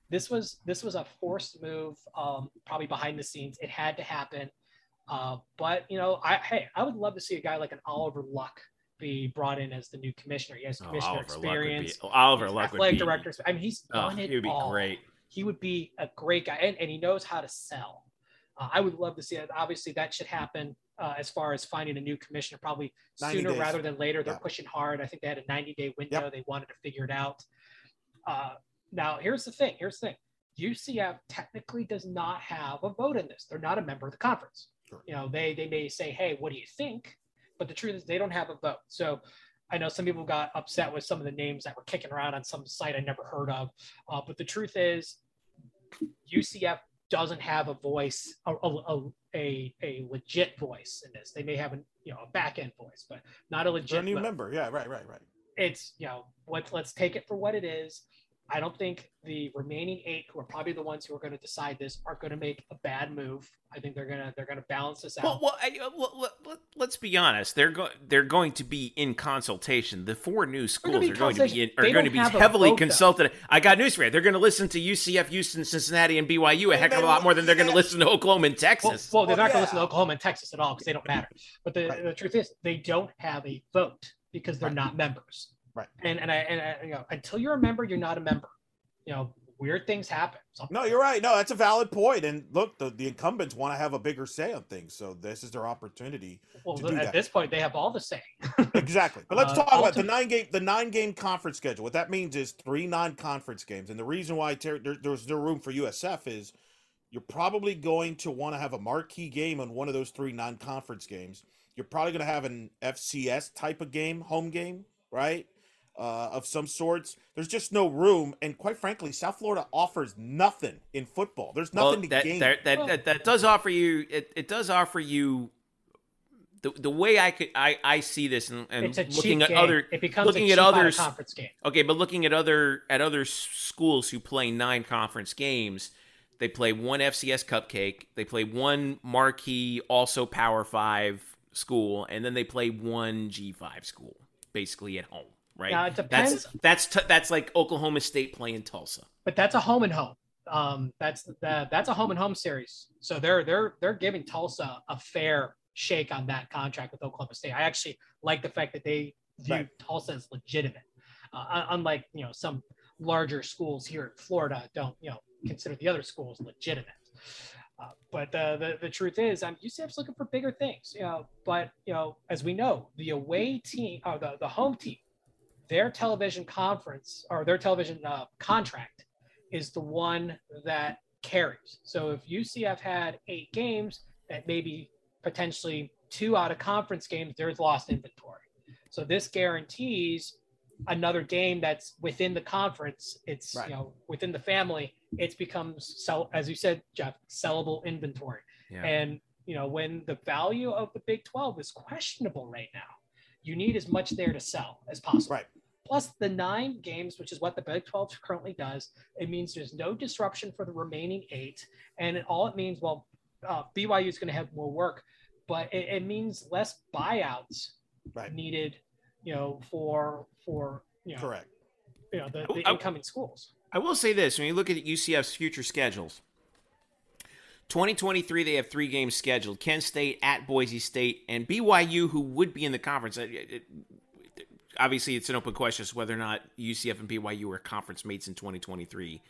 this 0.08 0.30
was 0.30 0.58
this 0.64 0.82
was 0.82 0.94
a 0.94 1.04
forced 1.20 1.62
move, 1.62 1.96
um, 2.16 2.48
probably 2.66 2.86
behind 2.86 3.18
the 3.18 3.22
scenes. 3.22 3.58
It 3.60 3.68
had 3.68 3.96
to 3.98 4.02
happen. 4.02 4.48
Uh, 5.08 5.38
but 5.58 5.84
you 5.90 5.98
know, 5.98 6.20
I 6.24 6.36
hey, 6.36 6.68
I 6.76 6.84
would 6.84 6.94
love 6.94 7.14
to 7.16 7.20
see 7.20 7.36
a 7.36 7.40
guy 7.42 7.56
like 7.56 7.72
an 7.72 7.80
Oliver 7.84 8.22
Luck 8.26 8.60
be 8.98 9.32
brought 9.34 9.58
in 9.60 9.72
as 9.72 9.88
the 9.88 9.98
new 9.98 10.12
commissioner. 10.14 10.58
He 10.58 10.66
has 10.66 10.80
Oh, 10.80 10.86
commissioner 10.86 11.10
Oliver 11.12 11.24
Luck 11.28 11.36
would 11.36 11.42
be 11.42 11.48
experience. 11.48 11.98
Oliver 12.02 12.50
Luck 12.50 12.72
would 12.72 12.76
athletic 12.76 12.98
be. 12.98 13.04
director. 13.04 13.32
I 13.46 13.52
mean, 13.52 13.60
he's 13.62 13.84
Oh, 13.92 14.08
done 14.10 14.18
it 14.18 14.28
he 14.30 14.36
would 14.36 14.42
be 14.42 14.48
all. 14.48 14.70
great. 14.70 15.00
He 15.28 15.44
would 15.44 15.60
be 15.60 15.92
a 15.98 16.08
great 16.16 16.46
guy, 16.46 16.56
and, 16.56 16.76
and 16.78 16.90
he 16.90 16.98
knows 16.98 17.24
how 17.24 17.40
to 17.40 17.48
sell. 17.48 18.04
Uh, 18.60 18.68
I 18.72 18.80
would 18.80 18.94
love 18.94 19.16
to 19.16 19.22
see 19.22 19.36
it. 19.36 19.50
Obviously, 19.56 19.92
that 19.94 20.12
should 20.14 20.26
happen 20.26 20.76
uh, 20.98 21.14
as 21.18 21.30
far 21.30 21.52
as 21.54 21.64
finding 21.64 21.96
a 21.96 22.00
new 22.00 22.16
commissioner, 22.18 22.58
probably 22.62 22.92
sooner 23.16 23.50
days. 23.50 23.58
rather 23.58 23.80
than 23.82 23.96
later. 23.96 24.22
They're 24.22 24.34
Yeah. 24.34 24.38
pushing 24.38 24.66
hard. 24.66 25.00
I 25.00 25.06
think 25.06 25.22
they 25.22 25.28
had 25.28 25.38
a 25.38 25.44
90 25.48 25.74
day 25.74 25.94
window. 25.96 26.20
Yep. 26.24 26.32
They 26.34 26.44
wanted 26.46 26.66
to 26.68 26.74
figure 26.82 27.04
it 27.04 27.10
out. 27.10 27.42
Uh, 28.26 28.54
now, 28.92 29.16
here's 29.18 29.44
the 29.46 29.52
thing. 29.52 29.76
Here's 29.78 29.98
the 29.98 30.08
thing. 30.08 30.16
UCF 30.58 31.18
technically 31.28 31.84
does 31.84 32.04
not 32.04 32.40
have 32.42 32.80
a 32.82 32.90
vote 32.90 33.16
in 33.16 33.26
this. 33.28 33.46
They're 33.48 33.58
not 33.58 33.78
a 33.78 33.82
member 33.82 34.06
of 34.06 34.12
the 34.12 34.18
conference. 34.18 34.68
Sure. 34.88 35.02
You 35.06 35.14
know, 35.14 35.28
they 35.28 35.54
they 35.54 35.68
may 35.68 35.88
say, 35.88 36.10
"Hey, 36.10 36.36
what 36.38 36.52
do 36.52 36.58
you 36.58 36.66
think?" 36.76 37.16
But 37.58 37.68
the 37.68 37.74
truth 37.74 37.94
is, 37.94 38.04
they 38.04 38.18
don't 38.18 38.32
have 38.32 38.50
a 38.50 38.56
vote. 38.56 38.78
So, 38.88 39.20
I 39.70 39.78
know 39.78 39.88
some 39.88 40.04
people 40.04 40.24
got 40.24 40.50
upset 40.54 40.92
with 40.92 41.04
some 41.04 41.18
of 41.20 41.24
the 41.24 41.30
names 41.32 41.64
that 41.64 41.76
were 41.76 41.84
kicking 41.84 42.10
around 42.12 42.34
on 42.34 42.42
some 42.44 42.66
site 42.66 42.96
I 42.96 43.00
never 43.00 43.22
heard 43.24 43.48
of. 43.50 43.70
Uh, 44.08 44.20
but 44.26 44.36
the 44.36 44.44
truth 44.44 44.76
is, 44.76 45.18
UCF 46.30 46.80
doesn't 47.10 47.40
have 47.40 47.68
a 47.68 47.74
voice, 47.74 48.34
a, 48.46 48.54
a, 48.62 49.10
a, 49.34 49.74
a 49.82 50.06
legit 50.08 50.58
voice 50.58 51.02
in 51.04 51.12
this. 51.12 51.32
They 51.32 51.42
may 51.42 51.56
have 51.56 51.72
a 51.72 51.78
you 52.04 52.12
know 52.12 52.20
a 52.26 52.30
back 52.30 52.58
end 52.58 52.72
voice, 52.78 53.04
but 53.08 53.20
not 53.50 53.66
a 53.66 53.70
They're 53.70 53.78
a 53.78 53.80
legit. 53.80 54.04
new 54.04 54.18
member. 54.18 54.50
Yeah, 54.52 54.68
right, 54.70 54.88
right, 54.88 55.06
right. 55.08 55.20
it's 55.56 55.92
you 55.98 56.06
know 56.06 56.26
what 56.46 56.72
let's 56.72 56.92
take 56.92 57.16
it 57.16 57.26
for 57.26 57.36
what 57.36 57.54
it 57.54 57.64
is 57.64 58.02
I 58.52 58.60
don't 58.60 58.76
think 58.76 59.10
the 59.24 59.50
remaining 59.54 60.02
eight, 60.06 60.26
who 60.32 60.40
are 60.40 60.44
probably 60.44 60.72
the 60.72 60.82
ones 60.82 61.04
who 61.04 61.14
are 61.14 61.18
going 61.18 61.32
to 61.32 61.38
decide 61.38 61.78
this, 61.78 61.98
are 62.06 62.16
going 62.20 62.30
to 62.30 62.36
make 62.36 62.64
a 62.70 62.74
bad 62.82 63.14
move. 63.14 63.48
I 63.72 63.78
think 63.78 63.94
they're 63.94 64.06
gonna 64.06 64.32
they're 64.36 64.46
gonna 64.46 64.64
balance 64.68 65.02
this 65.02 65.16
out. 65.18 65.24
Well, 65.24 65.40
well, 65.42 65.56
I, 65.62 65.78
well 65.96 66.28
let, 66.76 66.88
us 66.88 66.96
be 66.96 67.16
honest. 67.16 67.54
They're 67.54 67.70
going 67.70 67.92
they're 68.08 68.24
going 68.24 68.52
to 68.52 68.64
be 68.64 68.92
in 68.96 69.14
consultation. 69.14 70.04
The 70.04 70.14
four 70.14 70.46
new 70.46 70.66
schools 70.66 71.08
are 71.08 71.14
going 71.14 71.36
to 71.36 71.44
be 71.44 71.62
in, 71.62 71.70
are 71.78 71.90
going 71.90 72.04
to 72.04 72.10
be 72.10 72.18
heavily 72.18 72.70
vote, 72.70 72.74
though. 72.74 72.76
consulted. 72.86 73.32
I 73.48 73.60
got 73.60 73.78
news 73.78 73.94
for 73.94 74.04
you. 74.04 74.10
They're 74.10 74.20
going 74.20 74.32
to 74.32 74.38
listen 74.40 74.68
to 74.70 74.80
UCF, 74.80 75.26
Houston, 75.28 75.64
Cincinnati, 75.64 76.18
and 76.18 76.28
BYU 76.28 76.74
a 76.74 76.76
heck 76.76 76.92
of 76.92 77.02
a 77.02 77.06
lot 77.06 77.22
more 77.22 77.34
than 77.34 77.46
they're 77.46 77.54
going 77.54 77.68
to 77.70 77.74
listen 77.74 78.00
to 78.00 78.08
Oklahoma 78.08 78.48
and 78.48 78.58
Texas. 78.58 79.12
well, 79.12 79.26
they're 79.26 79.36
Well, 79.36 79.44
not 79.46 79.52
going 79.52 79.52
to 79.52 79.58
yeah. 79.58 79.60
listen 79.62 79.76
to 79.76 79.82
Oklahoma 79.82 80.12
and 80.12 80.20
Texas 80.20 80.52
at 80.52 80.60
all 80.60 80.74
because 80.74 80.86
they 80.86 80.92
don't 80.92 81.06
matter. 81.06 81.28
But 81.64 81.74
the, 81.74 81.88
Right. 81.88 82.02
the 82.04 82.14
truth 82.14 82.34
is, 82.34 82.52
they 82.64 82.76
don't 82.76 83.10
have 83.18 83.46
a 83.46 83.62
vote 83.72 84.12
because 84.32 84.58
they're 84.58 84.68
Right. 84.68 84.74
not 84.76 84.96
members. 84.96 85.52
Right. 85.80 85.88
And 86.04 86.20
and 86.20 86.30
I 86.30 86.36
and 86.36 86.60
I, 86.60 86.76
you 86.84 86.90
know, 86.92 87.04
until 87.10 87.38
you're 87.38 87.54
a 87.54 87.58
member, 87.60 87.84
you're 87.84 87.98
not 87.98 88.18
a 88.18 88.20
member. 88.20 88.48
You 89.06 89.14
know, 89.14 89.34
weird 89.58 89.86
things 89.86 90.08
happen. 90.08 90.40
No, 90.70 90.84
you're 90.84 91.00
right. 91.00 91.22
No, 91.22 91.36
that's 91.36 91.50
a 91.50 91.54
valid 91.54 91.90
point. 91.90 92.24
And 92.24 92.44
look, 92.52 92.78
the, 92.78 92.90
the 92.90 93.08
incumbents 93.08 93.54
want 93.54 93.72
to 93.72 93.78
have 93.78 93.94
a 93.94 93.98
bigger 93.98 94.26
say 94.26 94.52
on 94.52 94.62
things, 94.64 94.94
so 94.94 95.14
this 95.14 95.42
is 95.42 95.50
their 95.52 95.66
opportunity. 95.66 96.40
well, 96.64 96.76
to 96.76 96.88
do 96.88 96.96
at 96.96 97.04
that. 97.04 97.12
this 97.12 97.28
point, 97.28 97.50
they 97.50 97.60
have 97.60 97.74
all 97.74 97.90
the 97.90 98.00
say. 98.00 98.22
Exactly. 98.74 99.22
But 99.28 99.38
let's 99.38 99.52
Uh, 99.52 99.64
talk 99.64 99.72
about 99.72 99.94
the 99.94 100.02
nine 100.02 100.28
game 100.28 100.46
the 100.52 100.60
nine 100.60 100.90
game 100.90 101.12
conference 101.14 101.56
schedule. 101.56 101.82
What 101.84 101.92
that 101.94 102.10
means 102.10 102.36
is 102.36 102.52
three 102.52 102.86
non 102.86 103.14
conference 103.14 103.64
games, 103.64 103.90
and 103.90 103.98
the 103.98 104.04
reason 104.04 104.36
why 104.36 104.54
ter- 104.54 104.78
there, 104.78 104.96
there's 105.02 105.26
no 105.28 105.36
room 105.36 105.60
for 105.60 105.72
USF 105.72 106.26
is 106.26 106.52
you're 107.10 107.20
probably 107.22 107.74
going 107.74 108.16
to 108.16 108.30
want 108.30 108.54
to 108.54 108.58
have 108.58 108.72
a 108.72 108.78
marquee 108.78 109.28
game 109.28 109.60
on 109.60 109.70
one 109.74 109.88
of 109.88 109.94
those 109.94 110.10
three 110.10 110.32
non 110.32 110.56
conference 110.58 111.06
games. 111.06 111.42
You're 111.76 111.84
probably 111.84 112.12
going 112.12 112.20
to 112.26 112.32
have 112.32 112.44
an 112.44 112.70
FCS 112.82 113.54
type 113.54 113.80
of 113.80 113.90
game, 113.90 114.20
home 114.20 114.50
game, 114.50 114.84
right? 115.10 115.46
Uh, 116.00 116.30
of 116.32 116.46
some 116.46 116.66
sorts. 116.66 117.18
There's 117.34 117.46
just 117.46 117.72
no 117.72 117.86
room, 117.86 118.34
and 118.40 118.56
quite 118.56 118.78
frankly, 118.78 119.12
South 119.12 119.38
Florida 119.38 119.66
offers 119.70 120.14
nothing 120.16 120.80
in 120.94 121.04
football. 121.04 121.52
There's 121.54 121.74
Well, 121.74 121.90
nothing 121.90 122.02
to 122.04 122.08
that, 122.08 122.24
gain. 122.24 122.38
that, 122.40 122.64
that, 122.64 122.78
Well- 122.78 122.86
that 122.86 123.04
that 123.04 123.22
does 123.22 123.44
offer 123.44 123.68
you 123.68 124.06
it, 124.08 124.32
it 124.34 124.48
does 124.48 124.70
offer 124.70 124.98
you 124.98 125.50
the 126.62 126.70
the 126.70 126.88
way 126.90 127.18
I 127.18 127.30
could 127.30 127.48
I 127.54 127.78
I 127.84 128.00
see 128.00 128.28
this 128.28 128.48
and, 128.48 128.66
and 128.70 128.96
looking 129.14 129.42
at 129.42 129.48
game. 129.48 129.58
other 129.58 129.86
it 129.92 130.00
becomes 130.00 130.26
looking 130.28 130.48
a 130.48 130.52
at 130.52 130.58
cheap 130.58 130.64
out 130.64 130.86
of 130.86 130.96
conference 130.96 131.34
game. 131.34 131.48
Okay, 131.66 131.82
but 131.82 131.98
looking 131.98 132.24
at 132.24 132.32
other 132.32 132.82
at 132.88 133.02
other 133.02 133.26
schools 133.26 134.08
who 134.08 134.20
play 134.20 134.50
nine 134.50 134.84
conference 134.84 135.34
games, 135.34 135.90
they 136.38 136.48
play 136.48 136.72
one 136.72 137.00
FCS 137.00 137.44
cupcake, 137.44 138.06
they 138.14 138.24
play 138.24 138.44
one 138.44 138.98
marquee 139.02 139.80
also 139.88 140.24
Power 140.24 140.64
5 140.64 141.36
school, 141.52 142.06
and 142.08 142.24
then 142.24 142.32
they 142.32 142.44
play 142.44 142.70
one 142.70 143.28
G5 143.28 143.84
school 143.84 144.16
basically 144.54 144.98
at 144.98 145.04
home, 145.06 145.26
right? 145.60 145.70
Now, 145.70 145.86
it 145.86 145.94
depends- 145.94 146.44
That's 146.44 146.56
that's 146.62 146.86
t- 146.86 147.06
that's 147.08 147.30
like 147.30 147.54
Oklahoma 147.54 148.00
State 148.00 148.34
playing 148.34 148.62
Tulsa. 148.62 149.02
but 149.24 149.36
that's 149.36 149.54
a 149.54 149.60
home 149.60 149.82
and 149.82 149.92
home. 149.92 150.14
Um, 150.48 150.92
that's 150.98 151.28
that, 151.42 151.70
that's 151.70 151.88
a 151.88 151.94
home 151.94 152.10
and 152.10 152.18
home 152.18 152.34
series. 152.34 152.88
So 153.00 153.18
they're 153.20 153.44
they're 153.44 153.74
they're 153.80 153.94
giving 153.94 154.24
Tulsa 154.24 154.82
a 154.88 154.98
fair 154.98 155.54
shake 155.74 156.12
on 156.12 156.26
that 156.26 156.50
contract 156.50 156.92
with 156.92 157.02
Oklahoma 157.02 157.34
State. 157.34 157.52
I 157.52 157.62
actually 157.62 157.98
like 158.22 158.42
the 158.42 158.48
fact 158.48 158.72
that 158.72 158.82
they 158.84 159.14
view 159.40 159.54
Right. 159.54 159.68
Tulsa 159.78 160.12
as 160.14 160.26
legitimate, 160.32 160.82
uh, 161.32 161.66
unlike 161.70 162.04
you 162.14 162.24
know 162.24 162.32
some 162.32 162.62
larger 162.98 163.42
schools 163.42 163.86
here 163.86 164.04
in 164.06 164.10
Florida 164.16 164.68
don't 164.74 164.96
you 165.00 165.10
know 165.10 165.18
consider 165.46 165.74
the 165.76 165.88
other 165.88 166.02
schools 166.02 166.40
legitimate. 166.40 166.88
Uh, 167.78 167.92
but 168.12 168.34
uh, 168.34 168.56
the 168.56 168.76
the 168.80 168.90
truth 168.90 169.18
is, 169.18 169.42
um, 169.42 169.56
UCF's 169.64 169.96
looking 169.96 170.14
for 170.14 170.24
bigger 170.26 170.52
things, 170.52 170.92
you 170.94 171.02
know. 171.02 171.26
But 171.44 171.70
you 171.86 171.94
know, 171.94 172.16
as 172.28 172.42
we 172.44 172.52
know, 172.54 172.88
the 172.96 173.10
away 173.10 173.58
team 173.64 174.00
or 174.04 174.18
the 174.18 174.32
the 174.40 174.48
home 174.48 174.74
team, 174.74 174.96
their 175.70 175.90
television 175.90 176.44
conference 176.44 177.24
or 177.30 177.44
their 177.44 177.56
television 177.56 177.98
uh, 178.04 178.24
contract 178.40 179.06
is 179.52 179.70
the 179.70 179.80
one 179.80 180.36
that 180.64 180.98
carries. 181.22 181.78
So 181.84 182.10
if 182.10 182.20
UCF 182.28 182.80
had 182.80 183.18
eight 183.28 183.50
games, 183.52 184.00
that 184.28 184.46
maybe 184.46 184.90
potentially 185.22 185.92
two 186.10 186.36
out 186.36 186.50
of 186.50 186.58
conference 186.58 187.06
games, 187.06 187.34
there's 187.38 187.58
lost 187.58 187.88
inventory. 187.88 188.40
So 188.90 189.04
this 189.04 189.28
guarantees 189.28 190.36
another 190.88 191.22
game 191.22 191.60
that's 191.60 191.94
within 192.00 192.34
the 192.34 192.40
conference. 192.40 193.18
It's 193.26 193.54
Right. 193.54 193.68
you 193.68 193.74
know 193.74 193.92
within 194.08 194.32
the 194.32 194.38
family. 194.38 194.94
It's 195.18 195.34
becomes 195.34 196.04
sell 196.04 196.30
as 196.32 196.48
you 196.48 196.54
said, 196.54 196.82
Jeff, 196.94 197.14
sellable 197.28 197.84
inventory. 197.84 198.40
Yeah. 198.70 198.84
And 198.84 199.20
you 199.46 199.54
know 199.54 199.66
when 199.68 200.04
the 200.06 200.18
value 200.24 200.70
of 200.70 200.92
the 200.94 201.00
Big 201.06 201.24
12 201.24 201.60
is 201.60 201.70
questionable 201.70 202.46
right 202.46 202.68
now, 202.74 202.90
you 203.42 203.56
need 203.56 203.76
as 203.76 203.88
much 203.88 204.10
there 204.10 204.32
to 204.32 204.40
sell 204.40 204.80
as 204.90 205.00
possible. 205.00 205.36
Right. 205.36 205.46
Plus 205.90 206.12
the 206.20 206.28
nine 206.28 206.80
games, 206.82 207.18
which 207.18 207.32
is 207.32 207.40
what 207.40 207.56
the 207.56 207.62
Big 207.62 207.84
12 207.84 208.12
currently 208.22 208.52
does, 208.52 208.90
it 209.16 209.28
means 209.28 209.52
there's 209.52 209.74
no 209.74 209.92
disruption 209.92 210.52
for 210.56 210.64
the 210.64 210.70
remaining 210.70 211.24
eight, 211.32 211.66
and 211.98 212.16
it, 212.16 212.24
all 212.28 212.46
it 212.46 212.54
means, 212.54 212.78
well, 212.80 213.08
uh, 213.48 213.64
BYU 213.76 214.06
is 214.06 214.16
going 214.16 214.28
to 214.28 214.32
have 214.32 214.46
more 214.54 214.70
work, 214.70 215.02
but 215.48 215.68
it, 215.74 215.88
it 215.88 216.06
means 216.06 216.46
less 216.52 216.76
buyouts 216.94 217.70
Right. 218.14 218.32
needed, 218.32 218.76
you 219.24 219.34
know, 219.34 219.60
for 219.68 220.26
for 220.44 220.84
you 221.04 221.16
know, 221.16 221.20
Correct. 221.22 221.48
you 222.12 222.20
know 222.20 222.28
the, 222.32 222.46
the 222.54 222.64
I- 222.66 222.70
incoming 222.72 223.02
schools. 223.02 223.52
I 223.72 223.78
will 223.78 223.96
say 223.96 224.12
this: 224.12 224.38
when 224.38 224.46
you 224.46 224.54
look 224.54 224.70
at 224.70 224.76
UCF's 224.76 225.34
future 225.34 225.62
schedules, 225.64 226.22
2023 227.68 228.42
they 228.44 228.54
have 228.54 228.68
three 228.70 228.88
games 228.88 229.14
scheduled: 229.16 229.58
Kent 229.60 229.82
State 229.82 230.18
at 230.22 230.46
Boise 230.46 230.78
State 230.78 231.24
and 231.28 231.46
BYU, 231.48 232.08
who 232.10 232.20
would 232.20 232.54
be 232.54 232.64
in 232.64 232.72
the 232.72 232.78
conference. 232.78 233.18
It- 234.70 234.74
it- 234.74 234.80
obviously, 234.80 235.16
it's 235.16 235.28
an 235.28 235.36
open 235.36 235.54
question 235.54 235.82
as 235.82 235.90
to 235.90 235.96
whether 235.96 236.14
or 236.14 236.18
not 236.18 236.42
UCF 236.58 237.00
and 237.00 237.08
BYU 237.08 237.50
are 237.52 237.58
conference 237.58 238.04
mates 238.04 238.28
in 238.28 238.34
2023. 238.34 239.22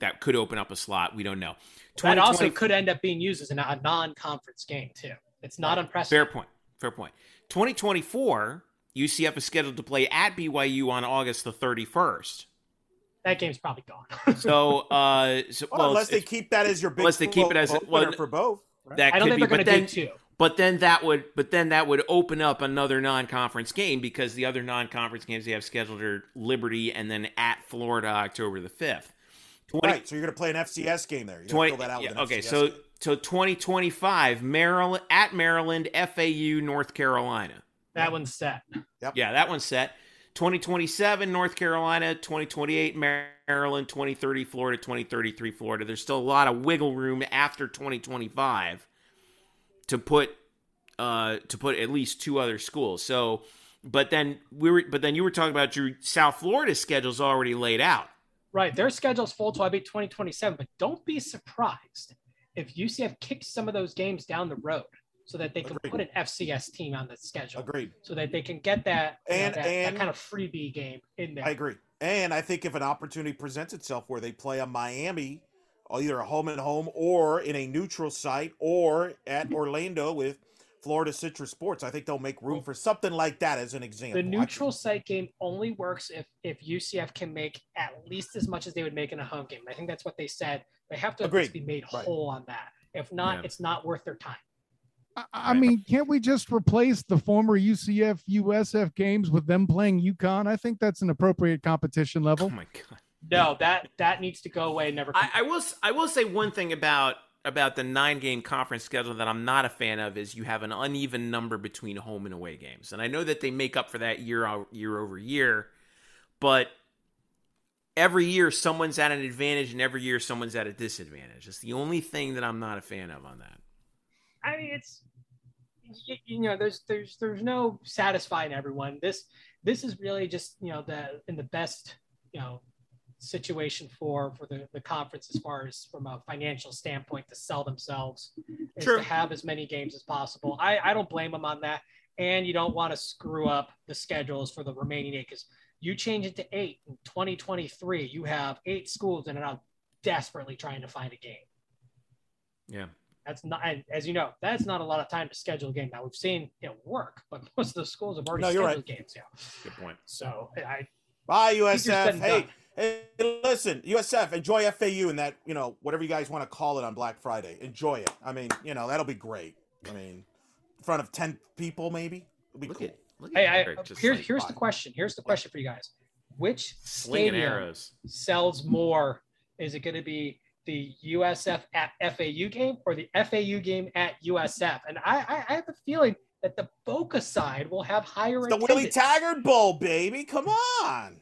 That 0.00 0.20
could 0.20 0.36
open 0.36 0.58
up 0.58 0.70
a 0.70 0.76
slot. 0.76 1.14
We 1.14 1.22
don't 1.22 1.38
know. 1.38 1.54
That 2.02 2.18
also 2.18 2.50
could 2.50 2.70
end 2.70 2.88
up 2.88 3.00
being 3.00 3.20
used 3.20 3.40
as 3.42 3.50
a, 3.50 3.54
a 3.54 3.80
non-conference 3.82 4.64
game 4.64 4.90
too. 4.94 5.12
It's 5.42 5.58
not 5.58 5.78
unprecedented. 5.78 6.26
Fair 6.28 6.32
point. 6.32 6.48
Fair 6.80 6.90
point. 6.90 7.12
2024, 7.48 8.64
UCF 8.96 9.36
is 9.36 9.44
scheduled 9.44 9.76
to 9.76 9.82
play 9.82 10.08
at 10.08 10.36
BYU 10.36 10.90
on 10.90 11.04
August 11.04 11.44
the 11.44 11.52
31st. 11.52 12.46
That 13.24 13.38
game's 13.38 13.56
probably 13.58 13.84
gone. 13.88 14.36
So, 14.36 14.80
uh, 14.90 15.42
so 15.50 15.66
Well, 15.70 15.78
well, 15.80 15.88
unless 15.90 16.08
they 16.08 16.20
keep 16.20 16.50
that 16.50 16.66
as 16.66 16.82
your 16.82 16.90
big 16.90 16.98
unless 17.00 17.16
they 17.16 17.26
keep 17.28 17.50
it 17.50 17.56
as 17.56 17.70
a- 17.72 17.76
opener 17.76 17.88
well, 17.90 18.12
for 18.12 18.26
both. 18.26 18.60
right? 18.84 18.96
that 18.98 19.14
I 19.14 19.18
don't 19.18 19.28
could 19.28 19.38
think 19.38 19.48
be, 19.50 19.56
they're 19.56 19.64
going 19.64 19.64
to 19.64 19.70
then 19.70 19.80
do 19.86 20.06
two. 20.06 20.12
But 20.36 20.56
then 20.56 20.78
that 20.78 21.04
would, 21.04 21.24
but 21.36 21.50
then 21.50 21.68
that 21.68 21.86
would 21.86 22.02
open 22.08 22.40
up 22.40 22.60
another 22.60 23.00
non-conference 23.00 23.72
game 23.72 24.00
because 24.00 24.34
the 24.34 24.46
other 24.46 24.62
non-conference 24.62 25.24
games 25.24 25.44
they 25.44 25.52
have 25.52 25.64
scheduled 25.64 26.00
are 26.02 26.24
Liberty 26.34 26.92
and 26.92 27.10
then 27.10 27.28
at 27.36 27.58
Florida 27.66 28.08
October 28.08 28.60
the 28.60 28.68
fifth. 28.68 29.12
20, 29.68 29.86
Right. 29.86 30.08
So 30.08 30.14
you're 30.14 30.22
going 30.22 30.34
to 30.34 30.36
play 30.36 30.50
an 30.50 30.56
FCS 30.56 31.08
game 31.08 31.26
there. 31.26 31.40
You're 31.40 31.48
20 31.48 31.70
fill 31.70 31.78
that 31.78 31.90
out 31.90 32.02
yeah, 32.02 32.10
with 32.10 32.18
an 32.18 32.24
okay, 32.24 32.38
FCS 32.38 32.44
so 32.44 32.68
game. 32.68 32.76
so 33.00 33.14
2025 33.14 34.42
Maryland 34.42 35.04
at 35.10 35.34
Maryland, 35.34 35.88
FAU, 35.94 36.60
North 36.60 36.94
Carolina. 36.94 37.62
That 37.94 38.10
one's 38.10 38.34
set. 38.34 38.62
Yeah, 39.14 39.32
that 39.32 39.48
one's 39.48 39.64
set. 39.64 39.92
2027 40.34 41.30
North 41.30 41.54
Carolina, 41.54 42.14
2028 42.16 42.96
Maryland, 42.96 43.88
2030 43.88 44.44
Florida, 44.44 44.76
2033 44.76 45.52
Florida. 45.52 45.84
There's 45.84 46.02
still 46.02 46.18
a 46.18 46.20
lot 46.20 46.48
of 46.48 46.64
wiggle 46.64 46.96
room 46.96 47.22
after 47.30 47.68
2025 47.68 48.84
to 49.88 49.98
put 49.98 50.30
uh 50.98 51.38
to 51.48 51.58
put 51.58 51.76
at 51.78 51.90
least 51.90 52.20
two 52.22 52.38
other 52.38 52.58
schools. 52.58 53.02
So 53.02 53.42
but 53.82 54.10
then 54.10 54.38
we 54.50 54.70
were 54.70 54.82
but 54.90 55.02
then 55.02 55.14
you 55.14 55.22
were 55.24 55.30
talking 55.30 55.50
about 55.50 55.76
your 55.76 55.90
South 56.00 56.36
Florida 56.36 56.74
schedule's 56.74 57.20
already 57.20 57.54
laid 57.54 57.80
out. 57.80 58.08
Right. 58.52 58.74
Their 58.74 58.90
schedule's 58.90 59.32
full 59.32 59.50
till 59.50 59.64
I 59.64 59.68
be 59.68 59.80
2027, 59.80 60.56
but 60.56 60.68
don't 60.78 61.04
be 61.04 61.18
surprised 61.18 62.14
if 62.54 62.74
UCF 62.76 63.18
kicks 63.18 63.48
some 63.48 63.66
of 63.66 63.74
those 63.74 63.94
games 63.94 64.26
down 64.26 64.48
the 64.48 64.54
road 64.56 64.84
so 65.26 65.38
that 65.38 65.54
they 65.54 65.62
can 65.62 65.76
Agreed. 65.76 65.90
put 65.90 66.00
an 66.02 66.08
FCS 66.16 66.70
team 66.72 66.94
on 66.94 67.08
the 67.08 67.16
schedule. 67.16 67.62
Agreed. 67.62 67.90
So 68.02 68.14
that 68.14 68.30
they 68.30 68.42
can 68.42 68.60
get 68.60 68.84
that, 68.84 69.18
you 69.28 69.34
know, 69.36 69.42
And- 69.42 69.54
that, 69.56 69.64
that 69.64 69.96
kind 69.96 70.08
of 70.08 70.16
freebie 70.16 70.72
game 70.72 71.00
in 71.18 71.34
there. 71.34 71.44
I 71.44 71.50
agree. 71.50 71.74
And 72.00 72.32
I 72.32 72.42
think 72.42 72.64
if 72.64 72.74
an 72.76 72.82
opportunity 72.82 73.32
presents 73.32 73.72
itself 73.72 74.04
where 74.06 74.20
they 74.20 74.30
play 74.30 74.60
a 74.60 74.66
Miami, 74.66 75.40
either 75.92 76.18
a 76.18 76.24
home 76.24 76.48
and 76.48 76.60
home 76.60 76.88
or 76.94 77.40
in 77.40 77.54
a 77.56 77.66
neutral 77.66 78.10
site 78.10 78.52
or 78.58 79.12
at 79.26 79.52
Orlando 79.52 80.12
with 80.12 80.38
Florida 80.82 81.12
Citrus 81.12 81.50
Sports, 81.50 81.82
I 81.82 81.90
think 81.90 82.04
they'll 82.06 82.18
make 82.18 82.40
room 82.42 82.62
for 82.62 82.74
something 82.74 83.12
like 83.12 83.38
that 83.40 83.58
as 83.58 83.74
an 83.74 83.82
example. 83.82 84.22
the 84.22 84.28
neutral 84.28 84.70
site 84.70 85.04
game 85.06 85.28
only 85.40 85.72
works 85.72 86.10
if 86.10 86.26
if 86.42 86.60
UCF 86.60 87.14
can 87.14 87.32
make 87.32 87.60
at 87.76 87.92
least 88.06 88.36
as 88.36 88.48
much 88.48 88.66
as 88.66 88.74
they 88.74 88.82
would 88.82 88.94
make 88.94 89.12
in 89.12 89.20
a 89.20 89.24
home 89.24 89.46
game. 89.48 89.60
I 89.68 89.72
think 89.74 89.88
that's 89.88 90.04
what 90.04 90.16
they 90.18 90.26
said. 90.26 90.64
They 90.90 90.96
have 90.96 91.16
to 91.16 91.24
Agreed. 91.24 91.52
be 91.52 91.60
made 91.60 91.84
Right. 91.92 92.04
whole 92.04 92.28
on 92.28 92.44
that. 92.48 92.68
If 92.92 93.10
not, 93.12 93.38
Yeah. 93.38 93.44
it's 93.44 93.60
not 93.60 93.84
worth 93.86 94.04
their 94.04 94.16
time. 94.16 94.36
I, 95.16 95.24
I 95.32 95.52
Right. 95.52 95.60
mean, 95.60 95.84
can't 95.88 96.06
we 96.08 96.20
just 96.20 96.52
replace 96.52 97.02
the 97.02 97.16
former 97.18 97.56
UCF 97.56 98.22
USF 98.26 98.94
games 98.94 99.30
with 99.30 99.46
them 99.46 99.66
playing 99.66 100.00
UConn? 100.02 100.46
I 100.46 100.56
think 100.56 100.80
that's 100.80 101.00
an 101.02 101.08
appropriate 101.08 101.62
competition 101.62 102.22
level. 102.22 102.46
Oh 102.48 102.50
my 102.50 102.66
god. 102.74 102.98
No, 103.30 103.56
that 103.60 103.88
that 103.98 104.20
needs 104.20 104.40
to 104.42 104.48
go 104.48 104.64
away. 104.64 104.88
and 104.88 104.96
Never. 104.96 105.12
Come 105.12 105.28
I, 105.34 105.40
I 105.40 105.42
will 105.42 105.56
s- 105.56 105.74
I 105.82 105.92
will 105.92 106.08
say 106.08 106.24
one 106.24 106.50
thing 106.50 106.72
about 106.72 107.16
about 107.44 107.76
the 107.76 107.84
nine 107.84 108.18
game 108.20 108.42
conference 108.42 108.84
schedule 108.84 109.14
that 109.14 109.28
I'm 109.28 109.44
not 109.44 109.64
a 109.64 109.68
fan 109.68 109.98
of 109.98 110.16
is 110.16 110.34
you 110.34 110.44
have 110.44 110.62
an 110.62 110.72
uneven 110.72 111.30
number 111.30 111.58
between 111.58 111.96
home 111.96 112.26
and 112.26 112.34
away 112.34 112.56
games, 112.56 112.92
and 112.92 113.00
I 113.02 113.06
know 113.06 113.24
that 113.24 113.40
they 113.40 113.50
make 113.50 113.76
up 113.76 113.90
for 113.90 113.98
that 113.98 114.20
year 114.20 114.46
uh, 114.46 114.64
year 114.70 114.98
over 114.98 115.18
year, 115.18 115.68
but 116.40 116.68
every 117.96 118.26
year 118.26 118.50
someone's 118.50 118.98
at 118.98 119.12
an 119.12 119.20
advantage 119.20 119.72
and 119.72 119.80
every 119.80 120.02
year 120.02 120.18
someone's 120.18 120.56
at 120.56 120.66
a 120.66 120.72
disadvantage. 120.72 121.46
It's 121.46 121.60
the 121.60 121.74
only 121.74 122.00
thing 122.00 122.34
that 122.34 122.44
I'm 122.44 122.58
not 122.58 122.78
a 122.78 122.80
fan 122.82 123.10
of 123.10 123.24
on 123.24 123.38
that. 123.38 123.60
I 124.42 124.56
mean, 124.56 124.70
it's 124.74 125.02
you, 126.06 126.16
you 126.26 126.40
know, 126.40 126.56
there's 126.56 126.82
there's 126.88 127.16
there's 127.20 127.42
no 127.42 127.80
satisfying 127.84 128.52
everyone. 128.52 128.98
This 129.00 129.24
this 129.62 129.84
is 129.84 129.98
really 130.00 130.28
just 130.28 130.56
you 130.60 130.72
know 130.72 130.82
the 130.86 131.20
in 131.28 131.36
the 131.36 131.42
best 131.42 131.96
you 132.32 132.40
know 132.40 132.60
situation 133.24 133.88
for 133.98 134.32
for 134.32 134.46
the, 134.46 134.68
the 134.72 134.80
conference 134.80 135.30
as 135.34 135.40
far 135.40 135.66
as 135.66 135.86
from 135.90 136.06
a 136.06 136.22
financial 136.26 136.72
standpoint 136.72 137.26
to 137.28 137.34
sell 137.34 137.64
themselves 137.64 138.32
is 138.76 138.84
True. 138.84 138.98
to 138.98 139.02
have 139.02 139.32
as 139.32 139.44
many 139.44 139.66
games 139.66 139.94
as 139.94 140.02
possible. 140.02 140.56
I, 140.60 140.78
I 140.82 140.94
don't 140.94 141.08
blame 141.08 141.32
them 141.32 141.44
on 141.44 141.60
that. 141.62 141.82
And 142.18 142.46
you 142.46 142.52
don't 142.52 142.74
want 142.74 142.92
to 142.92 142.96
screw 142.96 143.48
up 143.48 143.70
the 143.88 143.94
schedules 143.94 144.52
for 144.52 144.62
the 144.62 144.72
remaining 144.72 145.14
eight 145.14 145.26
because 145.28 145.46
you 145.80 145.94
change 145.94 146.26
it 146.26 146.36
to 146.36 146.46
eight 146.56 146.78
in 146.86 146.96
2023. 147.04 148.04
You 148.04 148.24
have 148.24 148.60
eight 148.66 148.88
schools 148.88 149.26
and 149.26 149.38
are 149.38 149.60
desperately 150.02 150.54
trying 150.54 150.82
to 150.82 150.88
find 150.88 151.12
a 151.12 151.16
game. 151.16 151.36
Yeah. 152.68 152.86
That's 153.26 153.44
not, 153.44 153.60
and 153.64 153.82
as 153.90 154.06
you 154.06 154.12
know, 154.12 154.30
that's 154.42 154.66
not 154.66 154.80
a 154.80 154.84
lot 154.84 155.00
of 155.00 155.08
time 155.08 155.28
to 155.28 155.34
schedule 155.34 155.70
a 155.70 155.72
game. 155.72 155.90
Now 155.92 156.04
we've 156.04 156.14
seen 156.14 156.50
it 156.60 156.76
work, 156.84 157.22
but 157.30 157.42
most 157.56 157.70
of 157.70 157.82
the 157.82 157.86
schools 157.86 158.18
have 158.18 158.26
already 158.26 158.42
No, 158.42 158.64
scheduled 158.64 158.86
games. 158.86 159.14
Yeah. 159.16 159.22
Good 159.62 159.72
point. 159.72 159.96
So 160.04 160.50
I, 160.56 160.86
Bye, 161.26 161.54
USF. 161.56 162.20
Hey, 162.20 162.40
done. 162.40 162.48
Hey, 162.76 163.02
listen, 163.42 163.82
USF, 163.86 164.32
enjoy 164.32 164.70
FAU 164.70 165.08
and 165.08 165.18
that, 165.18 165.34
you 165.46 165.54
know, 165.54 165.76
whatever 165.82 166.02
you 166.02 166.08
guys 166.08 166.30
want 166.30 166.42
to 166.42 166.48
call 166.48 166.78
it 166.78 166.84
on 166.84 166.94
Black 166.94 167.20
Friday. 167.20 167.58
Enjoy 167.60 167.96
it. 167.96 168.10
I 168.24 168.32
mean, 168.32 168.48
you 168.64 168.74
know, 168.74 168.88
that'll 168.88 169.06
be 169.06 169.14
great. 169.14 169.56
I 169.88 169.92
mean, 169.92 170.24
in 170.78 170.84
front 170.84 171.00
of 171.00 171.12
10 171.12 171.38
people, 171.56 171.90
maybe. 171.90 172.26
It'll 172.52 172.60
be 172.60 172.68
Look 172.68 172.78
cool. 172.78 172.86
at 172.88 172.96
look 173.20 173.32
hey, 173.34 173.46
at 173.46 173.54
I, 173.54 173.58
Eric 173.60 173.84
just 173.84 174.00
here's 174.00 174.18
like 174.18 174.26
here's 174.26 174.44
the 174.46 174.52
question. 174.52 174.92
Here's 174.94 175.14
the 175.14 175.22
question 175.22 175.50
for 175.50 175.58
you 175.58 175.64
guys. 175.64 175.90
Which 176.36 176.74
slinging 176.82 177.30
stadium 177.30 177.52
arrows. 177.52 177.92
sells 178.06 178.64
more? 178.64 179.22
Is 179.58 179.74
it 179.74 179.80
going 179.80 179.94
to 179.94 180.02
be 180.02 180.40
the 180.66 180.92
USF 181.06 181.62
at 181.74 181.92
FAU 182.00 182.48
game 182.50 182.78
or 182.86 182.94
the 182.94 183.08
FAU 183.14 183.60
game 183.60 183.88
at 183.94 184.14
USF? 184.26 184.80
And 184.88 184.98
I, 185.04 185.18
I, 185.28 185.44
I 185.48 185.54
have 185.54 185.68
a 185.68 185.74
feeling 185.86 186.16
that 186.42 186.56
the 186.56 186.68
Boca 186.84 187.20
side 187.20 187.70
will 187.70 187.82
have 187.82 188.04
higher. 188.04 188.40
It's 188.40 188.48
the 188.48 188.56
Willie 188.56 188.86
attendance. 188.86 188.94
Taggart 188.94 189.44
Bowl, 189.44 189.74
baby. 189.74 190.24
Come 190.24 190.48
on. 190.48 191.16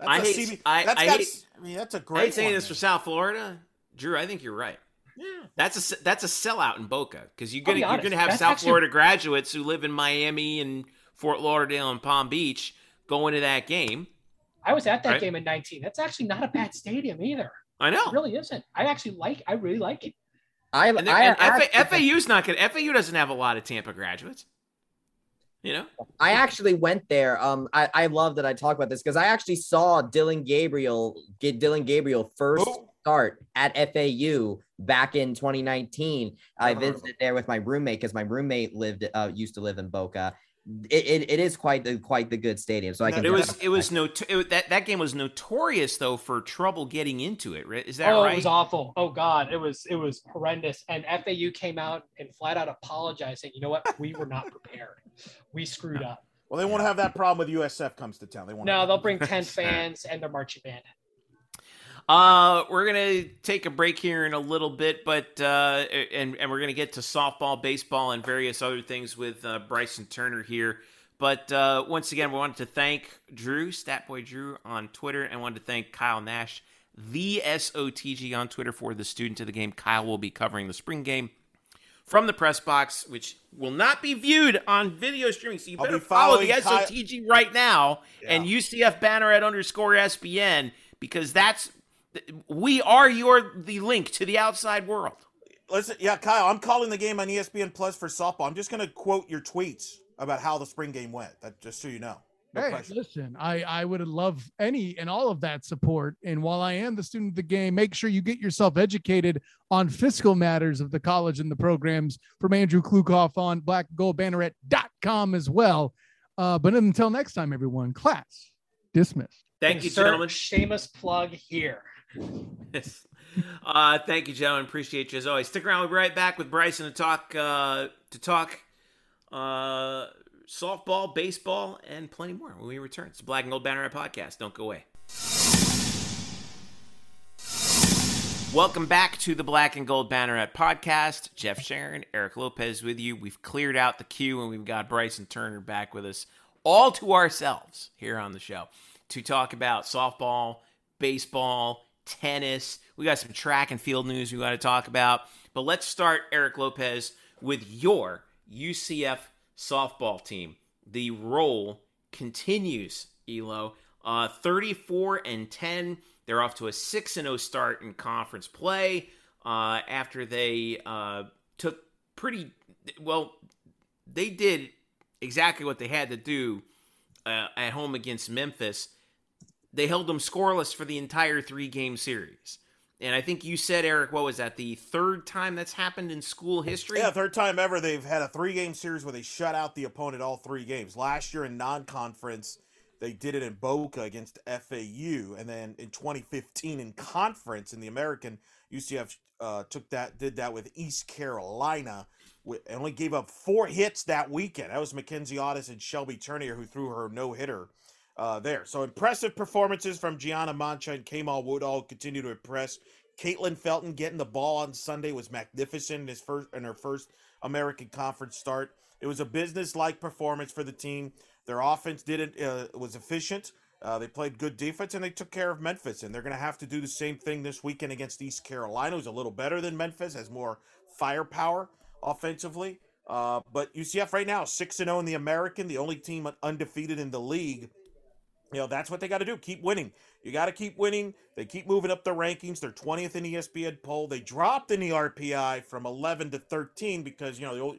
That's 0.00 0.10
I 0.10 0.16
a 0.18 0.20
hate- 0.22 0.36
CB 0.36 0.62
I- 0.66 0.84
that's 0.84 1.00
I 1.00 1.06
got- 1.06 1.18
hate- 1.18 1.46
I 1.56 1.60
mean, 1.60 1.76
that's 1.76 1.94
a 1.94 2.00
great 2.00 2.24
hate 2.26 2.34
saying 2.34 2.46
one, 2.48 2.54
this 2.54 2.68
for. 2.68 2.74
South 2.74 3.04
Florida, 3.04 3.60
Drew. 3.96 4.16
I 4.16 4.26
think 4.26 4.42
you're 4.42 4.56
right. 4.56 4.78
Yeah. 5.16 5.26
That's 5.56 5.92
a 5.92 6.02
that's 6.02 6.24
a 6.24 6.26
sellout 6.26 6.78
in 6.78 6.86
Boca 6.86 7.22
because 7.36 7.54
you're 7.54 7.62
gonna 7.64 7.74
be 7.76 7.80
you're 7.80 7.98
gonna 7.98 8.16
have 8.16 8.28
that's 8.30 8.38
South 8.38 8.52
actually- 8.52 8.66
Florida 8.68 8.88
graduates 8.88 9.52
who 9.52 9.62
live 9.62 9.84
in 9.84 9.92
Miami 9.92 10.60
and 10.60 10.86
Fort 11.14 11.40
Lauderdale 11.40 11.90
and 11.90 12.02
Palm 12.02 12.28
Beach 12.30 12.74
going 13.06 13.34
to 13.34 13.40
that 13.40 13.66
game. 13.66 14.06
I 14.64 14.72
was 14.72 14.86
at 14.86 15.02
that 15.02 15.10
Right. 15.10 15.20
game 15.20 15.36
in 15.36 15.44
19. 15.44 15.82
That's 15.82 15.98
actually 15.98 16.26
not 16.26 16.42
a 16.42 16.48
bad 16.48 16.74
stadium 16.74 17.22
either. 17.22 17.50
I 17.78 17.90
know. 17.90 18.06
It 18.06 18.12
really 18.12 18.36
isn't. 18.36 18.64
I 18.74 18.84
actually 18.84 19.12
like. 19.16 19.42
I 19.46 19.54
really 19.54 19.78
like 19.78 20.04
it. 20.04 20.14
I, 20.72 20.88
And, 20.88 21.08
I, 21.08 21.24
and 21.24 21.36
I, 21.40 21.58
FA, 21.60 21.84
FAU's 21.86 22.28
not 22.28 22.44
gonna 22.44 22.58
FAU 22.68 22.92
doesn't 22.92 23.14
have 23.14 23.28
a 23.30 23.34
lot 23.34 23.56
of 23.56 23.64
Tampa 23.64 23.92
graduates. 23.92 24.46
You 25.62 25.74
know, 25.74 25.86
I 26.18 26.32
actually 26.32 26.74
went 26.74 27.06
there. 27.08 27.42
Um, 27.42 27.68
I, 27.72 27.88
I 27.92 28.06
love 28.06 28.36
that 28.36 28.46
I 28.46 28.54
talk 28.54 28.76
about 28.76 28.88
this 28.88 29.02
because 29.02 29.16
I 29.16 29.24
actually 29.26 29.56
saw 29.56 30.00
Dillon 30.00 30.42
Gabriel 30.42 31.22
get 31.38 31.58
Dillon 31.58 31.84
Gabriel 31.84 32.32
first 32.36 32.66
Who? 32.66 32.88
start 33.00 33.44
at 33.54 33.76
FAU 33.92 34.58
back 34.78 35.16
in 35.16 35.34
2019. 35.34 36.36
I 36.58 36.68
Never 36.68 36.80
heard 36.80 36.88
of 36.88 36.94
visited 36.94 37.16
there 37.20 37.34
with 37.34 37.46
my 37.46 37.56
roommate 37.56 38.00
because 38.00 38.14
my 38.14 38.22
roommate 38.22 38.74
lived 38.74 39.06
uh, 39.12 39.30
used 39.34 39.54
to 39.54 39.60
live 39.60 39.76
in 39.76 39.88
Boca. 39.88 40.34
It, 40.90 41.06
it, 41.06 41.30
it 41.30 41.40
is 41.40 41.56
quite 41.56 41.84
the 41.84 41.98
quite 41.98 42.28
the 42.28 42.36
good 42.36 42.60
stadium. 42.60 42.94
So 42.94 43.04
I 43.04 43.12
can 43.12 43.24
it 43.24 43.32
was 43.32 43.56
it 43.58 43.68
was 43.68 43.90
no 43.90 44.08
it, 44.28 44.50
that 44.50 44.68
that 44.68 44.84
game 44.84 44.98
was 44.98 45.14
notorious 45.14 45.96
though 45.96 46.16
for 46.16 46.42
trouble 46.42 46.84
getting 46.84 47.20
into 47.20 47.54
it. 47.54 47.66
Right? 47.66 47.86
Is 47.86 47.96
that 47.96 48.12
oh, 48.12 48.24
right? 48.24 48.34
it 48.34 48.36
was 48.36 48.46
awful. 48.46 48.92
Oh 48.96 49.08
God, 49.08 49.52
it 49.52 49.56
was 49.56 49.86
it 49.88 49.96
was 49.96 50.22
horrendous. 50.30 50.84
And 50.88 51.04
FAU 51.06 51.50
came 51.54 51.78
out 51.78 52.02
and 52.18 52.28
flat 52.36 52.56
out 52.56 52.68
apologized, 52.68 53.40
saying, 53.40 53.52
"You 53.54 53.62
know 53.62 53.70
what? 53.70 53.98
We 53.98 54.14
were 54.14 54.26
not 54.26 54.50
prepared. 54.50 55.00
We 55.52 55.64
screwed 55.64 56.02
up." 56.02 56.22
Well, 56.50 56.58
they 56.58 56.64
won't 56.64 56.82
have 56.82 56.96
that 56.96 57.14
problem 57.14 57.38
with 57.38 57.56
USF 57.56 57.96
comes 57.96 58.18
to 58.18 58.26
town. 58.26 58.46
They 58.46 58.54
won't. 58.54 58.66
No, 58.66 58.86
they'll 58.86 58.98
bring 58.98 59.18
ten 59.18 59.44
fans 59.44 60.04
and 60.04 60.22
their 60.22 60.28
marching 60.28 60.62
band. 60.64 60.82
Uh, 62.10 62.64
we're 62.68 62.86
gonna 62.86 63.22
take 63.44 63.66
a 63.66 63.70
break 63.70 63.96
here 63.96 64.26
in 64.26 64.34
a 64.34 64.38
little 64.38 64.70
bit, 64.70 65.04
but 65.04 65.40
uh, 65.40 65.84
and 66.12 66.34
and 66.34 66.50
we're 66.50 66.58
gonna 66.58 66.72
get 66.72 66.94
to 66.94 67.00
softball, 67.00 67.62
baseball, 67.62 68.10
and 68.10 68.26
various 68.26 68.62
other 68.62 68.82
things 68.82 69.16
with 69.16 69.44
uh, 69.44 69.60
Bryson 69.60 70.06
Turner 70.06 70.42
here. 70.42 70.80
But 71.18 71.52
uh, 71.52 71.84
once 71.86 72.10
again, 72.10 72.32
we 72.32 72.38
wanted 72.38 72.56
to 72.56 72.66
thank 72.66 73.20
Drew, 73.32 73.70
Statboy 73.70 74.26
Drew, 74.26 74.56
on 74.64 74.88
Twitter, 74.88 75.22
and 75.22 75.40
wanted 75.40 75.60
to 75.60 75.64
thank 75.64 75.92
Kyle 75.92 76.20
Nash, 76.20 76.64
the 76.98 77.42
SOTG 77.44 78.36
on 78.36 78.48
Twitter 78.48 78.72
for 78.72 78.92
the 78.92 79.04
student 79.04 79.38
of 79.38 79.46
the 79.46 79.52
game. 79.52 79.70
Kyle 79.70 80.04
will 80.04 80.18
be 80.18 80.30
covering 80.30 80.66
the 80.66 80.74
spring 80.74 81.04
game 81.04 81.30
from 82.04 82.26
the 82.26 82.32
press 82.32 82.58
box, 82.58 83.06
which 83.06 83.36
will 83.56 83.70
not 83.70 84.02
be 84.02 84.14
viewed 84.14 84.60
on 84.66 84.90
video 84.90 85.30
streaming. 85.30 85.60
So 85.60 85.70
you 85.70 85.78
I'll 85.78 85.84
better 85.84 85.98
be 85.98 86.04
follow 86.04 86.40
the 86.40 86.48
Kyle- 86.48 86.86
SOTG 86.86 87.28
right 87.28 87.54
now 87.54 88.00
and 88.26 88.46
UCF 88.46 88.98
banner 88.98 89.30
at 89.30 89.44
underscore 89.44 89.92
SBN 89.92 90.72
because 90.98 91.32
that's 91.32 91.70
we 92.48 92.82
are 92.82 93.08
your 93.08 93.52
the 93.56 93.80
link 93.80 94.10
to 94.12 94.24
the 94.26 94.38
outside 94.38 94.86
world. 94.86 95.16
Listen, 95.70 95.96
yeah, 96.00 96.16
Kyle, 96.16 96.46
I'm 96.46 96.58
calling 96.58 96.90
the 96.90 96.98
game 96.98 97.20
on 97.20 97.28
ESPN 97.28 97.72
Plus 97.72 97.96
for 97.96 98.08
softball. 98.08 98.46
I'm 98.48 98.54
just 98.56 98.70
going 98.70 98.80
to 98.84 98.92
quote 98.92 99.28
your 99.30 99.40
tweets 99.40 99.94
about 100.18 100.40
how 100.40 100.58
the 100.58 100.66
spring 100.66 100.90
game 100.90 101.12
went. 101.12 101.32
That 101.42 101.60
just 101.60 101.80
so 101.80 101.88
you 101.88 102.00
know. 102.00 102.16
No 102.52 102.62
Hey, 102.62 102.70
pressure. 102.70 102.94
listen, 102.94 103.36
I, 103.38 103.62
I 103.62 103.84
would 103.84 104.00
love 104.00 104.44
any 104.58 104.98
and 104.98 105.08
all 105.08 105.30
of 105.30 105.40
that 105.42 105.64
support. 105.64 106.16
And 106.24 106.42
while 106.42 106.60
I 106.60 106.72
am 106.72 106.96
the 106.96 107.02
student 107.04 107.30
of 107.30 107.36
the 107.36 107.44
game, 107.44 107.76
make 107.76 107.94
sure 107.94 108.10
you 108.10 108.20
get 108.22 108.40
yourself 108.40 108.76
educated 108.76 109.40
on 109.70 109.88
fiscal 109.88 110.34
matters 110.34 110.80
of 110.80 110.90
the 110.90 110.98
college 110.98 111.38
and 111.38 111.48
the 111.48 111.54
programs 111.54 112.18
from 112.40 112.52
Andrew 112.52 112.82
Klukoff 112.82 113.38
on 113.38 113.60
blackgoldbanneret.com 113.60 115.34
as 115.36 115.48
well. 115.48 115.94
Uh, 116.36 116.58
but 116.58 116.74
until 116.74 117.10
next 117.10 117.34
time, 117.34 117.52
everyone, 117.52 117.92
class 117.92 118.50
dismissed. 118.94 119.44
Thank 119.60 119.84
you, 119.84 119.88
Insert 119.90 120.06
gentlemen. 120.06 120.28
Shameless 120.28 120.86
plug 120.88 121.30
here. 121.30 121.82
Yes. 122.72 123.06
Uh, 123.64 123.98
thank 124.06 124.28
you, 124.28 124.34
gentlemen. 124.34 124.66
Appreciate 124.66 125.12
you 125.12 125.18
as 125.18 125.26
always. 125.26 125.48
Stick 125.48 125.64
around. 125.64 125.80
We'll 125.80 125.88
be 125.88 125.94
right 125.94 126.14
back 126.14 126.38
with 126.38 126.50
Bryson 126.50 126.86
to 126.86 126.92
talk 126.92 127.34
uh, 127.36 127.88
to 128.10 128.18
talk 128.18 128.58
uh, 129.32 130.06
softball, 130.48 131.14
baseball, 131.14 131.78
and 131.88 132.10
plenty 132.10 132.32
more 132.32 132.54
when 132.58 132.68
we 132.68 132.78
return. 132.78 133.08
It's 133.08 133.18
the 133.18 133.24
Black 133.24 133.44
and 133.44 133.50
Gold 133.50 133.64
Banner 133.64 133.88
podcast. 133.90 134.38
Don't 134.38 134.54
go 134.54 134.64
away. 134.64 134.84
Welcome 138.52 138.86
back 138.86 139.16
to 139.18 139.36
the 139.36 139.44
Black 139.44 139.76
and 139.76 139.86
Gold 139.86 140.10
Banneret 140.10 140.52
podcast. 140.52 141.32
Jeff 141.36 141.62
Sharon, 141.62 142.04
Eric 142.12 142.36
Lopez 142.36 142.82
with 142.82 142.98
you. 142.98 143.14
We've 143.14 143.40
cleared 143.42 143.76
out 143.76 143.98
the 143.98 144.04
queue 144.04 144.40
and 144.40 144.50
we've 144.50 144.64
got 144.64 144.88
Bryson 144.88 145.26
Turner 145.26 145.60
back 145.60 145.94
with 145.94 146.04
us 146.04 146.26
all 146.64 146.90
to 146.92 147.12
ourselves 147.12 147.90
here 147.94 148.18
on 148.18 148.32
the 148.32 148.40
show 148.40 148.64
to 149.10 149.22
talk 149.22 149.52
about 149.52 149.84
softball, 149.84 150.56
baseball, 150.98 151.86
tennis. 152.18 152.78
We 152.96 153.04
got 153.04 153.18
some 153.18 153.32
track 153.32 153.70
and 153.70 153.80
field 153.80 154.06
news 154.06 154.32
we 154.32 154.38
got 154.38 154.50
to 154.50 154.58
talk 154.58 154.88
about. 154.88 155.22
But 155.54 155.62
let's 155.62 155.86
start, 155.86 156.22
Eric 156.32 156.58
Lopez, 156.58 157.12
with 157.40 157.64
your 157.68 158.24
UCF 158.52 159.18
softball 159.56 160.22
team. 160.24 160.56
The 160.86 161.10
roll 161.10 161.82
continues, 162.12 163.06
Elo. 163.28 163.74
Uh, 164.04 164.28
34 164.28 165.22
and 165.24 165.50
10. 165.50 165.98
They're 166.26 166.42
off 166.42 166.54
to 166.56 166.68
a 166.68 166.72
6 166.72 167.12
0 167.12 167.36
start 167.36 167.82
in 167.82 167.94
conference 167.94 168.48
play 168.48 169.08
uh, 169.44 169.80
after 169.88 170.24
they 170.26 170.80
uh, 170.84 171.24
took 171.58 171.78
pretty 172.16 172.52
well, 173.00 173.32
they 174.10 174.30
did 174.30 174.70
exactly 175.20 175.64
what 175.64 175.78
they 175.78 175.88
had 175.88 176.10
to 176.10 176.16
do 176.16 176.62
uh, 177.26 177.46
at 177.56 177.72
home 177.72 177.94
against 177.94 178.30
Memphis. 178.30 178.88
They 179.72 179.86
held 179.86 180.06
them 180.06 180.18
scoreless 180.18 180.74
for 180.74 180.84
the 180.84 180.98
entire 180.98 181.40
three 181.40 181.68
game 181.68 181.96
series. 181.96 182.58
And 183.00 183.14
I 183.14 183.22
think 183.22 183.44
you 183.44 183.56
said, 183.56 183.86
Eric, 183.86 184.12
what 184.12 184.24
was 184.24 184.36
that? 184.36 184.56
The 184.56 184.74
third 184.74 185.26
time 185.26 185.54
that's 185.54 185.72
happened 185.72 186.12
in 186.12 186.20
school 186.20 186.60
history? 186.60 186.98
Yeah, 186.98 187.10
third 187.10 187.32
time 187.32 187.58
ever 187.58 187.80
they've 187.80 188.04
had 188.04 188.20
a 188.20 188.28
three 188.28 188.52
game 188.52 188.74
series 188.74 189.04
where 189.04 189.12
they 189.12 189.22
shut 189.22 189.54
out 189.54 189.74
the 189.74 189.84
opponent 189.84 190.22
all 190.22 190.36
three 190.36 190.64
games. 190.64 190.96
Last 190.96 191.32
year 191.32 191.46
in 191.46 191.56
non 191.56 191.84
conference, 191.84 192.58
they 193.00 193.14
did 193.14 193.34
it 193.34 193.42
in 193.42 193.54
Boca 193.54 194.02
against 194.02 194.38
FAU, 194.46 195.34
and 195.38 195.48
then 195.48 195.74
in 195.78 195.88
2015 195.88 196.78
in 196.78 196.92
conference 196.92 197.72
in 197.72 197.80
the 197.80 197.86
American, 197.86 198.38
UCF 198.70 199.16
uh, 199.40 199.64
took 199.70 199.88
that 199.88 200.18
did 200.18 200.36
that 200.36 200.52
with 200.52 200.70
East 200.74 201.08
Carolina. 201.08 202.06
and 202.44 202.60
Only 202.70 202.92
gave 202.92 203.14
up 203.14 203.30
four 203.30 203.66
hits 203.66 204.04
that 204.04 204.30
weekend. 204.30 204.70
That 204.70 204.80
was 204.80 204.92
Mackenzie 204.92 205.38
Otis 205.38 205.70
and 205.70 205.80
Shelby 205.80 206.18
Turnier 206.18 206.54
who 206.54 206.66
threw 206.66 206.90
her 206.90 207.08
no 207.08 207.32
hitter 207.32 207.68
uh, 208.20 208.38
there. 208.38 208.66
So 208.66 208.82
impressive 208.82 209.34
performances 209.34 209.98
from 209.98 210.18
Gianna 210.18 210.52
Mancha 210.52 210.92
and 210.92 211.06
Kama 211.06 211.40
Woodall 211.40 211.82
continue 211.82 212.20
to 212.20 212.30
impress. 212.30 212.78
Caitlin 213.18 213.56
Felton 213.56 213.94
getting 213.94 214.18
the 214.18 214.26
ball 214.26 214.58
on 214.58 214.74
Sunday 214.74 215.10
was 215.12 215.32
magnificent 215.32 216.02
in 216.02 216.08
his 216.08 216.20
first 216.20 216.48
in 216.54 216.64
her 216.64 216.74
first 216.74 217.12
American 217.42 217.88
Conference 217.88 218.36
start. 218.36 218.74
It 219.00 219.06
was 219.06 219.20
a 219.20 219.24
business-like 219.24 220.00
performance 220.00 220.52
for 220.52 220.62
the 220.62 220.72
team. 220.72 221.12
Their 221.46 221.60
offense 221.60 222.02
did 222.02 222.20
it 222.20 222.42
uh, 222.42 222.66
was 222.78 222.94
efficient, 222.94 223.52
Uh, 223.82 223.98
they 223.98 224.06
played 224.06 224.38
good 224.38 224.58
defense 224.58 224.92
and 224.94 225.02
they 225.02 225.10
took 225.10 225.30
care 225.30 225.50
of 225.50 225.60
Memphis, 225.60 226.02
and 226.02 226.14
they're 226.14 226.20
going 226.20 226.34
to 226.34 226.38
have 226.38 226.58
to 226.58 226.66
do 226.66 226.82
the 226.82 226.88
same 226.88 227.16
thing 227.16 227.42
this 227.42 227.64
weekend 227.64 227.92
against 227.92 228.20
East 228.20 228.44
Carolina, 228.44 228.96
who's 228.96 229.06
a 229.06 229.10
little 229.10 229.32
better 229.32 229.62
than 229.62 229.74
Memphis, 229.74 230.14
has 230.14 230.30
more 230.30 230.58
firepower 230.98 231.70
offensively. 232.02 232.80
Uh, 233.06 233.40
but 233.52 233.74
UCF 233.74 234.12
right 234.12 234.26
now, 234.26 234.44
six 234.44 234.78
and 234.80 234.88
zero 234.88 234.98
in 234.98 235.06
the 235.06 235.14
American, 235.14 235.66
the 235.66 235.78
only 235.78 235.96
team 235.96 236.28
undefeated 236.42 236.98
in 236.98 237.10
the 237.10 237.20
league. 237.20 237.70
You 238.52 238.60
know 238.60 238.66
that's 238.66 238.90
what 238.90 239.00
they 239.00 239.08
got 239.08 239.18
to 239.18 239.24
do. 239.24 239.36
Keep 239.36 239.62
winning. 239.62 239.92
You 240.24 240.32
got 240.32 240.46
to 240.46 240.52
keep 240.52 240.76
winning. 240.76 241.14
They 241.36 241.44
keep 241.44 241.68
moving 241.68 241.90
up 241.90 242.04
the 242.04 242.14
rankings. 242.14 242.60
They're 242.60 242.72
20th 242.72 243.14
in 243.14 243.22
the 243.22 243.34
ESPN 243.34 243.82
poll. 243.82 244.08
They 244.08 244.20
dropped 244.20 244.70
in 244.70 244.80
the 244.80 244.90
RPI 244.90 245.64
from 245.64 245.86
11 245.86 246.30
to 246.32 246.38
13 246.38 247.02
because 247.02 247.38
you 247.38 247.46
know 247.46 247.54
the 247.54 247.60
old, 247.60 247.78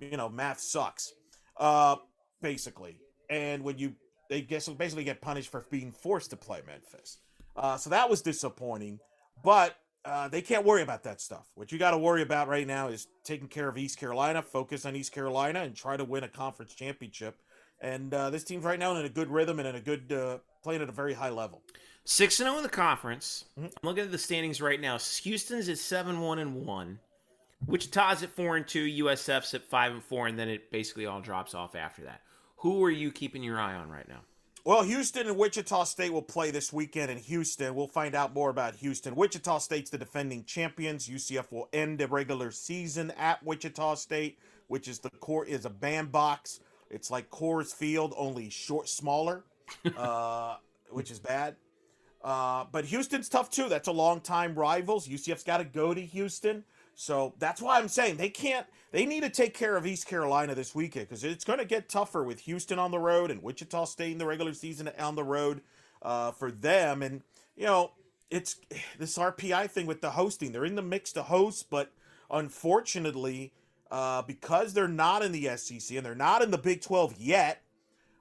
you 0.00 0.16
know 0.16 0.28
math 0.28 0.60
sucks, 0.60 1.14
uh, 1.56 1.96
basically. 2.42 2.98
And 3.30 3.62
when 3.62 3.78
you 3.78 3.94
they 4.28 4.42
guess 4.42 4.68
basically 4.68 5.04
get 5.04 5.20
punished 5.20 5.50
for 5.50 5.66
being 5.70 5.90
forced 5.90 6.30
to 6.30 6.36
play 6.36 6.60
Memphis. 6.66 7.18
Uh, 7.56 7.76
so 7.76 7.90
that 7.90 8.08
was 8.08 8.22
disappointing. 8.22 9.00
But 9.42 9.76
uh, 10.04 10.28
they 10.28 10.40
can't 10.40 10.64
worry 10.64 10.82
about 10.82 11.02
that 11.02 11.20
stuff. 11.20 11.46
What 11.54 11.72
you 11.72 11.78
got 11.78 11.90
to 11.90 11.98
worry 11.98 12.22
about 12.22 12.48
right 12.48 12.66
now 12.66 12.88
is 12.88 13.08
taking 13.24 13.48
care 13.48 13.68
of 13.68 13.76
East 13.76 13.98
Carolina, 13.98 14.40
focus 14.40 14.86
on 14.86 14.96
East 14.96 15.12
Carolina, 15.12 15.60
and 15.60 15.74
try 15.74 15.96
to 15.96 16.04
win 16.04 16.24
a 16.24 16.28
conference 16.28 16.74
championship. 16.74 17.36
And 17.80 18.12
uh, 18.12 18.30
this 18.30 18.44
team's 18.44 18.64
right 18.64 18.78
now 18.78 18.94
in 18.96 19.04
a 19.04 19.08
good 19.08 19.30
rhythm 19.30 19.58
and 19.58 19.68
in 19.68 19.74
a 19.74 19.80
good 19.80 20.12
uh, 20.12 20.38
playing 20.62 20.82
at 20.82 20.88
a 20.88 20.92
very 20.92 21.14
high 21.14 21.30
level. 21.30 21.62
Six 22.04 22.40
and 22.40 22.46
zero 22.46 22.58
in 22.58 22.62
the 22.62 22.68
conference. 22.68 23.44
Mm-hmm. 23.58 23.66
I'm 23.66 23.88
looking 23.88 24.04
at 24.04 24.10
the 24.10 24.18
standings 24.18 24.60
right 24.60 24.80
now. 24.80 24.98
Houston's 24.98 25.68
at 25.68 25.78
seven 25.78 26.20
one 26.20 26.38
and 26.38 26.66
one. 26.66 26.98
Wichita's 27.66 28.22
at 28.22 28.30
four 28.30 28.56
and 28.56 28.66
two. 28.66 28.84
USF's 29.04 29.54
at 29.54 29.64
five 29.64 29.92
and 29.92 30.02
four, 30.02 30.26
and 30.26 30.38
then 30.38 30.48
it 30.48 30.70
basically 30.70 31.06
all 31.06 31.20
drops 31.20 31.54
off 31.54 31.74
after 31.74 32.02
that. 32.02 32.22
Who 32.56 32.84
are 32.84 32.90
you 32.90 33.12
keeping 33.12 33.42
your 33.42 33.58
eye 33.58 33.74
on 33.74 33.88
right 33.88 34.08
now? 34.08 34.20
Well, 34.64 34.82
Houston 34.82 35.26
and 35.26 35.38
Wichita 35.38 35.84
State 35.84 36.12
will 36.12 36.20
play 36.20 36.50
this 36.50 36.70
weekend 36.70 37.10
in 37.10 37.16
Houston. 37.16 37.74
We'll 37.74 37.88
find 37.88 38.14
out 38.14 38.34
more 38.34 38.50
about 38.50 38.74
Houston. 38.76 39.14
Wichita 39.14 39.58
State's 39.58 39.88
the 39.88 39.96
defending 39.96 40.44
champions. 40.44 41.08
UCF 41.08 41.50
will 41.50 41.70
end 41.72 41.98
the 41.98 42.06
regular 42.08 42.50
season 42.50 43.10
at 43.12 43.42
Wichita 43.42 43.94
State, 43.94 44.38
which 44.68 44.86
is 44.86 44.98
the 44.98 45.08
core 45.08 45.46
is 45.46 45.64
a 45.64 45.70
bandbox. 45.70 46.60
It's 46.90 47.10
like 47.10 47.30
Coors 47.30 47.74
Field, 47.74 48.14
only 48.16 48.50
short, 48.50 48.88
smaller, 48.88 49.44
uh, 49.96 50.56
which 50.90 51.10
is 51.10 51.18
bad. 51.18 51.56
Uh, 52.22 52.64
but 52.70 52.84
Houston's 52.86 53.28
tough 53.28 53.50
too. 53.50 53.68
That's 53.68 53.88
a 53.88 53.92
long 53.92 54.20
time 54.20 54.54
rivals. 54.54 55.08
UCF's 55.08 55.44
got 55.44 55.58
to 55.58 55.64
go 55.64 55.94
to 55.94 56.00
Houston. 56.00 56.64
So 56.94 57.32
that's 57.38 57.62
why 57.62 57.78
I'm 57.78 57.88
saying 57.88 58.16
they 58.16 58.28
can't. 58.28 58.66
They 58.92 59.06
need 59.06 59.22
to 59.22 59.30
take 59.30 59.54
care 59.54 59.76
of 59.76 59.86
East 59.86 60.06
Carolina 60.06 60.54
this 60.54 60.74
weekend 60.74 61.08
because 61.08 61.24
it's 61.24 61.44
going 61.44 61.58
to 61.58 61.64
get 61.64 61.88
tougher 61.88 62.22
with 62.22 62.40
Houston 62.40 62.78
on 62.78 62.90
the 62.90 62.98
road 62.98 63.30
and 63.30 63.42
Wichita 63.42 63.86
State 63.86 64.12
in 64.12 64.18
the 64.18 64.26
regular 64.26 64.52
season 64.52 64.90
on 64.98 65.14
the 65.14 65.24
road 65.24 65.62
uh, 66.02 66.32
for 66.32 66.50
them. 66.50 67.02
And 67.02 67.22
you 67.56 67.64
know, 67.64 67.92
it's 68.30 68.56
this 68.98 69.16
RPI 69.16 69.70
thing 69.70 69.86
with 69.86 70.02
the 70.02 70.10
hosting. 70.10 70.52
They're 70.52 70.64
in 70.64 70.74
the 70.74 70.82
mix 70.82 71.12
to 71.12 71.22
host, 71.22 71.70
but 71.70 71.90
unfortunately, 72.30 73.52
uh, 73.90 74.22
because 74.22 74.72
they're 74.72 74.88
not 74.88 75.22
in 75.22 75.32
the 75.32 75.56
SEC 75.56 75.96
and 75.96 76.04
they're 76.04 76.14
not 76.14 76.42
in 76.42 76.50
the 76.50 76.58
Big 76.58 76.80
12 76.80 77.14
yet, 77.18 77.62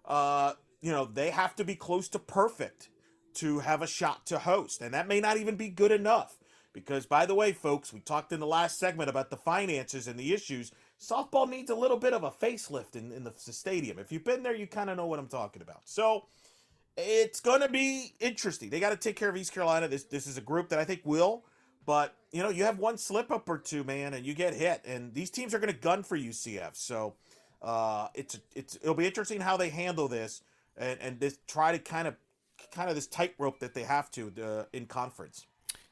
uh, 0.06 0.54
you 0.82 0.92
know, 0.92 1.06
they 1.06 1.30
have 1.30 1.56
to 1.56 1.64
be 1.64 1.76
close 1.76 2.08
to 2.10 2.20
perfect 2.20 2.90
to 3.36 3.60
have 3.60 3.82
a 3.82 3.88
shot 3.88 4.26
to 4.26 4.40
host, 4.40 4.82
and 4.82 4.94
that 4.94 5.08
may 5.08 5.20
not 5.20 5.38
even 5.38 5.56
be 5.56 5.70
good 5.70 5.92
enough. 5.92 6.38
Because, 6.72 7.06
by 7.06 7.26
the 7.26 7.34
way, 7.34 7.52
folks, 7.52 7.92
we 7.92 8.00
talked 8.00 8.32
in 8.32 8.40
the 8.40 8.46
last 8.48 8.78
segment 8.80 9.10
about 9.10 9.32
the 9.32 9.38
finances 9.38 10.08
and 10.08 10.20
the 10.20 10.34
issues. 10.34 10.72
Softball 11.00 11.50
needs 11.50 11.70
a 11.70 11.76
little 11.76 11.98
bit 11.98 12.14
of 12.14 12.24
a 12.24 12.30
facelift 12.30 12.96
in, 12.96 13.12
in 13.12 13.24
the 13.24 13.34
stadium. 13.36 13.98
If 13.98 14.12
you've 14.12 14.24
been 14.24 14.44
there, 14.44 14.56
you 14.56 14.68
kind 14.68 14.90
of 14.90 14.96
know 14.96 15.08
what 15.08 15.18
I'm 15.18 15.28
talking 15.28 15.64
about. 15.64 15.82
So 15.86 16.26
it's 16.96 17.40
going 17.40 17.62
to 17.62 17.70
be 17.70 18.14
interesting. 18.20 18.70
They 18.70 18.80
got 18.80 18.92
to 18.92 18.98
take 18.98 19.16
care 19.16 19.30
of 19.30 19.38
East 19.38 19.54
Carolina. 19.54 19.88
This 19.88 20.04
this 20.04 20.28
is 20.28 20.38
a 20.38 20.42
group 20.42 20.70
that 20.70 20.80
I 20.80 20.86
think 20.86 21.02
will. 21.04 21.44
But, 21.90 22.14
you 22.32 22.44
know, 22.44 22.50
you 22.50 22.66
have 22.66 22.78
one 22.78 23.00
slip 23.00 23.32
up 23.32 23.50
or 23.50 23.58
two, 23.58 23.84
man, 23.84 24.14
and 24.14 24.24
you 24.24 24.36
get 24.36 24.54
hit. 24.54 24.84
And 24.86 25.12
these 25.12 25.32
teams 25.32 25.56
are 25.56 25.58
going 25.58 25.74
to 25.74 25.80
gun 25.80 26.04
for 26.04 26.16
UCF. 26.16 26.76
So 26.76 27.16
uh, 27.64 28.10
it's 28.14 28.40
it's 28.56 28.76
it'll 28.76 28.94
be 28.94 29.08
interesting 29.08 29.42
how 29.42 29.58
they 29.58 29.70
handle 29.70 30.08
this 30.08 30.44
and, 30.78 31.00
and 31.02 31.20
this 31.20 31.40
try 31.48 31.72
to 31.72 31.80
kind 31.80 32.08
of 32.08 32.16
kind 32.72 32.90
of 32.90 32.96
this 32.96 33.08
tightrope 33.08 33.58
that 33.62 33.74
they 33.74 33.82
have 33.82 34.12
to 34.12 34.32
uh, 34.40 34.64
in 34.72 34.86
conference. 34.86 35.48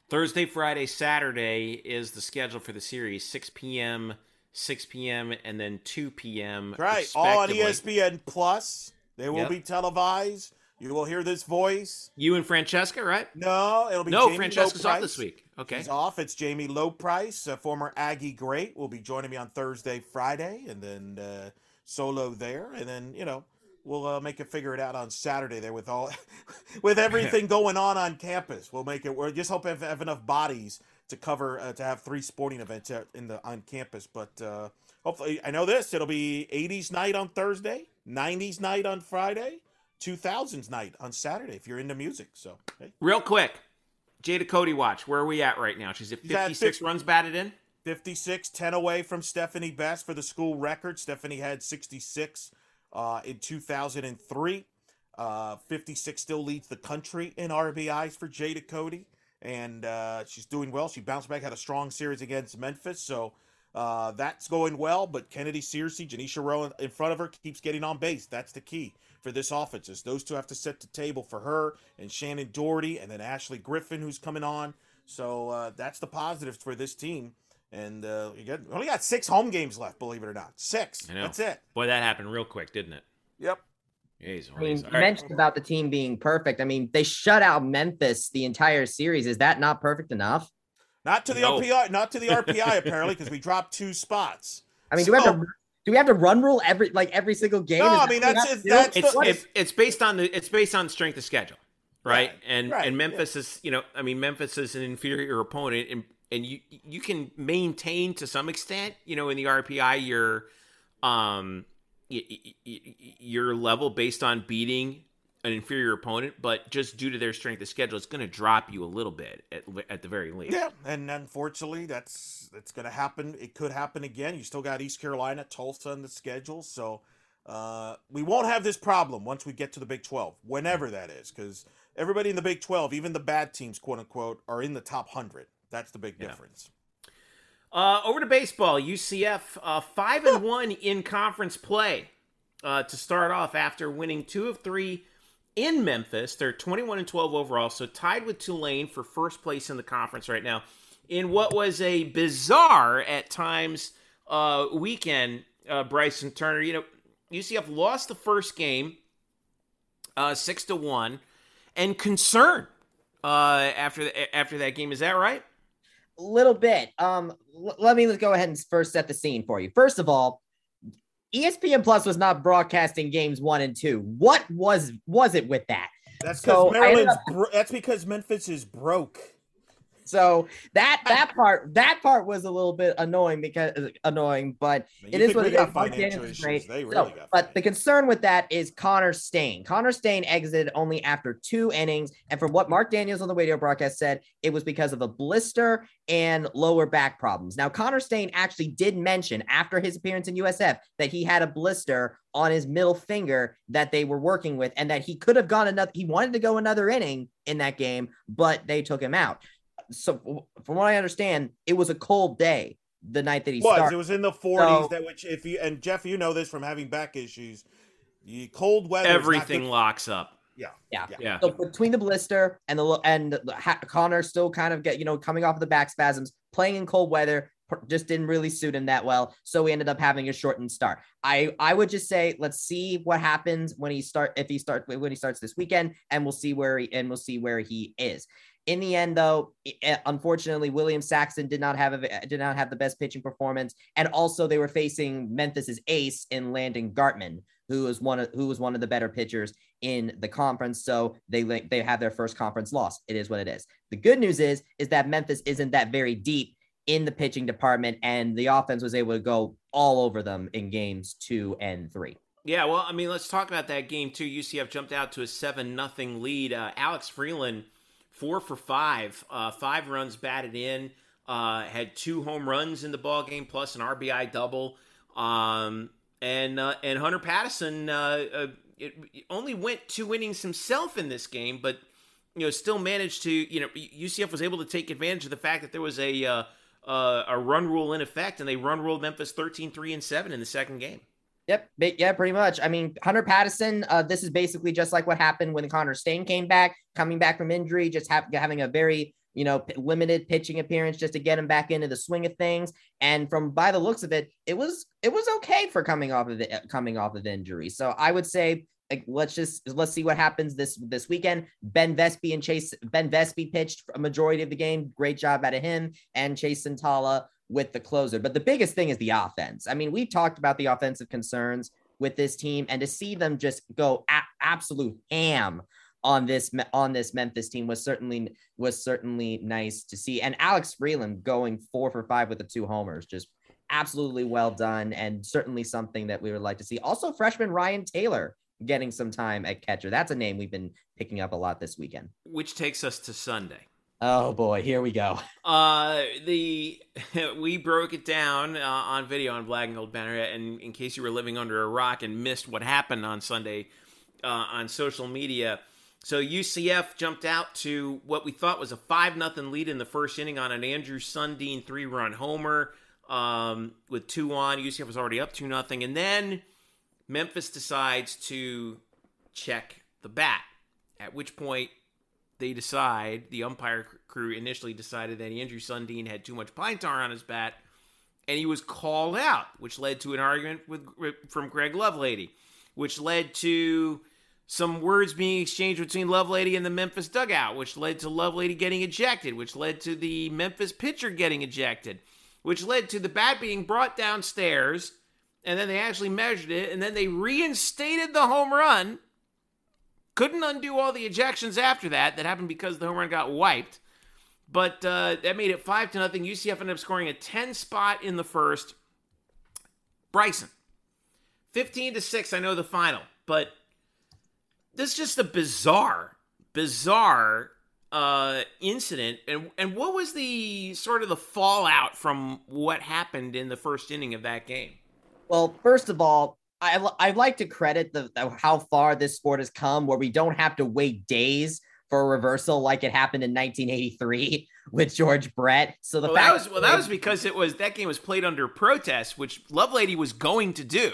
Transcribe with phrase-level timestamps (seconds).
[0.08, 3.26] Thursday, Friday, Saturday is the schedule for the series.
[3.26, 4.14] 6 p.m.,
[4.52, 6.76] 6 p.m., and then 2 p.m.
[6.78, 7.10] Right.
[7.16, 8.92] All on ESPN Plus.
[9.16, 9.48] They will yep.
[9.48, 10.54] be televised.
[10.80, 12.10] You will hear this voice.
[12.16, 13.26] You and Francesca, right?
[13.34, 14.26] No, it'll be no.
[14.26, 15.44] Jamie Francesca's off this week.
[15.58, 16.18] Okay, he's off.
[16.18, 20.80] It's Jamie Loprice, a former Aggie great, will be joining me on Thursday, Friday, and
[20.80, 21.50] then uh,
[21.84, 23.44] solo there, and then you know
[23.84, 26.10] we'll uh, make it figure it out on Saturday there with all
[26.82, 28.72] with everything going on on campus.
[28.72, 29.14] We'll make it.
[29.14, 32.92] We're just hope have, have enough bodies to cover uh, to have three sporting events
[33.14, 34.06] in the on campus.
[34.06, 34.68] But uh,
[35.02, 35.92] hopefully, I know this.
[35.92, 39.58] It'll be 80s night on Thursday, 90s night on Friday,
[40.00, 41.54] 2000s night on Saturday.
[41.54, 42.92] If you're into music, so hey.
[43.00, 43.52] real quick,
[44.22, 45.06] Jada Cody watch.
[45.06, 45.92] Where are we at right now?
[45.92, 47.52] She's at 56 50, runs batted in.
[47.84, 50.98] 56, 10 away from Stephanie Best for the school record.
[50.98, 52.50] Stephanie had 66
[52.92, 54.66] uh, in 2003.
[55.16, 59.06] Uh, 56 still leads the country in RBIs for Jada Cody,
[59.42, 60.88] and uh, she's doing well.
[60.88, 63.32] She bounced back, had a strong series against Memphis, so
[63.74, 65.08] uh, that's going well.
[65.08, 68.26] But Kennedy Searcy, Janisha Rowe in front of her keeps getting on base.
[68.26, 69.88] That's the key for this offense.
[69.88, 73.20] Is those two have to set the table for her and Shannon Doherty, and then
[73.20, 74.74] Ashley Griffin, who's coming on.
[75.06, 77.32] So uh, that's the positives for this team.
[77.70, 80.52] And uh, you get only got six home games left, believe it or not.
[80.56, 81.00] Six.
[81.00, 81.60] That's it.
[81.74, 83.04] Boy, that happened real quick, didn't it?
[83.38, 83.58] Yep.
[84.22, 85.00] Jeez, I mean, you right.
[85.00, 86.60] mentioned about the team being perfect.
[86.60, 89.26] I mean, they shut out Memphis the entire series.
[89.26, 90.50] Is that not perfect enough?
[91.04, 91.60] Not to the no.
[91.60, 94.62] RPI, not to the RPI apparently, because we dropped two spots.
[94.90, 95.46] I mean, so, do we have to
[95.88, 97.78] do we have to run rule every like every single game?
[97.78, 100.74] No, I mean that's it, that's it's, the, it's, it's based on the it's based
[100.74, 101.56] on strength of schedule,
[102.04, 102.28] right?
[102.28, 103.40] right and right, and Memphis yeah.
[103.40, 107.30] is you know I mean Memphis is an inferior opponent and and you you can
[107.38, 110.44] maintain to some extent, you know, in the RPI your
[111.02, 111.64] um
[112.10, 115.04] your level based on beating
[115.44, 118.72] an inferior opponent, but just due to their strength of schedule, it's going to drop
[118.72, 120.52] you a little bit at, at the very least.
[120.52, 123.36] Yeah, and unfortunately, that's that's going to happen.
[123.40, 124.36] It could happen again.
[124.36, 127.02] You still got East Carolina, Tulsa on the schedule, so
[127.46, 131.10] uh, we won't have this problem once we get to the Big Twelve, whenever that
[131.10, 131.64] is, because
[131.96, 135.10] everybody in the Big Twelve, even the bad teams, quote unquote, are in the top
[135.10, 135.46] hundred.
[135.70, 136.28] That's the big yeah.
[136.28, 136.70] difference.
[137.70, 142.08] Uh, over to baseball, UCF uh, five and one in conference play
[142.64, 145.04] uh, to start off after winning two of three
[145.58, 146.36] in Memphis.
[146.36, 149.82] They're twenty one and twelve overall, so tied with Tulane for first place in the
[149.82, 150.62] conference right now.
[151.08, 153.92] In what was a bizarre at times
[154.28, 156.60] uh, weekend, uh, Bryson Turner.
[156.60, 156.84] You know,
[157.32, 158.96] UCF lost the first game
[160.16, 161.18] uh, six to one,
[161.74, 162.68] and concern
[163.24, 164.92] uh, after the, after that game.
[164.92, 165.42] Is that right?
[166.20, 166.90] A little bit.
[167.00, 169.70] Um, l- let me go ahead and first set the scene for you.
[169.74, 170.40] First of all,
[171.34, 174.00] ESPN Plus was not broadcasting games one and two.
[174.00, 175.90] What was was it with that?
[176.20, 177.14] That's because ended Maryland's.
[177.30, 179.20] Bro- that's because Memphis is broke.
[180.08, 185.20] So that that part that part was a little bit annoying because annoying, but it
[185.20, 185.74] is what it is.
[185.74, 186.68] Mark Daniels is great.
[186.68, 189.64] Really got but the concern with that is Connor Staine.
[189.64, 193.56] Connor Staine exited only after two innings, and from what Mark Daniels on the radio
[193.56, 197.56] broadcast said, it was because of a blister and lower back problems.
[197.56, 201.46] Now, Connor Staine actually did mention after his appearance in USF that he had a
[201.46, 205.48] blister on his middle finger that they were working with, and that he could have
[205.48, 205.90] gone another.
[205.94, 209.42] He wanted to go another inning in that game, but they took him out.
[209.90, 212.76] So, from what I understand, it was a cold day
[213.08, 213.94] the night that he was started.
[213.94, 216.48] it was in the 40s So- that which if you and Jeff you know this
[216.48, 217.64] from having back issues
[218.24, 220.32] you cold weather is not Everything locks up.
[220.56, 221.06] yeah Yeah.
[221.20, 221.38] Yeah.
[221.40, 225.04] So between the blister and the and the, ha, Connor still kind of get you
[225.04, 227.50] know coming off of the back spasms, playing in cold weather
[227.86, 229.34] just didn't really suit him that well.
[229.44, 230.98] So we ended up having a shortened start.
[231.22, 234.84] I I would just say let's see what happens when he start if he start
[234.88, 237.94] when he starts this weekend, and we'll see where he and we'll see where he
[237.96, 238.26] is.
[238.68, 239.54] In the end, though,
[240.04, 244.08] unfortunately, William Saxon did not have a did not have the best pitching performance, and
[244.08, 247.40] also they were facing Memphis's ace in Landon Gartman,
[247.70, 250.84] who was one of who was one of the better pitchers in the conference.
[250.84, 253.00] So they they have their first conference loss.
[253.08, 253.66] It is what it is.
[253.90, 256.54] The good news is is that Memphis isn't that very deep
[256.86, 260.68] in the pitching department, and the offense was able to go all over them in
[260.68, 262.18] games two and three.
[262.44, 264.28] Yeah, well, I mean, let's talk about that game too.
[264.28, 266.52] UCF jumped out to a seven nothing lead.
[266.52, 267.64] Uh, Alex Freeland,
[268.18, 270.90] four for five, uh, five runs batted in,
[271.26, 274.76] uh, had two home runs in the ball game plus an RBI double.
[275.16, 275.90] Um,
[276.20, 277.92] and uh, and Hunter Patteson uh,
[278.36, 278.46] uh,
[278.78, 281.78] it, it only went two innings himself in this game, but
[282.34, 285.36] you know still managed to you know UCF was able to take advantage of the
[285.36, 286.44] fact that there was a uh,
[286.86, 290.46] a run rule in effect, and they run ruled Memphis 13-3 and seven in the
[290.46, 291.00] second game.
[291.48, 291.68] Yep.
[291.78, 292.60] Yeah, pretty much.
[292.62, 296.26] I mean, Hunter Patteson, uh, this is basically just like what happened when Connor Staine
[296.26, 300.60] came back, coming back from injury, just having a very, you know, p- limited pitching
[300.60, 302.70] appearance just to get him back into the swing of things.
[303.00, 306.28] And from by the looks of it, it was it was okay for coming off
[306.28, 307.70] of it, coming off of injury.
[307.70, 311.46] So I would say like, let's just let's see what happens this this weekend.
[311.62, 314.92] Ben Vespi and Chase Ben Vespi pitched a majority of the game.
[314.94, 318.18] Great job out of him and Chase Centala with the closer.
[318.18, 319.66] But the biggest thing is the offense.
[319.66, 323.38] I mean, we've talked about the offensive concerns with this team, and to see them
[323.38, 325.62] just go a- absolute ham
[326.04, 330.20] on this on this Memphis team was certainly was certainly nice to see.
[330.20, 333.28] And Alex Freeland going four for five with the two homers, just
[333.70, 336.78] absolutely well done, and certainly something that we would like to see.
[336.78, 339.90] Also, freshman Ryan Taylor getting some time at catcher.
[339.90, 342.08] That's a name we've been picking up a lot this weekend.
[342.24, 343.66] Which takes us to Sunday.
[344.00, 345.18] Oh boy, here we go.
[345.44, 346.80] Uh, the
[347.38, 350.96] we broke it down uh, on video on Black and Gold Banner, and in case
[350.96, 353.66] you were living under a rock and missed what happened on Sunday
[354.22, 355.58] uh, on social media,
[356.04, 359.84] so UCF jumped out to what we thought was a five nothing lead in the
[359.84, 362.72] first inning on an Andrew Sundin three run homer
[363.08, 364.58] um, with two on.
[364.58, 366.42] UCF was already up two nothing, and then
[367.08, 368.76] Memphis decides to
[369.34, 370.42] check the bat.
[371.00, 371.70] At which point
[372.38, 377.02] they decide the umpire crew initially decided that Andrew Sundin had too much pine tar
[377.02, 377.54] on his bat,
[378.26, 380.86] and he was called out, which led to an argument with
[381.28, 382.30] from Greg Lovelady,
[382.74, 384.00] which led to
[384.46, 388.82] some words being exchanged between Lovelady and the Memphis dugout, which led to Lovelady getting
[388.82, 391.98] ejected, which led to the Memphis pitcher getting ejected,
[392.42, 394.92] which led to the bat being brought downstairs,
[395.44, 398.98] and then they actually measured it, and then they reinstated the home run
[400.18, 402.16] couldn't undo all the ejections after that.
[402.16, 403.78] That happened because the home run got wiped.
[404.50, 406.24] But uh, that made it five to nothing.
[406.24, 408.74] UCF ended up scoring a ten spot in the first.
[410.10, 410.48] Bryson,
[411.52, 412.32] fifteen to six.
[412.32, 413.52] I know the final, but
[414.74, 416.16] this is just a bizarre,
[416.52, 417.50] bizarre
[417.92, 419.18] uh, incident.
[419.28, 423.92] And and what was the sort of the fallout from what happened in the first
[423.92, 424.72] inning of that game?
[425.28, 429.40] Well, first of all, I I like to credit the, the how far this sport
[429.40, 433.24] has come, where we don't have to wait days for a reversal like it happened
[433.24, 435.76] in 1983 with George Brett.
[435.80, 437.98] So the well, fact that was well, that was because it was that game was
[437.98, 440.92] played under protest, which Lovelady was going to do.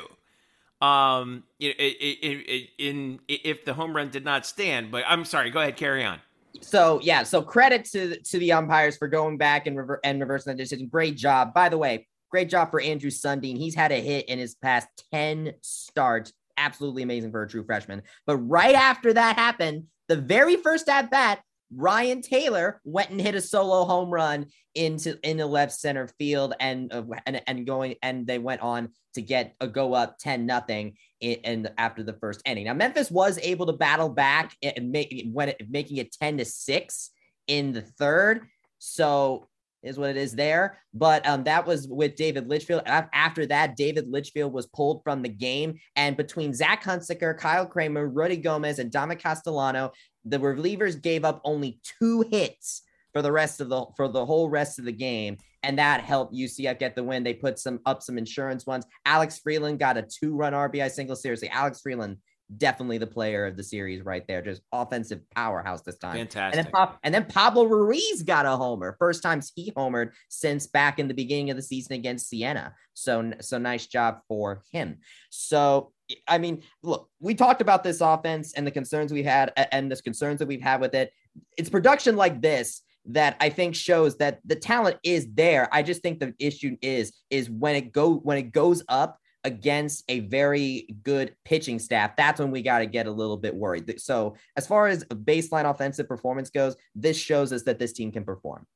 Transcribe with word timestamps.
Um, 0.80 1.44
in, 1.60 1.70
in, 1.70 2.68
in 2.78 3.20
if 3.26 3.64
the 3.64 3.72
home 3.72 3.96
run 3.96 4.10
did 4.10 4.24
not 4.24 4.44
stand, 4.44 4.90
but 4.90 5.04
I'm 5.06 5.24
sorry. 5.24 5.50
Go 5.50 5.60
ahead, 5.60 5.76
carry 5.76 6.04
on. 6.04 6.20
So 6.60 7.00
yeah, 7.02 7.22
so 7.22 7.42
credit 7.42 7.84
to 7.86 8.20
to 8.20 8.38
the 8.38 8.52
umpires 8.52 8.96
for 8.96 9.08
going 9.08 9.38
back 9.38 9.66
and 9.66 9.76
rever- 9.76 10.00
and 10.04 10.20
reversing 10.20 10.56
the 10.56 10.62
decision. 10.62 10.88
Great 10.88 11.16
job, 11.16 11.54
by 11.54 11.68
the 11.68 11.78
way. 11.78 12.06
Great 12.34 12.50
job 12.50 12.72
for 12.72 12.80
Andrew 12.80 13.10
Sundin. 13.10 13.56
He's 13.56 13.76
had 13.76 13.92
a 13.92 14.00
hit 14.00 14.28
in 14.28 14.40
his 14.40 14.56
past 14.56 14.88
10 15.12 15.52
starts. 15.60 16.32
absolutely 16.56 17.04
amazing 17.04 17.30
for 17.30 17.44
a 17.44 17.48
true 17.48 17.62
freshman. 17.62 18.02
But 18.26 18.38
right 18.38 18.74
after 18.74 19.12
that 19.12 19.36
happened, 19.36 19.84
the 20.08 20.16
very 20.16 20.56
first 20.56 20.88
at 20.88 21.12
bat, 21.12 21.42
Ryan 21.72 22.22
Taylor 22.22 22.80
went 22.84 23.10
and 23.10 23.20
hit 23.20 23.36
a 23.36 23.40
solo 23.40 23.84
home 23.84 24.10
run 24.10 24.46
into 24.74 25.16
in 25.22 25.36
the 25.36 25.46
left 25.46 25.74
center 25.74 26.08
field 26.18 26.54
and 26.58 26.92
and 27.24 27.40
and 27.46 27.66
going 27.68 27.94
and 28.02 28.26
they 28.26 28.40
went 28.40 28.62
on 28.62 28.88
to 29.14 29.22
get 29.22 29.54
a 29.60 29.68
go 29.68 29.94
up 29.94 30.18
10 30.18 30.44
nothing 30.44 30.96
in, 31.20 31.68
after 31.78 32.02
the 32.02 32.14
first 32.14 32.42
inning. 32.44 32.64
Now 32.64 32.74
Memphis 32.74 33.12
was 33.12 33.38
able 33.42 33.66
to 33.66 33.72
battle 33.74 34.08
back 34.08 34.56
and 34.60 34.90
make 34.90 35.28
when 35.32 35.50
it, 35.50 35.70
making 35.70 35.98
it 35.98 36.10
10 36.10 36.38
to 36.38 36.44
6 36.44 37.10
in 37.46 37.70
the 37.70 37.82
third. 37.82 38.48
So 38.80 39.46
is 39.84 39.98
what 39.98 40.10
it 40.10 40.16
is 40.16 40.32
there. 40.32 40.78
But 40.92 41.26
um, 41.26 41.44
that 41.44 41.66
was 41.66 41.86
with 41.86 42.16
David 42.16 42.48
Litchfield. 42.48 42.82
After 42.86 43.46
that, 43.46 43.76
David 43.76 44.08
Litchfield 44.08 44.52
was 44.52 44.66
pulled 44.66 45.02
from 45.04 45.22
the 45.22 45.28
game. 45.28 45.78
And 45.96 46.16
between 46.16 46.54
Zach 46.54 46.82
Hunsicker, 46.82 47.36
Kyle 47.38 47.66
Kramer, 47.66 48.08
Rudy 48.08 48.36
Gomez, 48.36 48.78
and 48.78 48.90
Dama 48.90 49.16
Castellano, 49.16 49.92
the 50.24 50.38
relievers 50.38 51.00
gave 51.00 51.24
up 51.24 51.40
only 51.44 51.78
two 52.00 52.24
hits 52.30 52.82
for 53.12 53.22
the 53.22 53.32
rest 53.32 53.60
of 53.60 53.68
the 53.68 53.86
for 53.96 54.08
the 54.08 54.26
whole 54.26 54.50
rest 54.50 54.78
of 54.78 54.84
the 54.84 54.92
game, 54.92 55.38
and 55.62 55.78
that 55.78 56.02
helped 56.02 56.34
UCF 56.34 56.78
get 56.78 56.96
the 56.96 57.04
win. 57.04 57.22
They 57.22 57.32
put 57.32 57.58
some 57.58 57.78
up 57.86 58.02
some 58.02 58.18
insurance 58.18 58.66
ones. 58.66 58.84
Alex 59.06 59.38
Freeland 59.38 59.78
got 59.78 59.96
a 59.96 60.02
two 60.02 60.34
run 60.34 60.52
RBI 60.52 60.90
single. 60.90 61.16
Seriously, 61.16 61.48
Alex 61.48 61.80
Freeland 61.80 62.18
definitely 62.56 62.98
the 62.98 63.06
player 63.06 63.46
of 63.46 63.56
the 63.56 63.62
series 63.62 64.02
right 64.02 64.26
there. 64.26 64.42
Just 64.42 64.62
offensive 64.72 65.20
powerhouse 65.34 65.82
this 65.82 65.96
time. 65.96 66.16
Fantastic. 66.16 66.66
And 66.66 66.74
then, 66.74 66.88
and 67.02 67.14
then 67.14 67.24
Pablo 67.26 67.64
Ruiz 67.64 68.22
got 68.22 68.46
a 68.46 68.56
homer. 68.56 68.96
First 68.98 69.22
time 69.22 69.40
he 69.54 69.72
homered 69.72 70.10
since 70.28 70.66
back 70.66 70.98
in 70.98 71.08
the 71.08 71.14
beginning 71.14 71.50
of 71.50 71.56
the 71.56 71.62
season 71.62 71.94
against 71.94 72.28
Siena. 72.28 72.74
So 72.94 73.32
so 73.40 73.58
nice 73.58 73.86
job 73.86 74.20
for 74.28 74.62
him. 74.70 74.98
So 75.30 75.92
I 76.28 76.38
mean, 76.38 76.62
look, 76.82 77.08
we 77.20 77.34
talked 77.34 77.60
about 77.60 77.82
this 77.82 78.00
offense 78.00 78.52
and 78.54 78.66
the 78.66 78.70
concerns 78.70 79.12
we 79.12 79.22
had 79.22 79.52
and 79.72 79.90
the 79.90 79.96
concerns 79.96 80.38
that 80.38 80.48
we've 80.48 80.60
had 80.60 80.80
with 80.80 80.94
it. 80.94 81.12
It's 81.56 81.70
production 81.70 82.16
like 82.16 82.40
this 82.40 82.82
that 83.06 83.36
I 83.40 83.50
think 83.50 83.74
shows 83.74 84.16
that 84.16 84.40
the 84.44 84.56
talent 84.56 84.96
is 85.02 85.28
there. 85.34 85.68
I 85.72 85.82
just 85.82 86.02
think 86.02 86.20
the 86.20 86.34
issue 86.38 86.76
is 86.80 87.12
is 87.30 87.50
when 87.50 87.74
it 87.74 87.92
go 87.92 88.14
when 88.16 88.38
it 88.38 88.52
goes 88.52 88.82
up 88.88 89.18
against 89.44 90.04
a 90.08 90.20
very 90.20 90.86
good 91.02 91.36
pitching 91.44 91.78
staff, 91.78 92.16
that's 92.16 92.40
when 92.40 92.50
we 92.50 92.62
got 92.62 92.78
to 92.78 92.86
get 92.86 93.06
a 93.06 93.10
little 93.10 93.36
bit 93.36 93.54
worried. 93.54 94.00
So, 94.00 94.36
as 94.56 94.66
far 94.66 94.86
as 94.86 95.04
baseline 95.04 95.68
offensive 95.68 96.08
performance 96.08 96.50
goes, 96.50 96.76
this 96.94 97.16
shows 97.16 97.52
us 97.52 97.62
that 97.64 97.78
this 97.78 97.92
team 97.92 98.10
can 98.10 98.24
perform. 98.24 98.66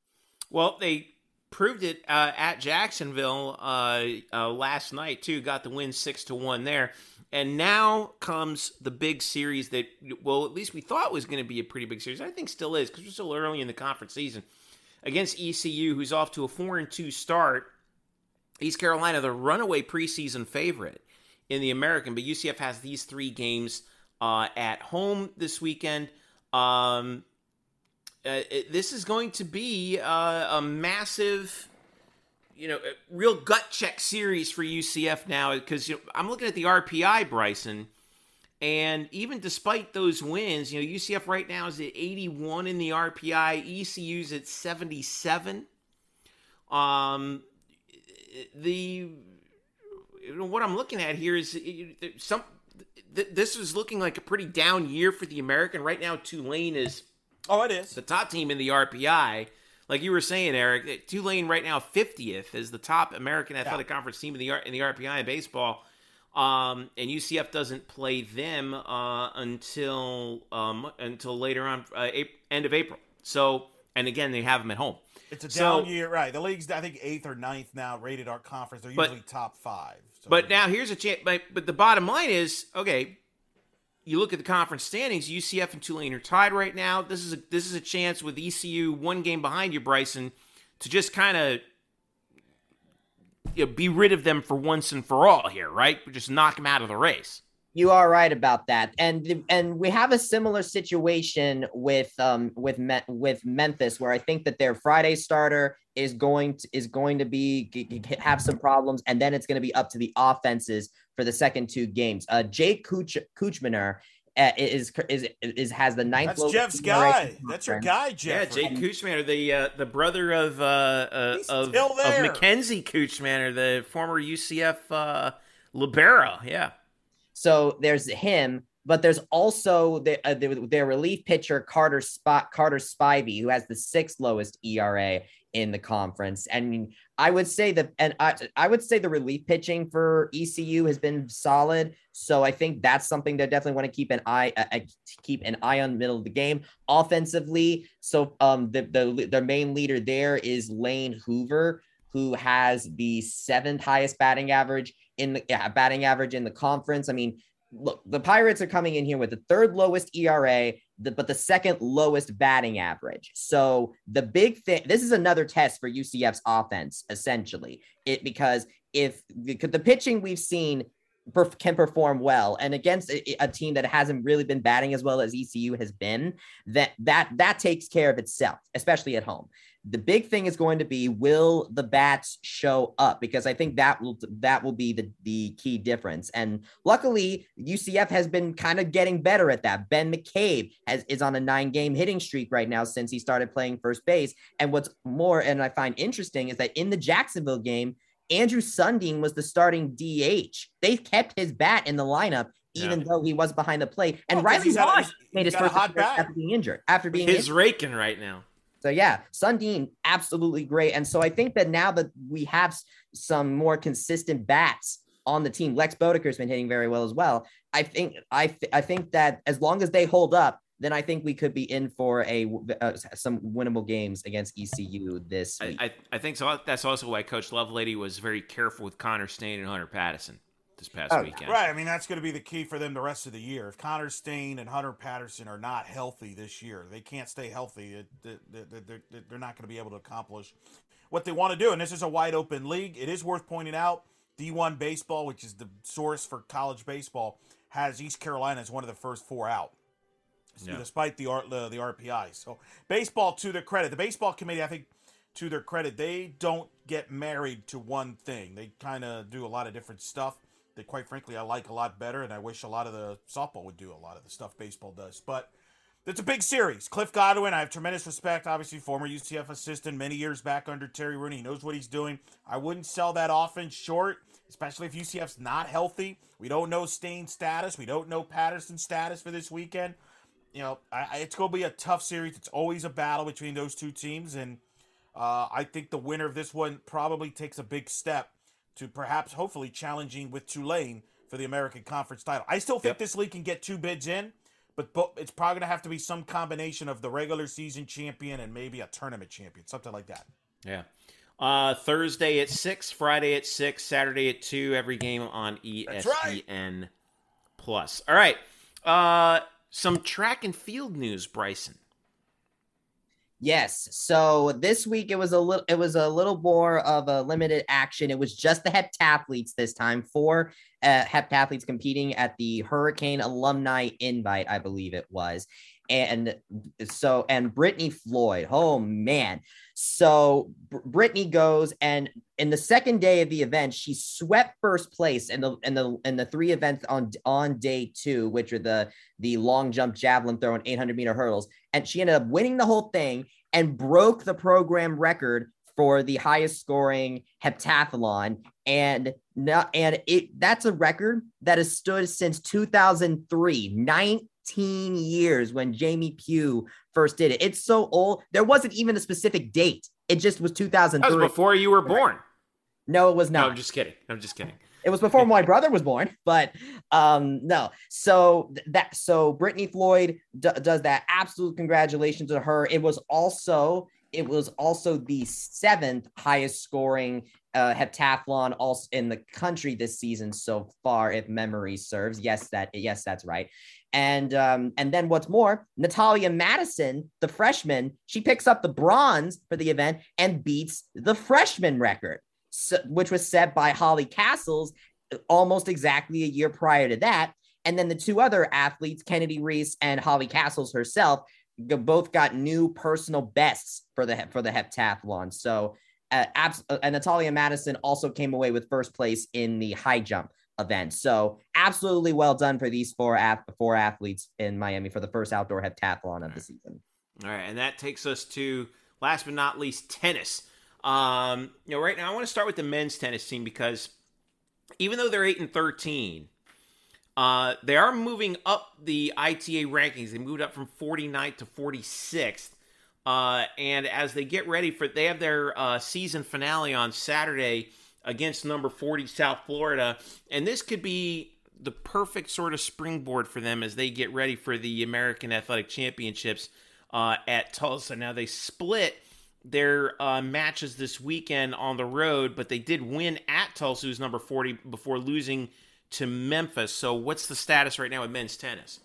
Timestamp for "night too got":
4.92-5.64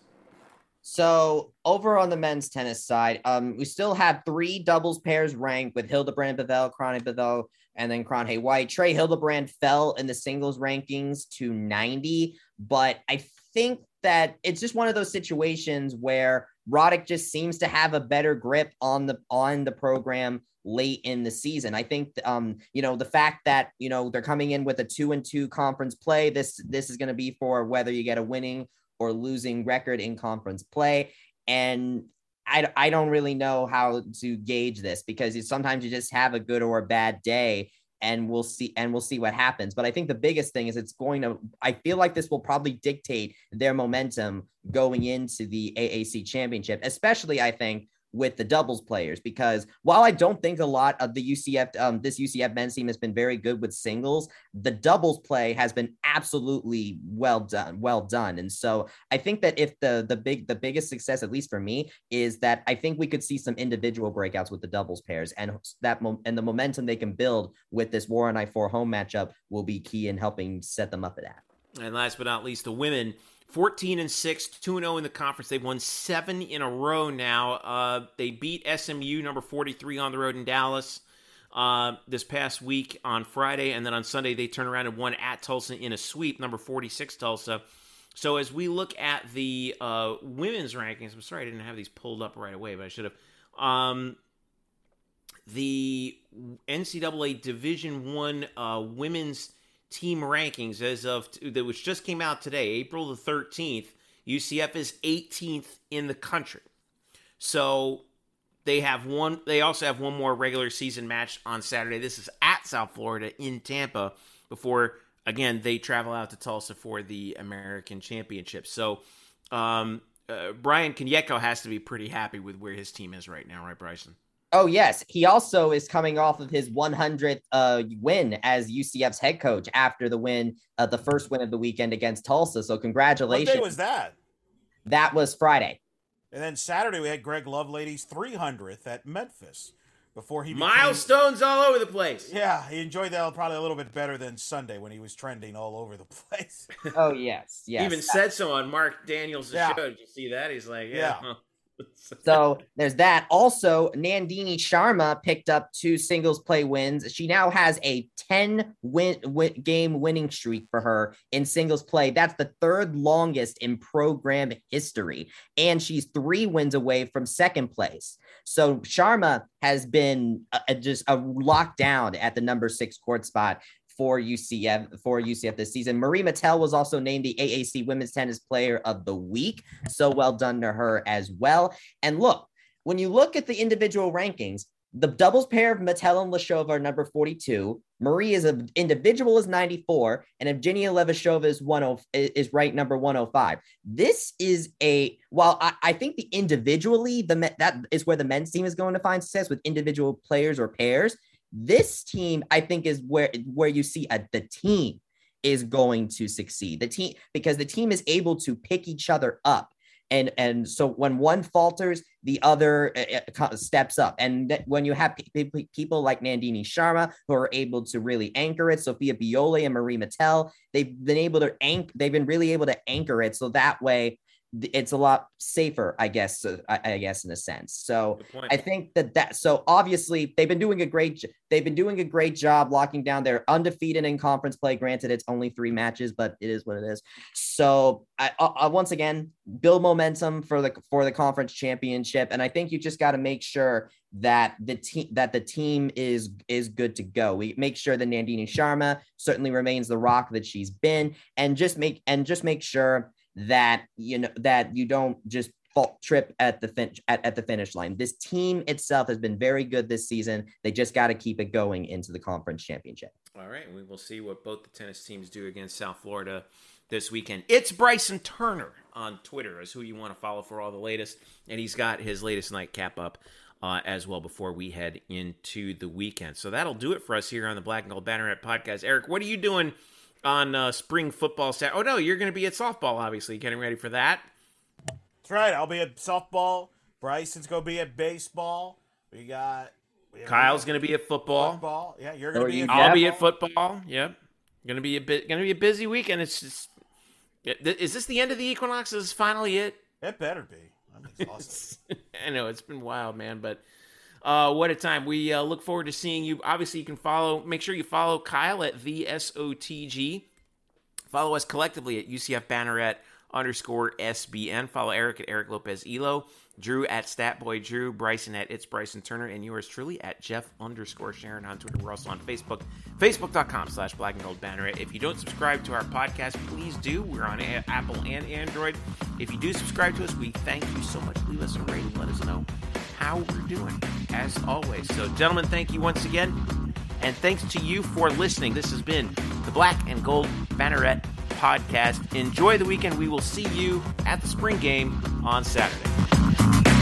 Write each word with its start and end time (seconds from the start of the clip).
So 0.82 1.52
over 1.64 1.96
on 1.98 2.10
the 2.10 2.16
men's 2.16 2.50
tennis 2.50 2.84
side, 2.84 3.20
um, 3.24 3.56
we 3.56 3.64
still 3.64 3.94
have 3.94 4.22
three 4.26 4.58
doubles 4.58 5.00
pairs 5.00 5.34
ranked 5.34 5.74
with 5.74 5.88
Hildebrand 5.88 6.36
Bevel, 6.36 6.70
Krone 6.70 7.02
Bevel, 7.02 7.48
and 7.76 7.90
then 7.90 8.04
Kronhe 8.04 8.40
White. 8.40 8.68
Trey 8.68 8.92
Hildebrand 8.92 9.50
fell 9.50 9.92
in 9.92 10.06
the 10.06 10.14
singles 10.14 10.58
rankings 10.58 11.28
to 11.36 11.52
90, 11.52 12.38
but 12.58 12.98
I 13.08 13.24
think 13.54 13.80
that 14.02 14.36
it's 14.42 14.60
just 14.60 14.74
one 14.74 14.88
of 14.88 14.94
those 14.94 15.10
situations 15.10 15.94
where 15.98 16.48
Roddick 16.70 17.06
just 17.06 17.32
seems 17.32 17.58
to 17.58 17.66
have 17.66 17.94
a 17.94 18.00
better 18.00 18.34
grip 18.34 18.72
on 18.80 19.06
the 19.06 19.18
on 19.30 19.64
the 19.64 19.72
program 19.72 20.42
late 20.64 21.00
in 21.04 21.22
the 21.22 21.30
season. 21.30 21.74
I 21.74 21.82
think 21.82 22.12
um, 22.24 22.56
you 22.72 22.82
know, 22.82 22.96
the 22.96 23.04
fact 23.04 23.44
that, 23.44 23.70
you 23.78 23.88
know, 23.88 24.08
they're 24.10 24.22
coming 24.22 24.52
in 24.52 24.64
with 24.64 24.78
a 24.80 24.84
2 24.84 25.12
and 25.12 25.24
2 25.24 25.48
conference 25.48 25.94
play, 25.94 26.30
this 26.30 26.60
this 26.68 26.90
is 26.90 26.96
going 26.96 27.08
to 27.08 27.14
be 27.14 27.36
for 27.38 27.64
whether 27.64 27.92
you 27.92 28.02
get 28.02 28.18
a 28.18 28.22
winning 28.22 28.66
or 28.98 29.12
losing 29.12 29.64
record 29.64 30.00
in 30.00 30.16
conference 30.16 30.62
play. 30.62 31.12
And 31.46 32.04
I, 32.46 32.70
I 32.76 32.90
don't 32.90 33.08
really 33.08 33.34
know 33.34 33.66
how 33.66 34.02
to 34.20 34.36
gauge 34.36 34.80
this 34.80 35.02
because 35.02 35.34
you, 35.34 35.42
sometimes 35.42 35.84
you 35.84 35.90
just 35.90 36.12
have 36.12 36.34
a 36.34 36.40
good 36.40 36.62
or 36.62 36.78
a 36.78 36.86
bad 36.86 37.22
day 37.22 37.70
and 38.00 38.28
we'll 38.28 38.42
see 38.42 38.72
and 38.76 38.92
we'll 38.92 39.00
see 39.00 39.18
what 39.18 39.32
happens. 39.32 39.74
But 39.74 39.86
I 39.86 39.90
think 39.90 40.08
the 40.08 40.14
biggest 40.14 40.52
thing 40.52 40.68
is 40.68 40.76
it's 40.76 40.92
going 40.92 41.22
to 41.22 41.38
I 41.62 41.72
feel 41.72 41.96
like 41.96 42.14
this 42.14 42.30
will 42.30 42.40
probably 42.40 42.72
dictate 42.72 43.34
their 43.50 43.72
momentum 43.72 44.48
going 44.70 45.04
into 45.04 45.46
the 45.46 45.72
AAC 45.76 46.26
championship, 46.26 46.80
especially 46.82 47.40
I 47.40 47.50
think 47.50 47.88
with 48.14 48.36
the 48.36 48.44
doubles 48.44 48.80
players 48.80 49.18
because 49.18 49.66
while 49.82 50.04
I 50.04 50.12
don't 50.12 50.40
think 50.40 50.60
a 50.60 50.64
lot 50.66 50.94
of 51.00 51.14
the 51.14 51.32
UCF 51.32 51.78
um, 51.80 52.00
this 52.00 52.20
UCF 52.20 52.54
men's 52.54 52.74
team 52.74 52.86
has 52.86 52.96
been 52.96 53.12
very 53.12 53.36
good 53.36 53.60
with 53.60 53.74
singles, 53.74 54.28
the 54.54 54.70
doubles 54.70 55.18
play 55.18 55.52
has 55.52 55.72
been 55.72 55.94
absolutely 56.04 57.00
well 57.04 57.40
done, 57.40 57.80
well 57.80 58.02
done. 58.02 58.38
And 58.38 58.50
so 58.50 58.88
I 59.10 59.16
think 59.16 59.42
that 59.42 59.58
if 59.58 59.78
the 59.80 60.06
the 60.08 60.16
big 60.16 60.46
the 60.46 60.54
biggest 60.54 60.88
success, 60.88 61.24
at 61.24 61.32
least 61.32 61.50
for 61.50 61.58
me, 61.58 61.90
is 62.10 62.38
that 62.38 62.62
I 62.68 62.76
think 62.76 62.98
we 62.98 63.08
could 63.08 63.24
see 63.24 63.36
some 63.36 63.54
individual 63.56 64.12
breakouts 64.12 64.50
with 64.50 64.60
the 64.60 64.68
doubles 64.68 65.00
pairs, 65.00 65.32
and 65.32 65.58
that 65.82 66.00
mo- 66.00 66.20
and 66.24 66.38
the 66.38 66.42
momentum 66.42 66.86
they 66.86 66.96
can 66.96 67.12
build 67.12 67.52
with 67.72 67.90
this 67.90 68.08
War 68.08 68.28
on 68.28 68.36
I 68.36 68.46
four 68.46 68.68
home 68.68 68.92
matchup 68.92 69.32
will 69.50 69.64
be 69.64 69.80
key 69.80 70.06
in 70.06 70.16
helping 70.16 70.62
set 70.62 70.92
them 70.92 71.04
up 71.04 71.16
for 71.16 71.22
that. 71.22 71.42
And 71.80 71.94
last 71.94 72.18
but 72.18 72.24
not 72.24 72.44
least, 72.44 72.64
the 72.64 72.72
women 72.72 73.14
14 73.48 73.98
and 73.98 74.10
6, 74.10 74.48
2 74.48 74.78
0 74.80 74.96
in 74.96 75.02
the 75.02 75.08
conference. 75.08 75.48
They've 75.48 75.62
won 75.62 75.78
seven 75.78 76.42
in 76.42 76.62
a 76.62 76.70
row 76.70 77.10
now. 77.10 77.54
Uh, 77.54 78.06
they 78.16 78.30
beat 78.30 78.66
SMU, 78.66 79.22
number 79.22 79.40
43, 79.40 79.98
on 79.98 80.12
the 80.12 80.18
road 80.18 80.36
in 80.36 80.44
Dallas 80.44 81.00
uh, 81.52 81.92
this 82.08 82.24
past 82.24 82.60
week 82.60 83.00
on 83.04 83.24
Friday. 83.24 83.72
And 83.72 83.86
then 83.86 83.94
on 83.94 84.04
Sunday, 84.04 84.34
they 84.34 84.48
turn 84.48 84.66
around 84.66 84.86
and 84.86 84.96
won 84.96 85.14
at 85.14 85.42
Tulsa 85.42 85.76
in 85.76 85.92
a 85.92 85.96
sweep, 85.96 86.40
number 86.40 86.58
46 86.58 87.16
Tulsa. 87.16 87.62
So 88.14 88.36
as 88.36 88.52
we 88.52 88.68
look 88.68 88.98
at 88.98 89.24
the 89.32 89.74
uh, 89.80 90.14
women's 90.22 90.74
rankings, 90.74 91.14
I'm 91.14 91.22
sorry 91.22 91.42
I 91.42 91.44
didn't 91.46 91.60
have 91.60 91.76
these 91.76 91.88
pulled 91.88 92.22
up 92.22 92.36
right 92.36 92.54
away, 92.54 92.74
but 92.74 92.84
I 92.84 92.88
should 92.88 93.04
have. 93.04 93.14
Um, 93.58 94.16
the 95.46 96.16
NCAA 96.68 97.42
Division 97.42 98.14
One 98.14 98.46
uh, 98.56 98.82
women's 98.84 99.52
team 99.94 100.20
rankings 100.20 100.82
as 100.82 101.06
of 101.06 101.28
which 101.42 101.84
just 101.84 102.04
came 102.04 102.20
out 102.20 102.42
today, 102.42 102.68
April 102.70 103.14
the 103.14 103.14
13th, 103.14 103.86
UCF 104.26 104.74
is 104.74 104.94
18th 105.04 105.78
in 105.90 106.08
the 106.08 106.14
country. 106.14 106.60
So 107.38 108.02
they 108.64 108.80
have 108.80 109.06
one 109.06 109.40
they 109.46 109.60
also 109.60 109.86
have 109.86 110.00
one 110.00 110.16
more 110.16 110.34
regular 110.34 110.70
season 110.70 111.06
match 111.06 111.40
on 111.46 111.62
Saturday. 111.62 111.98
This 111.98 112.18
is 112.18 112.28
at 112.42 112.66
South 112.66 112.94
Florida 112.94 113.30
in 113.40 113.60
Tampa 113.60 114.14
before 114.48 114.94
again 115.26 115.60
they 115.62 115.78
travel 115.78 116.12
out 116.12 116.30
to 116.30 116.36
Tulsa 116.36 116.74
for 116.74 117.02
the 117.02 117.36
American 117.38 118.00
Championship. 118.00 118.66
So 118.66 119.00
um, 119.50 120.00
uh, 120.28 120.52
Brian 120.52 120.94
Kanyeko 120.94 121.38
has 121.38 121.62
to 121.62 121.68
be 121.68 121.78
pretty 121.78 122.08
happy 122.08 122.38
with 122.38 122.56
where 122.56 122.72
his 122.72 122.90
team 122.90 123.14
is 123.14 123.28
right 123.28 123.46
now, 123.46 123.64
right 123.64 123.78
Bryson? 123.78 124.16
Oh 124.54 124.66
yes, 124.66 125.04
he 125.08 125.26
also 125.26 125.72
is 125.72 125.88
coming 125.88 126.16
off 126.16 126.38
of 126.38 126.48
his 126.48 126.70
100th 126.70 127.40
uh, 127.50 127.82
win 128.00 128.38
as 128.44 128.70
UCF's 128.70 129.18
head 129.18 129.40
coach 129.40 129.68
after 129.74 130.08
the 130.08 130.16
win, 130.16 130.54
uh, 130.78 130.86
the 130.86 130.96
first 130.96 131.28
win 131.28 131.40
of 131.40 131.50
the 131.50 131.58
weekend 131.58 131.92
against 131.92 132.24
Tulsa. 132.24 132.62
So 132.62 132.78
congratulations. 132.78 133.48
What 133.48 133.54
day 133.56 133.60
was 133.60 133.76
that? 133.78 134.14
That 134.86 135.12
was 135.12 135.34
Friday. 135.34 135.80
And 136.32 136.40
then 136.40 136.54
Saturday 136.54 137.00
we 137.00 137.08
had 137.08 137.20
Greg 137.22 137.48
Lovelady's 137.48 138.06
300th 138.06 138.86
at 138.86 139.04
Memphis 139.04 139.72
before 140.14 140.44
he 140.44 140.54
became, 140.54 140.68
milestones 140.68 141.42
all 141.42 141.64
over 141.64 141.80
the 141.80 141.86
place. 141.86 142.30
Yeah, 142.32 142.68
he 142.68 142.80
enjoyed 142.80 143.10
that 143.10 143.34
probably 143.34 143.56
a 143.56 143.60
little 143.60 143.76
bit 143.76 143.92
better 143.92 144.16
than 144.16 144.36
Sunday 144.36 144.78
when 144.78 144.92
he 144.92 145.00
was 145.00 145.16
trending 145.16 145.56
all 145.56 145.76
over 145.76 145.96
the 145.96 146.04
place. 146.30 146.68
oh 146.94 147.12
yes, 147.12 147.64
yes. 147.66 147.80
He 147.80 147.86
even 147.86 148.02
said 148.02 148.32
so 148.32 148.52
on 148.52 148.70
Mark 148.70 149.04
Daniels' 149.04 149.52
yeah. 149.52 149.74
show. 149.74 149.90
Did 149.90 149.98
you 149.98 150.06
see 150.06 150.30
that? 150.30 150.52
He's 150.52 150.68
like, 150.68 150.90
yeah. 150.90 151.18
yeah. 151.22 151.32
so 152.24 152.58
there's 152.76 152.94
that. 152.96 153.26
Also, 153.30 153.90
Nandini 153.90 154.56
Sharma 154.56 155.22
picked 155.22 155.48
up 155.48 155.72
two 155.72 155.98
singles 155.98 156.40
play 156.40 156.64
wins. 156.64 157.12
She 157.12 157.26
now 157.26 157.50
has 157.50 157.78
a 157.82 158.08
10 158.28 158.74
win, 158.82 159.18
win, 159.24 159.52
game 159.62 160.00
winning 160.00 160.30
streak 160.30 160.66
for 160.70 160.80
her 160.80 161.14
in 161.32 161.44
singles 161.44 161.82
play. 161.82 162.10
That's 162.10 162.34
the 162.34 162.52
third 162.60 162.94
longest 162.96 163.58
in 163.58 163.78
program 163.78 164.52
history. 164.70 165.30
And 165.56 165.82
she's 165.82 166.06
three 166.06 166.46
wins 166.46 166.74
away 166.74 167.06
from 167.06 167.26
second 167.26 167.68
place. 167.68 168.18
So 168.44 168.76
Sharma 168.78 169.44
has 169.62 169.86
been 169.86 170.42
a, 170.52 170.60
a, 170.68 170.74
just 170.74 171.08
uh, 171.08 171.14
a 171.14 171.18
lockdown 171.18 172.16
at 172.20 172.34
the 172.34 172.40
number 172.40 172.68
six 172.68 172.98
court 172.98 173.24
spot 173.24 173.62
for 173.96 174.20
UCF 174.20 175.00
for 175.00 175.20
UCF 175.20 175.56
this 175.56 175.72
season. 175.72 175.98
Marie 175.98 176.22
Mattel 176.22 176.58
was 176.58 176.74
also 176.74 176.98
named 176.98 177.24
the 177.24 177.36
AAC 177.38 177.86
Women's 177.86 178.12
Tennis 178.12 178.38
Player 178.38 178.80
of 178.84 179.04
the 179.04 179.14
Week. 179.14 179.62
So 179.88 180.10
well 180.10 180.32
done 180.32 180.60
to 180.60 180.72
her 180.72 181.02
as 181.06 181.30
well. 181.30 181.74
And 182.02 182.20
look, 182.20 182.46
when 182.84 182.98
you 182.98 183.08
look 183.08 183.36
at 183.36 183.46
the 183.46 183.54
individual 183.54 184.12
rankings, 184.12 184.64
the 184.96 185.08
doubles 185.08 185.46
pair 185.46 185.72
of 185.72 185.80
Mattel 185.80 186.22
and 186.22 186.32
Lashova 186.32 186.70
are 186.70 186.78
number 186.78 187.04
42. 187.04 187.82
Marie 188.00 188.34
is 188.34 188.44
an 188.44 188.68
individual 188.76 189.38
is 189.38 189.48
94, 189.48 190.24
and 190.38 190.48
Evgenia 190.48 190.92
Levashova 190.92 191.46
is 191.46 191.60
one 191.60 191.82
oh, 191.82 191.98
is 192.12 192.52
right 192.52 192.72
number 192.72 192.96
105. 192.96 193.58
This 193.84 194.34
is 194.38 194.72
a 194.80 195.18
while 195.30 195.58
I, 195.60 195.72
I 195.82 195.92
think 195.92 196.16
the 196.16 196.28
individually 196.30 197.22
the 197.22 197.52
that 197.58 197.84
is 197.90 198.06
where 198.06 198.16
the 198.16 198.24
men's 198.24 198.52
team 198.52 198.64
is 198.64 198.76
going 198.76 198.94
to 198.94 199.00
find 199.00 199.22
success 199.22 199.50
with 199.50 199.60
individual 199.64 200.20
players 200.24 200.60
or 200.60 200.68
pairs. 200.68 201.16
This 201.56 202.02
team, 202.02 202.42
I 202.50 202.60
think, 202.60 202.84
is 202.84 203.00
where 203.06 203.30
where 203.46 203.68
you 203.68 203.84
see 203.84 204.06
a, 204.10 204.20
the 204.32 204.40
team 204.40 205.00
is 205.44 205.62
going 205.62 206.08
to 206.08 206.26
succeed. 206.26 206.80
The 206.80 206.88
team 206.88 207.14
because 207.32 207.56
the 207.56 207.64
team 207.64 207.92
is 207.92 208.02
able 208.08 208.36
to 208.36 208.56
pick 208.56 208.88
each 208.88 209.08
other 209.08 209.40
up. 209.44 209.70
And, 210.10 210.32
and 210.36 210.68
so 210.68 210.86
when 210.88 211.18
one 211.18 211.42
falters, 211.42 212.02
the 212.22 212.38
other 212.42 212.94
uh, 213.38 213.56
steps 213.56 213.98
up. 213.98 214.14
And 214.18 214.62
when 214.66 214.84
you 214.84 214.92
have 214.92 215.16
people 215.74 216.02
like 216.02 216.20
Nandini 216.20 216.62
Sharma 216.62 217.12
who 217.26 217.34
are 217.34 217.48
able 217.52 217.84
to 217.86 218.00
really 218.00 218.30
anchor 218.36 218.70
it, 218.70 218.80
Sophia 218.80 219.14
Biole 219.14 219.64
and 219.64 219.74
Marie 219.74 219.98
Mattel, 219.98 220.50
they've 220.72 220.94
been 221.04 221.16
able 221.16 221.40
to 221.40 221.56
anchor. 221.60 221.92
They've 221.94 222.12
been 222.12 222.26
really 222.26 222.52
able 222.52 222.66
to 222.66 222.78
anchor 222.88 223.22
it. 223.22 223.34
So 223.34 223.48
that 223.50 223.80
way, 223.82 224.18
it's 224.72 224.92
a 224.92 224.96
lot 224.96 225.28
safer, 225.38 225.96
I 225.98 226.08
guess. 226.08 226.44
Uh, 226.44 226.58
I, 226.68 226.80
I, 226.84 226.98
guess 226.98 227.24
in 227.24 227.30
a 227.30 227.36
sense. 227.36 227.74
So 227.74 228.20
I 228.50 228.56
think 228.56 228.94
that 228.94 229.14
that. 229.14 229.36
So 229.36 229.64
obviously 229.66 230.34
they've 230.36 230.48
been 230.48 230.58
doing 230.58 230.82
a 230.82 230.86
great. 230.86 231.24
They've 231.50 231.64
been 231.64 231.74
doing 231.74 232.00
a 232.00 232.04
great 232.04 232.34
job 232.34 232.72
locking 232.72 233.02
down. 233.04 233.24
They're 233.24 233.44
undefeated 233.48 234.04
in 234.04 234.18
conference 234.18 234.56
play. 234.56 234.76
Granted, 234.76 235.10
it's 235.10 235.24
only 235.28 235.50
three 235.50 235.70
matches, 235.70 236.12
but 236.12 236.36
it 236.40 236.50
is 236.50 236.66
what 236.66 236.76
it 236.76 236.84
is. 236.84 237.02
So 237.34 238.06
I, 238.18 238.30
I 238.38 238.66
once 238.68 238.92
again 238.92 239.30
build 239.60 239.82
momentum 239.82 240.42
for 240.42 240.62
the 240.62 240.72
for 240.90 241.04
the 241.04 241.12
conference 241.12 241.52
championship, 241.52 242.28
and 242.30 242.42
I 242.42 242.48
think 242.48 242.70
you 242.70 242.78
just 242.78 242.98
got 242.98 243.12
to 243.12 243.18
make 243.18 243.42
sure 243.42 243.90
that 244.18 244.54
the 244.60 244.76
team 244.76 245.08
that 245.12 245.32
the 245.32 245.40
team 245.40 245.90
is 245.96 246.30
is 246.48 246.68
good 246.68 246.96
to 246.96 247.02
go. 247.02 247.34
We 247.34 247.54
make 247.56 247.76
sure 247.76 247.96
that 247.96 248.08
Nandini 248.08 248.48
Sharma 248.48 249.00
certainly 249.16 249.50
remains 249.50 249.88
the 249.88 249.98
rock 249.98 250.30
that 250.30 250.46
she's 250.46 250.70
been, 250.70 251.16
and 251.36 251.56
just 251.56 251.76
make 251.76 252.02
and 252.06 252.24
just 252.24 252.44
make 252.44 252.62
sure 252.62 253.12
that 253.36 253.84
you 253.96 254.18
know 254.18 254.30
that 254.36 254.76
you 254.76 254.86
don't 254.86 255.16
just 255.28 255.50
trip 256.02 256.34
at 256.38 256.60
the 256.60 256.68
fin- 256.68 256.94
at, 257.08 257.24
at 257.24 257.34
the 257.34 257.42
finish 257.42 257.74
line. 257.74 257.96
This 257.96 258.12
team 258.12 258.62
itself 258.68 259.08
has 259.08 259.18
been 259.18 259.38
very 259.38 259.64
good 259.64 259.88
this 259.88 260.08
season. 260.08 260.46
They 260.62 260.70
just 260.70 260.94
got 260.94 261.08
to 261.08 261.14
keep 261.14 261.40
it 261.40 261.46
going 261.46 261.86
into 261.86 262.12
the 262.12 262.18
conference 262.18 262.62
championship. 262.62 263.10
All 263.36 263.48
right, 263.48 263.72
we 263.74 263.82
will 263.82 263.98
see 263.98 264.20
what 264.20 264.44
both 264.44 264.62
the 264.62 264.70
tennis 264.70 265.02
teams 265.02 265.30
do 265.30 265.46
against 265.46 265.76
South 265.76 265.98
Florida 265.98 266.44
this 266.88 267.10
weekend. 267.10 267.44
It's 267.48 267.72
Bryson 267.72 268.20
Turner 268.20 268.72
on 268.92 269.18
Twitter 269.24 269.60
is 269.60 269.72
who 269.72 269.80
you 269.80 269.96
want 269.96 270.14
to 270.14 270.20
follow 270.20 270.42
for 270.42 270.60
all 270.60 270.70
the 270.70 270.78
latest, 270.78 271.18
and 271.48 271.58
he's 271.58 271.74
got 271.74 272.00
his 272.00 272.22
latest 272.22 272.52
nightcap 272.52 272.98
up. 272.98 273.18
Uh, 273.62 273.80
as 273.86 274.06
well 274.06 274.20
before 274.20 274.52
we 274.52 274.68
head 274.68 275.00
into 275.08 275.72
the 275.78 275.88
weekend. 275.88 276.36
So 276.36 276.50
that'll 276.50 276.74
do 276.74 276.92
it 276.92 277.02
for 277.02 277.14
us 277.16 277.30
here 277.30 277.46
on 277.46 277.54
the 277.54 277.62
Black 277.62 277.84
and 277.84 277.90
Gold 277.90 278.04
Banneret 278.04 278.42
podcast. 278.42 278.84
Eric, 278.84 279.08
what 279.08 279.22
are 279.22 279.24
you 279.24 279.38
doing 279.38 279.72
on 280.24 280.54
uh, 280.54 280.72
spring 280.72 281.10
football 281.10 281.52
set. 281.52 281.72
Oh 281.74 281.82
no, 281.82 281.96
you're 281.96 282.16
going 282.16 282.30
to 282.30 282.34
be 282.34 282.46
at 282.46 282.52
softball, 282.52 282.98
obviously, 282.98 283.38
getting 283.38 283.58
ready 283.58 283.76
for 283.76 283.88
that. 283.90 284.20
That's 284.86 285.30
right. 285.30 285.54
I'll 285.54 285.66
be 285.66 285.80
at 285.80 285.96
softball. 285.96 286.68
Bryson's 287.00 287.46
going 287.46 287.62
to 287.62 287.66
be 287.66 287.80
at 287.80 287.96
baseball. 287.96 288.78
We 289.12 289.24
got. 289.24 289.72
We 290.12 290.20
Kyle's 290.20 290.64
going 290.64 290.80
to 290.80 290.86
be 290.86 290.94
at 290.94 291.06
football. 291.08 291.52
Football. 291.52 291.96
Yeah, 292.00 292.14
you're 292.14 292.32
going 292.32 292.46
to 292.46 292.52
be. 292.52 292.62
At 292.62 292.70
I'll 292.70 292.94
be 292.94 293.06
at 293.06 293.18
football. 293.18 293.82
Yep. 293.86 294.16
Going 294.66 294.76
to 294.76 294.82
be 294.82 294.96
a 294.96 295.00
bit. 295.00 295.28
Going 295.28 295.38
to 295.38 295.44
be 295.44 295.50
a 295.50 295.54
busy 295.54 295.86
weekend. 295.86 296.22
It's 296.22 296.40
just. 296.40 296.70
Is 297.44 297.92
this 297.92 298.06
the 298.06 298.20
end 298.20 298.32
of 298.32 298.38
the 298.38 298.44
equinox? 298.44 298.92
Is 298.92 299.04
this 299.04 299.12
finally 299.12 299.58
it? 299.58 299.76
It 300.02 300.18
better 300.18 300.42
be. 300.42 300.56
I'm 300.96 301.06
exhausted. 301.18 301.98
I 302.26 302.30
know 302.30 302.46
it's 302.46 302.62
been 302.62 302.80
wild, 302.80 303.16
man, 303.16 303.40
but 303.40 303.62
uh, 304.24 304.52
what 304.52 304.70
a 304.70 304.74
time. 304.74 305.04
We 305.04 305.32
uh, 305.32 305.42
look 305.42 305.62
forward 305.62 305.84
to 305.86 305.92
seeing 305.92 306.24
you. 306.24 306.40
Obviously, 306.42 306.80
you 306.80 306.86
can 306.86 306.96
follow, 306.96 307.44
make 307.44 307.60
sure 307.60 307.74
you 307.74 307.82
follow 307.84 308.18
Kyle 308.18 308.64
at 308.64 308.78
VSOTG. 308.78 310.22
Follow 311.10 311.36
us 311.36 311.44
collectively 311.44 311.98
at 311.98 312.08
UCF 312.08 312.44
Banneret 312.46 312.96
underscore 313.32 313.92
SBN. 313.98 314.68
Follow 314.68 314.90
Eric 314.90 315.20
at 315.20 315.26
Eric 315.28 315.50
Lopez 315.50 315.84
Elo. 315.86 316.24
Drew 316.58 316.86
at 316.86 317.06
Statboy 317.06 317.64
Drew, 317.64 317.92
Bryson 317.92 318.36
at 318.36 318.48
It's 318.50 318.64
Bryson 318.64 319.02
Turner, 319.02 319.26
and 319.26 319.44
yours 319.44 319.66
truly 319.66 320.00
at 320.02 320.20
Jeff 320.20 320.48
underscore 320.60 321.12
Sharon 321.12 321.44
on 321.44 321.58
Twitter. 321.58 321.78
We're 321.82 321.90
also 321.90 322.10
on 322.10 322.20
Facebook, 322.20 322.62
facebook.com 322.98 323.68
slash 323.68 323.92
black 323.94 324.14
and 324.14 324.22
gold 324.22 324.40
banneret. 324.40 324.78
If 324.78 324.94
you 324.94 325.00
don't 325.00 325.18
subscribe 325.18 325.64
to 325.64 325.74
our 325.74 325.82
podcast, 325.82 326.34
please 326.46 326.76
do. 326.76 327.02
We're 327.02 327.24
on 327.24 327.40
a- 327.40 327.64
Apple 327.68 327.96
and 328.06 328.24
Android. 328.26 328.76
If 329.18 329.32
you 329.32 329.38
do 329.38 329.52
subscribe 329.52 329.96
to 329.96 330.04
us, 330.04 330.14
we 330.14 330.30
thank 330.30 330.64
you 330.76 330.82
so 330.82 331.00
much. 331.00 331.16
Leave 331.28 331.42
us 331.42 331.56
a 331.56 331.60
rating. 331.62 331.92
Let 331.94 332.08
us 332.08 332.22
know 332.24 332.46
how 333.04 333.18
we're 333.18 333.48
doing, 333.48 333.82
as 334.14 334.42
always. 334.44 334.88
So, 334.96 335.08
gentlemen, 335.08 335.44
thank 335.44 335.74
you 335.74 335.80
once 335.80 336.06
again. 336.06 336.32
And 337.02 337.14
thanks 337.16 337.44
to 337.52 337.58
you 337.58 337.82
for 337.82 338.08
listening. 338.08 338.54
This 338.54 338.70
has 338.70 338.80
been 338.80 339.10
the 339.44 339.50
Black 339.50 339.78
and 339.86 340.02
Gold 340.02 340.26
Banneret 340.54 341.04
podcast. 341.28 342.14
Enjoy 342.14 342.56
the 342.56 342.64
weekend. 342.64 342.98
We 342.98 343.08
will 343.08 343.20
see 343.20 343.46
you 343.48 343.82
at 344.06 344.22
the 344.22 344.28
spring 344.28 344.56
game 344.56 345.02
on 345.22 345.44
Saturday. 345.44 346.73